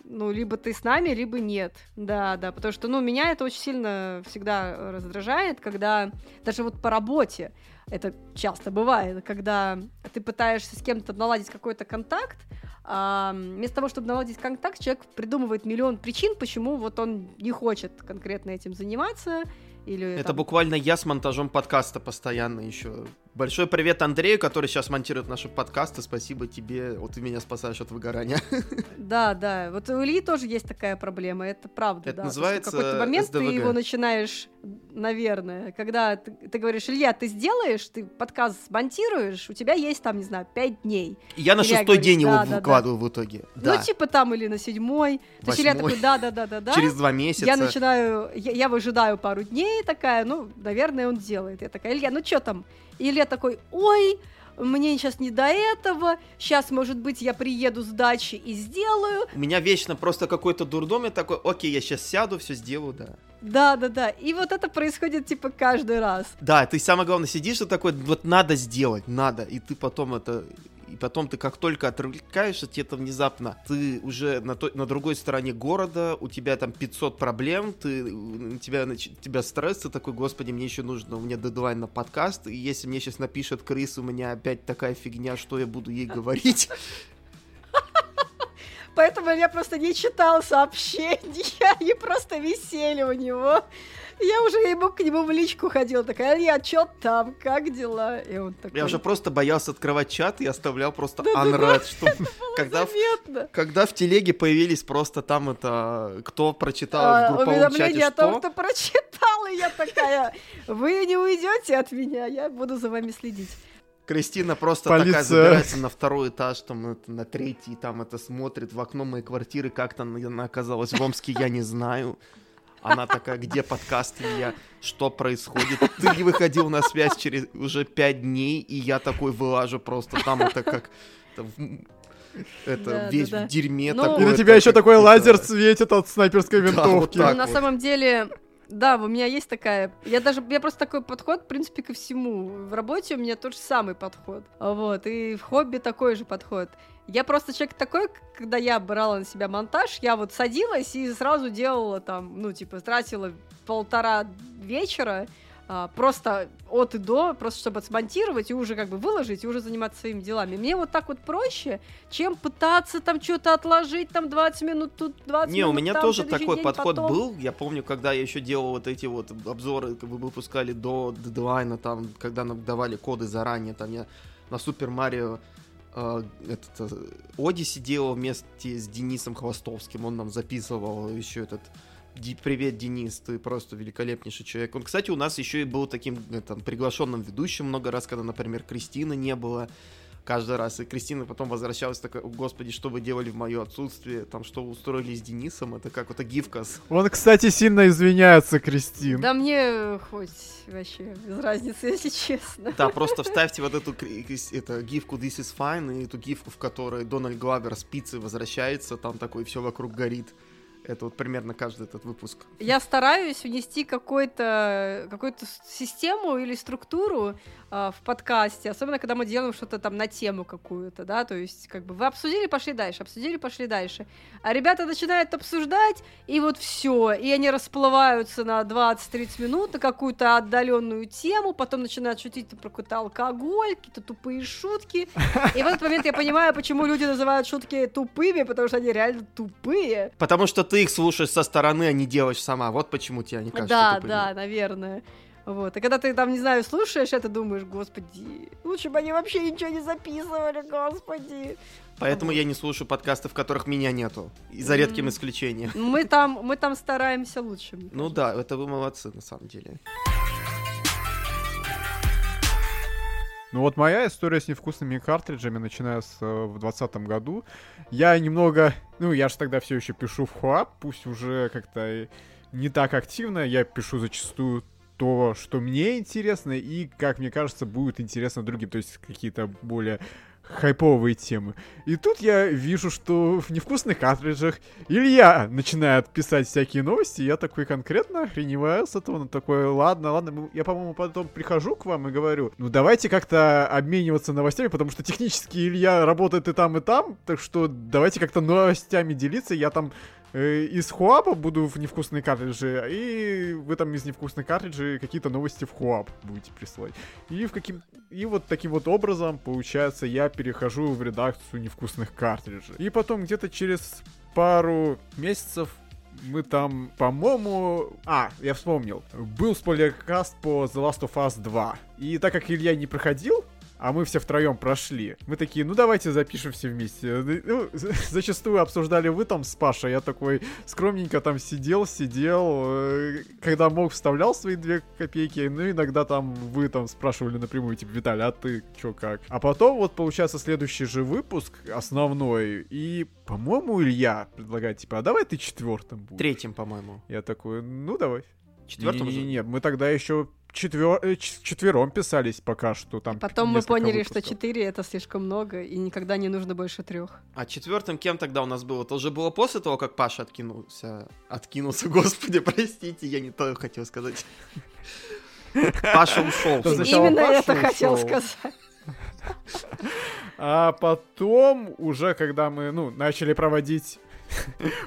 ну, 0.04 0.30
либо 0.30 0.58
ты 0.58 0.74
с 0.74 0.84
нами, 0.84 1.08
либо 1.08 1.40
нет. 1.40 1.74
Да, 1.96 2.36
да, 2.36 2.52
потому 2.52 2.70
что, 2.70 2.86
ну, 2.86 3.00
меня 3.00 3.30
это 3.30 3.44
очень 3.44 3.60
сильно 3.60 4.22
всегда 4.26 4.92
раздражает, 4.92 5.58
когда 5.58 6.12
даже 6.44 6.64
вот 6.64 6.82
по 6.82 6.90
работе 6.90 7.52
это 7.90 8.12
часто 8.34 8.70
бывает, 8.70 9.24
когда 9.24 9.78
ты 10.12 10.20
пытаешься 10.20 10.78
с 10.78 10.82
кем-то 10.82 11.14
наладить 11.14 11.48
какой-то 11.48 11.86
контакт, 11.86 12.36
а 12.84 13.32
вместо 13.32 13.76
того, 13.76 13.88
чтобы 13.88 14.06
наладить 14.06 14.36
контакт, 14.36 14.80
человек 14.80 15.06
придумывает 15.16 15.64
миллион 15.64 15.96
причин, 15.96 16.34
почему 16.38 16.76
вот 16.76 16.98
он 16.98 17.30
не 17.38 17.52
хочет 17.52 18.02
конкретно 18.02 18.50
этим 18.50 18.74
заниматься, 18.74 19.44
или 19.86 20.06
Это 20.06 20.28
там- 20.28 20.36
буквально 20.36 20.74
я 20.74 20.98
с 20.98 21.06
монтажом 21.06 21.48
подкаста 21.48 22.00
постоянно 22.00 22.60
еще. 22.60 23.06
Большой 23.34 23.68
привет 23.68 24.02
Андрею, 24.02 24.40
который 24.40 24.66
сейчас 24.66 24.90
монтирует 24.90 25.28
наши 25.28 25.48
подкасты. 25.48 26.02
Спасибо 26.02 26.48
тебе. 26.48 26.94
Вот 26.94 27.12
ты 27.12 27.20
меня 27.20 27.38
спасаешь 27.40 27.80
от 27.80 27.90
выгорания. 27.90 28.40
Да, 28.96 29.34
да. 29.34 29.70
Вот 29.72 29.88
у 29.90 30.04
Ильи 30.04 30.20
тоже 30.20 30.46
есть 30.46 30.68
такая 30.68 30.94
проблема, 30.94 31.44
это 31.44 31.68
правда. 31.68 32.10
Это 32.10 32.18
да. 32.18 32.22
То, 32.22 32.26
называется 32.26 32.70
В 32.70 32.74
какой-то 32.74 32.98
момент 32.98 33.28
ты 33.32 33.38
SDVG. 33.38 33.54
его 33.54 33.72
начинаешь, 33.72 34.48
наверное, 34.92 35.72
когда 35.72 36.14
ты, 36.14 36.30
ты 36.30 36.58
говоришь, 36.58 36.88
Илья, 36.88 37.12
ты 37.12 37.26
сделаешь, 37.26 37.88
ты 37.88 38.04
подкаст 38.04 38.66
смонтируешь, 38.68 39.50
у 39.50 39.52
тебя 39.52 39.72
есть 39.72 40.00
там, 40.02 40.18
не 40.18 40.22
знаю, 40.22 40.46
пять 40.54 40.80
дней. 40.82 41.18
Я 41.36 41.56
на 41.56 41.62
Илья 41.62 41.78
шестой 41.78 41.84
говорит, 41.86 42.04
день 42.04 42.20
его 42.20 42.30
да, 42.30 42.44
да, 42.44 42.50
да. 42.50 42.56
выкладываю 42.58 42.98
в 42.98 43.08
итоге. 43.08 43.44
Да, 43.56 43.76
Ну, 43.76 43.82
типа 43.82 44.06
там 44.06 44.32
или 44.32 44.46
на 44.46 44.58
седьмой. 44.58 45.20
То 45.40 45.48
есть 45.48 45.60
Илья 45.60 45.72
Восьмой. 45.72 45.90
такой, 45.90 46.02
да-да-да-да-да. 46.02 46.72
через 46.72 46.94
два 46.94 47.10
месяца. 47.10 47.46
Я 47.46 47.56
начинаю, 47.56 48.30
я, 48.36 48.52
я 48.52 48.68
выжидаю 48.68 49.18
пару 49.18 49.42
дней, 49.42 49.82
такая, 49.82 50.24
ну, 50.24 50.50
наверное, 50.56 51.08
он 51.08 51.16
делает. 51.16 51.62
Я 51.62 51.68
такая, 51.68 51.94
Илья, 51.94 52.12
ну 52.12 52.24
что 52.24 52.38
там? 52.38 52.64
И 53.00 53.08
Илья 53.08 53.24
такой, 53.24 53.58
ой, 53.72 54.18
мне 54.58 54.98
сейчас 54.98 55.18
не 55.18 55.30
до 55.30 55.46
этого, 55.46 56.18
сейчас, 56.38 56.70
может 56.70 56.98
быть, 56.98 57.22
я 57.22 57.32
приеду 57.32 57.82
с 57.82 57.86
дачи 57.86 58.34
и 58.34 58.52
сделаю. 58.52 59.26
У 59.34 59.38
меня 59.38 59.58
вечно 59.58 59.96
просто 59.96 60.26
какой-то 60.26 60.66
дурдом, 60.66 61.04
я 61.04 61.10
такой, 61.10 61.38
окей, 61.42 61.72
я 61.72 61.80
сейчас 61.80 62.06
сяду, 62.06 62.38
все 62.38 62.54
сделаю, 62.54 62.92
да. 62.92 63.08
Да, 63.40 63.76
да, 63.76 63.88
да. 63.88 64.10
И 64.10 64.34
вот 64.34 64.52
это 64.52 64.68
происходит 64.68 65.24
типа 65.24 65.48
каждый 65.48 65.98
раз. 65.98 66.26
Да, 66.42 66.66
ты 66.66 66.78
самое 66.78 67.06
главное 67.06 67.26
сидишь 67.26 67.62
и 67.62 67.64
такой, 67.64 67.92
вот 67.92 68.24
надо 68.24 68.54
сделать, 68.54 69.08
надо, 69.08 69.44
и 69.44 69.60
ты 69.60 69.74
потом 69.74 70.14
это 70.14 70.44
и 70.90 70.96
потом 70.96 71.28
ты 71.28 71.36
как 71.36 71.56
только 71.56 71.88
отвлекаешься, 71.88 72.66
тебе 72.66 72.82
это 72.82 72.96
внезапно, 72.96 73.56
ты 73.66 74.00
уже 74.00 74.40
на, 74.40 74.56
той, 74.56 74.72
на 74.74 74.86
другой 74.86 75.14
стороне 75.14 75.52
города, 75.52 76.16
у 76.20 76.28
тебя 76.28 76.56
там 76.56 76.72
500 76.72 77.18
проблем, 77.18 77.72
ты, 77.72 78.04
у 78.04 78.58
тебя, 78.58 78.84
у 78.84 78.94
тебя 78.94 79.42
стресс, 79.42 79.78
ты 79.78 79.90
такой, 79.90 80.12
господи, 80.12 80.52
мне 80.52 80.64
еще 80.64 80.82
нужно, 80.82 81.16
у 81.16 81.20
меня 81.20 81.36
дедлайн 81.36 81.80
на 81.80 81.86
подкаст, 81.86 82.46
и 82.46 82.54
если 82.54 82.88
мне 82.88 83.00
сейчас 83.00 83.18
напишет 83.18 83.62
Крис, 83.62 83.98
у 83.98 84.02
меня 84.02 84.32
опять 84.32 84.66
такая 84.66 84.94
фигня, 84.94 85.36
что 85.36 85.58
я 85.58 85.66
буду 85.66 85.90
ей 85.90 86.06
говорить. 86.06 86.68
Поэтому 88.94 89.30
я 89.30 89.48
просто 89.48 89.78
не 89.78 89.94
читал 89.94 90.42
сообщения, 90.42 91.44
они 91.80 91.94
просто 91.94 92.38
висели 92.38 93.02
у 93.02 93.12
него. 93.12 93.64
Я 94.20 94.42
уже 94.42 94.58
ему 94.58 94.90
к 94.90 95.00
нему 95.00 95.24
в 95.24 95.30
личку 95.30 95.70
ходил, 95.70 96.04
такая, 96.04 96.36
Илья, 96.36 96.60
чё 96.60 96.88
там, 97.00 97.34
как 97.42 97.72
дела? 97.74 98.20
И 98.20 98.36
он 98.36 98.54
такой... 98.54 98.78
Я 98.78 98.84
уже 98.84 98.98
просто 98.98 99.30
боялся 99.30 99.70
открывать 99.70 100.08
чат 100.08 100.40
и 100.40 100.46
оставлял 100.46 100.92
просто 100.92 101.22
да, 101.22 101.30
unread, 101.32 101.84
что 101.84 102.06
когда 102.56 102.84
в, 102.84 102.90
когда 103.52 103.86
в 103.86 103.94
телеге 103.94 104.32
появились 104.32 104.82
просто 104.82 105.22
там 105.22 105.50
это, 105.50 106.20
кто 106.24 106.52
прочитал 106.52 107.02
а, 107.02 107.32
в 107.32 107.36
групповом 107.36 107.74
чате, 107.74 108.04
о 108.04 108.10
том, 108.10 108.38
кто 108.38 108.50
прочитал, 108.50 109.46
и 109.50 109.56
я 109.56 109.70
такая, 109.70 110.34
вы 110.66 111.06
не 111.06 111.16
уйдете 111.16 111.78
от 111.78 111.90
меня, 111.92 112.26
я 112.26 112.50
буду 112.50 112.76
за 112.76 112.90
вами 112.90 113.12
следить. 113.12 113.50
Кристина 114.10 114.56
просто 114.56 114.88
Полиция. 114.88 115.12
такая 115.12 115.24
забирается 115.24 115.76
на 115.78 115.88
второй 115.88 116.30
этаж, 116.30 116.60
там, 116.62 116.92
это, 116.92 117.10
на 117.12 117.24
третий, 117.24 117.76
там 117.76 118.02
это 118.02 118.18
смотрит 118.18 118.72
в 118.72 118.80
окно 118.80 119.04
моей 119.04 119.22
квартиры, 119.22 119.70
как 119.70 119.94
там 119.94 120.16
она 120.16 120.44
оказалась 120.44 120.92
в 120.92 121.00
Омске, 121.00 121.32
я 121.38 121.48
не 121.48 121.62
знаю. 121.62 122.18
Она 122.82 123.06
такая, 123.06 123.36
где 123.36 123.62
подкаст, 123.62 124.16
я, 124.38 124.54
что 124.80 125.10
происходит? 125.10 125.78
Ты 125.98 126.16
не 126.16 126.22
выходил 126.22 126.70
на 126.70 126.82
связь 126.82 127.16
через 127.16 127.46
уже 127.54 127.84
пять 127.84 128.22
дней, 128.22 128.60
и 128.60 128.76
я 128.76 128.98
такой 128.98 129.32
вылажу 129.32 129.78
просто 129.78 130.22
там, 130.24 130.42
это 130.42 130.62
как... 130.62 130.90
Это, 131.36 131.46
это 132.64 132.84
да, 132.84 133.08
весь 133.10 133.28
да, 133.28 133.40
да. 133.40 133.46
в 133.46 133.48
дерьме 133.48 133.92
ну, 133.92 134.04
такой. 134.04 134.22
И 134.22 134.26
на 134.26 134.36
тебя 134.36 134.54
еще 134.54 134.72
такой 134.72 134.96
лазер 134.96 135.36
светит 135.36 135.92
от 135.92 136.08
снайперской 136.08 136.60
винтовки. 136.60 137.18
Да, 137.18 137.26
вот 137.26 137.32
ну, 137.32 137.38
на 137.38 137.46
самом 137.46 137.78
деле, 137.78 138.28
да, 138.68 138.96
у 138.96 139.08
меня 139.08 139.26
есть 139.26 139.48
такая... 139.48 139.92
Я 140.04 140.20
даже... 140.20 140.42
Я 140.48 140.60
просто 140.60 140.78
такой 140.78 141.02
подход, 141.02 141.42
в 141.42 141.46
принципе, 141.46 141.82
ко 141.82 141.92
всему. 141.92 142.46
В 142.66 142.72
работе 142.72 143.16
у 143.16 143.18
меня 143.18 143.36
тот 143.36 143.52
же 143.52 143.58
самый 143.58 143.94
подход. 143.94 144.44
Вот. 144.58 145.06
И 145.06 145.34
в 145.34 145.42
хобби 145.42 145.78
такой 145.78 146.14
же 146.14 146.24
подход. 146.24 146.70
Я 147.06 147.24
просто 147.24 147.52
человек 147.52 147.74
такой, 147.74 148.08
когда 148.36 148.56
я 148.56 148.78
брала 148.78 149.18
на 149.18 149.24
себя 149.24 149.48
монтаж, 149.48 149.98
я 150.00 150.16
вот 150.16 150.32
садилась 150.32 150.94
и 150.94 151.12
сразу 151.12 151.50
делала 151.50 152.00
там, 152.00 152.40
ну, 152.40 152.52
типа, 152.52 152.80
тратила 152.80 153.32
полтора 153.66 154.26
вечера 154.62 155.26
а, 155.72 155.86
просто 155.86 156.48
от 156.68 156.96
и 156.96 156.98
до, 156.98 157.32
просто 157.32 157.60
чтобы 157.60 157.80
смонтировать 157.80 158.50
и 158.50 158.54
уже 158.54 158.74
как 158.74 158.88
бы 158.88 158.96
выложить, 158.96 159.44
и 159.44 159.46
уже 159.46 159.60
заниматься 159.60 160.00
своими 160.00 160.20
делами. 160.20 160.56
Мне 160.56 160.74
вот 160.74 160.90
так 160.90 161.06
вот 161.06 161.20
проще, 161.20 161.78
чем 162.10 162.34
пытаться 162.34 163.00
там 163.00 163.22
что-то 163.22 163.54
отложить, 163.54 164.08
там 164.08 164.28
20 164.28 164.62
минут 164.62 164.96
тут, 164.96 165.14
20 165.26 165.52
Не, 165.52 165.60
минут 165.60 165.72
у 165.72 165.78
меня 165.78 165.92
там, 165.92 166.02
тоже 166.02 166.24
такой 166.24 166.56
подход 166.56 166.96
потом... 166.96 167.12
был. 167.12 167.36
Я 167.36 167.52
помню, 167.52 167.84
когда 167.84 168.10
я 168.10 168.20
еще 168.20 168.40
делал 168.40 168.70
вот 168.70 168.88
эти 168.88 169.06
вот 169.06 169.30
обзоры, 169.46 169.94
как 169.94 170.08
бы 170.08 170.16
выпускали 170.16 170.72
до 170.72 171.14
дедлайна, 171.16 171.78
там, 171.78 172.08
когда 172.18 172.42
нам 172.42 172.64
давали 172.64 172.96
коды 172.96 173.28
заранее, 173.28 173.74
там 173.74 173.92
я 173.92 174.06
на 174.50 174.58
Супер 174.58 174.90
Марио 174.90 175.38
этот 175.94 176.92
Одиссе 177.36 177.80
делал 177.80 178.14
вместе 178.14 178.78
с 178.78 178.88
Денисом 178.88 179.34
Хвостовским. 179.34 180.04
Он 180.04 180.16
нам 180.16 180.30
записывал 180.30 181.08
еще 181.08 181.40
этот 181.40 181.60
Привет, 182.42 182.76
Денис, 182.76 183.20
ты 183.20 183.38
просто 183.38 183.76
великолепнейший 183.76 184.44
человек. 184.44 184.74
Он, 184.74 184.82
кстати, 184.82 185.10
у 185.10 185.16
нас 185.16 185.38
еще 185.38 185.62
и 185.62 185.64
был 185.64 185.86
таким 185.86 186.16
там, 186.46 186.60
приглашенным 186.60 187.22
ведущим 187.22 187.66
много 187.66 187.90
раз, 187.90 188.06
когда, 188.08 188.24
например, 188.24 188.64
Кристины 188.64 189.14
не 189.14 189.34
было 189.36 189.68
каждый 190.24 190.56
раз. 190.56 190.80
И 190.80 190.84
Кристина 190.84 191.24
потом 191.26 191.48
возвращалась 191.48 191.98
такая, 191.98 192.22
господи, 192.22 192.70
что 192.70 192.88
вы 192.88 193.00
делали 193.00 193.30
в 193.30 193.36
мое 193.36 193.62
отсутствие, 193.62 194.24
там, 194.24 194.44
что 194.44 194.62
вы 194.62 194.70
устроили 194.70 195.14
с 195.14 195.22
Денисом, 195.22 195.74
это 195.74 195.90
как 195.90 196.10
это 196.10 196.24
гифкас. 196.24 196.80
Он, 196.88 197.08
кстати, 197.08 197.50
сильно 197.50 197.88
извиняется, 197.88 198.60
Кристин. 198.60 199.20
Да 199.20 199.34
мне 199.34 199.98
хоть 200.10 200.30
вообще 200.66 201.14
без 201.14 201.38
разницы, 201.38 201.86
если 201.88 202.08
честно. 202.08 202.72
Да, 202.76 202.88
просто 202.88 203.22
вставьте 203.22 203.62
вот 203.62 203.74
эту 203.74 203.92
это, 203.92 204.82
гифку 204.82 205.16
This 205.16 205.40
is 205.40 205.54
Fine 205.56 206.00
и 206.00 206.04
эту 206.04 206.18
гифку, 206.18 206.50
в 206.50 206.58
которой 206.58 207.04
Дональд 207.04 207.38
Главер 207.38 207.74
с 207.74 207.84
пиццей 207.84 208.18
возвращается, 208.18 208.96
там 208.96 209.18
такой 209.18 209.44
все 209.44 209.60
вокруг 209.60 209.92
горит. 209.92 210.28
Это 210.84 211.04
вот 211.04 211.16
примерно 211.16 211.54
каждый 211.54 211.84
этот 211.84 212.04
выпуск. 212.04 212.38
Я 212.58 212.80
стараюсь 212.80 213.44
внести 213.44 213.84
какой-то 213.84 215.06
какую-то 215.10 215.46
систему 215.64 216.38
или 216.38 216.54
структуру 216.54 217.28
э, 217.28 217.34
в 217.70 217.94
подкасте, 218.04 218.70
особенно 218.70 218.98
когда 218.98 219.14
мы 219.14 219.24
делаем 219.24 219.52
что-то 219.52 219.78
там 219.78 219.96
на 219.96 220.08
тему 220.08 220.44
какую-то, 220.44 221.04
да, 221.04 221.24
то 221.24 221.36
есть 221.36 221.68
как 221.68 221.84
бы 221.84 221.94
вы 221.94 222.06
обсудили, 222.06 222.46
пошли 222.46 222.72
дальше, 222.72 223.02
обсудили, 223.02 223.36
пошли 223.36 223.68
дальше, 223.68 224.06
а 224.42 224.52
ребята 224.52 224.86
начинают 224.86 225.32
обсуждать, 225.34 226.02
и 226.26 226.40
вот 226.40 226.58
все, 226.58 227.12
и 227.12 227.30
они 227.30 227.48
расплываются 227.48 228.42
на 228.44 228.60
20-30 228.62 229.40
минут 229.42 229.74
на 229.74 229.78
какую-то 229.78 230.36
отдаленную 230.36 231.06
тему, 231.06 231.52
потом 231.52 231.82
начинают 231.82 232.18
шутить 232.18 232.48
про 232.48 232.70
какой-то 232.70 232.98
алкоголь, 232.98 233.76
какие-то 233.76 234.00
тупые 234.00 234.42
шутки, 234.42 235.08
и 235.54 235.62
в 235.62 235.66
этот 235.66 235.80
момент 235.80 236.04
я 236.06 236.12
понимаю, 236.12 236.52
почему 236.52 236.86
люди 236.86 237.04
называют 237.04 237.46
шутки 237.46 237.86
тупыми, 237.86 238.42
потому 238.42 238.66
что 238.66 238.78
они 238.78 238.90
реально 238.90 239.24
тупые. 239.36 240.10
Потому 240.18 240.48
что 240.48 240.64
ты 240.64 240.82
их 240.82 240.90
слушаешь 240.90 241.30
со 241.30 241.44
стороны, 241.44 241.84
а 241.84 241.92
не 241.92 242.06
делаешь 242.06 242.42
сама, 242.42 242.72
вот 242.72 242.90
почему 242.90 243.22
тебе 243.22 243.38
они 243.38 243.50
кажутся 243.52 243.68
Да, 243.76 243.94
тупыми. 243.94 244.08
да, 244.10 244.34
наверное. 244.34 245.02
Вот. 245.46 245.76
И 245.76 245.80
когда 245.80 245.98
ты 245.98 246.14
там, 246.14 246.30
не 246.30 246.38
знаю, 246.38 246.62
слушаешь 246.64 247.12
это, 247.12 247.28
думаешь, 247.28 247.64
господи, 247.64 248.48
лучше 248.64 248.90
бы 248.90 248.98
они 248.98 249.12
вообще 249.12 249.50
ничего 249.50 249.70
не 249.70 249.80
записывали, 249.80 250.62
господи. 250.68 251.56
Поэтому 251.98 252.30
я 252.30 252.44
не 252.44 252.54
слушаю 252.54 252.86
подкасты, 252.86 253.28
в 253.28 253.34
которых 253.34 253.66
меня 253.66 253.92
нету. 253.92 254.30
И 254.50 254.62
за 254.62 254.76
редким 254.76 255.08
исключением. 255.08 255.70
Мы 255.74 256.04
там, 256.04 256.40
мы 256.42 256.56
там 256.56 256.74
стараемся 256.74 257.42
лучше. 257.42 257.78
Ну 257.92 258.08
да, 258.08 258.34
это 258.34 258.56
вы 258.56 258.66
молодцы, 258.66 259.10
на 259.14 259.20
самом 259.20 259.48
деле. 259.48 259.78
Ну 263.52 263.60
вот 263.62 263.76
моя 263.76 264.06
история 264.06 264.40
с 264.40 264.46
невкусными 264.46 264.98
картриджами, 264.98 265.58
начиная 265.58 266.02
с 266.02 266.18
э, 266.20 266.44
в 266.44 266.60
двадцатом 266.60 267.04
году. 267.04 267.44
Я 267.90 268.16
немного, 268.16 268.72
ну 269.00 269.12
я 269.12 269.28
же 269.28 269.36
тогда 269.36 269.58
все 269.58 269.74
еще 269.74 269.92
пишу 269.92 270.24
в 270.24 270.32
Хуап, 270.32 270.78
пусть 270.78 271.04
уже 271.06 271.48
как-то 271.48 272.08
не 272.52 272.68
так 272.68 272.94
активно, 272.94 273.40
я 273.40 273.64
пишу 273.64 273.98
зачастую 273.98 274.62
то, 275.00 275.34
что 275.34 275.60
мне 275.60 275.98
интересно, 275.98 276.52
и, 276.52 276.86
как 276.98 277.18
мне 277.18 277.30
кажется, 277.30 277.64
будет 277.64 278.02
интересно 278.02 278.42
другим, 278.42 278.68
то 278.68 278.76
есть 278.76 278.98
какие-то 278.98 279.50
более 279.62 279.98
хайповые 280.42 281.14
темы. 281.14 281.54
И 281.86 281.96
тут 281.96 282.18
я 282.18 282.48
вижу, 282.48 282.90
что 282.90 283.40
в 283.40 283.48
невкусных 283.48 283.98
картриджах 283.98 284.60
Илья 284.88 285.48
начинает 285.50 286.10
писать 286.10 286.48
всякие 286.48 286.82
новости, 286.82 287.22
я 287.22 287.38
такой 287.38 287.64
конкретно 287.64 288.24
охреневаю 288.24 288.86
с 288.86 288.94
этого, 288.94 289.20
ну 289.20 289.26
такой, 289.26 289.64
ладно, 289.64 290.12
ладно, 290.12 290.50
я, 290.52 290.64
по-моему, 290.64 290.92
потом 290.92 291.28
прихожу 291.28 291.76
к 291.76 291.86
вам 291.86 292.08
и 292.08 292.10
говорю, 292.10 292.52
ну 292.58 292.68
давайте 292.68 293.08
как-то 293.08 293.66
обмениваться 293.68 294.34
новостями, 294.34 294.66
потому 294.66 294.90
что 294.90 295.02
технически 295.02 295.56
Илья 295.56 296.04
работает 296.04 296.46
и 296.46 296.52
там, 296.52 296.76
и 296.76 296.80
там, 296.80 297.16
так 297.24 297.40
что 297.40 297.68
давайте 297.68 298.20
как-то 298.20 298.42
новостями 298.42 299.14
делиться, 299.14 299.54
я 299.54 299.70
там 299.70 299.92
из 300.32 300.90
Хуаба 300.90 301.34
буду 301.34 301.66
в 301.66 301.76
невкусные 301.76 302.22
картриджи, 302.22 302.86
и 302.90 303.52
вы 303.54 303.76
там 303.76 303.92
из 303.94 304.04
невкусных 304.04 304.46
картриджей 304.46 304.98
какие-то 304.98 305.30
новости 305.30 305.64
в 305.64 305.72
Хуаб 305.72 306.10
будете 306.22 306.52
присылать. 306.52 306.92
И, 307.28 307.46
в 307.46 307.52
каким... 307.52 307.82
и 308.10 308.24
вот 308.26 308.46
таким 308.46 308.70
вот 308.70 308.86
образом, 308.86 309.38
получается, 309.38 310.06
я 310.06 310.28
перехожу 310.28 310.92
в 310.92 311.02
редакцию 311.02 311.62
невкусных 311.62 312.14
картриджей. 312.14 312.76
И 312.78 312.90
потом 312.90 313.24
где-то 313.24 313.48
через 313.48 314.02
пару 314.34 314.98
месяцев 315.16 315.70
мы 316.22 316.42
там, 316.42 316.90
по-моему... 316.98 317.96
А, 318.04 318.30
я 318.40 318.54
вспомнил. 318.54 319.02
Был 319.12 319.54
спойлеркаст 319.54 320.36
по 320.40 320.64
The 320.64 320.74
Last 320.74 321.00
of 321.00 321.12
Us 321.14 321.40
2. 321.40 321.78
И 321.98 322.18
так 322.18 322.32
как 322.32 322.50
Илья 322.50 322.74
не 322.76 322.86
проходил, 322.86 323.44
а 323.80 323.92
мы 323.92 324.04
все 324.04 324.20
втроем 324.20 324.56
прошли. 324.56 325.16
Мы 325.26 325.36
такие, 325.36 325.64
ну 325.64 325.74
давайте 325.74 326.12
запишем 326.12 326.52
все 326.52 326.68
вместе. 326.68 327.42
Ну, 327.44 327.68
зачастую 328.10 328.60
обсуждали 328.60 329.08
вы 329.08 329.24
там 329.24 329.42
с 329.42 329.56
Пашей, 329.56 329.92
я 329.92 330.00
такой 330.00 330.42
скромненько 330.66 331.20
там 331.20 331.38
сидел, 331.38 331.86
сидел, 331.86 332.64
э, 332.66 333.22
когда 333.40 333.70
мог 333.70 333.92
вставлял 333.92 334.34
свои 334.34 334.56
две 334.56 334.82
копейки, 334.98 335.48
ну 335.48 335.70
иногда 335.70 336.04
там 336.04 336.34
вы 336.34 336.68
там 336.68 336.88
спрашивали 336.88 337.38
напрямую, 337.38 337.76
типа, 337.76 337.90
Виталий, 337.90 338.24
а 338.24 338.32
ты 338.32 338.62
чё 338.80 338.92
как? 338.92 339.22
А 339.28 339.40
потом 339.40 339.78
вот 339.78 339.92
получается 339.92 340.38
следующий 340.38 340.84
же 340.84 341.02
выпуск, 341.02 341.54
основной, 341.74 342.66
и, 342.68 343.06
по-моему, 343.26 343.82
Илья 343.82 344.28
предлагает, 344.36 344.78
типа, 344.78 344.98
а 344.98 345.02
давай 345.02 345.24
ты 345.24 345.38
четвертым 345.38 346.00
будешь. 346.00 346.18
Третьим, 346.18 346.52
по-моему. 346.52 347.02
Я 347.08 347.22
такой, 347.22 347.62
ну 347.62 347.96
давай. 347.96 348.24
Четвертым 348.66 349.08
не, 349.08 349.16
не, 349.16 349.24
не, 349.24 349.42
мы 349.42 349.60
тогда 349.60 349.88
еще 349.90 350.28
четвер... 350.52 350.98
э, 351.02 351.16
четвером 351.16 351.90
писались 351.90 352.40
пока 352.40 352.74
что. 352.74 353.00
Там 353.00 353.18
Потом 353.18 353.48
мы 353.48 353.62
поняли, 353.62 354.02
что 354.02 354.14
выпусков. 354.14 354.38
4 354.38 354.64
это 354.64 354.82
слишком 354.82 355.24
много, 355.24 355.62
и 355.62 355.76
никогда 355.76 356.16
не 356.16 356.28
нужно 356.28 356.54
больше 356.54 356.82
трех. 356.82 357.20
А 357.34 357.46
четвертым 357.46 357.98
кем 357.98 358.18
тогда 358.18 358.42
у 358.42 358.46
нас 358.46 358.64
было? 358.64 358.82
Это 358.82 358.94
уже 358.94 359.10
было 359.10 359.30
после 359.30 359.60
того, 359.60 359.76
как 359.76 359.96
Паша 359.96 360.22
откинулся. 360.22 361.08
Откинулся, 361.28 361.88
господи, 361.90 362.40
простите, 362.40 363.06
я 363.06 363.20
не 363.20 363.30
то 363.30 363.54
хотел 363.54 363.86
сказать. 363.86 364.24
Паша 365.82 366.22
ушел. 366.22 366.60
Именно 366.60 367.20
это 367.20 367.54
хотел 367.54 367.96
сказать. 367.96 368.36
А 370.42 370.72
потом, 370.72 371.74
уже 371.76 372.14
когда 372.14 372.48
мы, 372.48 372.72
ну, 372.72 372.90
начали 372.90 373.34
проводить 373.34 374.00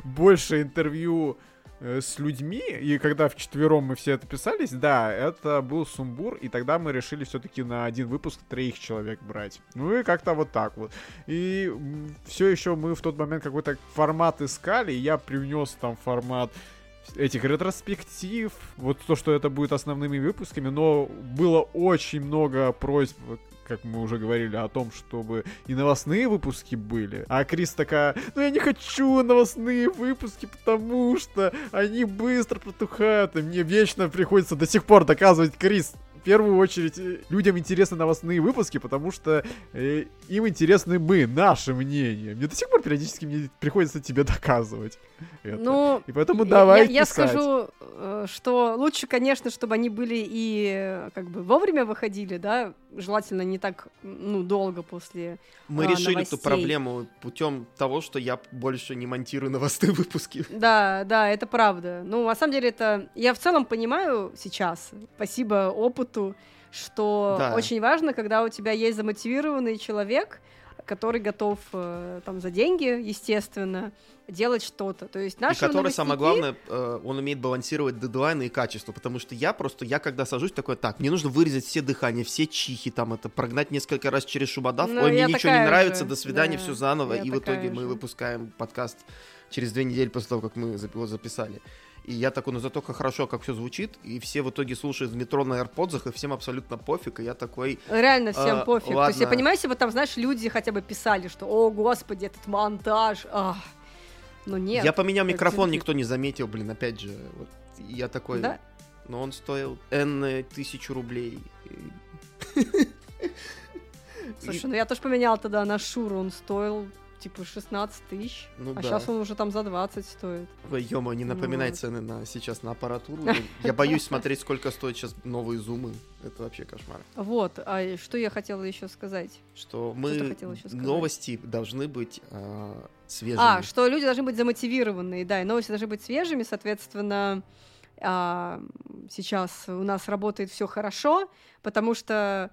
больше 0.03 0.63
интервью 0.63 1.37
с 1.83 2.17
людьми, 2.17 2.61
и 2.61 2.97
когда 2.97 3.27
вчетвером 3.27 3.83
мы 3.83 3.95
все 3.95 4.13
это 4.13 4.25
писались, 4.25 4.71
да, 4.71 5.11
это 5.11 5.61
был 5.61 5.85
сумбур, 5.85 6.35
и 6.35 6.47
тогда 6.47 6.79
мы 6.79 6.93
решили 6.93 7.25
все-таки 7.25 7.61
на 7.61 7.85
один 7.85 8.07
выпуск 8.07 8.39
троих 8.47 8.79
человек 8.79 9.21
брать. 9.21 9.59
Ну 9.75 9.99
и 9.99 10.03
как-то 10.03 10.33
вот 10.33 10.51
так 10.51 10.77
вот. 10.77 10.91
И 11.27 11.71
все 12.25 12.47
еще 12.47 12.75
мы 12.75 12.95
в 12.95 13.01
тот 13.01 13.17
момент 13.17 13.43
какой-то 13.43 13.77
формат 13.93 14.41
искали, 14.41 14.93
и 14.93 14.97
я 14.97 15.17
привнес 15.17 15.71
там 15.79 15.97
формат 15.97 16.51
этих 17.17 17.43
ретроспектив, 17.43 18.53
вот 18.77 18.97
то, 19.05 19.17
что 19.17 19.33
это 19.33 19.49
будет 19.49 19.73
основными 19.73 20.19
выпусками, 20.19 20.69
но 20.69 21.05
было 21.05 21.61
очень 21.73 22.21
много 22.21 22.71
просьб, 22.71 23.17
как 23.67 23.83
мы 23.83 24.01
уже 24.01 24.17
говорили, 24.17 24.55
о 24.55 24.67
том, 24.67 24.91
чтобы 24.91 25.43
и 25.67 25.75
новостные 25.75 26.27
выпуски 26.27 26.75
были. 26.75 27.25
А 27.29 27.43
Крис 27.43 27.71
такая, 27.73 28.15
ну 28.35 28.41
я 28.41 28.49
не 28.49 28.59
хочу 28.59 29.23
новостные 29.23 29.89
выпуски, 29.89 30.45
потому 30.45 31.17
что 31.17 31.53
они 31.71 32.05
быстро 32.05 32.59
протухают, 32.59 33.35
и 33.35 33.41
мне 33.41 33.63
вечно 33.63 34.09
приходится 34.09 34.55
до 34.55 34.67
сих 34.67 34.83
пор 34.85 35.05
доказывать, 35.05 35.57
Крис, 35.57 35.93
в 36.23 36.25
первую 36.25 36.57
очередь 36.57 36.97
э, 36.97 37.19
людям 37.29 37.57
интересны 37.57 37.97
новостные 37.97 38.39
выпуски, 38.39 38.77
потому 38.77 39.11
что 39.11 39.43
э, 39.73 40.05
им 40.29 40.47
интересны 40.47 40.97
мы, 40.97 41.27
наше 41.27 41.73
мнение. 41.73 42.33
Мне 42.33 42.47
до 42.47 42.55
сих 42.55 42.69
пор 42.69 42.81
периодически 42.81 43.25
мне 43.25 43.49
приходится 43.59 43.99
тебе 43.99 44.23
доказывать. 44.23 44.97
это. 45.43 45.61
Ну, 45.61 46.01
И 46.07 46.13
поэтому 46.13 46.45
давай 46.45 46.85
я, 46.85 46.91
я 46.91 47.01
писать. 47.01 47.29
скажу, 47.29 47.67
э, 47.81 48.25
что 48.29 48.75
лучше, 48.77 49.05
конечно, 49.05 49.51
чтобы 49.51 49.73
они 49.73 49.89
были 49.89 50.15
и 50.15 50.73
э, 50.73 51.09
как 51.13 51.29
бы 51.29 51.43
вовремя 51.43 51.83
выходили, 51.83 52.37
да, 52.37 52.73
желательно 52.97 53.41
не 53.41 53.57
так, 53.57 53.87
ну, 54.01 54.43
долго 54.43 54.83
после. 54.83 55.37
Мы 55.67 55.85
а, 55.85 55.87
решили 55.87 56.13
новостей. 56.15 56.37
эту 56.37 56.43
проблему 56.43 57.07
путем 57.21 57.65
того, 57.77 58.01
что 58.01 58.19
я 58.19 58.39
больше 58.51 58.95
не 58.95 59.07
монтирую 59.07 59.51
новостные 59.51 59.91
выпуски. 59.91 60.45
Да, 60.49 61.03
да, 61.05 61.29
это 61.29 61.47
правда. 61.47 62.01
Ну, 62.05 62.25
на 62.25 62.35
самом 62.35 62.53
деле, 62.53 62.69
это 62.69 63.09
я 63.15 63.33
в 63.33 63.39
целом 63.39 63.65
понимаю 63.65 64.31
сейчас, 64.35 64.91
спасибо 65.15 65.69
опыту, 65.69 66.35
что 66.71 67.35
Да. 67.37 67.55
очень 67.55 67.79
важно, 67.79 68.13
когда 68.13 68.43
у 68.43 68.49
тебя 68.49 68.71
есть 68.71 68.97
замотивированный 68.97 69.77
человек, 69.77 70.39
который 70.85 71.21
готов 71.21 71.59
э, 71.71 72.21
там 72.25 72.41
за 72.41 72.49
деньги, 72.51 72.85
естественно, 72.85 73.91
делать 74.27 74.63
что-то. 74.63 75.07
То 75.07 75.19
есть 75.19 75.37
И 75.39 75.41
наши 75.41 75.59
который, 75.59 75.91
самое 75.91 76.17
новостники- 76.17 76.19
главное, 76.19 76.55
э, 76.67 76.99
он 77.03 77.17
умеет 77.17 77.39
балансировать 77.39 77.99
дедлайны 77.99 78.45
и 78.45 78.49
качество, 78.49 78.91
потому 78.91 79.19
что 79.19 79.35
я 79.35 79.53
просто, 79.53 79.85
я 79.85 79.99
когда 79.99 80.25
сажусь, 80.25 80.51
такой, 80.51 80.75
так, 80.75 80.99
мне 80.99 81.11
нужно 81.11 81.29
вырезать 81.29 81.65
все 81.65 81.81
дыхания, 81.81 82.23
все 82.23 82.47
чихи, 82.47 82.89
там 82.91 83.13
это, 83.13 83.29
прогнать 83.29 83.71
несколько 83.71 84.09
раз 84.11 84.25
через 84.25 84.49
шубодав, 84.49 84.89
Ну, 84.89 85.03
ой, 85.03 85.11
мне 85.11 85.25
ничего 85.25 85.51
не 85.51 85.65
нравится, 85.65 86.03
же, 86.03 86.09
до 86.09 86.15
свидания, 86.15 86.57
да, 86.57 86.63
все 86.63 86.73
заново, 86.73 87.17
и 87.17 87.29
в 87.29 87.33
итоге 87.39 87.39
такая 87.55 87.71
мы 87.71 87.81
же. 87.81 87.87
выпускаем 87.87 88.51
подкаст 88.57 88.97
через 89.49 89.71
две 89.71 89.83
недели 89.83 90.07
после 90.09 90.29
того, 90.29 90.41
как 90.41 90.55
мы 90.55 90.69
его 90.69 91.05
записали. 91.05 91.61
И 92.05 92.13
я 92.13 92.31
такой, 92.31 92.51
ну 92.51 92.59
зато 92.59 92.81
как 92.81 92.97
хорошо, 92.97 93.27
как 93.27 93.43
все 93.43 93.53
звучит, 93.53 93.97
и 94.03 94.19
все 94.19 94.41
в 94.41 94.49
итоге 94.49 94.75
слушают 94.75 95.13
в 95.13 95.15
метро 95.15 95.45
на 95.45 95.61
AirPods, 95.61 96.09
и 96.09 96.11
всем 96.11 96.33
абсолютно 96.33 96.77
пофиг, 96.77 97.19
и 97.21 97.23
я 97.23 97.33
такой, 97.33 97.79
Реально 97.89 98.33
всем 98.33 98.59
А, 98.59 98.65
пофиг. 98.65 98.87
То 98.93 99.07
есть, 99.07 99.19
я 99.19 99.25
ладно. 99.25 99.35
понимаю, 99.37 99.55
если 99.55 99.67
бы 99.69 99.75
там, 99.75 99.89
знаешь, 99.91 100.17
люди 100.17 100.49
хотя 100.49 100.71
бы 100.73 100.81
писали, 100.81 101.29
что, 101.29 101.45
о, 101.45 101.69
господи, 101.71 102.25
этот 102.25 102.45
монтаж, 102.47 103.25
ах. 103.31 103.57
Ну 104.45 104.57
нет. 104.57 104.83
я 104.83 104.93
поменял 104.93 105.25
микрофон, 105.25 105.71
никто 105.71 105.93
не 105.93 106.03
заметил, 106.03 106.47
блин, 106.47 106.69
опять 106.69 106.99
же, 106.99 107.17
вот, 107.37 107.47
я 107.77 108.07
такой, 108.07 108.39
Да? 108.41 108.59
но 109.07 109.21
он 109.21 109.31
стоил 109.31 109.77
N 109.89 110.43
тысячу 110.53 110.93
рублей. 110.93 111.39
Слушай, 114.41 114.65
ну 114.65 114.73
я 114.75 114.85
тоже 114.85 115.01
поменял 115.01 115.37
тогда 115.37 115.63
на 115.65 115.77
Шуру, 115.79 116.17
он 116.17 116.31
стоил 116.31 116.87
типа 117.23 117.45
16 117.45 118.03
тысяч, 118.09 118.49
Ну 118.57 118.71
а 118.71 118.73
да. 118.75 118.81
сейчас 118.81 119.07
он 119.07 119.15
уже 119.21 119.33
там 119.35 119.49
за 119.51 119.63
20 119.63 120.05
стоит. 120.05 120.49
Ой, 120.69 120.83
ё 120.83 121.01
не 121.13 121.23
напоминай 121.23 121.69
Вот. 121.69 121.79
цены 121.79 122.01
на 122.01 122.25
сейчас 122.25 122.63
на 122.63 122.71
аппаратуру. 122.71 123.23
Я- 123.63 123.73
боюсь 123.73 124.03
смотреть, 124.03 124.41
сколько 124.41 124.71
стоят 124.71 124.97
сейчас 124.97 125.15
новые 125.23 125.59
зумы. 125.59 125.93
Это 126.21 126.43
вообще 126.43 126.65
кошмар. 126.65 126.99
Вот, 127.15 127.59
а 127.65 127.97
что 127.97 128.17
я 128.17 128.29
хотела 128.29 128.63
еще 128.63 128.87
сказать? 128.87 129.31
Что 129.55 129.93
мы 129.95 130.35
новости 130.71 131.39
должны 131.43 131.87
быть 131.87 132.21
а, 132.31 132.89
свежими. 133.07 133.39
А, 133.41 133.61
что 133.63 133.87
люди 133.87 134.03
должны 134.05 134.23
быть 134.23 134.35
замотивированные, 134.35 135.25
да, 135.25 135.41
и 135.41 135.45
новости 135.45 135.69
должны 135.69 135.87
быть 135.87 136.01
свежими, 136.03 136.43
соответственно, 136.43 137.41
а, 138.01 138.61
сейчас 139.09 139.63
у 139.67 139.83
нас 139.83 140.07
работает 140.09 140.51
все 140.51 140.67
хорошо, 140.67 141.29
потому 141.61 141.93
что 141.93 142.51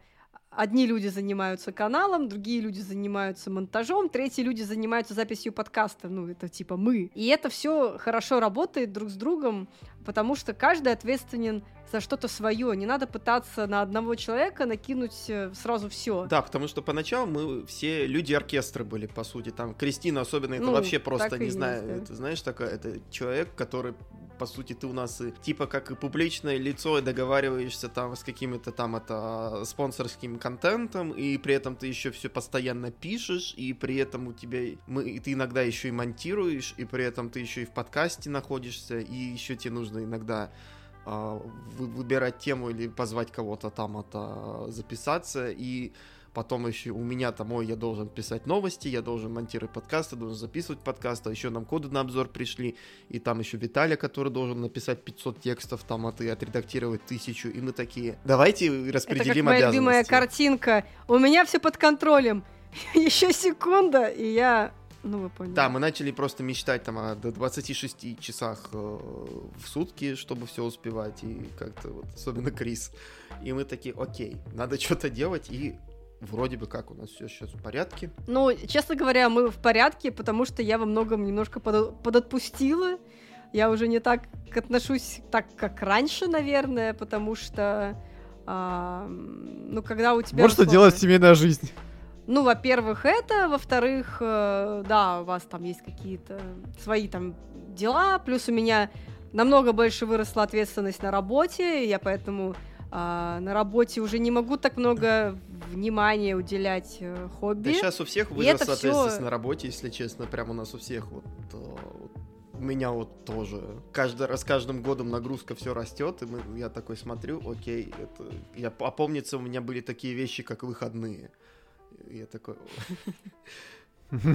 одни 0.51 0.87
люди 0.87 1.07
занимаются 1.07 1.73
каналом, 1.73 2.29
другие 2.29 2.61
люди 2.61 2.81
занимаются 2.81 3.51
монтажом, 3.51 4.09
третьи 4.09 4.43
люди 4.43 4.63
занимаются 4.63 5.15
записью 5.15 5.53
подкаста, 5.53 6.09
ну, 6.09 6.29
это 6.29 6.49
типа 6.49 6.77
мы. 6.77 7.11
И 7.15 7.27
это 7.29 7.49
все 7.49 7.97
хорошо 7.99 8.41
работает 8.41 8.93
друг 8.93 9.11
с 9.11 9.15
другом, 9.15 9.69
потому 10.05 10.35
что 10.35 10.53
каждый 10.53 10.93
ответственен 10.93 11.63
за 11.91 12.01
что-то 12.01 12.29
свое. 12.29 12.77
Не 12.77 12.87
надо 12.87 13.07
пытаться 13.07 13.67
на 13.67 13.83
одного 13.83 14.15
человека 14.15 14.65
накинуть 14.65 15.29
э, 15.29 15.53
сразу 15.55 15.89
все. 15.89 16.27
Да, 16.27 16.41
потому 16.41 16.69
что 16.69 16.83
поначалу 16.83 17.27
мы 17.27 17.67
все 17.67 18.07
люди 18.07 18.33
оркестра 18.33 18.85
были, 18.85 19.07
по 19.07 19.25
сути. 19.25 19.51
Там 19.51 19.75
Кристина 19.75 20.21
особенно, 20.21 20.55
это 20.55 20.65
Ну, 20.65 20.73
вообще 20.73 20.99
просто, 21.01 21.37
не 21.39 21.47
есть, 21.47 21.57
знаю, 21.57 21.83
да. 21.87 21.95
это 21.97 22.15
знаешь, 22.15 22.41
такое, 22.43 22.69
это 22.69 23.01
человек, 23.11 23.55
который 23.57 23.95
по 24.41 24.47
сути, 24.47 24.73
ты 24.73 24.87
у 24.87 24.95
нас 24.95 25.21
и, 25.21 25.33
типа 25.43 25.67
как 25.67 25.91
и 25.91 25.95
публичное 25.95 26.57
лицо, 26.57 26.99
и 26.99 27.03
договариваешься 27.03 27.91
там 27.91 28.17
с 28.17 28.25
какими-то 28.25 28.73
там 28.73 28.97
это 28.97 29.65
спонсорским 29.67 30.39
контентом, 30.39 31.11
и 31.11 31.37
при 31.37 31.55
этом 31.55 31.77
ты 31.77 31.89
еще 31.89 32.11
все 32.11 32.31
постоянно 32.31 32.91
пишешь, 32.91 33.53
и 33.59 33.75
при 33.75 33.97
этом 33.97 34.29
у 34.29 34.33
тебя 34.33 34.79
мы, 34.87 35.11
и 35.11 35.19
ты 35.19 35.35
иногда 35.35 35.61
еще 35.61 35.89
и 35.89 35.93
монтируешь, 35.93 36.75
и 36.79 36.87
при 36.87 37.05
этом 37.05 37.29
ты 37.29 37.41
еще 37.41 37.63
и 37.63 37.65
в 37.67 37.71
подкасте 37.75 38.31
находишься, 38.31 38.99
и 38.99 39.15
еще 39.15 39.57
тебе 39.57 39.75
нужно 39.75 39.99
иногда 40.05 40.51
вы- 41.05 41.87
выбирать 41.87 42.39
тему 42.39 42.71
или 42.71 42.89
позвать 42.89 43.31
кого-то 43.31 43.69
там 43.69 43.99
это 43.99 44.71
записаться 44.71 45.51
и 45.51 45.93
потом 46.33 46.67
еще 46.67 46.91
у 46.91 47.03
меня 47.03 47.33
там, 47.33 47.53
ой, 47.53 47.67
я 47.67 47.77
должен 47.77 48.09
писать 48.09 48.47
новости, 48.47 48.89
я 48.89 49.03
должен 49.03 49.33
монтировать 49.33 49.73
подкасты, 49.73 50.17
должен 50.17 50.39
записывать 50.39 50.81
подкасты, 50.81 51.31
а 51.31 51.33
еще 51.33 51.51
нам 51.51 51.65
коды 51.65 51.89
на 51.89 52.01
обзор 52.01 52.29
пришли, 52.29 52.77
и 53.09 53.19
там 53.19 53.41
еще 53.41 53.57
Виталий, 53.57 53.97
который 53.97 54.31
должен 54.31 54.61
написать 54.61 55.03
500 55.05 55.41
текстов, 55.41 55.85
там, 55.85 56.07
а 56.07 56.13
ты 56.13 56.31
отредактировать 56.31 57.05
тысячу, 57.05 57.49
и 57.49 57.61
мы 57.61 57.73
такие, 57.73 58.19
давайте 58.25 58.67
Это 58.67 58.85
как 58.85 58.95
распределим 58.95 59.47
моя 59.47 59.69
любимая 59.69 60.05
картинка. 60.05 60.85
У 61.09 61.19
меня 61.19 61.45
все 61.45 61.59
под 61.59 61.77
контролем. 61.77 62.45
Еще 62.95 63.33
секунда, 63.33 64.07
и 64.07 64.33
я... 64.33 64.73
Ну, 65.03 65.19
вы 65.19 65.31
поняли. 65.31 65.55
Да, 65.55 65.71
мы 65.71 65.81
начали 65.81 66.11
просто 66.11 66.43
мечтать 66.43 66.85
там 66.85 66.99
о 66.99 67.15
до 67.15 67.33
26 67.33 68.21
часах 68.21 68.69
э, 68.73 68.77
в 68.77 69.67
сутки, 69.67 70.15
чтобы 70.15 70.47
все 70.47 70.63
успевать, 70.63 71.25
и 71.25 71.49
как-то 71.59 71.89
вот, 71.89 72.05
особенно 72.15 72.51
Крис. 72.51 72.93
И 73.43 73.53
мы 73.55 73.65
такие, 73.65 73.95
окей, 73.97 74.37
надо 74.53 74.79
что-то 74.81 75.09
делать, 75.09 75.51
и 75.51 75.75
вроде 76.21 76.57
бы 76.57 76.67
как 76.67 76.91
у 76.91 76.95
нас 76.95 77.11
все 77.11 77.29
сейчас 77.29 77.51
в 77.51 77.63
порядке. 77.63 78.11
Ну, 78.27 78.51
честно 78.67 78.95
говоря, 78.95 79.29
мы 79.29 79.49
в 79.49 79.57
порядке, 79.57 80.11
потому 80.11 80.45
что 80.45 80.63
я 80.63 80.79
во 80.79 80.87
многом 80.87 81.25
немножко 81.25 81.61
подо- 81.61 81.93
подотпустила. 82.03 82.99
Я 83.53 83.71
уже 83.71 83.89
не 83.89 83.99
так 83.99 84.29
отношусь 84.55 85.21
так, 85.31 85.47
как 85.57 85.83
раньше, 85.83 86.27
наверное, 86.29 86.95
потому 86.95 87.35
что... 87.35 87.97
а, 88.47 89.07
ну, 89.09 89.83
когда 89.83 90.15
у 90.15 90.23
тебя... 90.23 90.43
Вот 90.45 90.53
что 90.53 90.67
делает 90.67 90.97
семейная 90.97 91.35
жизнь. 91.35 91.73
Ну, 92.27 92.45
во-первых, 92.45 93.07
это, 93.07 93.49
во-вторых, 93.49 94.19
э, 94.21 94.85
да, 94.87 95.23
у 95.23 95.25
вас 95.25 95.43
там 95.43 95.65
есть 95.65 95.83
какие-то 95.83 96.41
свои 96.81 97.09
там 97.09 97.35
дела, 97.75 98.21
плюс 98.21 98.49
у 98.49 98.53
меня 98.53 98.89
намного 99.33 99.73
больше 99.73 100.07
выросла 100.07 100.45
ответственность 100.45 101.03
на 101.03 101.11
работе, 101.11 101.85
и 101.85 101.89
я 101.89 101.99
поэтому 101.99 102.55
а, 102.91 103.39
на 103.41 103.55
работе 103.55 104.01
уже 104.01 104.19
не 104.19 104.31
могу 104.31 104.57
так 104.57 104.77
много 104.77 105.39
внимания 105.69 106.35
уделять 106.37 106.99
э, 107.01 107.15
Да 107.15 107.29
хобби. 107.29 107.73
сейчас 107.73 108.01
у 108.01 108.05
всех 108.05 108.31
всё- 108.65 108.73
ответственность 108.75 109.21
на 109.21 109.31
работе, 109.31 109.69
если 109.69 109.91
честно, 109.91 110.27
прям 110.27 110.51
у 110.51 110.53
нас 110.55 110.75
у 110.75 110.79
всех 110.79 111.07
вот, 111.11 111.25
э, 111.53 111.57
вот 111.57 112.11
у 112.55 112.63
меня 112.63 112.91
вот 112.91 113.25
тоже. 113.25 113.63
Каждый 113.93 114.27
раз, 114.27 114.41
с 114.41 114.45
каждым 114.45 114.83
годом 114.83 115.09
нагрузка 115.11 115.55
все 115.55 115.73
растет, 115.73 116.23
и 116.23 116.27
мы, 116.27 116.59
я 116.59 116.69
такой 116.69 116.97
смотрю, 116.97 117.41
окей, 117.49 117.95
это, 117.99 118.31
я 118.57 118.69
опомнится, 118.69 119.39
у 119.39 119.41
меня 119.41 119.61
были 119.61 119.81
такие 119.81 120.15
вещи, 120.15 120.43
как 120.43 120.63
выходные. 120.63 121.31
И 122.09 122.19
Я 122.19 122.27
такой... 122.27 122.57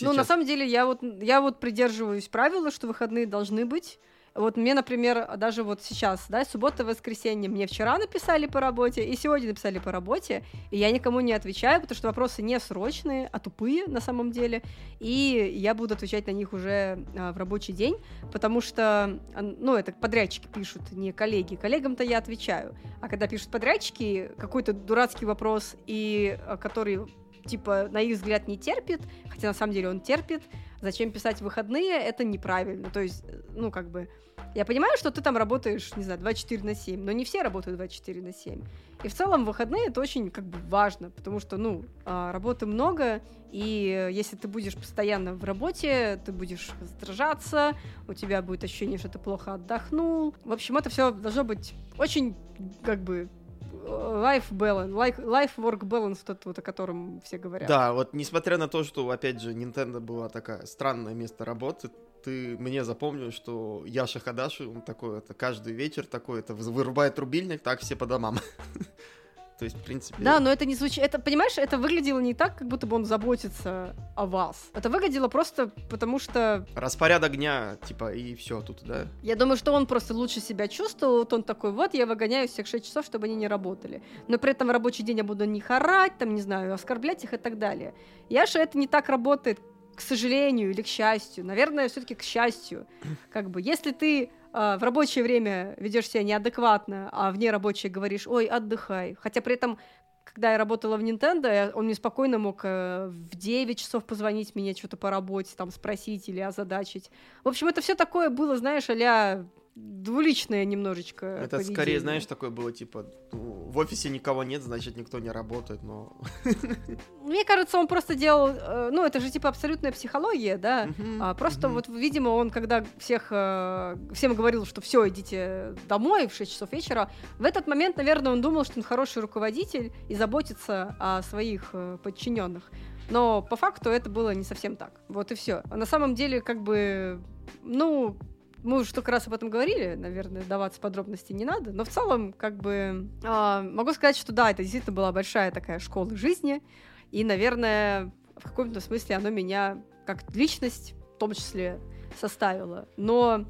Ну, 0.00 0.12
на 0.12 0.24
самом 0.24 0.46
деле, 0.46 0.64
я 0.64 0.86
вот, 0.86 1.02
я 1.02 1.40
вот 1.40 1.58
придерживаюсь 1.58 2.28
правила, 2.28 2.70
что 2.70 2.86
выходные 2.86 3.26
должны 3.26 3.66
быть. 3.66 3.98
Вот 4.34 4.56
мне, 4.56 4.72
например, 4.72 5.36
даже 5.36 5.62
вот 5.62 5.82
сейчас, 5.82 6.24
да, 6.28 6.44
суббота, 6.44 6.84
воскресенье, 6.84 7.50
мне 7.50 7.66
вчера 7.66 7.98
написали 7.98 8.46
по 8.46 8.60
работе, 8.60 9.04
и 9.04 9.14
сегодня 9.16 9.48
написали 9.48 9.78
по 9.78 9.92
работе, 9.92 10.42
и 10.70 10.78
я 10.78 10.90
никому 10.90 11.20
не 11.20 11.34
отвечаю, 11.34 11.82
потому 11.82 11.96
что 11.96 12.08
вопросы 12.08 12.40
не 12.40 12.58
срочные, 12.58 13.28
а 13.30 13.38
тупые 13.38 13.86
на 13.86 14.00
самом 14.00 14.32
деле, 14.32 14.62
и 15.00 15.52
я 15.54 15.74
буду 15.74 15.94
отвечать 15.94 16.26
на 16.26 16.30
них 16.30 16.54
уже 16.54 17.04
а, 17.16 17.32
в 17.32 17.36
рабочий 17.36 17.74
день, 17.74 17.96
потому 18.32 18.62
что, 18.62 19.20
ну, 19.38 19.76
это 19.76 19.92
подрядчики 19.92 20.46
пишут, 20.46 20.92
не 20.92 21.12
коллеги. 21.12 21.56
Коллегам-то 21.56 22.02
я 22.02 22.18
отвечаю, 22.18 22.74
а 23.02 23.08
когда 23.08 23.26
пишут 23.26 23.50
подрядчики, 23.50 24.30
какой-то 24.38 24.72
дурацкий 24.72 25.26
вопрос, 25.26 25.76
и 25.86 26.38
а, 26.46 26.56
который 26.56 27.00
типа, 27.46 27.88
на 27.90 28.00
их 28.00 28.16
взгляд, 28.16 28.48
не 28.48 28.56
терпит, 28.56 29.00
хотя 29.28 29.48
на 29.48 29.54
самом 29.54 29.72
деле 29.72 29.88
он 29.88 30.00
терпит, 30.00 30.42
зачем 30.82 31.12
писать 31.12 31.40
выходные, 31.40 31.92
это 31.92 32.24
неправильно. 32.24 32.90
То 32.90 33.00
есть, 33.00 33.24
ну, 33.54 33.70
как 33.70 33.88
бы, 33.88 34.08
я 34.54 34.64
понимаю, 34.66 34.98
что 34.98 35.10
ты 35.10 35.22
там 35.22 35.36
работаешь, 35.36 35.96
не 35.96 36.02
знаю, 36.02 36.20
24 36.20 36.62
на 36.62 36.74
7, 36.74 37.02
но 37.02 37.12
не 37.12 37.24
все 37.24 37.42
работают 37.42 37.78
24 37.78 38.20
на 38.20 38.32
7. 38.34 38.62
И 39.04 39.08
в 39.08 39.14
целом 39.14 39.44
выходные 39.44 39.86
это 39.86 40.00
очень, 40.00 40.30
как 40.30 40.44
бы, 40.44 40.58
важно, 40.68 41.10
потому 41.10 41.40
что, 41.40 41.56
ну, 41.56 41.84
а, 42.04 42.32
работы 42.32 42.66
много, 42.66 43.22
и 43.50 44.10
если 44.12 44.36
ты 44.36 44.48
будешь 44.48 44.74
постоянно 44.74 45.34
в 45.34 45.44
работе, 45.44 46.20
ты 46.24 46.32
будешь 46.32 46.70
раздражаться, 46.80 47.76
у 48.08 48.14
тебя 48.14 48.42
будет 48.42 48.64
ощущение, 48.64 48.98
что 48.98 49.08
ты 49.08 49.18
плохо 49.18 49.54
отдохнул. 49.54 50.34
В 50.44 50.52
общем, 50.52 50.76
это 50.76 50.90
все 50.90 51.12
должно 51.12 51.44
быть 51.44 51.74
очень, 51.98 52.34
как 52.82 53.02
бы, 53.02 53.28
life 53.82 54.50
balance, 54.50 54.90
life 55.18 55.52
work 55.56 55.80
balance, 55.80 56.20
тот 56.24 56.44
вот, 56.44 56.58
о 56.58 56.62
котором 56.62 57.20
все 57.24 57.38
говорят. 57.38 57.68
Да, 57.68 57.92
вот 57.92 58.12
несмотря 58.12 58.58
на 58.58 58.68
то, 58.68 58.84
что, 58.84 59.08
опять 59.10 59.40
же, 59.40 59.52
Nintendo 59.52 60.00
была 60.00 60.28
такая 60.28 60.66
странное 60.66 61.14
место 61.14 61.44
работы, 61.44 61.90
ты 62.22 62.56
мне 62.58 62.84
запомнил, 62.84 63.32
что 63.32 63.82
Яша 63.86 64.20
Хадаши, 64.20 64.66
он 64.66 64.82
такой, 64.82 65.18
это 65.18 65.34
каждый 65.34 65.72
вечер 65.72 66.06
такой, 66.06 66.40
это 66.40 66.54
вырубает 66.54 67.18
рубильник, 67.18 67.62
так 67.62 67.80
все 67.80 67.96
по 67.96 68.06
домам. 68.06 68.38
То 69.62 69.66
есть, 69.66 69.76
в 69.76 69.84
принципе... 69.84 70.16
Да, 70.20 70.40
но 70.40 70.50
это 70.50 70.64
не 70.64 70.74
звучит... 70.74 71.04
Это, 71.04 71.20
понимаешь, 71.20 71.56
это 71.56 71.78
выглядело 71.78 72.18
не 72.18 72.34
так, 72.34 72.58
как 72.58 72.66
будто 72.66 72.84
бы 72.84 72.96
он 72.96 73.04
заботится 73.04 73.94
о 74.16 74.26
вас. 74.26 74.70
Это 74.74 74.90
выглядело 74.90 75.28
просто 75.28 75.68
потому, 75.88 76.18
что... 76.18 76.66
Распорядок 76.74 77.36
дня, 77.36 77.76
типа, 77.86 78.12
и 78.12 78.34
все 78.34 78.60
тут, 78.60 78.82
да? 78.82 79.06
Я 79.22 79.36
думаю, 79.36 79.56
что 79.56 79.72
он 79.72 79.86
просто 79.86 80.14
лучше 80.14 80.40
себя 80.40 80.66
чувствовал. 80.66 81.18
Вот 81.18 81.32
он 81.32 81.44
такой, 81.44 81.70
вот, 81.70 81.94
я 81.94 82.06
выгоняю 82.06 82.48
всех 82.48 82.66
6 82.66 82.84
часов, 82.84 83.06
чтобы 83.06 83.26
они 83.26 83.36
не 83.36 83.46
работали. 83.46 84.02
Но 84.26 84.36
при 84.36 84.50
этом 84.50 84.66
в 84.66 84.72
рабочий 84.72 85.04
день 85.04 85.18
я 85.18 85.24
буду 85.24 85.44
не 85.44 85.62
орать, 85.62 86.18
там, 86.18 86.34
не 86.34 86.42
знаю, 86.42 86.74
оскорблять 86.74 87.22
их 87.22 87.32
и 87.32 87.36
так 87.36 87.56
далее. 87.56 87.94
Яша 88.28 88.58
это 88.58 88.76
не 88.76 88.88
так 88.88 89.08
работает, 89.08 89.60
к 89.94 90.00
сожалению 90.00 90.72
или 90.72 90.82
к 90.82 90.88
счастью. 90.88 91.44
Наверное, 91.44 91.88
все-таки 91.88 92.16
к 92.16 92.22
счастью. 92.24 92.88
Как 93.30 93.48
бы, 93.48 93.62
если 93.62 93.92
ты 93.92 94.32
в 94.52 94.82
рабочее 94.82 95.24
время 95.24 95.74
ведешь 95.78 96.08
себя 96.08 96.22
неадекватно, 96.22 97.08
а 97.12 97.30
вне 97.30 97.50
рабочее 97.50 97.90
говоришь, 97.90 98.26
ой, 98.26 98.46
отдыхай. 98.46 99.16
Хотя 99.18 99.40
при 99.40 99.54
этом, 99.54 99.78
когда 100.24 100.52
я 100.52 100.58
работала 100.58 100.96
в 100.96 101.02
Nintendo, 101.02 101.72
он 101.72 101.86
мне 101.86 101.94
спокойно 101.94 102.38
мог 102.38 102.60
э, 102.64 103.08
в 103.08 103.34
9 103.34 103.78
часов 103.78 104.04
позвонить 104.04 104.54
мне 104.54 104.74
что-то 104.74 104.96
по 104.96 105.10
работе, 105.10 105.54
там 105.56 105.70
спросить 105.70 106.28
или 106.28 106.40
озадачить. 106.40 107.10
В 107.44 107.48
общем, 107.48 107.68
это 107.68 107.80
все 107.80 107.94
такое 107.94 108.28
было, 108.28 108.56
знаешь, 108.56 108.90
а 108.90 109.46
двуличное 109.74 110.64
немножечко. 110.64 111.26
Это 111.26 111.56
поведение. 111.56 111.76
скорее, 111.76 112.00
знаешь, 112.00 112.26
такое 112.26 112.50
было 112.50 112.72
типа 112.72 113.06
ну, 113.32 113.38
в 113.70 113.78
офисе 113.78 114.10
никого 114.10 114.44
нет, 114.44 114.62
значит 114.62 114.96
никто 114.96 115.18
не 115.18 115.30
работает, 115.30 115.82
но. 115.82 116.16
Мне 117.22 117.44
кажется, 117.44 117.78
он 117.78 117.86
просто 117.86 118.14
делал, 118.14 118.48
э, 118.48 118.90
ну 118.92 119.04
это 119.04 119.20
же 119.20 119.30
типа 119.30 119.48
абсолютная 119.48 119.92
психология, 119.92 120.58
да. 120.58 120.88
а, 121.20 121.34
просто 121.34 121.68
вот, 121.68 121.88
видимо, 121.88 122.30
он 122.30 122.50
когда 122.50 122.84
всех 122.98 123.28
э, 123.30 123.96
всем 124.12 124.34
говорил, 124.34 124.66
что 124.66 124.82
все, 124.82 125.08
идите 125.08 125.74
домой 125.88 126.28
в 126.28 126.34
6 126.34 126.52
часов 126.52 126.72
вечера, 126.72 127.10
в 127.38 127.44
этот 127.44 127.66
момент, 127.66 127.96
наверное, 127.96 128.32
он 128.32 128.42
думал, 128.42 128.64
что 128.64 128.78
он 128.78 128.82
хороший 128.82 129.22
руководитель 129.22 129.92
и 130.08 130.14
заботится 130.14 130.96
о 130.98 131.22
своих 131.22 131.70
э, 131.72 131.96
подчиненных. 132.02 132.70
Но 133.10 133.42
по 133.42 133.56
факту 133.56 133.90
это 133.90 134.10
было 134.10 134.34
не 134.34 134.44
совсем 134.44 134.76
так. 134.76 135.00
Вот 135.08 135.32
и 135.32 135.34
все. 135.34 135.62
А 135.70 135.76
на 135.76 135.86
самом 135.86 136.14
деле, 136.14 136.40
как 136.40 136.62
бы, 136.62 137.20
ну, 137.62 138.16
мы 138.62 138.80
уже 138.80 138.90
столько 138.90 139.10
раз 139.10 139.26
об 139.26 139.34
этом 139.34 139.50
говорили, 139.50 139.94
наверное, 139.94 140.42
даваться 140.42 140.80
подробности 140.80 141.32
не 141.32 141.44
надо, 141.44 141.72
но 141.72 141.84
в 141.84 141.88
целом, 141.88 142.32
как 142.32 142.56
бы, 142.58 143.08
э, 143.22 143.62
могу 143.62 143.92
сказать, 143.92 144.16
что 144.16 144.32
да, 144.32 144.50
это 144.50 144.62
действительно 144.62 144.94
была 144.94 145.12
большая 145.12 145.50
такая 145.50 145.78
школа 145.78 146.14
жизни, 146.14 146.62
и, 147.10 147.24
наверное, 147.24 148.12
в 148.36 148.44
каком-то 148.44 148.80
смысле 148.80 149.16
оно 149.16 149.30
меня 149.30 149.82
как 150.06 150.34
личность 150.34 150.94
в 151.14 151.18
том 151.18 151.34
числе 151.34 151.78
составило. 152.18 152.88
Но 152.96 153.44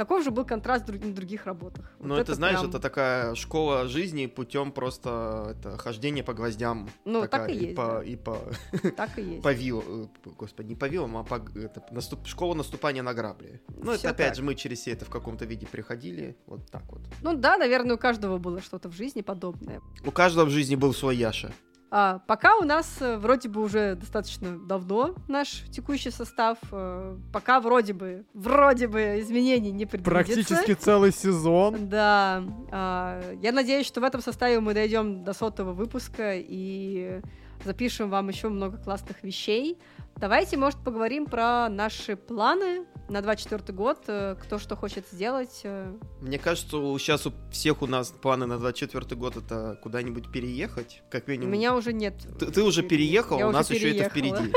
какой 0.00 0.22
же 0.22 0.30
был 0.30 0.46
контраст 0.46 0.88
в 0.88 1.14
других 1.14 1.44
работах? 1.44 1.92
Ну, 1.98 2.08
вот 2.08 2.14
это, 2.14 2.32
это, 2.32 2.34
знаешь, 2.34 2.58
прям... 2.58 2.70
это 2.70 2.80
такая 2.80 3.34
школа 3.34 3.86
жизни 3.86 4.24
путем 4.24 4.72
просто 4.72 5.54
это 5.54 5.76
хождение 5.76 6.24
по 6.24 6.32
гвоздям. 6.32 6.88
Ну, 7.04 7.20
такая, 7.20 7.48
так 7.48 7.50
и 7.50 7.64
есть. 7.64 7.76
По, 7.76 7.86
да. 7.86 8.02
И 8.02 8.16
по... 8.16 8.38
Так 8.96 9.18
и 9.18 9.22
есть. 9.22 9.42
По 9.42 9.52
вилу, 9.52 9.84
э, 9.86 10.30
господи, 10.38 10.68
не 10.68 10.74
по 10.74 10.88
вилам, 10.88 11.18
а 11.18 11.22
по... 11.22 11.34
Это, 11.34 11.84
наступ... 11.90 12.26
школа 12.26 12.54
наступания 12.54 13.02
на 13.02 13.12
грабли. 13.12 13.60
Ну, 13.68 13.92
это 13.92 14.08
опять 14.08 14.28
так. 14.28 14.36
же, 14.36 14.42
мы 14.42 14.54
через 14.54 14.78
все 14.78 14.92
это 14.92 15.04
в 15.04 15.10
каком-то 15.10 15.44
виде 15.44 15.66
приходили, 15.66 16.34
вот 16.46 16.70
так 16.70 16.84
вот. 16.90 17.02
Ну 17.20 17.36
да, 17.36 17.58
наверное, 17.58 17.96
у 17.96 17.98
каждого 17.98 18.38
было 18.38 18.62
что-то 18.62 18.88
в 18.88 18.94
жизни 18.94 19.20
подобное. 19.20 19.82
У 20.06 20.10
каждого 20.10 20.46
в 20.46 20.50
жизни 20.50 20.76
был 20.76 20.94
свой 20.94 21.16
Яша. 21.16 21.52
А, 21.92 22.20
пока 22.26 22.56
у 22.56 22.62
нас 22.62 22.98
э, 23.00 23.16
вроде 23.16 23.48
бы 23.48 23.60
уже 23.60 23.96
достаточно 23.96 24.56
давно 24.58 25.16
наш 25.26 25.64
текущий 25.72 26.10
состав, 26.10 26.58
э, 26.70 27.16
пока 27.32 27.58
вроде 27.58 27.92
бы, 27.92 28.24
вроде 28.32 28.86
бы 28.86 29.18
изменений 29.20 29.72
не 29.72 29.86
предвидится. 29.86 30.10
Практически 30.10 30.74
целый 30.74 31.12
сезон. 31.12 31.88
Да. 31.88 32.44
А, 32.70 33.20
я 33.42 33.50
надеюсь, 33.50 33.86
что 33.86 34.00
в 34.00 34.04
этом 34.04 34.22
составе 34.22 34.60
мы 34.60 34.72
дойдем 34.72 35.24
до 35.24 35.32
сотого 35.32 35.72
выпуска 35.72 36.34
и 36.36 37.20
запишем 37.64 38.10
вам 38.10 38.28
еще 38.28 38.48
много 38.48 38.78
классных 38.78 39.22
вещей. 39.22 39.78
Давайте, 40.16 40.56
может, 40.56 40.78
поговорим 40.80 41.24
про 41.26 41.68
наши 41.68 42.14
планы 42.14 42.84
на 43.08 43.22
24 43.22 43.72
год, 43.72 43.98
э, 44.08 44.36
кто 44.40 44.58
что 44.58 44.76
хочет 44.76 45.06
сделать. 45.10 45.60
Э. 45.64 45.96
Мне 46.20 46.38
кажется, 46.38 46.76
сейчас 46.98 47.26
у 47.26 47.32
всех 47.50 47.80
у 47.80 47.86
нас 47.86 48.10
планы 48.10 48.46
на 48.46 48.58
24 48.58 49.16
год 49.16 49.36
это 49.36 49.78
куда-нибудь 49.82 50.30
переехать, 50.30 51.02
как 51.10 51.26
минимум. 51.26 51.48
У 51.48 51.52
меня 51.52 51.74
уже 51.74 51.92
нет. 51.92 52.14
Ты, 52.38 52.46
ты 52.46 52.62
уже 52.62 52.82
переехал, 52.82 53.38
Я 53.38 53.48
у 53.48 53.52
нас 53.52 53.70
еще 53.70 53.96
это 53.96 54.10
впереди. 54.10 54.52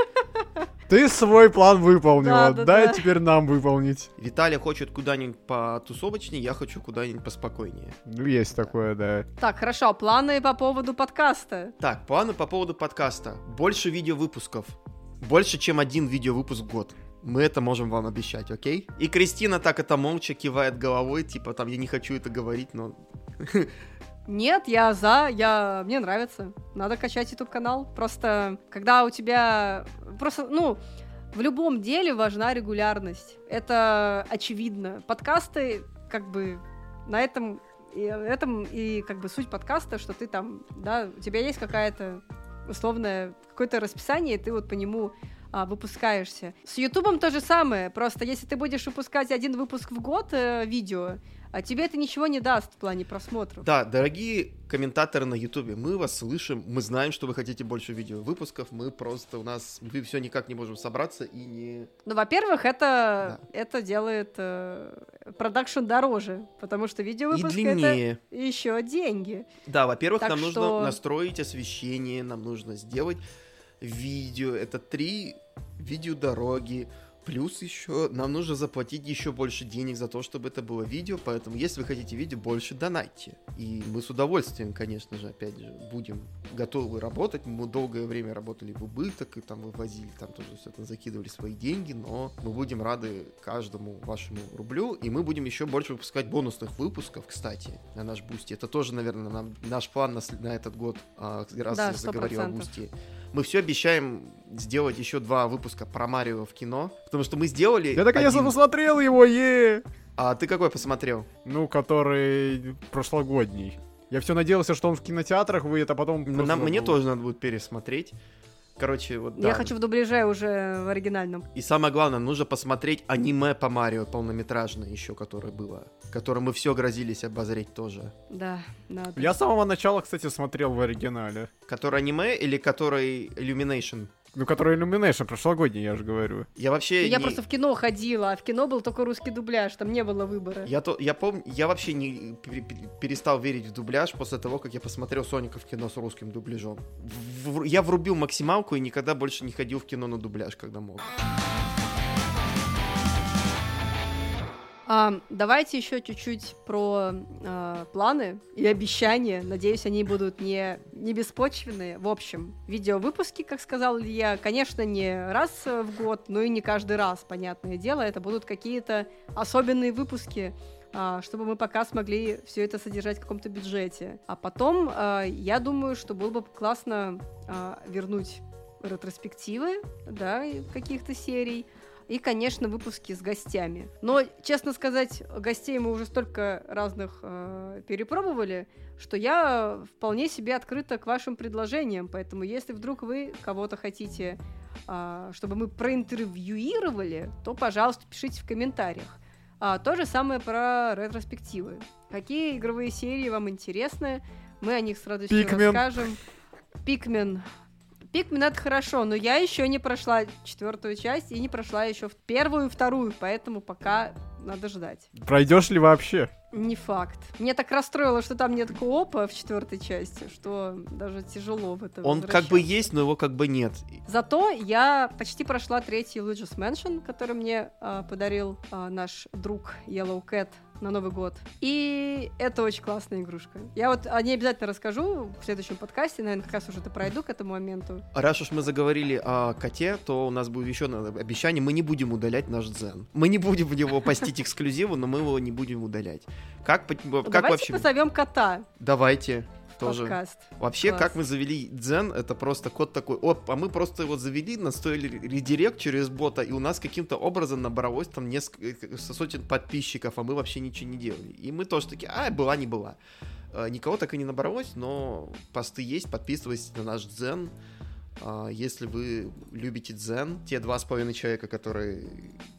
Ты 0.90 1.10
свой 1.10 1.50
план 1.50 1.82
выполнила, 1.82 2.52
да, 2.52 2.52
да, 2.52 2.66
дай 2.66 2.88
да. 2.88 2.94
теперь 2.94 3.20
нам 3.20 3.48
выполнить. 3.48 4.10
Виталий 4.18 4.58
хочет 4.58 4.92
куда-нибудь 4.92 5.38
потусовочнее, 5.48 6.42
я 6.42 6.54
хочу 6.54 6.82
куда-нибудь 6.82 7.24
поспокойнее. 7.24 7.94
Ну, 8.06 8.26
есть 8.26 8.56
такое, 8.56 8.96
да. 8.96 9.26
Так, 9.40 9.58
хорошо, 9.58 9.94
планы 9.94 10.42
по 10.42 10.54
поводу 10.54 10.94
подкаста. 10.94 11.74
Так, 11.80 12.06
планы 12.06 12.34
по 12.34 12.48
поводу 12.48 12.74
подкаста. 12.74 13.36
Больше 13.58 13.90
видеовыпусков. 13.90 14.66
Больше, 15.30 15.58
чем 15.58 15.80
один 15.80 16.08
видеовыпуск 16.08 16.64
в 16.64 16.68
год. 16.68 16.94
Мы 17.24 17.42
это 17.42 17.62
можем 17.62 17.90
вам 17.90 18.06
обещать, 18.06 18.52
окей? 18.52 18.88
И 19.00 19.08
Кристина 19.08 19.60
так 19.60 19.80
это 19.80 19.96
молча 19.96 20.34
кивает 20.34 20.78
головой, 20.78 21.24
типа 21.24 21.54
там, 21.54 21.70
я 21.70 21.78
не 21.78 21.88
хочу 21.88 22.16
это 22.16 22.30
говорить, 22.30 22.74
но... 22.74 22.98
Нет, 24.28 24.68
я 24.68 24.94
за, 24.94 25.28
я... 25.32 25.84
мне 25.86 26.00
нравится. 26.00 26.54
Надо 26.76 26.98
качать 26.98 27.32
YouTube 27.32 27.50
канал. 27.50 27.88
Просто, 27.96 28.58
когда 28.70 29.04
у 29.04 29.10
тебя... 29.10 29.86
Просто, 30.20 30.48
ну, 30.48 30.78
в 31.34 31.42
любом 31.42 31.82
деле 31.82 32.14
важна 32.14 32.54
регулярность. 32.54 33.38
Это 33.50 34.26
очевидно. 34.30 35.04
Подкасты, 35.08 35.84
как 36.10 36.30
бы, 36.32 36.60
на 37.08 37.22
этом 37.22 37.60
и 37.94 38.02
этом 38.02 38.64
и 38.64 39.02
как 39.02 39.20
бы 39.20 39.30
суть 39.30 39.50
подкаста, 39.50 39.98
что 39.98 40.14
ты 40.14 40.28
там, 40.28 40.64
да, 40.78 41.10
у 41.16 41.20
тебя 41.20 41.40
есть 41.40 41.60
какая-то 41.60 42.22
условное 42.68 43.34
какое-то 43.50 43.80
расписание, 43.80 44.36
и 44.36 44.38
ты 44.38 44.52
вот 44.52 44.68
по 44.68 44.74
нему 44.74 45.12
а, 45.52 45.66
выпускаешься. 45.66 46.54
С 46.64 46.78
Ютубом 46.78 47.20
то 47.20 47.30
же 47.30 47.40
самое, 47.40 47.90
просто 47.90 48.26
если 48.26 48.48
ты 48.48 48.56
будешь 48.56 48.86
выпускать 48.86 49.32
один 49.32 49.58
выпуск 49.58 49.92
в 49.92 50.02
год 50.02 50.30
э, 50.32 50.66
видео, 50.66 51.18
а 51.54 51.62
тебе 51.62 51.86
это 51.86 51.98
ничего 51.98 52.26
не 52.26 52.40
даст 52.40 52.74
в 52.74 52.78
плане 52.78 53.06
просмотров. 53.06 53.64
Да, 53.64 53.86
дорогие 53.86 54.54
комментаторы 54.68 55.26
на 55.26 55.36
Ютубе, 55.36 55.76
мы 55.76 56.00
вас 56.00 56.18
слышим, 56.18 56.64
мы 56.66 56.82
знаем, 56.82 57.12
что 57.12 57.28
вы 57.28 57.36
хотите 57.36 57.64
больше 57.64 57.94
видео 57.94 58.22
выпусков, 58.22 58.72
мы 58.72 58.90
просто 58.90 59.38
у 59.38 59.44
нас 59.44 59.78
мы 59.82 60.02
все 60.02 60.18
никак 60.18 60.50
не 60.50 60.56
можем 60.56 60.76
собраться 60.76 61.26
и 61.26 61.46
не. 61.46 61.88
Ну, 62.06 62.16
во-первых, 62.16 62.66
это 62.66 63.40
да. 63.54 63.60
это 63.60 63.84
делает 63.84 64.34
э, 64.38 64.98
продакшн 65.38 65.82
дороже, 65.82 66.44
потому 66.60 66.88
что 66.88 67.04
видео 67.04 67.30
выпуск 67.30 67.56
это 67.56 68.18
еще 68.32 68.82
деньги. 68.82 69.46
Да, 69.68 69.86
во-первых, 69.86 70.22
так 70.22 70.32
нам 70.32 70.40
что... 70.40 70.48
нужно 70.48 70.86
настроить 70.88 71.40
освещение, 71.40 72.24
нам 72.24 72.42
нужно 72.42 72.76
сделать 72.76 73.18
видео, 73.80 74.56
это 74.56 74.80
три 74.80 75.36
видео 75.78 76.24
дорого, 76.24 76.88
Плюс 77.26 77.62
еще 77.62 78.10
нам 78.12 78.34
нужно 78.34 78.56
заплатить 78.56 79.08
еще 79.08 79.32
больше 79.32 79.66
денег 79.66 79.98
за 79.98 80.08
то, 80.08 80.22
чтобы 80.22 80.50
это 80.50 80.62
было 80.62 80.84
видео, 80.84 81.18
поэтому 81.24 81.56
если 81.56 81.82
вы 81.82 81.88
хотите 81.88 82.16
видео, 82.16 82.38
больше 82.38 82.76
донайте. 82.76 83.38
И 83.58 83.84
мы 83.88 84.02
с 84.02 84.10
удовольствием, 84.10 84.74
конечно 84.74 85.18
же, 85.18 85.30
опять 85.30 85.58
же, 85.58 85.72
будем 85.92 86.28
готовы 86.54 87.00
работать. 87.00 87.46
Мы 87.46 87.68
долгое 87.68 88.06
время 88.06 88.34
работали 88.34 88.74
в 88.74 88.84
убыток, 88.84 89.38
и 89.38 89.42
там 89.42 89.62
вывозили, 89.62 90.10
там 90.20 90.34
тоже 90.34 90.58
все 90.60 90.70
это 90.70 90.84
закидывали 90.84 91.28
свои 91.28 91.54
деньги, 91.54 91.94
но 91.94 92.32
мы 92.44 92.52
будем 92.52 92.82
рады 92.82 93.26
каждому 93.42 94.00
вашему 94.04 94.40
рублю, 94.54 94.94
и 94.94 95.10
мы 95.10 95.24
будем 95.24 95.46
еще 95.46 95.66
больше 95.66 95.94
выпускать 95.94 96.28
бонусных 96.28 96.78
выпусков, 96.78 97.26
кстати, 97.28 97.80
на 97.96 98.04
наш 98.04 98.22
Boosty. 98.22 98.54
Это 98.54 98.68
тоже, 98.68 98.94
наверное, 98.94 99.32
нам, 99.32 99.54
наш 99.64 99.90
план 99.90 100.14
на, 100.14 100.22
на 100.40 100.56
этот 100.56 100.76
год, 100.76 100.98
а, 101.18 101.46
раз 101.58 101.78
Да, 101.78 101.88
я 101.88 101.94
заговорил 101.94 102.42
о 102.42 102.46
100%. 102.46 102.52
Boosty. 102.52 102.90
Мы 103.34 103.42
все 103.42 103.60
обещаем 103.60 104.32
сделать 104.52 105.00
еще 105.00 105.20
два 105.20 105.48
выпуска 105.48 105.88
про 105.88 106.08
Марио 106.08 106.46
в 106.46 106.54
кино, 106.54 106.92
потому 107.14 107.24
что 107.26 107.38
мы 107.38 107.46
сделали 107.46 107.90
Я 107.90 108.04
наконец-то 108.04 108.40
один. 108.40 108.48
посмотрел 108.48 109.00
его, 109.00 109.24
е 109.24 109.84
А 110.16 110.34
ты 110.34 110.48
какой 110.48 110.72
посмотрел? 110.72 111.26
Ну, 111.46 111.68
который 111.68 112.76
прошлогодний. 112.92 113.78
Я 114.10 114.20
все 114.20 114.34
надеялся, 114.34 114.74
что 114.74 114.90
он 114.90 114.96
в 114.96 115.02
кинотеатрах 115.02 115.64
выйдет, 115.64 115.92
а 115.92 115.96
потом... 115.96 116.24
Нам, 116.24 116.62
мне 116.62 116.80
забыл. 116.80 116.86
тоже 116.86 117.06
надо 117.06 117.22
будет 117.22 117.40
пересмотреть. 117.40 118.14
Короче, 118.80 119.20
вот 119.20 119.40
да. 119.40 119.50
Я 119.50 119.54
хочу 119.54 119.76
в 119.76 119.80
дубляже 119.80 120.26
уже 120.26 120.82
в 120.84 120.90
оригинальном. 120.90 121.44
И 121.54 121.62
самое 121.62 121.94
главное, 121.94 122.18
нужно 122.18 122.46
посмотреть 122.46 123.04
аниме 123.06 123.54
по 123.54 123.70
Марио 123.70 124.08
полнометражное 124.08 124.90
еще, 124.90 125.14
которое 125.14 125.52
было. 125.52 125.84
Которое 126.12 126.40
мы 126.40 126.52
все 126.52 126.74
грозились 126.74 127.24
обозреть 127.24 127.76
тоже. 127.76 128.12
Да, 128.32 128.58
надо. 128.90 129.22
Я 129.22 129.36
с 129.36 129.38
самого 129.38 129.66
начала, 129.66 130.02
кстати, 130.02 130.30
смотрел 130.30 130.74
в 130.74 130.82
оригинале. 130.82 131.50
Который 131.68 132.00
аниме 132.00 132.36
или 132.36 132.58
который 132.58 133.28
Illumination? 133.36 134.08
Ну, 134.36 134.46
который 134.46 134.76
Illumination, 134.78 135.26
прошлогодний, 135.26 135.84
я 135.84 135.96
же 135.96 136.04
говорю. 136.04 136.46
Я 136.56 136.72
вообще 136.72 137.08
Я 137.08 137.18
не- 137.18 137.24
просто 137.24 137.42
в 137.44 137.48
кино 137.48 137.74
ходила, 137.76 138.32
а 138.32 138.36
в 138.36 138.42
кино 138.42 138.68
был 138.68 138.82
только 138.82 139.06
русский 139.06 139.30
дубляж, 139.32 139.76
там 139.76 139.92
не 139.92 140.04
было 140.04 140.26
выбора. 140.26 140.66
Я, 140.66 140.82
то, 140.82 140.96
я 141.00 141.14
помню, 141.14 141.44
я 141.46 141.68
вообще 141.68 141.94
не 141.94 142.36
пере- 142.44 142.62
пере- 142.62 142.90
перестал 143.02 143.40
верить 143.40 143.68
в 143.68 143.74
дубляж 143.74 144.12
после 144.14 144.40
того, 144.40 144.58
как 144.58 144.74
я 144.74 144.80
посмотрел 144.80 145.24
Соника 145.24 145.60
в 145.60 145.66
кино 145.66 145.88
с 145.88 145.98
русским 145.98 146.32
дубляжом. 146.32 146.78
В- 147.44 147.60
в- 147.60 147.64
я 147.64 147.82
врубил 147.82 148.16
максималку 148.16 148.76
и 148.76 148.80
никогда 148.80 149.14
больше 149.14 149.46
не 149.46 149.52
ходил 149.52 149.80
в 149.80 149.86
кино 149.86 150.08
на 150.08 150.18
дубляж, 150.18 150.56
когда 150.56 150.80
мог. 150.80 151.00
А, 154.96 155.20
давайте 155.32 155.78
еще 155.78 156.02
чуть-чуть 156.02 156.56
про 156.68 157.14
а, 157.44 157.86
планы 157.86 158.40
и 158.56 158.68
обещания. 158.68 159.42
Надеюсь, 159.42 159.88
они 159.88 160.04
будут 160.04 160.40
не, 160.40 160.80
не 160.92 161.14
беспочвенные. 161.14 161.98
В 161.98 162.08
общем, 162.08 162.54
видеовыпуски, 162.68 163.42
как 163.42 163.60
сказал 163.60 164.00
Илья, 164.00 164.38
конечно, 164.38 164.86
не 164.86 165.32
раз 165.32 165.66
в 165.66 165.98
год, 165.98 166.26
но 166.28 166.42
и 166.42 166.50
не 166.50 166.62
каждый 166.62 166.98
раз, 166.98 167.26
понятное 167.28 167.78
дело. 167.78 168.02
Это 168.02 168.22
будут 168.22 168.46
какие-то 168.46 169.08
особенные 169.36 169.92
выпуски, 169.92 170.54
а, 170.94 171.24
чтобы 171.24 171.46
мы 171.46 171.56
пока 171.56 171.86
смогли 171.86 172.42
все 172.46 172.64
это 172.64 172.78
содержать 172.78 173.18
в 173.18 173.22
каком-то 173.22 173.50
бюджете. 173.50 174.20
А 174.28 174.36
потом, 174.36 174.92
а, 174.94 175.24
я 175.24 175.58
думаю, 175.58 175.96
что 175.96 176.14
было 176.14 176.30
бы 176.30 176.44
классно 176.44 177.20
а, 177.48 177.82
вернуть 177.88 178.42
ретроспективы, 178.84 179.82
да, 180.06 180.44
каких-то 180.72 181.16
серий, 181.16 181.66
и, 182.14 182.20
конечно, 182.20 182.68
выпуски 182.68 183.14
с 183.14 183.24
гостями. 183.24 183.90
Но, 184.04 184.22
честно 184.44 184.72
сказать, 184.74 185.24
гостей 185.36 185.80
мы 185.80 185.90
уже 185.90 186.06
столько 186.06 186.64
разных 186.68 187.22
э, 187.24 187.82
перепробовали, 187.88 188.68
что 189.00 189.18
я 189.18 189.84
вполне 189.96 190.28
себе 190.28 190.56
открыта 190.56 191.00
к 191.00 191.08
вашим 191.08 191.36
предложениям. 191.36 192.08
Поэтому, 192.08 192.44
если 192.44 192.72
вдруг 192.72 193.02
вы 193.02 193.34
кого-то 193.42 193.78
хотите, 193.78 194.38
а, 194.86 195.32
чтобы 195.34 195.56
мы 195.56 195.68
проинтервьюировали, 195.68 197.32
то, 197.44 197.56
пожалуйста, 197.56 198.06
пишите 198.08 198.44
в 198.44 198.48
комментариях. 198.48 199.18
А, 199.60 199.80
то 199.80 199.96
же 199.96 200.06
самое 200.06 200.40
про 200.40 200.94
ретроспективы. 200.94 201.80
Какие 202.12 202.60
игровые 202.60 202.92
серии 202.92 203.28
вам 203.30 203.50
интересны? 203.50 204.24
Мы 204.62 204.76
о 204.76 204.82
них 204.82 205.00
с 205.00 205.08
радостью 205.08 205.44
Пикмен. 205.44 205.74
расскажем. 205.74 206.16
Пикмен. 206.86 207.42
Пикмен 208.14 208.44
это 208.44 208.62
хорошо, 208.62 209.06
но 209.06 209.16
я 209.16 209.38
еще 209.38 209.68
не 209.68 209.80
прошла 209.80 210.22
четвертую 210.44 210.96
часть 210.96 211.32
и 211.32 211.40
не 211.40 211.50
прошла 211.50 211.84
еще 211.86 212.08
в 212.08 212.16
первую 212.16 212.68
и 212.68 212.70
вторую, 212.70 213.12
поэтому 213.20 213.60
пока 213.60 214.14
надо 214.40 214.70
ждать. 214.70 215.10
Пройдешь 215.26 215.72
ли 215.72 215.80
вообще? 215.80 216.30
Не 216.52 216.76
факт. 216.76 217.20
Мне 217.40 217.56
так 217.56 217.72
расстроило, 217.72 218.22
что 218.22 218.36
там 218.36 218.54
нет 218.54 218.72
коопа 218.78 219.26
в 219.26 219.34
четвертой 219.34 219.80
части, 219.80 220.30
что 220.32 220.76
даже 220.92 221.24
тяжело 221.24 221.74
в 221.74 221.84
это 221.84 222.04
Он 222.04 222.22
как 222.22 222.46
бы 222.46 222.60
есть, 222.60 222.94
но 222.94 223.00
его 223.02 223.16
как 223.16 223.36
бы 223.36 223.48
нет. 223.48 223.72
Зато 224.08 224.52
я 224.52 225.10
почти 225.18 225.44
прошла 225.44 225.82
третий 225.82 226.20
Luigi's 226.20 226.56
Mansion, 226.56 227.02
который 227.04 227.34
мне 227.34 227.72
а, 227.82 228.04
подарил 228.04 228.60
а, 228.70 228.92
наш 228.92 229.28
друг 229.34 229.74
Yellow 229.88 230.24
Cat 230.24 230.50
на 230.84 230.92
Новый 230.92 231.12
год. 231.12 231.36
И 231.62 232.32
это 232.38 232.64
очень 232.64 232.84
классная 232.84 233.22
игрушка. 233.22 233.60
Я 233.76 233.90
вот 233.90 234.06
о 234.06 234.22
ней 234.22 234.36
обязательно 234.36 234.68
расскажу 234.68 235.32
в 235.42 235.46
следующем 235.46 235.78
подкасте, 235.78 236.22
наверное, 236.24 236.44
как 236.44 236.54
раз 236.54 236.70
уже 236.70 236.80
это 236.80 236.90
пройду 236.90 237.24
к 237.24 237.30
этому 237.30 237.52
моменту. 237.52 238.02
Раз 238.14 238.42
уж 238.42 238.52
мы 238.52 238.62
заговорили 238.62 239.20
о 239.24 239.54
коте, 239.54 239.98
то 239.98 240.28
у 240.28 240.30
нас 240.30 240.50
будет 240.50 240.68
еще 240.68 240.86
обещание. 240.86 241.62
Мы 241.62 241.74
не 241.74 241.82
будем 241.82 242.14
удалять 242.14 242.50
наш 242.50 242.68
дзен. 242.68 243.08
Мы 243.14 243.30
не 243.30 243.38
будем 243.38 243.68
в 243.68 243.76
него 243.76 244.02
постить 244.02 244.42
эксклюзивы, 244.42 244.98
но 244.98 245.08
мы 245.08 245.20
его 245.20 245.40
не 245.40 245.52
будем 245.52 245.84
удалять. 245.84 246.24
Как, 246.66 246.88
как 246.88 247.00
давайте 247.04 247.50
вообще? 247.50 247.74
позовем 247.74 248.10
кота 248.10 248.64
Давайте. 248.80 249.46
Тоже. 249.80 250.04
подкаст. 250.04 250.40
Вообще, 250.60 250.90
Класс. 250.90 251.02
как 251.02 251.16
мы 251.16 251.24
завели 251.24 251.68
дзен, 251.72 252.12
это 252.12 252.36
просто 252.36 252.70
код 252.70 252.94
такой, 252.94 253.18
оп, 253.18 253.50
а 253.50 253.56
мы 253.56 253.70
просто 253.70 254.04
его 254.04 254.18
завели, 254.18 254.58
настроили 254.58 255.08
редирект 255.08 255.80
через 255.80 256.10
бота, 256.10 256.42
и 256.42 256.52
у 256.52 256.60
нас 256.60 256.80
каким-то 256.80 257.16
образом 257.16 257.62
набралось 257.62 258.08
там 258.08 258.30
несколько 258.30 258.98
сотен 258.98 259.44
подписчиков, 259.44 260.14
а 260.18 260.24
мы 260.24 260.36
вообще 260.36 260.60
ничего 260.60 260.90
не 260.90 260.98
делали. 260.98 261.32
И 261.32 261.52
мы 261.52 261.66
тоже 261.66 261.88
такие, 261.88 262.12
а, 262.12 262.30
была, 262.32 262.56
не 262.56 262.68
была. 262.68 262.96
Э, 263.54 263.70
Никого 263.70 263.98
так 263.98 264.14
и 264.14 264.18
не 264.18 264.26
набралось, 264.26 264.72
но 264.76 265.32
посты 265.54 265.82
есть, 265.84 266.10
подписывайтесь 266.10 266.72
на 266.76 266.84
наш 266.84 267.06
дзен. 267.06 267.50
А, 268.22 268.48
Если 268.48 268.86
вы 268.86 269.32
любите 269.52 269.94
дзен, 269.94 270.44
те 270.46 270.60
два 270.60 270.80
с 270.80 270.84
половиной 270.84 271.14
человека, 271.14 271.48
которые 271.48 272.04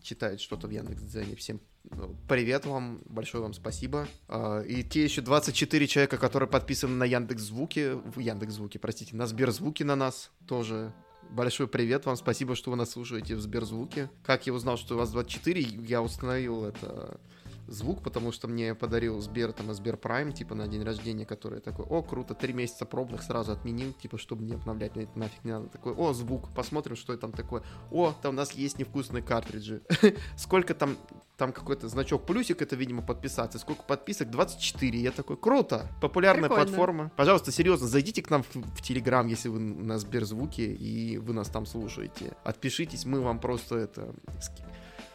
читают 0.03 0.41
что-то 0.41 0.67
в 0.67 0.71
Яндекс.Дзене, 0.71 1.37
всем 1.37 1.61
ну, 1.91 2.17
привет 2.29 2.65
вам, 2.65 3.03
большое 3.05 3.43
вам 3.43 3.53
спасибо. 3.53 4.09
А, 4.29 4.63
И 4.63 4.83
те 4.83 5.05
еще 5.05 5.21
24 5.21 5.87
человека, 5.87 6.17
которые 6.17 6.49
подписаны 6.49 6.95
на 6.95 7.05
Яндекс 7.05 7.43
Звуки, 7.43 7.93
в 8.15 8.19
Яндекс 8.19 8.55
Звуки, 8.55 8.79
простите, 8.79 9.17
на 9.17 9.27
Сберзвуки 9.27 9.83
на 9.83 9.97
нас 9.97 10.31
тоже. 10.47 10.93
Большой 11.31 11.67
привет 11.67 12.07
вам, 12.07 12.17
спасибо, 12.17 12.55
что 12.55 12.71
вы 12.71 12.77
нас 12.77 12.91
слушаете 12.91 13.35
в 13.35 13.41
Сберзвуке. 13.41 14.11
Как 14.23 14.47
я 14.47 14.53
узнал, 14.53 14.77
что 14.77 14.95
у 14.95 14.99
вас 14.99 15.11
24, 15.11 15.61
я 15.61 16.03
установил 16.03 16.65
это 16.65 17.19
звук, 17.67 18.03
потому 18.03 18.33
что 18.33 18.49
мне 18.49 18.75
подарил 18.75 19.21
Сбер, 19.21 19.53
там, 19.53 19.73
Сбер 19.73 19.97
Прайм, 19.97 20.33
типа, 20.33 20.55
на 20.55 20.67
день 20.69 20.83
рождения, 20.83 21.25
который 21.25 21.61
такой, 21.61 21.85
о, 21.87 22.03
круто, 22.03 22.35
три 22.35 22.53
месяца 22.53 22.85
пробных 22.85 23.23
сразу 23.23 23.53
отменил, 23.53 23.93
типа, 23.93 24.19
чтобы 24.19 24.45
не 24.45 24.55
обновлять, 24.55 24.95
мне 24.97 25.05
это 25.05 25.19
нафиг 25.19 25.45
не 25.45 25.53
надо. 25.53 25.69
Такой, 25.69 25.95
о, 25.95 26.13
звук, 26.13 26.53
посмотрим, 26.55 26.97
что 26.97 27.17
там 27.17 27.33
такое. 27.33 27.63
О, 27.91 28.15
там 28.23 28.35
у 28.35 28.37
нас 28.37 28.53
есть 28.53 28.79
невкусные 28.79 29.23
картриджи. 29.23 29.83
Сколько 30.37 30.75
там, 30.75 30.97
там 31.37 31.53
какой-то 31.53 31.89
значок 31.89 32.27
плюсик, 32.27 32.63
это, 32.63 32.77
видимо, 32.77 33.03
подписаться. 33.03 33.59
Сколько 33.59 33.83
подписок? 33.83 34.31
24. 34.31 34.99
Я 34.99 35.11
такой, 35.11 35.37
круто, 35.37 35.89
популярная 36.01 36.49
Прикольно. 36.49 36.65
платформа. 36.65 37.13
Пожалуйста, 37.17 37.53
серьезно, 37.53 37.87
зайдите 37.87 38.23
к 38.23 38.31
нам 38.31 38.43
в, 38.43 38.55
в 38.55 38.83
Телеграм, 38.83 39.27
если 39.27 39.49
вы 39.49 39.59
на 39.59 39.99
Сберзвуке, 39.99 40.73
и 40.73 41.19
вы 41.19 41.33
нас 41.35 41.49
там 41.49 41.67
слушаете. 41.67 42.37
Отпишитесь, 42.45 43.05
мы 43.05 43.21
вам 43.21 43.39
просто 43.39 43.77
это... 43.77 44.15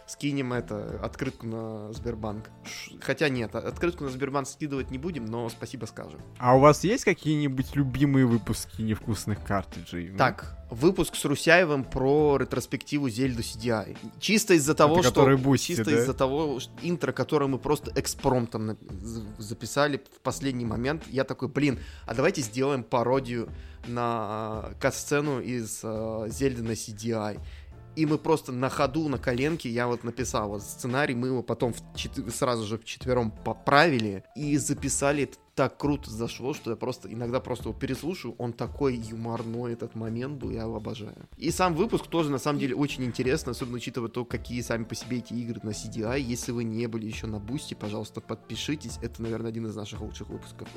ски- 0.10 0.30
скинем 0.30 0.54
это, 0.54 1.00
открытку 1.04 1.48
на 1.48 1.94
Сбербанк. 1.94 2.50
Ш- 2.64 2.92
Хотя 3.02 3.30
нет, 3.30 3.56
а- 3.56 3.60
открытку 3.60 4.04
на 4.04 4.10
Сбербанк 4.10 4.48
скидывать 4.48 4.92
не 4.92 4.98
будем, 4.98 5.26
но 5.26 5.50
спасибо 5.50 5.86
скажем. 5.86 6.20
А 6.38 6.56
у 6.56 6.60
вас 6.60 6.84
есть 6.84 7.04
какие-нибудь 7.04 7.76
любимые 7.76 8.26
выпуски 8.26 8.82
невкусных 8.82 9.44
картриджей? 9.44 10.10
Ну, 10.12 10.18
Так, 10.18 10.56
выпуск 10.70 11.16
с 11.16 11.26
Русяевым 11.26 11.84
про 11.84 12.38
ретроспективу 12.38 13.10
Зельду 13.10 13.42
CD-i. 13.42 13.98
Чисто 14.20 14.54
из-за 14.54 14.76
того, 14.76 15.00
Это 15.00 15.10
что... 15.10 15.38
Boosty, 15.38 15.68
чисто 15.68 15.86
да? 15.86 15.98
из-за 16.00 16.14
того, 16.14 16.60
что 16.60 16.72
интро, 16.84 17.12
которое 17.12 17.48
мы 17.48 17.58
просто 17.58 17.92
экспромтом 17.96 18.78
записали 19.38 19.98
в 20.16 20.20
последний 20.22 20.66
момент. 20.66 21.04
Я 21.08 21.24
такой, 21.24 21.48
блин, 21.48 21.80
а 22.06 22.14
давайте 22.14 22.42
сделаем 22.42 22.84
пародию 22.84 23.50
на 23.88 24.66
э, 24.66 24.74
кат-сцену 24.80 25.40
из 25.40 25.80
э, 25.84 26.28
Зельды 26.30 26.62
на 26.64 26.72
CD-i. 26.72 27.40
И 27.96 28.06
мы 28.06 28.18
просто 28.18 28.52
на 28.52 28.70
ходу, 28.70 29.10
на 29.10 29.18
коленке, 29.18 29.70
я 29.70 29.88
вот 29.88 30.04
написал 30.04 30.50
вот 30.50 30.64
сценарий, 30.64 31.16
мы 31.16 31.28
его 31.28 31.44
потом 31.44 31.74
в 31.74 31.82
чет- 31.96 32.30
сразу 32.32 32.66
же 32.66 32.78
вчетвером 32.78 33.32
поправили 33.32 34.24
и 34.36 34.58
записали. 34.58 35.24
Это 35.24 35.38
так 35.56 35.78
круто 35.78 36.10
зашло, 36.10 36.54
что 36.54 36.70
я 36.70 36.78
просто 36.78 37.12
иногда 37.12 37.42
просто 37.42 37.68
его 37.68 37.78
переслушаю. 37.78 38.36
Он 38.38 38.54
такой 38.54 38.96
юморной 38.96 39.74
этот 39.74 39.96
момент 39.96 40.38
был, 40.40 40.52
я 40.52 40.62
его 40.62 40.78
обожаю. 40.78 41.28
И 41.36 41.52
сам 41.52 41.76
выпуск 41.76 42.08
тоже 42.08 42.30
на 42.30 42.38
самом 42.38 42.60
деле 42.60 42.76
очень 42.76 43.04
интересно, 43.04 43.52
особенно 43.52 43.76
учитывая 43.76 44.08
то, 44.08 44.24
какие 44.24 44.62
сами 44.62 44.86
по 44.86 44.96
себе 44.96 45.18
эти 45.18 45.34
игры 45.34 45.60
на 45.64 45.72
CD-i. 45.72 46.22
Если 46.22 46.54
вы 46.54 46.64
не 46.64 46.88
были 46.88 47.08
еще 47.08 47.28
на 47.28 47.40
Бусти, 47.40 47.74
пожалуйста, 47.74 48.22
подпишитесь. 48.22 49.00
Это, 49.02 49.22
наверное, 49.22 49.50
один 49.50 49.66
из 49.66 49.76
наших 49.76 50.00
лучших 50.00 50.30
выпусков. 50.30 50.70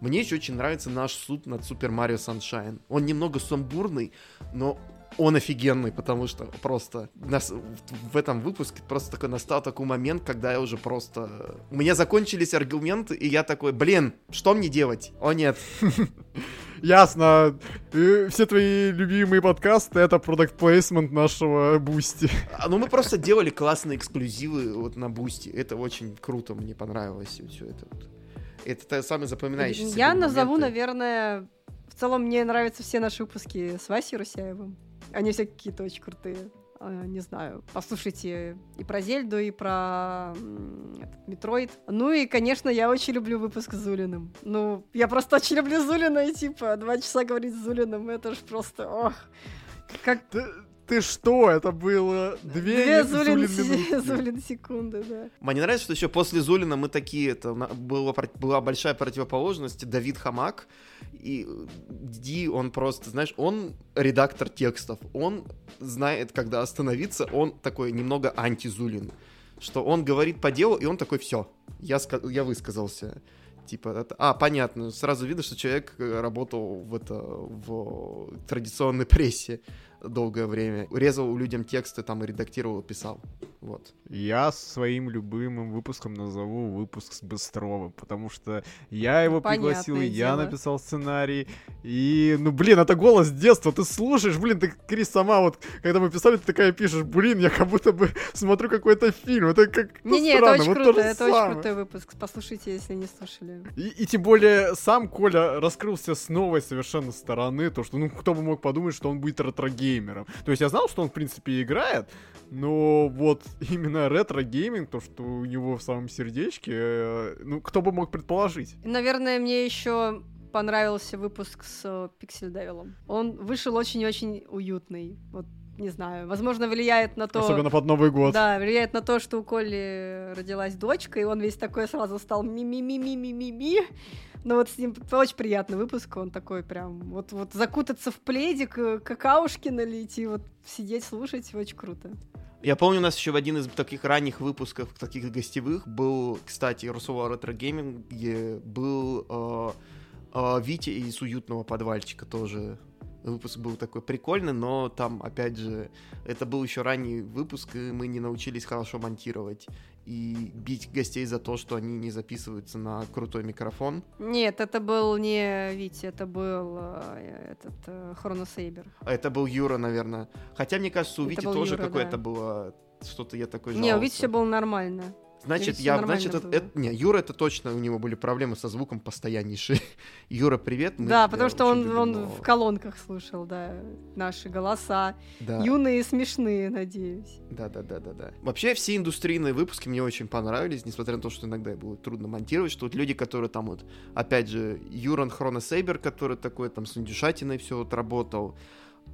Мне 0.00 0.20
еще 0.20 0.36
очень 0.36 0.54
нравится 0.54 0.88
наш 0.88 1.12
суд 1.12 1.44
над 1.44 1.62
Super 1.62 1.90
Mario 1.90 2.16
Sunshine. 2.16 2.80
Он 2.88 3.04
немного 3.04 3.38
сумбурный, 3.38 4.12
но 4.54 4.78
он 5.18 5.36
офигенный, 5.36 5.92
потому 5.92 6.26
что 6.26 6.44
просто 6.62 7.08
нас, 7.14 7.52
в 8.12 8.16
этом 8.16 8.40
выпуске 8.40 8.82
просто 8.86 9.10
такой 9.12 9.28
настал 9.28 9.62
такой 9.62 9.86
момент, 9.86 10.22
когда 10.24 10.52
я 10.52 10.60
уже 10.60 10.76
просто... 10.76 11.56
У 11.70 11.76
меня 11.76 11.94
закончились 11.94 12.54
аргументы, 12.54 13.14
и 13.14 13.28
я 13.28 13.42
такой, 13.42 13.72
блин, 13.72 14.14
что 14.30 14.54
мне 14.54 14.68
делать? 14.68 15.12
О 15.20 15.32
нет. 15.32 15.58
Ясно. 16.82 17.58
Все 17.90 18.46
твои 18.46 18.90
любимые 18.90 19.42
подкасты— 19.42 19.98
это 20.00 20.18
продукт 20.18 20.54
плейсмент 20.54 21.12
нашего 21.12 21.78
Бусти. 21.78 22.30
А, 22.58 22.68
ну, 22.68 22.78
мы 22.78 22.88
просто 22.88 23.18
делали 23.18 23.50
классные 23.50 23.98
эксклюзивы 23.98 24.72
вот 24.74 24.96
на 24.96 25.10
Бусти. 25.10 25.50
Это 25.50 25.76
очень 25.76 26.16
круто, 26.16 26.54
мне 26.54 26.74
понравилось 26.74 27.40
все 27.48 27.66
это. 27.66 27.86
Это 28.64 29.02
самый 29.02 29.26
запоминающийся. 29.26 29.96
Я 29.96 30.14
назову, 30.14 30.56
наверное, 30.56 31.48
в 31.88 31.98
целом 31.98 32.22
мне 32.22 32.44
нравятся 32.44 32.82
все 32.82 33.00
наши 33.00 33.24
выпуски 33.24 33.78
с 33.82 33.88
Васей 33.88 34.16
Русяевым. 34.16 34.76
Они 35.12 35.32
все 35.32 35.46
какие-то 35.46 35.82
очень 35.82 36.02
крутые. 36.02 36.50
А, 36.82 37.04
не 37.04 37.20
знаю, 37.20 37.62
послушайте 37.74 38.56
и 38.78 38.84
про 38.84 39.02
Зельду, 39.02 39.38
и 39.38 39.50
про 39.50 40.34
этот, 40.96 41.28
Метроид. 41.28 41.70
Ну 41.86 42.10
и, 42.10 42.26
конечно, 42.26 42.70
я 42.70 42.88
очень 42.88 43.12
люблю 43.12 43.38
выпуск 43.38 43.74
с 43.74 43.76
Зулиным. 43.76 44.32
Ну, 44.42 44.86
я 44.94 45.06
просто 45.06 45.36
очень 45.36 45.56
люблю 45.56 45.84
Зулина, 45.84 46.26
и 46.26 46.32
типа 46.32 46.76
два 46.78 46.96
часа 46.96 47.24
говорить 47.24 47.54
с 47.54 47.64
Зулиным, 47.64 48.08
это 48.08 48.34
ж 48.34 48.38
просто, 48.38 48.88
ох, 48.88 49.12
как... 50.02 50.20
Ты, 50.90 51.02
что? 51.02 51.48
Это 51.48 51.70
было 51.70 52.36
две, 52.42 52.60
две 52.60 53.04
Зулин, 53.04 53.46
Зулин, 53.46 54.02
Зулин 54.02 54.42
секунды, 54.42 55.04
да. 55.08 55.30
Мне 55.40 55.60
нравится, 55.60 55.84
что 55.84 55.92
еще 55.92 56.08
после 56.08 56.40
Зулина 56.40 56.74
мы 56.74 56.88
такие, 56.88 57.30
это 57.30 57.54
была, 57.54 58.12
была 58.34 58.60
большая 58.60 58.94
противоположность, 58.94 59.88
Давид 59.88 60.18
Хамак, 60.18 60.66
и 61.12 61.46
Ди, 61.88 62.48
он 62.48 62.72
просто, 62.72 63.08
знаешь, 63.08 63.34
он 63.36 63.74
редактор 63.94 64.48
текстов, 64.48 64.98
он 65.12 65.44
знает, 65.78 66.32
когда 66.32 66.60
остановиться, 66.60 67.24
он 67.26 67.52
такой 67.52 67.92
немного 67.92 68.34
антизулин, 68.36 69.12
что 69.60 69.84
он 69.84 70.04
говорит 70.04 70.40
по 70.40 70.50
делу, 70.50 70.74
и 70.74 70.86
он 70.86 70.96
такой, 70.96 71.20
все, 71.20 71.48
я, 71.78 72.00
я 72.24 72.42
высказался. 72.42 73.22
Типа, 73.64 73.90
это, 73.90 74.16
а, 74.18 74.34
понятно, 74.34 74.90
сразу 74.90 75.24
видно, 75.24 75.44
что 75.44 75.54
человек 75.54 75.94
работал 75.98 76.80
в, 76.82 76.96
это, 76.96 77.14
в 77.14 78.36
традиционной 78.48 79.06
прессе 79.06 79.60
долгое 80.02 80.46
время. 80.46 80.88
Резал 80.90 81.36
людям 81.36 81.64
тексты, 81.64 82.02
там 82.02 82.22
и 82.24 82.26
редактировал, 82.26 82.82
писал. 82.82 83.20
Вот. 83.60 83.92
Я 84.08 84.52
своим 84.52 85.10
любимым 85.10 85.70
выпуском 85.70 86.14
назову 86.14 86.70
выпуск 86.70 87.12
с 87.12 87.22
Быстровым, 87.22 87.92
потому 87.92 88.30
что 88.30 88.64
я 88.88 89.22
его 89.22 89.42
Понятное 89.42 89.68
пригласил, 89.68 89.96
дело. 89.96 90.04
я 90.04 90.36
написал 90.36 90.78
сценарий. 90.78 91.46
И, 91.82 92.36
ну, 92.40 92.52
блин, 92.52 92.78
это 92.78 92.94
голос 92.94 93.30
детства, 93.30 93.70
ты 93.70 93.84
слушаешь, 93.84 94.38
блин, 94.38 94.58
ты, 94.60 94.72
Крис, 94.88 95.10
сама 95.10 95.40
вот, 95.40 95.58
когда 95.82 96.00
мы 96.00 96.10
писали, 96.10 96.38
ты 96.38 96.46
такая 96.46 96.72
пишешь, 96.72 97.02
блин, 97.02 97.38
я 97.38 97.50
как 97.50 97.68
будто 97.68 97.92
бы 97.92 98.10
смотрю 98.32 98.70
какой-то 98.70 99.12
фильм, 99.12 99.48
это 99.48 99.66
как 99.66 100.04
Не-не, 100.04 100.30
это 100.36 100.52
очень 100.52 100.64
вот 100.64 100.74
круто, 100.74 101.00
это 101.00 101.14
самое. 101.16 101.42
очень 101.42 101.52
крутой 101.52 101.74
выпуск, 101.74 102.14
послушайте, 102.18 102.72
если 102.72 102.94
не 102.94 103.06
слушали. 103.06 103.62
И, 103.76 103.88
и 103.88 104.06
тем 104.06 104.22
более 104.22 104.74
сам 104.74 105.06
Коля 105.06 105.60
раскрылся 105.60 106.14
с 106.14 106.30
новой 106.30 106.62
совершенно 106.62 107.12
стороны, 107.12 107.70
то, 107.70 107.84
что, 107.84 107.98
ну, 107.98 108.08
кто 108.08 108.32
бы 108.32 108.42
мог 108.42 108.62
подумать, 108.62 108.94
что 108.94 109.10
он 109.10 109.20
будет 109.20 109.38
ретро-геймером. 109.38 110.26
То 110.46 110.50
есть 110.50 110.62
я 110.62 110.70
знал, 110.70 110.88
что 110.88 111.02
он, 111.02 111.10
в 111.10 111.12
принципе, 111.12 111.60
играет, 111.60 112.08
но 112.50 113.08
вот 113.08 113.42
именно 113.70 114.08
ретро-гейминг, 114.08 114.90
то, 114.90 115.00
что 115.00 115.22
у 115.22 115.44
него 115.44 115.76
в 115.76 115.82
самом 115.82 116.08
сердечке, 116.08 116.72
э, 116.74 117.36
ну, 117.40 117.60
кто 117.60 117.82
бы 117.82 117.92
мог 117.92 118.10
предположить? 118.10 118.76
Наверное, 118.84 119.38
мне 119.38 119.64
еще 119.64 120.22
понравился 120.52 121.16
выпуск 121.16 121.64
с 121.64 121.84
Pixel 122.20 122.50
Devil. 122.52 122.92
Он 123.06 123.36
вышел 123.36 123.74
очень-очень 123.76 124.44
уютный. 124.48 125.18
Вот 125.30 125.46
не 125.80 125.90
знаю, 125.90 126.28
возможно, 126.28 126.68
влияет 126.68 127.16
на 127.16 127.26
то... 127.26 127.40
Особенно 127.40 127.70
под 127.70 127.84
Новый 127.86 128.10
год. 128.10 128.32
Да, 128.32 128.58
влияет 128.58 128.92
на 128.92 129.00
то, 129.00 129.18
что 129.18 129.38
у 129.38 129.42
Коли 129.42 130.32
родилась 130.36 130.74
дочка, 130.74 131.18
и 131.20 131.24
он 131.24 131.40
весь 131.40 131.56
такой 131.56 131.88
сразу 131.88 132.18
стал 132.18 132.42
ми-ми-ми-ми-ми-ми-ми. 132.42 133.80
Но 134.44 134.54
вот 134.54 134.70
с 134.70 134.78
ним 134.78 134.94
очень 135.12 135.36
приятный 135.36 135.76
выпуск, 135.76 136.16
он 136.16 136.30
такой 136.30 136.62
прям, 136.62 137.00
вот, 137.10 137.32
вот 137.32 137.52
закутаться 137.52 138.10
в 138.10 138.20
пледик, 138.20 138.78
э, 138.78 138.98
какаушки 138.98 139.68
налить 139.68 140.18
и 140.18 140.26
вот 140.26 140.40
сидеть, 140.64 141.04
слушать, 141.04 141.54
очень 141.54 141.76
круто. 141.76 142.10
Я 142.62 142.76
помню, 142.76 143.00
у 143.00 143.02
нас 143.02 143.16
еще 143.16 143.32
в 143.32 143.36
один 143.36 143.58
из 143.58 143.66
таких 143.68 144.04
ранних 144.04 144.40
выпусков, 144.40 144.92
таких 144.98 145.30
гостевых, 145.30 145.86
был, 145.86 146.38
кстати, 146.44 146.86
Русова 146.86 147.28
Ретро 147.28 147.52
Гейминге, 147.52 148.60
был 148.64 149.26
э, 149.28 149.70
э, 150.34 150.60
Витя 150.62 150.90
из 150.90 151.20
уютного 151.20 151.62
подвальчика 151.62 152.24
тоже 152.24 152.78
выпуск 153.22 153.58
был 153.58 153.76
такой 153.76 154.02
прикольный, 154.02 154.52
но 154.52 154.88
там, 154.88 155.22
опять 155.22 155.56
же, 155.56 155.90
это 156.24 156.46
был 156.46 156.62
еще 156.62 156.82
ранний 156.82 157.20
выпуск, 157.20 157.76
и 157.76 157.92
мы 157.92 158.06
не 158.06 158.20
научились 158.20 158.64
хорошо 158.64 158.98
монтировать 158.98 159.66
и 160.06 160.52
бить 160.54 160.90
гостей 160.92 161.24
за 161.26 161.38
то, 161.38 161.56
что 161.56 161.76
они 161.76 161.98
не 161.98 162.10
записываются 162.10 162.78
на 162.78 163.04
крутой 163.12 163.44
микрофон. 163.44 164.02
Нет, 164.18 164.60
это 164.60 164.80
был 164.80 165.16
не 165.16 165.74
Витя, 165.74 166.06
это 166.06 166.26
был 166.26 166.78
э, 166.80 167.52
этот 167.52 167.74
э, 167.86 168.14
Хроносейбер. 168.20 168.86
Это 169.02 169.30
был 169.30 169.46
Юра, 169.46 169.76
наверное. 169.76 170.28
Хотя, 170.56 170.78
мне 170.78 170.90
кажется, 170.90 171.22
у 171.22 171.26
это 171.26 171.30
Вити 171.32 171.42
тоже 171.42 171.76
какое-то 171.76 172.12
да. 172.12 172.18
было 172.18 172.74
что-то 173.02 173.36
я 173.36 173.46
такой 173.46 173.72
жаловался. 173.72 173.94
Не, 173.94 173.98
у 173.98 174.02
Вити 174.02 174.14
все 174.14 174.28
было 174.28 174.44
нормально. 174.44 175.04
Значит, 175.44 175.80
я, 175.80 175.98
значит, 176.02 176.34
это, 176.34 176.48
это, 176.48 176.78
не, 176.78 176.92
Юра, 176.92 177.18
это 177.18 177.32
точно, 177.32 177.74
у 177.74 177.78
него 177.78 177.98
были 177.98 178.14
проблемы 178.14 178.56
со 178.56 178.68
звуком 178.68 179.00
постояннейшие. 179.00 179.80
Юра, 180.28 180.58
привет. 180.58 180.98
Мы 180.98 181.06
да, 181.06 181.28
потому 181.28 181.48
что 181.48 181.64
он, 181.64 181.96
он 181.96 182.26
в 182.26 182.42
колонках 182.42 182.98
слушал, 182.98 183.46
да, 183.46 183.74
наши 184.16 184.48
голоса. 184.48 185.14
Да. 185.40 185.62
Юные 185.62 186.00
и 186.00 186.02
смешные, 186.02 186.68
надеюсь. 186.68 187.40
Да, 187.50 187.68
да, 187.68 187.82
да, 187.82 188.00
да, 188.00 188.12
да. 188.12 188.30
Вообще, 188.42 188.74
все 188.74 188.96
индустрийные 188.96 189.54
выпуски 189.54 189.88
мне 189.88 190.02
очень 190.02 190.28
понравились, 190.28 190.84
несмотря 190.84 191.16
на 191.16 191.22
то, 191.22 191.30
что 191.30 191.46
иногда 191.46 191.74
было 191.74 191.96
трудно 191.96 192.28
монтировать, 192.28 192.72
что 192.72 192.86
вот 192.86 192.94
люди, 192.94 193.14
которые 193.14 193.48
там 193.48 193.66
вот, 193.66 193.84
опять 194.14 194.48
же, 194.48 194.80
Юран 194.90 195.30
Хроносейбер, 195.30 195.98
который 195.98 196.36
такой 196.36 196.68
там 196.68 196.84
с 196.84 196.96
индюшатиной 196.96 197.58
все 197.58 197.78
вот 197.78 197.94
работал. 197.94 198.56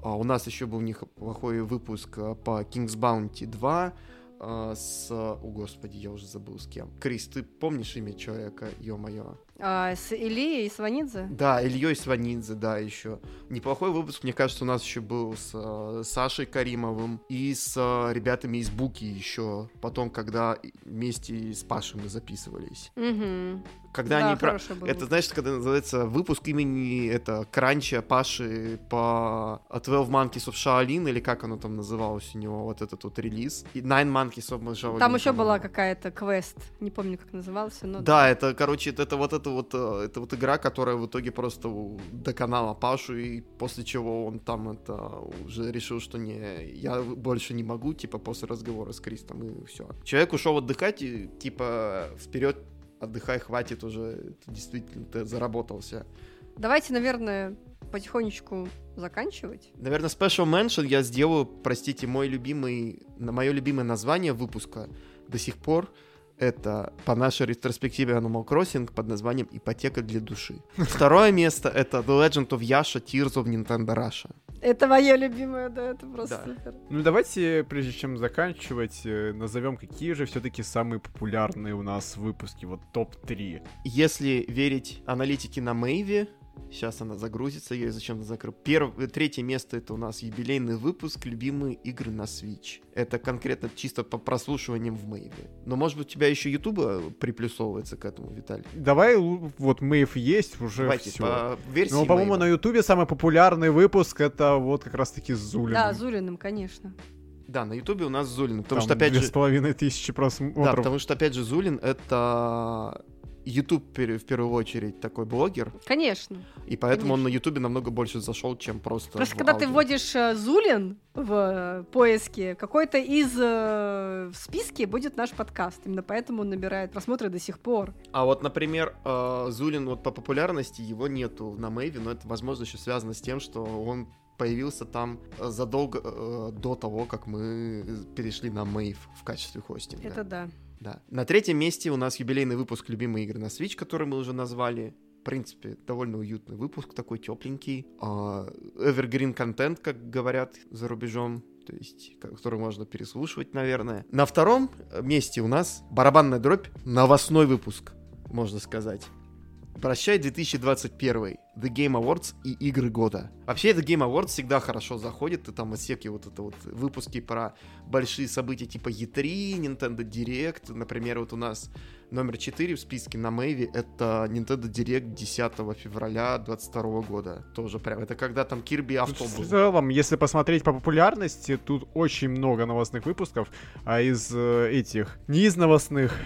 А 0.03 0.17
у 0.17 0.25
нас 0.25 0.47
еще 0.47 0.67
был 0.67 0.79
у 0.79 0.83
них 0.83 1.05
плохой 1.15 1.63
выпуск 1.63 2.19
а, 2.19 2.35
по 2.35 2.63
King's 2.63 2.97
Bounty 2.97 3.47
2, 3.47 3.93
а, 4.39 4.75
с... 4.75 5.11
О, 5.11 5.39
господи, 5.43 5.97
я 5.97 6.11
уже 6.11 6.27
забыл 6.27 6.59
с 6.59 6.67
кем. 6.67 6.91
Крис, 7.01 7.27
ты 7.29 7.43
помнишь 7.43 7.97
имя 7.97 8.13
человека, 8.13 8.69
ё-моё? 8.81 9.37
А, 9.59 9.95
с 9.95 10.13
Ильей 10.13 10.71
Сванидзе? 10.71 11.29
Да, 11.31 11.63
Ильей 11.63 11.97
Сванидзе, 11.97 12.55
да, 12.55 12.79
еще. 12.79 13.21
Неплохой 13.49 13.91
выпуск, 13.91 14.23
мне 14.23 14.33
кажется, 14.33 14.65
у 14.65 14.67
нас 14.67 14.83
еще 14.83 15.01
был 15.01 15.35
с 15.35 15.53
э, 15.55 16.03
Сашей 16.05 16.45
Каримовым 16.45 17.23
и 17.29 17.55
с 17.55 17.75
э, 17.77 18.13
ребятами 18.13 18.59
из 18.59 18.69
Буки 18.69 19.05
еще. 19.05 19.71
Потом, 19.81 20.11
когда 20.11 20.59
вместе 20.85 21.55
с 21.55 21.63
Пашей 21.63 22.01
мы 22.01 22.09
записывались. 22.09 22.93
Угу. 22.97 23.63
Когда 23.97 24.21
да, 24.21 24.29
они 24.29 24.37
про... 24.37 24.59
Это, 24.87 25.07
знаешь, 25.07 25.29
когда 25.29 25.53
называется 25.53 26.05
выпуск 26.05 26.47
имени 26.49 27.09
это 27.09 27.47
Кранча 27.51 28.03
Паши 28.03 28.79
по 28.91 29.63
12 29.71 30.13
Monkeys 30.13 30.49
of 30.49 30.55
Shaolin, 30.55 31.09
или 31.09 31.21
как 31.21 31.45
оно 31.45 31.57
там 31.57 31.77
называлось 31.77 32.35
у 32.35 32.39
него, 32.39 32.65
вот 32.65 32.83
этот 32.83 33.05
вот 33.05 33.19
релиз. 33.19 33.65
И 33.75 33.81
Nine 33.81 34.13
Monkeys 34.13 34.51
of 34.51 34.61
Shaolin. 34.73 34.99
Там 34.99 35.15
еще 35.15 35.33
была 35.33 35.59
какая-то 35.59 36.11
квест, 36.11 36.57
не 36.81 36.91
помню, 36.91 37.17
как 37.17 37.33
назывался, 37.33 37.87
но... 37.87 38.01
Да, 38.01 38.29
это, 38.29 38.55
короче, 38.55 38.91
это 38.91 39.17
вот 39.17 39.33
это 39.33 39.47
это 39.47 39.51
вот, 39.51 39.75
э, 39.75 40.05
это 40.07 40.21
вот 40.21 40.35
игра, 40.35 40.59
которая 40.59 40.97
в 40.97 41.07
итоге 41.07 41.31
просто 41.31 41.69
доконала 42.13 42.75
Пашу, 42.75 43.17
и 43.17 43.41
после 43.41 43.85
чего 43.85 44.27
он 44.27 44.39
там 44.39 44.71
это 44.71 44.95
уже 45.45 45.73
решил, 45.73 46.01
что 46.01 46.19
не, 46.19 46.65
я 46.75 47.01
больше 47.03 47.55
не 47.55 47.63
могу, 47.63 47.95
типа, 47.95 48.19
после 48.19 48.49
разговора 48.49 48.93
с 48.93 49.01
Кристом, 49.01 49.43
и 49.45 49.65
все. 49.67 49.89
Человек 50.05 50.33
ушел 50.33 50.59
отдыхать, 50.59 51.03
и, 51.03 51.29
типа, 51.39 52.09
вперед, 52.19 52.57
отдыхай, 53.01 53.39
хватит 53.39 53.85
уже, 53.85 54.35
ты 54.45 54.53
действительно 54.53 55.05
ты 55.07 55.25
заработался. 55.25 56.07
Давайте, 56.57 56.93
наверное, 56.93 57.57
потихонечку 57.93 58.69
заканчивать. 58.97 59.71
Наверное, 59.77 60.09
Special 60.09 60.47
Mention 60.47 60.87
я 60.87 61.03
сделаю, 61.03 61.45
простите, 61.45 62.07
мой 62.07 62.29
любимый, 62.29 63.03
мое 63.19 63.53
любимое 63.53 63.85
название 63.85 64.33
выпуска 64.33 64.89
до 65.29 65.39
сих 65.39 65.57
пор— 65.57 65.93
это 66.39 66.93
по 67.05 67.15
нашей 67.15 67.47
ретроспективе 67.47 68.15
Animal 68.15 68.45
Crossing 68.45 68.93
под 68.93 69.09
названием 69.09 69.49
«Ипотека 69.51 70.03
для 70.03 70.21
души». 70.21 70.63
Второе 70.77 71.33
место— 71.33 71.69
это 71.75 71.99
The 71.99 72.29
Legend 72.29 72.49
of 72.49 72.61
Yasha 72.61 73.03
Tears 73.03 73.35
of 73.35 73.45
Nintendo 73.47 73.95
Russia. 73.95 74.31
Это 74.63 74.89
мое 74.89 75.17
любимое, 75.17 75.69
да, 75.69 75.91
это 75.91 76.07
просто 76.07 76.43
да. 76.45 76.55
супер. 76.55 76.75
Ну 76.91 77.03
давайте, 77.03 77.65
прежде 77.69 77.93
чем 77.93 78.17
заканчивать, 78.17 79.03
э, 79.05 79.33
назовем, 79.33 79.77
какие 79.77 80.13
же 80.15 80.25
все-таки 80.25 80.63
самые 80.63 80.99
популярные 80.99 81.75
у 81.75 81.83
нас 81.83 82.17
выпуски, 82.17 82.65
вот 82.65 82.81
топ-3. 82.93 83.63
Если 83.85 84.45
верить 84.49 85.03
аналитике 85.07 85.61
на 85.61 85.75
Мэйве, 85.75 86.29
Сейчас 86.71 87.01
она 87.01 87.17
загрузится, 87.17 87.75
я 87.75 87.87
ее 87.87 87.93
зачем-то 87.93 88.25
закрыл. 88.25 88.53
Перв... 88.53 88.95
Третье 89.13 89.43
место 89.43 89.77
это 89.77 89.95
у 89.95 89.97
нас 89.97 90.23
юбилейный 90.23 90.77
выпуск 90.77 91.25
«Любимые 91.25 91.75
игры 91.75 92.11
на 92.11 92.23
Switch». 92.23 92.81
Это 92.95 93.19
конкретно 93.19 93.71
чисто 93.75 94.03
по 94.05 94.19
прослушиваниям 94.19 94.97
в 94.97 95.07
Мэйве. 95.07 95.51
Но 95.65 95.77
может 95.77 95.97
быть 95.97 96.09
у 96.09 96.11
тебя 96.11 96.29
еще 96.29 96.51
Ютуба 96.51 97.03
приплюсовывается 97.21 97.97
к 97.97 98.05
этому, 98.05 98.33
Виталий? 98.33 98.65
Давай, 98.75 99.17
вот 99.17 99.81
Мэйв 99.81 100.17
есть 100.17 100.61
уже 100.61 100.83
Давайте 100.83 101.11
все. 101.11 101.19
по 101.23 101.59
версии 101.73 101.95
Ну, 101.95 102.05
по-моему, 102.05 102.33
Мэйва. 102.33 102.45
на 102.45 102.49
Ютубе 102.49 102.83
самый 102.83 103.07
популярный 103.07 103.71
выпуск 103.71 104.21
это 104.21 104.57
вот 104.57 104.85
как 104.85 104.95
раз-таки 104.95 105.35
с 105.35 105.39
Зулиным. 105.39 105.75
Да, 105.75 105.93
Зулиным, 105.93 106.37
конечно. 106.37 106.95
Да, 107.47 107.65
на 107.65 107.75
Ютубе 107.75 108.05
у 108.07 108.09
нас 108.09 108.27
Зулин. 108.27 108.65
Потому 108.65 108.81
Там 108.81 108.87
что, 108.87 108.95
опять 108.95 109.15
же, 109.15 109.23
с 109.23 109.31
половиной 109.31 109.73
тысячи 109.73 110.09
Да, 110.09 110.15
просмотров. 110.15 110.77
потому 110.77 110.99
что, 110.99 111.15
опять 111.15 111.33
же, 111.33 111.45
Зулин— 111.45 111.79
это 111.83 113.05
YouTube 113.47 113.97
в 113.97 114.25
первую 114.25 114.51
очередь 114.51 115.01
такой 115.01 115.25
блогер, 115.25 115.73
Конечно. 115.87 116.43
и 116.67 116.77
поэтому 116.77 117.15
он 117.15 117.21
Конечно. 117.21 117.31
на 117.31 117.35
Ютубе 117.35 117.61
намного 117.61 117.91
больше 117.91 118.21
зашел, 118.21 118.57
чем 118.57 118.81
просто 118.81 119.13
Просто 119.13 119.37
когда 119.37 119.53
ты 119.55 119.65
аудио. 119.65 119.75
вводишь 119.75 120.15
э, 120.15 120.35
Зулин 120.35 120.99
в 121.15 121.33
э, 121.33 121.85
поиске, 121.93 122.55
какой-то 122.57 122.99
из 122.99 123.33
э, 123.39 124.31
в 124.33 124.37
списке 124.37 124.87
будет 124.87 125.17
наш 125.17 125.31
подкаст. 125.31 125.81
Именно 125.87 126.03
поэтому 126.03 126.43
он 126.43 126.51
набирает 126.51 126.91
просмотры 126.91 127.29
до 127.29 127.39
сих 127.39 127.59
пор. 127.61 127.95
А 128.13 128.25
вот, 128.25 128.43
например, 128.43 128.97
Зулин 129.49 129.87
вот 129.87 130.03
по 130.03 130.11
популярности 130.11 130.83
его 130.83 131.07
нету 131.09 131.55
на 131.57 131.71
Мэйве, 131.71 132.01
но 132.01 132.11
это, 132.11 132.27
возможно, 132.27 132.65
еще 132.65 132.79
связано 132.79 133.15
с 133.15 133.21
тем, 133.21 133.41
что 133.41 133.63
он 133.65 134.09
появился 134.37 134.85
там 134.85 135.21
задолго 135.39 136.01
э, 136.03 136.51
до 136.53 136.75
того, 136.75 137.05
как 137.05 137.27
мы 137.27 137.85
перешли 138.15 138.51
на 138.51 138.65
Мэйв 138.65 138.99
в 139.19 139.25
качестве 139.25 139.61
хостинга. 139.61 140.07
Это 140.07 140.25
да. 140.25 140.49
Да. 140.81 141.03
На 141.11 141.25
третьем 141.25 141.59
месте 141.59 141.91
у 141.91 141.97
нас 141.97 142.17
юбилейный 142.21 142.57
выпуск 142.57 142.89
«Любимые 142.89 143.25
игры 143.25 143.39
на 143.39 143.47
Switch», 143.47 143.75
который 143.77 144.07
мы 144.07 144.19
уже 144.19 144.33
назвали. 144.33 144.95
В 145.21 145.25
принципе, 145.25 145.77
довольно 145.87 146.19
уютный 146.19 146.57
выпуск, 146.57 146.95
такой 146.95 147.19
тепленький. 147.19 147.87
А, 148.01 148.47
Evergreen 148.77 149.33
контент, 149.35 149.81
как 149.81 150.09
говорят 150.11 150.55
за 150.71 150.87
рубежом. 150.87 151.43
То 151.67 151.75
есть, 151.75 152.17
ко- 152.21 152.29
который 152.29 152.61
можно 152.61 152.87
переслушивать, 152.87 153.53
наверное. 153.53 154.07
На 154.13 154.25
втором 154.25 154.71
месте 155.03 155.41
у 155.41 155.49
нас 155.49 155.83
барабанная 155.91 156.39
дробь, 156.39 156.69
новостной 156.85 157.47
выпуск, 157.47 157.93
можно 158.31 158.61
сказать. 158.61 159.05
Прощай 159.81 160.19
2021, 160.19 161.37
The 161.57 161.69
Game 161.69 162.01
Awards 162.01 162.35
и 162.45 162.53
игры 162.69 162.89
года. 162.89 163.31
Вообще, 163.47 163.73
The 163.73 163.85
Game 163.85 164.07
Awards 164.07 164.29
всегда 164.29 164.61
хорошо 164.61 164.99
заходит, 164.99 165.49
и 165.49 165.53
там 165.53 165.75
всякие 165.75 166.11
вот 166.11 166.27
это 166.27 166.43
вот 166.43 166.55
выпуски 166.65 167.21
про 167.21 167.55
большие 167.87 168.29
события 168.29 168.67
типа 168.67 168.89
E3, 168.89 169.59
Nintendo 169.59 169.99
Direct. 169.99 170.73
Например, 170.73 171.19
вот 171.21 171.33
у 171.33 171.37
нас 171.37 171.71
номер 172.11 172.37
4 172.37 172.75
в 172.75 172.81
списке 172.81 173.19
на 173.19 173.31
Мэйве 173.31 173.69
это 173.73 174.27
Nintendo 174.31 174.71
Direct 174.71 175.15
10 175.15 175.79
февраля 175.79 176.39
22 176.39 177.01
года. 177.03 177.45
Тоже 177.55 177.79
прям, 177.79 178.01
это 178.01 178.15
когда 178.15 178.45
там 178.45 178.63
Кирби 178.63 178.97
Тут 178.97 179.11
авто 179.11 179.25
В 179.25 179.47
целом, 179.47 179.89
если 179.89 180.17
посмотреть 180.17 180.63
по 180.65 180.73
популярности, 180.73 181.57
тут 181.57 181.89
очень 181.95 182.31
много 182.31 182.67
новостных 182.67 183.05
выпусков, 183.07 183.51
а 183.85 184.01
из 184.01 184.31
э, 184.35 184.71
этих, 184.73 185.19
не 185.29 185.41
из 185.41 185.57
новостных, 185.57 186.19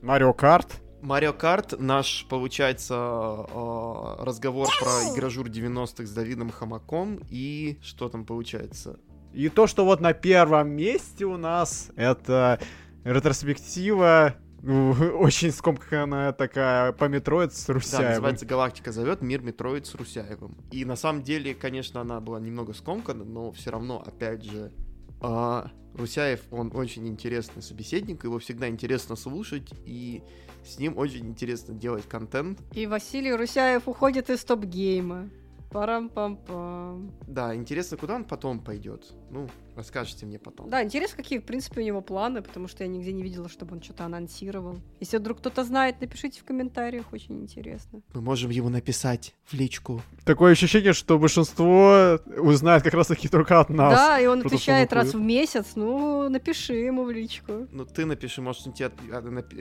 Марио 0.00 0.32
Карт, 0.32 0.81
Марио 1.02 1.32
Карт, 1.32 1.78
наш, 1.80 2.26
получается, 2.28 2.94
э, 2.94 4.14
разговор 4.24 4.68
про 4.80 5.12
игражур 5.12 5.48
90-х 5.48 6.06
с 6.06 6.12
Давидом 6.12 6.50
Хамаком 6.50 7.20
и 7.28 7.78
что 7.82 8.08
там 8.08 8.24
получается? 8.24 9.00
И 9.32 9.48
то, 9.48 9.66
что 9.66 9.84
вот 9.84 10.00
на 10.00 10.12
первом 10.12 10.70
месте 10.70 11.24
у 11.24 11.36
нас, 11.36 11.90
это 11.96 12.60
ретроспектива, 13.02 14.36
очень 14.62 15.50
скомканная 15.50 16.32
такая, 16.32 16.92
по 16.92 17.06
Метроид 17.06 17.52
с 17.52 17.66
Да, 17.66 17.72
Русяевым. 17.72 18.08
называется 18.10 18.46
«Галактика 18.46 18.92
зовет. 18.92 19.22
Мир 19.22 19.42
Метроид 19.42 19.86
с 19.86 19.94
Русяевым». 19.96 20.56
И 20.70 20.84
на 20.84 20.94
самом 20.94 21.22
деле, 21.22 21.52
конечно, 21.52 22.00
она 22.00 22.20
была 22.20 22.38
немного 22.38 22.74
скомкана, 22.74 23.24
но 23.24 23.50
все 23.50 23.70
равно, 23.70 24.00
опять 24.06 24.44
же, 24.44 24.72
а, 25.20 25.70
Русяев, 25.94 26.40
он 26.50 26.70
очень 26.74 27.08
интересный 27.08 27.62
собеседник, 27.62 28.22
его 28.24 28.38
всегда 28.38 28.68
интересно 28.68 29.16
слушать, 29.16 29.72
и 29.84 30.22
с 30.64 30.78
ним 30.78 30.96
очень 30.96 31.26
интересно 31.28 31.74
делать 31.74 32.08
контент. 32.08 32.60
И 32.72 32.86
Василий 32.86 33.34
Русяев 33.34 33.88
уходит 33.88 34.30
из 34.30 34.44
топ-гейма. 34.44 35.30
Парам-пам-пам. 35.72 37.12
Да, 37.26 37.54
интересно, 37.54 37.96
куда 37.96 38.14
он 38.14 38.24
потом 38.24 38.60
пойдет. 38.60 39.12
Ну, 39.30 39.48
расскажете 39.74 40.26
мне 40.26 40.38
потом. 40.38 40.68
Да, 40.68 40.82
интересно, 40.82 41.16
какие, 41.16 41.38
в 41.38 41.44
принципе, 41.44 41.80
у 41.80 41.84
него 41.84 42.00
планы, 42.02 42.42
потому 42.42 42.68
что 42.68 42.84
я 42.84 42.88
нигде 42.88 43.12
не 43.12 43.22
видела, 43.22 43.48
чтобы 43.48 43.76
он 43.76 43.82
что-то 43.82 44.04
анонсировал. 44.04 44.78
Если 45.00 45.16
вдруг 45.16 45.38
кто-то 45.38 45.64
знает, 45.64 46.00
напишите 46.00 46.40
в 46.40 46.44
комментариях, 46.44 47.12
очень 47.12 47.40
интересно. 47.40 48.02
Мы 48.14 48.20
можем 48.20 48.50
его 48.50 48.68
написать 48.68 49.34
в 49.44 49.54
личку. 49.54 50.02
Такое 50.24 50.52
ощущение, 50.52 50.92
что 50.92 51.18
большинство 51.18 52.18
узнает 52.36 52.82
как 52.82 52.94
раз 52.94 53.06
таки 53.06 53.28
только 53.28 53.60
от 53.60 53.70
нас. 53.70 53.94
да, 53.94 54.20
и 54.20 54.26
он 54.26 54.40
отвечает 54.40 54.92
раз 54.92 55.14
в 55.14 55.20
месяц, 55.20 55.72
ну, 55.74 56.28
напиши 56.28 56.74
ему 56.74 57.04
в 57.04 57.10
личку. 57.10 57.66
Ну, 57.70 57.86
ты 57.86 58.04
напиши, 58.04 58.42
может, 58.42 58.66
он 58.66 58.72
тебе 58.74 58.90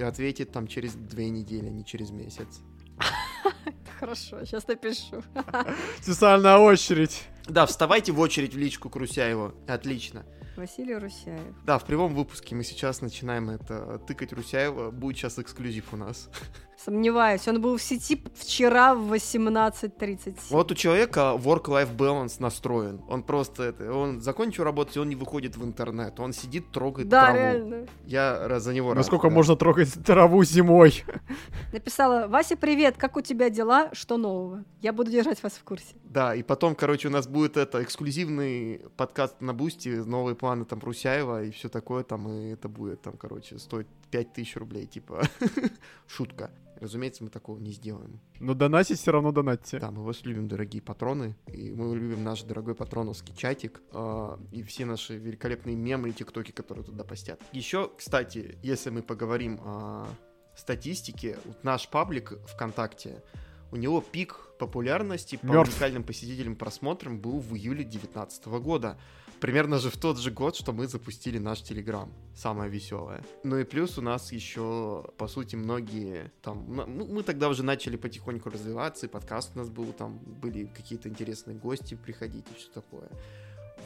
ответит 0.05 0.51
там 0.51 0.67
через 0.67 0.93
две 0.93 1.29
недели, 1.29 1.67
а 1.67 1.69
не 1.69 1.85
через 1.85 2.11
месяц. 2.11 2.61
Хорошо, 4.01 4.43
сейчас 4.45 4.67
напишу. 4.67 5.23
Специальная 6.01 6.57
очередь. 6.57 7.23
Да, 7.47 7.67
вставайте 7.67 8.11
в 8.11 8.19
очередь 8.19 8.55
в 8.55 8.57
личку 8.57 8.89
к 8.89 8.95
Русяеву. 8.95 9.53
Отлично. 9.67 10.25
Василий 10.57 10.95
Русяев. 10.95 11.43
Да, 11.65 11.77
в 11.77 11.85
прямом 11.85 12.15
выпуске 12.15 12.55
мы 12.55 12.63
сейчас 12.63 13.01
начинаем 13.01 13.51
это 13.51 13.99
тыкать 13.99 14.33
Русяева. 14.33 14.89
Будет 14.89 15.17
сейчас 15.17 15.37
эксклюзив 15.37 15.93
у 15.93 15.97
нас. 15.97 16.29
Сомневаюсь, 16.83 17.47
он 17.47 17.61
был 17.61 17.77
в 17.77 17.81
сети 17.81 18.23
вчера 18.33 18.95
в 18.95 19.13
18.37. 19.13 20.35
Вот 20.49 20.71
у 20.71 20.75
человека 20.75 21.33
work-life 21.37 21.95
balance 21.95 22.37
настроен. 22.39 23.01
Он 23.07 23.21
просто 23.21 23.63
это, 23.63 23.93
он 23.93 24.19
закончил 24.21 24.63
работать, 24.63 24.95
и 24.95 24.99
он 24.99 25.09
не 25.09 25.15
выходит 25.15 25.57
в 25.57 25.63
интернет. 25.63 26.19
Он 26.19 26.33
сидит, 26.33 26.71
трогает 26.71 27.07
Да, 27.07 27.25
траву. 27.25 27.37
реально. 27.37 27.87
Я 28.07 28.47
раз 28.47 28.63
за 28.63 28.73
него 28.73 28.89
рад, 28.89 28.97
Насколько 28.97 29.29
да. 29.29 29.35
можно 29.35 29.55
трогать 29.55 29.93
траву 30.03 30.43
зимой? 30.43 31.03
Написала, 31.73 32.27
Вася, 32.27 32.57
привет, 32.57 32.97
как 32.97 33.15
у 33.15 33.21
тебя 33.21 33.51
дела, 33.51 33.89
что 33.93 34.17
нового? 34.17 34.63
Я 34.81 34.91
буду 34.91 35.11
держать 35.11 35.43
вас 35.43 35.53
в 35.53 35.63
курсе. 35.63 35.95
Да, 36.03 36.33
и 36.33 36.41
потом, 36.41 36.73
короче, 36.73 37.09
у 37.09 37.11
нас 37.11 37.27
будет 37.27 37.57
это 37.57 37.83
эксклюзивный 37.83 38.81
подкаст 38.97 39.39
на 39.39 39.53
Бусти, 39.53 39.89
новые 39.89 40.35
планы 40.35 40.65
там 40.65 40.79
Русяева 40.79 41.43
и 41.43 41.51
все 41.51 41.69
такое 41.69 42.03
там, 42.03 42.27
и 42.27 42.49
это 42.53 42.67
будет 42.67 43.01
там, 43.03 43.17
короче, 43.17 43.59
стоить 43.59 43.87
5000 44.11 44.55
рублей, 44.57 44.85
типа, 44.85 45.23
шутка. 46.07 46.51
Разумеется, 46.81 47.23
мы 47.23 47.29
такого 47.29 47.59
не 47.59 47.71
сделаем. 47.71 48.19
Но 48.39 48.55
донатить 48.55 48.99
все 48.99 49.11
равно 49.11 49.31
донатьте. 49.31 49.77
Да, 49.77 49.91
мы 49.91 50.03
вас 50.03 50.25
любим, 50.25 50.47
дорогие 50.47 50.81
патроны, 50.81 51.35
и 51.47 51.71
мы 51.71 51.95
любим 51.95 52.23
наш 52.23 52.41
дорогой 52.41 52.73
патроновский 52.73 53.35
чатик, 53.35 53.81
э, 53.93 54.37
и 54.51 54.63
все 54.63 54.85
наши 54.85 55.15
великолепные 55.15 55.75
мемы 55.75 56.09
и 56.09 56.11
тиктоки, 56.11 56.51
которые 56.51 56.83
туда 56.83 57.03
постят. 57.03 57.39
Еще, 57.53 57.91
кстати, 57.95 58.57
если 58.63 58.89
мы 58.89 59.03
поговорим 59.03 59.59
о 59.63 60.07
статистике, 60.55 61.37
вот 61.45 61.63
наш 61.63 61.87
паблик 61.87 62.33
ВКонтакте, 62.47 63.23
у 63.71 63.75
него 63.75 64.01
пик 64.01 64.35
популярности 64.57 65.37
по 65.37 65.51
уникальным 65.51 66.03
посетителям 66.03 66.55
просмотрам 66.55 67.19
был 67.19 67.39
в 67.39 67.55
июле 67.55 67.83
2019 67.83 68.45
года. 68.59 68.99
Примерно 69.41 69.79
же 69.79 69.89
в 69.89 69.97
тот 69.97 70.19
же 70.19 70.29
год, 70.29 70.55
что 70.55 70.71
мы 70.71 70.87
запустили 70.87 71.39
наш 71.39 71.63
Телеграм. 71.63 72.13
Самое 72.35 72.69
веселое. 72.69 73.23
Ну 73.43 73.57
и 73.57 73.63
плюс 73.63 73.97
у 73.97 74.01
нас 74.01 74.31
еще, 74.31 75.03
по 75.17 75.27
сути, 75.27 75.55
многие 75.55 76.31
там... 76.43 76.63
ну, 76.67 77.07
мы 77.07 77.23
тогда 77.23 77.49
уже 77.49 77.63
начали 77.63 77.97
потихоньку 77.97 78.51
развиваться, 78.51 79.07
и 79.07 79.09
подкаст 79.09 79.53
у 79.55 79.57
нас 79.57 79.69
был, 79.69 79.93
там 79.93 80.19
были 80.19 80.65
какие-то 80.65 81.09
интересные 81.09 81.57
гости 81.57 81.95
приходить 81.95 82.45
и 82.51 82.55
все 82.55 82.69
такое. 82.71 83.09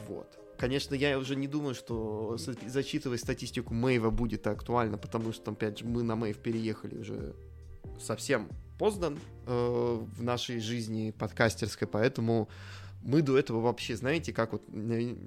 Вот. 0.08 0.28
Конечно, 0.58 0.94
я 0.94 1.18
уже 1.18 1.36
не 1.36 1.48
думаю, 1.48 1.74
что 1.74 2.36
зачитывать 2.66 3.20
статистику 3.20 3.72
Мэйва 3.72 4.10
будет 4.10 4.46
актуально, 4.46 4.98
потому 4.98 5.32
что, 5.32 5.52
опять 5.52 5.78
же, 5.78 5.86
мы 5.86 6.02
на 6.02 6.16
Мэйв 6.16 6.36
переехали 6.36 6.98
уже 6.98 7.34
совсем 7.98 8.50
поздно 8.78 9.16
э, 9.46 10.04
в 10.16 10.22
нашей 10.22 10.60
жизни 10.60 11.12
подкастерской, 11.12 11.88
поэтому 11.88 12.50
мы 13.06 13.22
до 13.22 13.38
этого 13.38 13.60
вообще, 13.60 13.94
знаете, 13.96 14.32
как 14.32 14.52
вот 14.52 14.62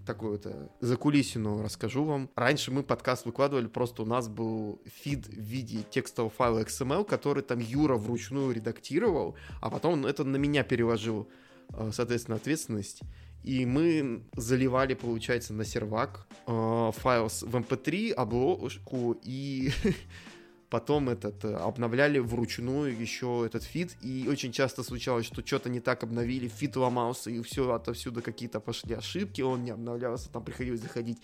такую 0.06 0.34
вот 0.34 0.46
э, 0.46 0.68
закулисину 0.82 1.62
расскажу 1.62 2.04
вам. 2.04 2.30
Раньше 2.36 2.72
мы 2.72 2.84
подкаст 2.84 3.26
выкладывали, 3.26 3.68
просто 3.68 4.02
у 4.02 4.06
нас 4.06 4.28
был 4.28 4.82
фид 4.86 5.26
в 5.28 5.40
виде 5.40 5.84
текстового 5.90 6.30
файла 6.30 6.60
XML, 6.64 7.06
который 7.06 7.42
там 7.42 7.60
Юра 7.60 7.96
вручную 7.96 8.54
редактировал, 8.54 9.38
а 9.62 9.70
потом 9.70 10.06
это 10.06 10.26
на 10.26 10.36
меня 10.36 10.64
переложил, 10.64 11.30
э, 11.70 11.92
соответственно, 11.94 12.36
ответственность. 12.36 13.02
И 13.44 13.66
мы 13.66 14.24
заливали, 14.36 14.94
получается, 14.94 15.54
на 15.54 15.64
сервак 15.64 16.28
э, 16.48 16.92
файл 16.98 17.30
в 17.30 17.56
MP3, 17.56 18.12
обложку 18.12 19.18
и 19.24 19.72
потом 20.70 21.10
этот 21.10 21.44
э, 21.44 21.54
обновляли 21.54 22.20
вручную 22.20 22.98
еще 22.98 23.44
этот 23.46 23.64
фид, 23.64 23.96
и 24.02 24.28
очень 24.30 24.52
часто 24.52 24.84
случалось, 24.84 25.26
что 25.26 25.46
что-то 25.46 25.70
не 25.70 25.80
так 25.80 26.04
обновили, 26.04 26.48
фид 26.48 26.76
ломался, 26.76 27.30
и 27.30 27.42
все 27.42 27.72
отовсюду 27.72 28.22
какие-то 28.22 28.60
пошли 28.60 28.96
ошибки, 28.96 29.42
он 29.42 29.64
не 29.64 29.72
обновлялся, 29.72 30.30
там 30.30 30.44
приходилось 30.44 30.82
заходить 30.82 31.20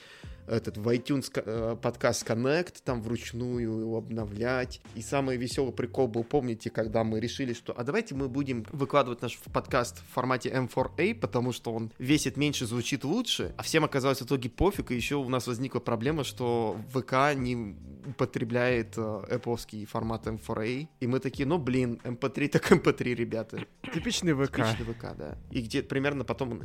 этот 0.47 0.77
в 0.77 0.87
iTunes 0.89 1.31
э, 1.33 1.75
подкаст 1.81 2.27
Connect, 2.27 2.75
там 2.83 3.01
вручную 3.01 3.79
его 3.79 3.97
обновлять. 3.97 4.81
И 4.95 5.01
самый 5.01 5.37
веселый 5.37 5.73
прикол 5.73 6.07
был, 6.07 6.23
помните, 6.23 6.69
когда 6.69 7.03
мы 7.03 7.19
решили, 7.19 7.53
что 7.53 7.73
а 7.77 7.83
давайте 7.83 8.15
мы 8.15 8.29
будем 8.29 8.65
выкладывать 8.71 9.21
наш 9.21 9.37
подкаст 9.37 9.99
в 9.99 10.13
формате 10.13 10.49
M4A, 10.49 11.15
потому 11.15 11.51
что 11.51 11.73
он 11.73 11.91
весит 11.97 12.37
меньше, 12.37 12.65
звучит 12.65 13.03
лучше, 13.03 13.53
а 13.57 13.63
всем 13.63 13.83
оказалось 13.83 14.21
в 14.21 14.25
итоге 14.25 14.49
пофиг, 14.49 14.91
и 14.91 14.95
еще 14.95 15.15
у 15.15 15.29
нас 15.29 15.47
возникла 15.47 15.79
проблема, 15.79 16.23
что 16.23 16.77
ВК 16.93 17.35
не 17.35 17.75
употребляет 18.05 18.97
э, 18.97 19.01
Apple 19.01 19.85
формат 19.85 20.27
M4A, 20.27 20.87
и 20.99 21.07
мы 21.07 21.19
такие, 21.19 21.47
ну 21.47 21.57
блин, 21.57 21.99
MP3 22.03 22.49
так 22.49 22.71
MP3, 22.71 23.15
ребята. 23.15 23.65
Типичный 23.93 24.33
ВК. 24.33 24.57
Типичный 24.57 24.93
ВК, 24.93 25.17
да. 25.17 25.37
И 25.51 25.61
где 25.61 25.81
примерно 25.81 26.23
потом 26.23 26.63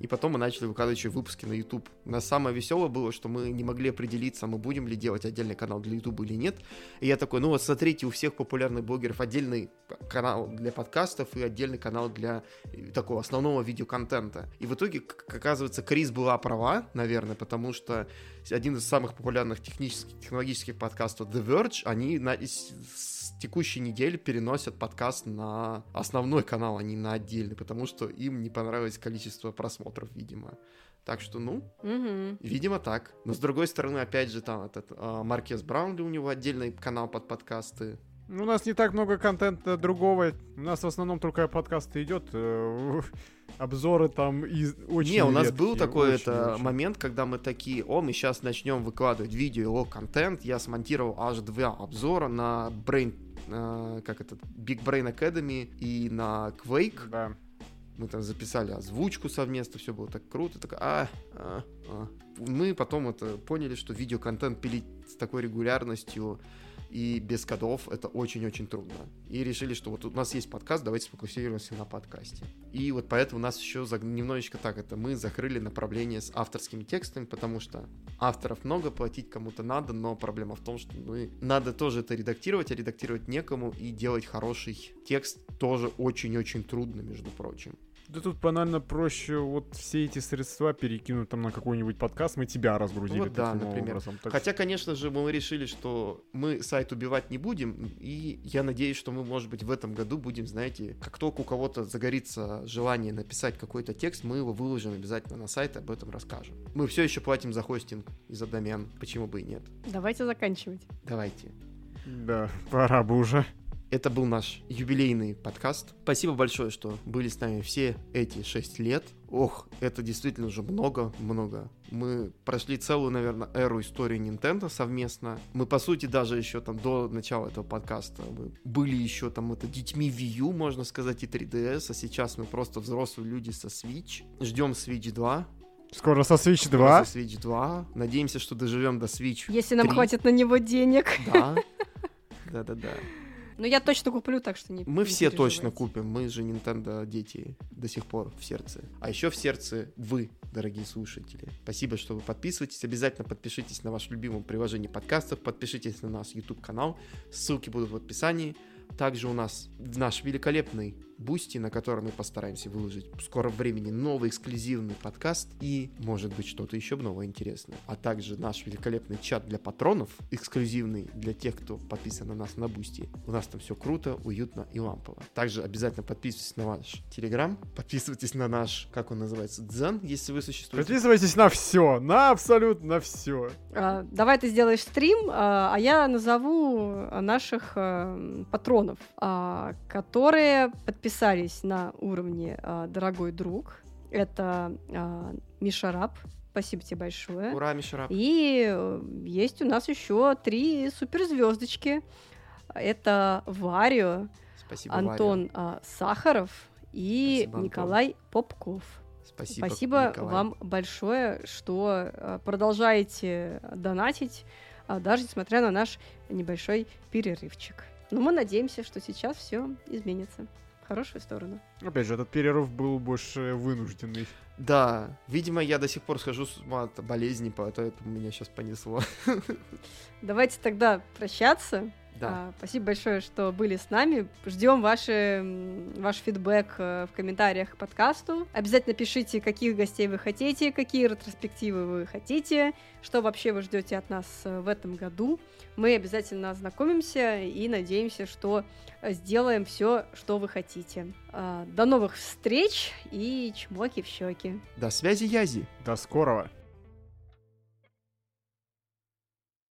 и 0.00 0.06
потом 0.06 0.32
мы 0.32 0.38
начали 0.38 0.66
выкладывать 0.66 0.98
еще 0.98 1.10
выпуски 1.10 1.44
на 1.44 1.52
YouTube. 1.52 1.88
У 2.06 2.10
нас 2.10 2.26
самое 2.26 2.56
веселое 2.56 2.88
было, 2.88 3.12
что 3.12 3.28
мы 3.28 3.50
не 3.50 3.62
могли 3.62 3.90
определиться, 3.90 4.46
мы 4.46 4.58
будем 4.58 4.88
ли 4.88 4.96
делать 4.96 5.26
отдельный 5.26 5.54
канал 5.54 5.78
для 5.80 5.94
YouTube 5.94 6.20
или 6.22 6.34
нет. 6.34 6.56
И 7.00 7.06
я 7.06 7.16
такой, 7.16 7.40
ну 7.40 7.48
вот 7.48 7.62
смотрите, 7.62 8.06
у 8.06 8.10
всех 8.10 8.34
популярных 8.34 8.82
блогеров 8.82 9.20
отдельный 9.20 9.70
канал 10.08 10.48
для 10.48 10.72
подкастов 10.72 11.36
и 11.36 11.42
отдельный 11.42 11.78
канал 11.78 12.08
для 12.08 12.42
э, 12.72 12.90
такого 12.92 13.20
основного 13.20 13.60
видеоконтента. 13.60 14.48
И 14.58 14.66
в 14.66 14.74
итоге, 14.74 15.00
как 15.00 15.34
оказывается, 15.34 15.82
Крис 15.82 16.10
была 16.10 16.36
права, 16.38 16.88
наверное, 16.94 17.34
потому 17.34 17.72
что 17.74 18.08
один 18.50 18.76
из 18.76 18.86
самых 18.86 19.14
популярных 19.14 19.60
технических, 19.60 20.18
технологических 20.20 20.76
подкастов 20.76 21.28
The 21.28 21.44
Verge, 21.44 21.82
они 21.84 22.18
на, 22.18 22.32
с 22.40 23.19
текущей 23.38 23.80
недели 23.80 24.16
переносят 24.16 24.78
подкаст 24.78 25.26
на 25.26 25.84
основной 25.92 26.42
канал, 26.42 26.78
а 26.78 26.82
не 26.82 26.96
на 26.96 27.12
отдельный, 27.12 27.56
потому 27.56 27.86
что 27.86 28.06
им 28.06 28.42
не 28.42 28.50
понравилось 28.50 28.98
количество 28.98 29.52
просмотров, 29.52 30.08
видимо. 30.14 30.58
Так 31.04 31.20
что, 31.20 31.38
ну, 31.38 31.62
Мгм. 31.82 32.36
видимо, 32.40 32.78
так. 32.78 33.12
Но 33.24 33.32
с 33.32 33.38
другой 33.38 33.66
стороны, 33.66 33.98
опять 33.98 34.30
же, 34.30 34.42
там 34.42 34.62
этот 34.62 34.92
а, 34.96 35.22
Маркес 35.24 35.62
Браунли, 35.62 36.02
у 36.02 36.08
него 36.08 36.28
отдельный 36.28 36.72
канал 36.72 37.08
под 37.08 37.26
подкасты. 37.26 37.98
Ну, 38.28 38.44
У 38.44 38.46
нас 38.46 38.64
не 38.64 38.74
так 38.74 38.92
много 38.92 39.18
контента 39.18 39.76
другого. 39.76 40.32
У 40.56 40.60
нас 40.60 40.82
в 40.82 40.86
основном 40.86 41.18
только 41.18 41.48
подкасты 41.48 42.02
идет. 42.02 42.28
Обзоры 43.60 44.08
там 44.08 44.46
из 44.46 44.74
очень 44.88 45.12
Не, 45.12 45.24
у 45.24 45.30
нас 45.30 45.48
редкие, 45.48 45.58
был 45.58 45.76
такой 45.76 46.14
очень, 46.14 46.22
это 46.22 46.54
очень. 46.54 46.64
момент, 46.64 46.96
когда 46.96 47.26
мы 47.26 47.38
такие, 47.38 47.84
о, 47.84 48.00
мы 48.00 48.14
сейчас 48.14 48.42
начнем 48.42 48.82
выкладывать 48.82 49.34
видео, 49.34 49.64
его 49.64 49.84
контент. 49.84 50.46
Я 50.46 50.58
смонтировал 50.58 51.14
аж 51.20 51.40
два 51.40 51.76
обзора 51.78 52.28
на 52.28 52.72
Brain, 52.86 53.12
э, 53.48 54.00
как 54.02 54.22
это, 54.22 54.36
Big 54.56 54.82
Brain 54.82 55.14
Academy 55.14 55.68
и 55.78 56.08
на 56.08 56.54
Quake. 56.64 57.06
Да. 57.10 57.36
Мы 57.98 58.08
там 58.08 58.22
записали 58.22 58.70
озвучку 58.70 59.28
совместно, 59.28 59.78
все 59.78 59.92
было 59.92 60.08
так 60.08 60.26
круто. 60.26 60.58
Так, 60.58 60.72
а, 60.80 61.06
а, 61.34 61.62
а. 61.86 62.08
Мы 62.38 62.74
потом 62.74 63.10
это 63.10 63.36
поняли, 63.36 63.74
что 63.74 63.92
видеоконтент 63.92 64.58
пилить 64.58 64.86
с 65.06 65.16
такой 65.16 65.42
регулярностью 65.42 66.40
и 66.90 67.20
без 67.20 67.46
кодов 67.46 67.88
это 67.88 68.08
очень-очень 68.08 68.66
трудно. 68.66 68.94
И 69.28 69.44
решили, 69.44 69.74
что 69.74 69.90
вот 69.90 70.04
у 70.04 70.10
нас 70.10 70.34
есть 70.34 70.50
подкаст, 70.50 70.84
давайте 70.84 71.06
сфокусируемся 71.06 71.74
на 71.74 71.84
подкасте. 71.84 72.44
И 72.72 72.90
вот 72.92 73.08
поэтому 73.08 73.40
нас 73.40 73.60
еще 73.60 73.86
немножечко 74.02 74.58
так 74.58 74.78
это, 74.78 74.96
мы 74.96 75.14
закрыли 75.14 75.58
направление 75.58 76.20
с 76.20 76.32
авторскими 76.34 76.82
текстами, 76.82 77.24
потому 77.24 77.60
что 77.60 77.88
авторов 78.18 78.64
много, 78.64 78.90
платить 78.90 79.30
кому-то 79.30 79.62
надо, 79.62 79.92
но 79.92 80.16
проблема 80.16 80.56
в 80.56 80.60
том, 80.60 80.78
что 80.78 80.96
мы 80.96 81.30
надо 81.40 81.72
тоже 81.72 82.00
это 82.00 82.14
редактировать, 82.14 82.70
а 82.72 82.74
редактировать 82.74 83.28
некому, 83.28 83.72
и 83.78 83.90
делать 83.90 84.26
хороший 84.26 84.92
текст 85.06 85.38
тоже 85.58 85.88
очень-очень 85.98 86.64
трудно, 86.64 87.02
между 87.02 87.30
прочим. 87.30 87.74
Да 88.12 88.20
тут 88.20 88.40
банально 88.40 88.80
проще 88.80 89.38
вот 89.38 89.76
все 89.76 90.04
эти 90.04 90.18
средства 90.18 90.72
перекинуть 90.72 91.28
там 91.28 91.42
на 91.42 91.52
какой-нибудь 91.52 91.96
подкаст, 91.96 92.36
мы 92.36 92.44
тебя 92.44 92.76
разгрузили 92.76 93.20
Вот 93.20 93.32
да, 93.32 93.52
таким 93.52 93.68
например. 93.68 93.90
образом. 93.90 94.18
Так 94.20 94.32
Хотя, 94.32 94.52
конечно 94.52 94.96
же, 94.96 95.12
мы 95.12 95.30
решили, 95.30 95.66
что 95.66 96.24
мы 96.32 96.60
сайт 96.60 96.90
убивать 96.90 97.30
не 97.30 97.38
будем, 97.38 97.88
и 98.00 98.40
я 98.42 98.64
надеюсь, 98.64 98.96
что 98.96 99.12
мы, 99.12 99.22
может 99.24 99.48
быть, 99.48 99.62
в 99.62 99.70
этом 99.70 99.94
году 99.94 100.18
будем, 100.18 100.48
знаете, 100.48 100.96
как 101.00 101.18
только 101.18 101.42
у 101.42 101.44
кого-то 101.44 101.84
загорится 101.84 102.66
желание 102.66 103.12
написать 103.12 103.56
какой-то 103.56 103.94
текст, 103.94 104.24
мы 104.24 104.38
его 104.38 104.52
выложим 104.52 104.92
обязательно 104.92 105.36
на 105.36 105.46
сайт 105.46 105.76
и 105.76 105.78
об 105.78 105.88
этом 105.88 106.10
расскажем. 106.10 106.56
Мы 106.74 106.88
все 106.88 107.04
еще 107.04 107.20
платим 107.20 107.52
за 107.52 107.62
хостинг 107.62 108.06
и 108.26 108.34
за 108.34 108.48
домен, 108.48 108.88
почему 108.98 109.28
бы 109.28 109.40
и 109.40 109.44
нет. 109.44 109.62
Давайте 109.86 110.26
заканчивать. 110.26 110.80
Давайте. 111.04 111.52
Да, 112.06 112.50
пора 112.72 113.04
бы 113.04 113.16
уже. 113.16 113.46
Это 113.90 114.08
был 114.08 114.24
наш 114.24 114.62
юбилейный 114.68 115.34
подкаст. 115.34 115.94
Спасибо 116.04 116.34
большое, 116.34 116.70
что 116.70 116.96
были 117.04 117.26
с 117.26 117.40
нами 117.40 117.60
все 117.60 117.96
эти 118.12 118.44
шесть 118.44 118.78
лет. 118.78 119.02
Ох, 119.28 119.68
это 119.80 120.00
действительно 120.00 120.46
уже 120.46 120.62
много-много. 120.62 121.68
Мы 121.90 122.30
прошли 122.44 122.76
целую, 122.76 123.10
наверное, 123.10 123.48
эру 123.52 123.80
истории 123.80 124.16
Nintendo 124.20 124.70
совместно. 124.70 125.40
Мы, 125.54 125.66
по 125.66 125.80
сути, 125.80 126.06
даже 126.06 126.38
еще 126.38 126.60
там 126.60 126.78
до 126.78 127.08
начала 127.08 127.48
этого 127.48 127.64
подкаста 127.64 128.22
мы 128.38 128.52
были 128.62 128.94
еще 128.94 129.28
там 129.28 129.52
это 129.52 129.66
детьми 129.66 130.08
Wii 130.08 130.38
U, 130.38 130.52
можно 130.52 130.84
сказать, 130.84 131.24
и 131.24 131.26
3DS, 131.26 131.90
а 131.90 131.94
сейчас 131.94 132.38
мы 132.38 132.44
просто 132.44 132.78
взрослые 132.78 133.28
люди 133.28 133.50
со 133.50 133.66
Switch. 133.66 134.22
Ждем 134.40 134.70
Switch 134.70 135.10
2. 135.12 135.48
Скоро 135.90 136.22
со 136.22 136.34
Switch 136.34 136.70
2. 136.70 137.04
Со 137.04 137.18
Switch 137.18 137.40
2. 137.40 137.88
Надеемся, 137.96 138.38
что 138.38 138.54
доживем 138.54 139.00
до 139.00 139.06
Switch 139.06 139.46
Если 139.48 139.74
нам 139.74 139.88
хватит 139.88 140.22
на 140.22 140.30
него 140.30 140.58
денег. 140.58 141.06
Да. 141.26 141.56
Да-да-да. 142.52 142.90
Но 143.60 143.66
я 143.66 143.80
точно 143.80 144.10
куплю, 144.10 144.40
так 144.40 144.56
что 144.56 144.72
не 144.72 144.84
Мы 144.86 145.02
не 145.02 145.04
все 145.04 145.30
точно 145.30 145.70
купим, 145.70 146.06
мы 146.06 146.30
же 146.30 146.40
Nintendo 146.40 147.04
дети 147.04 147.58
до 147.70 147.88
сих 147.88 148.06
пор 148.06 148.32
в 148.38 148.42
сердце. 148.42 148.80
А 149.00 149.10
еще 149.10 149.28
в 149.28 149.36
сердце 149.36 149.90
вы, 149.96 150.30
дорогие 150.50 150.86
слушатели. 150.86 151.46
Спасибо, 151.62 151.98
что 151.98 152.14
вы 152.14 152.22
подписываетесь. 152.22 152.82
Обязательно 152.84 153.28
подпишитесь 153.28 153.84
на 153.84 153.90
ваше 153.90 154.12
любимое 154.12 154.40
приложение 154.40 154.88
подкастов, 154.88 155.40
подпишитесь 155.40 156.00
на 156.00 156.08
наш 156.08 156.28
YouTube-канал. 156.28 156.98
Ссылки 157.30 157.68
будут 157.68 157.90
в 157.90 157.96
описании. 157.96 158.56
Также 158.96 159.28
у 159.28 159.34
нас 159.34 159.68
наш 159.78 160.24
великолепный 160.24 160.96
Бусти, 161.20 161.58
на 161.58 161.70
котором 161.70 162.04
мы 162.04 162.10
постараемся 162.10 162.68
выложить 162.70 163.06
в 163.14 163.22
скором 163.22 163.52
времени 163.52 163.90
новый 163.90 164.30
эксклюзивный 164.30 164.94
подкаст 165.00 165.48
и, 165.60 165.90
может 165.98 166.34
быть, 166.34 166.48
что-то 166.48 166.76
еще 166.76 166.96
новое 166.96 167.26
интересное. 167.26 167.78
А 167.86 167.94
также 167.94 168.40
наш 168.40 168.66
великолепный 168.66 169.18
чат 169.20 169.46
для 169.46 169.58
патронов, 169.58 170.10
эксклюзивный 170.30 171.08
для 171.14 171.32
тех, 171.32 171.56
кто 171.56 171.76
подписан 171.76 172.28
на 172.28 172.34
нас 172.34 172.56
на 172.56 172.68
Бусти. 172.68 173.08
У 173.26 173.32
нас 173.32 173.46
там 173.46 173.60
все 173.60 173.74
круто, 173.74 174.16
уютно 174.24 174.66
и 174.72 174.80
лампово. 174.80 175.22
Также 175.34 175.62
обязательно 175.62 176.02
подписывайтесь 176.02 176.56
на 176.56 176.66
ваш 176.66 177.02
Телеграм, 177.14 177.56
подписывайтесь 177.76 178.34
на 178.34 178.48
наш, 178.48 178.88
как 178.92 179.10
он 179.10 179.20
называется, 179.20 179.62
Дзен, 179.62 180.00
если 180.02 180.32
вы 180.32 180.42
существуете. 180.42 180.86
Подписывайтесь 180.88 181.36
на 181.36 181.48
все, 181.48 182.00
на 182.00 182.30
абсолютно 182.30 183.00
все. 183.00 183.50
А, 183.74 184.06
Давай 184.10 184.38
ты 184.38 184.48
сделаешь 184.48 184.80
стрим, 184.80 185.28
а 185.30 185.60
а 185.72 185.78
я 185.78 186.08
назову 186.08 187.06
наших 187.20 187.72
а, 187.76 188.44
патронов, 188.50 188.98
а, 189.16 189.74
которые 189.88 190.72
подписались 191.10 191.64
на 191.64 191.92
уровне 191.98 192.56
а, 192.62 192.86
«Дорогой 192.86 193.32
друг». 193.32 193.80
Это 194.12 194.76
а, 194.94 195.34
Миша 195.58 195.90
Раб. 195.90 196.16
Спасибо 196.52 196.82
тебе 196.82 196.98
большое. 196.98 197.52
Ура, 197.52 197.72
Мишарап. 197.72 198.10
И 198.10 198.66
э, 198.68 199.02
есть 199.24 199.60
у 199.62 199.64
нас 199.64 199.88
еще 199.88 200.36
три 200.36 200.90
суперзвездочки. 200.90 202.02
Это 202.74 203.42
Варио, 203.46 204.28
Спасибо, 204.66 204.94
Антон 204.94 205.50
а, 205.54 205.80
Сахаров 205.82 206.50
и 206.92 207.38
Спасибо, 207.42 207.58
Антон. 207.58 207.64
Николай 207.64 208.16
Попков. 208.30 208.82
Спасибо, 209.24 209.66
Спасибо 209.66 210.08
Николай. 210.08 210.32
вам 210.32 210.54
большое, 210.60 211.40
что 211.44 212.10
э, 212.12 212.38
продолжаете 212.44 213.60
донатить, 213.74 214.44
а, 214.86 215.00
даже 215.00 215.24
несмотря 215.24 215.60
на 215.60 215.70
наш 215.70 215.98
небольшой 216.28 216.86
перерывчик. 217.10 217.84
Но 218.10 218.20
мы 218.20 218.32
надеемся, 218.32 218.82
что 218.84 219.00
сейчас 219.00 219.36
все 219.36 219.70
изменится 219.86 220.46
хорошую 220.90 221.22
сторону. 221.22 221.60
Опять 221.82 222.08
же, 222.08 222.14
этот 222.14 222.30
перерыв 222.30 222.68
был 222.68 222.98
больше 222.98 223.54
вынужденный. 223.54 224.26
Да, 224.58 225.16
видимо, 225.28 225.62
я 225.62 225.78
до 225.78 225.86
сих 225.86 226.02
пор 226.02 226.18
схожу 226.18 226.46
с 226.46 226.58
ума 226.58 226.82
от 226.82 227.04
болезни, 227.04 227.52
поэтому 227.56 227.92
меня 228.04 228.32
сейчас 228.32 228.48
понесло. 228.48 229.00
Давайте 230.22 230.58
тогда 230.60 231.00
прощаться. 231.16 231.92
Да. 232.20 232.28
А, 232.30 232.52
Спасибо 232.58 232.86
большое, 232.86 233.20
что 233.20 233.50
были 233.50 233.76
с 233.76 233.88
нами. 233.90 234.28
Ждем 234.44 234.82
ваши, 234.82 235.42
ваш 235.96 236.16
фидбэк 236.16 236.74
э, 236.78 237.06
в 237.10 237.16
комментариях 237.16 237.70
к 237.70 237.76
подкасту. 237.76 238.46
Обязательно 238.52 238.94
пишите, 238.94 239.40
каких 239.40 239.74
гостей 239.74 240.06
вы 240.06 240.18
хотите, 240.18 240.70
какие 240.70 241.06
ретроспективы 241.06 241.86
вы 241.86 242.06
хотите, 242.06 242.72
что 243.02 243.22
вообще 243.22 243.52
вы 243.52 243.62
ждете 243.62 243.96
от 243.96 244.10
нас 244.10 244.26
э, 244.44 244.60
в 244.60 244.68
этом 244.68 244.96
году. 244.96 245.40
Мы 245.76 245.94
обязательно 245.94 246.50
ознакомимся 246.50 247.40
и 247.40 247.66
надеемся, 247.68 248.26
что 248.26 248.64
сделаем 249.02 249.64
все, 249.64 250.04
что 250.12 250.38
вы 250.38 250.46
хотите. 250.48 251.14
А, 251.32 251.64
До 251.66 251.86
новых 251.86 252.16
встреч 252.16 252.92
и 253.10 253.52
чмоки 253.56 254.02
в 254.02 254.06
щеки. 254.06 254.60
До 254.76 254.90
связи, 254.90 255.24
Язи. 255.24 255.66
До 255.86 255.96
скорого. 255.96 256.50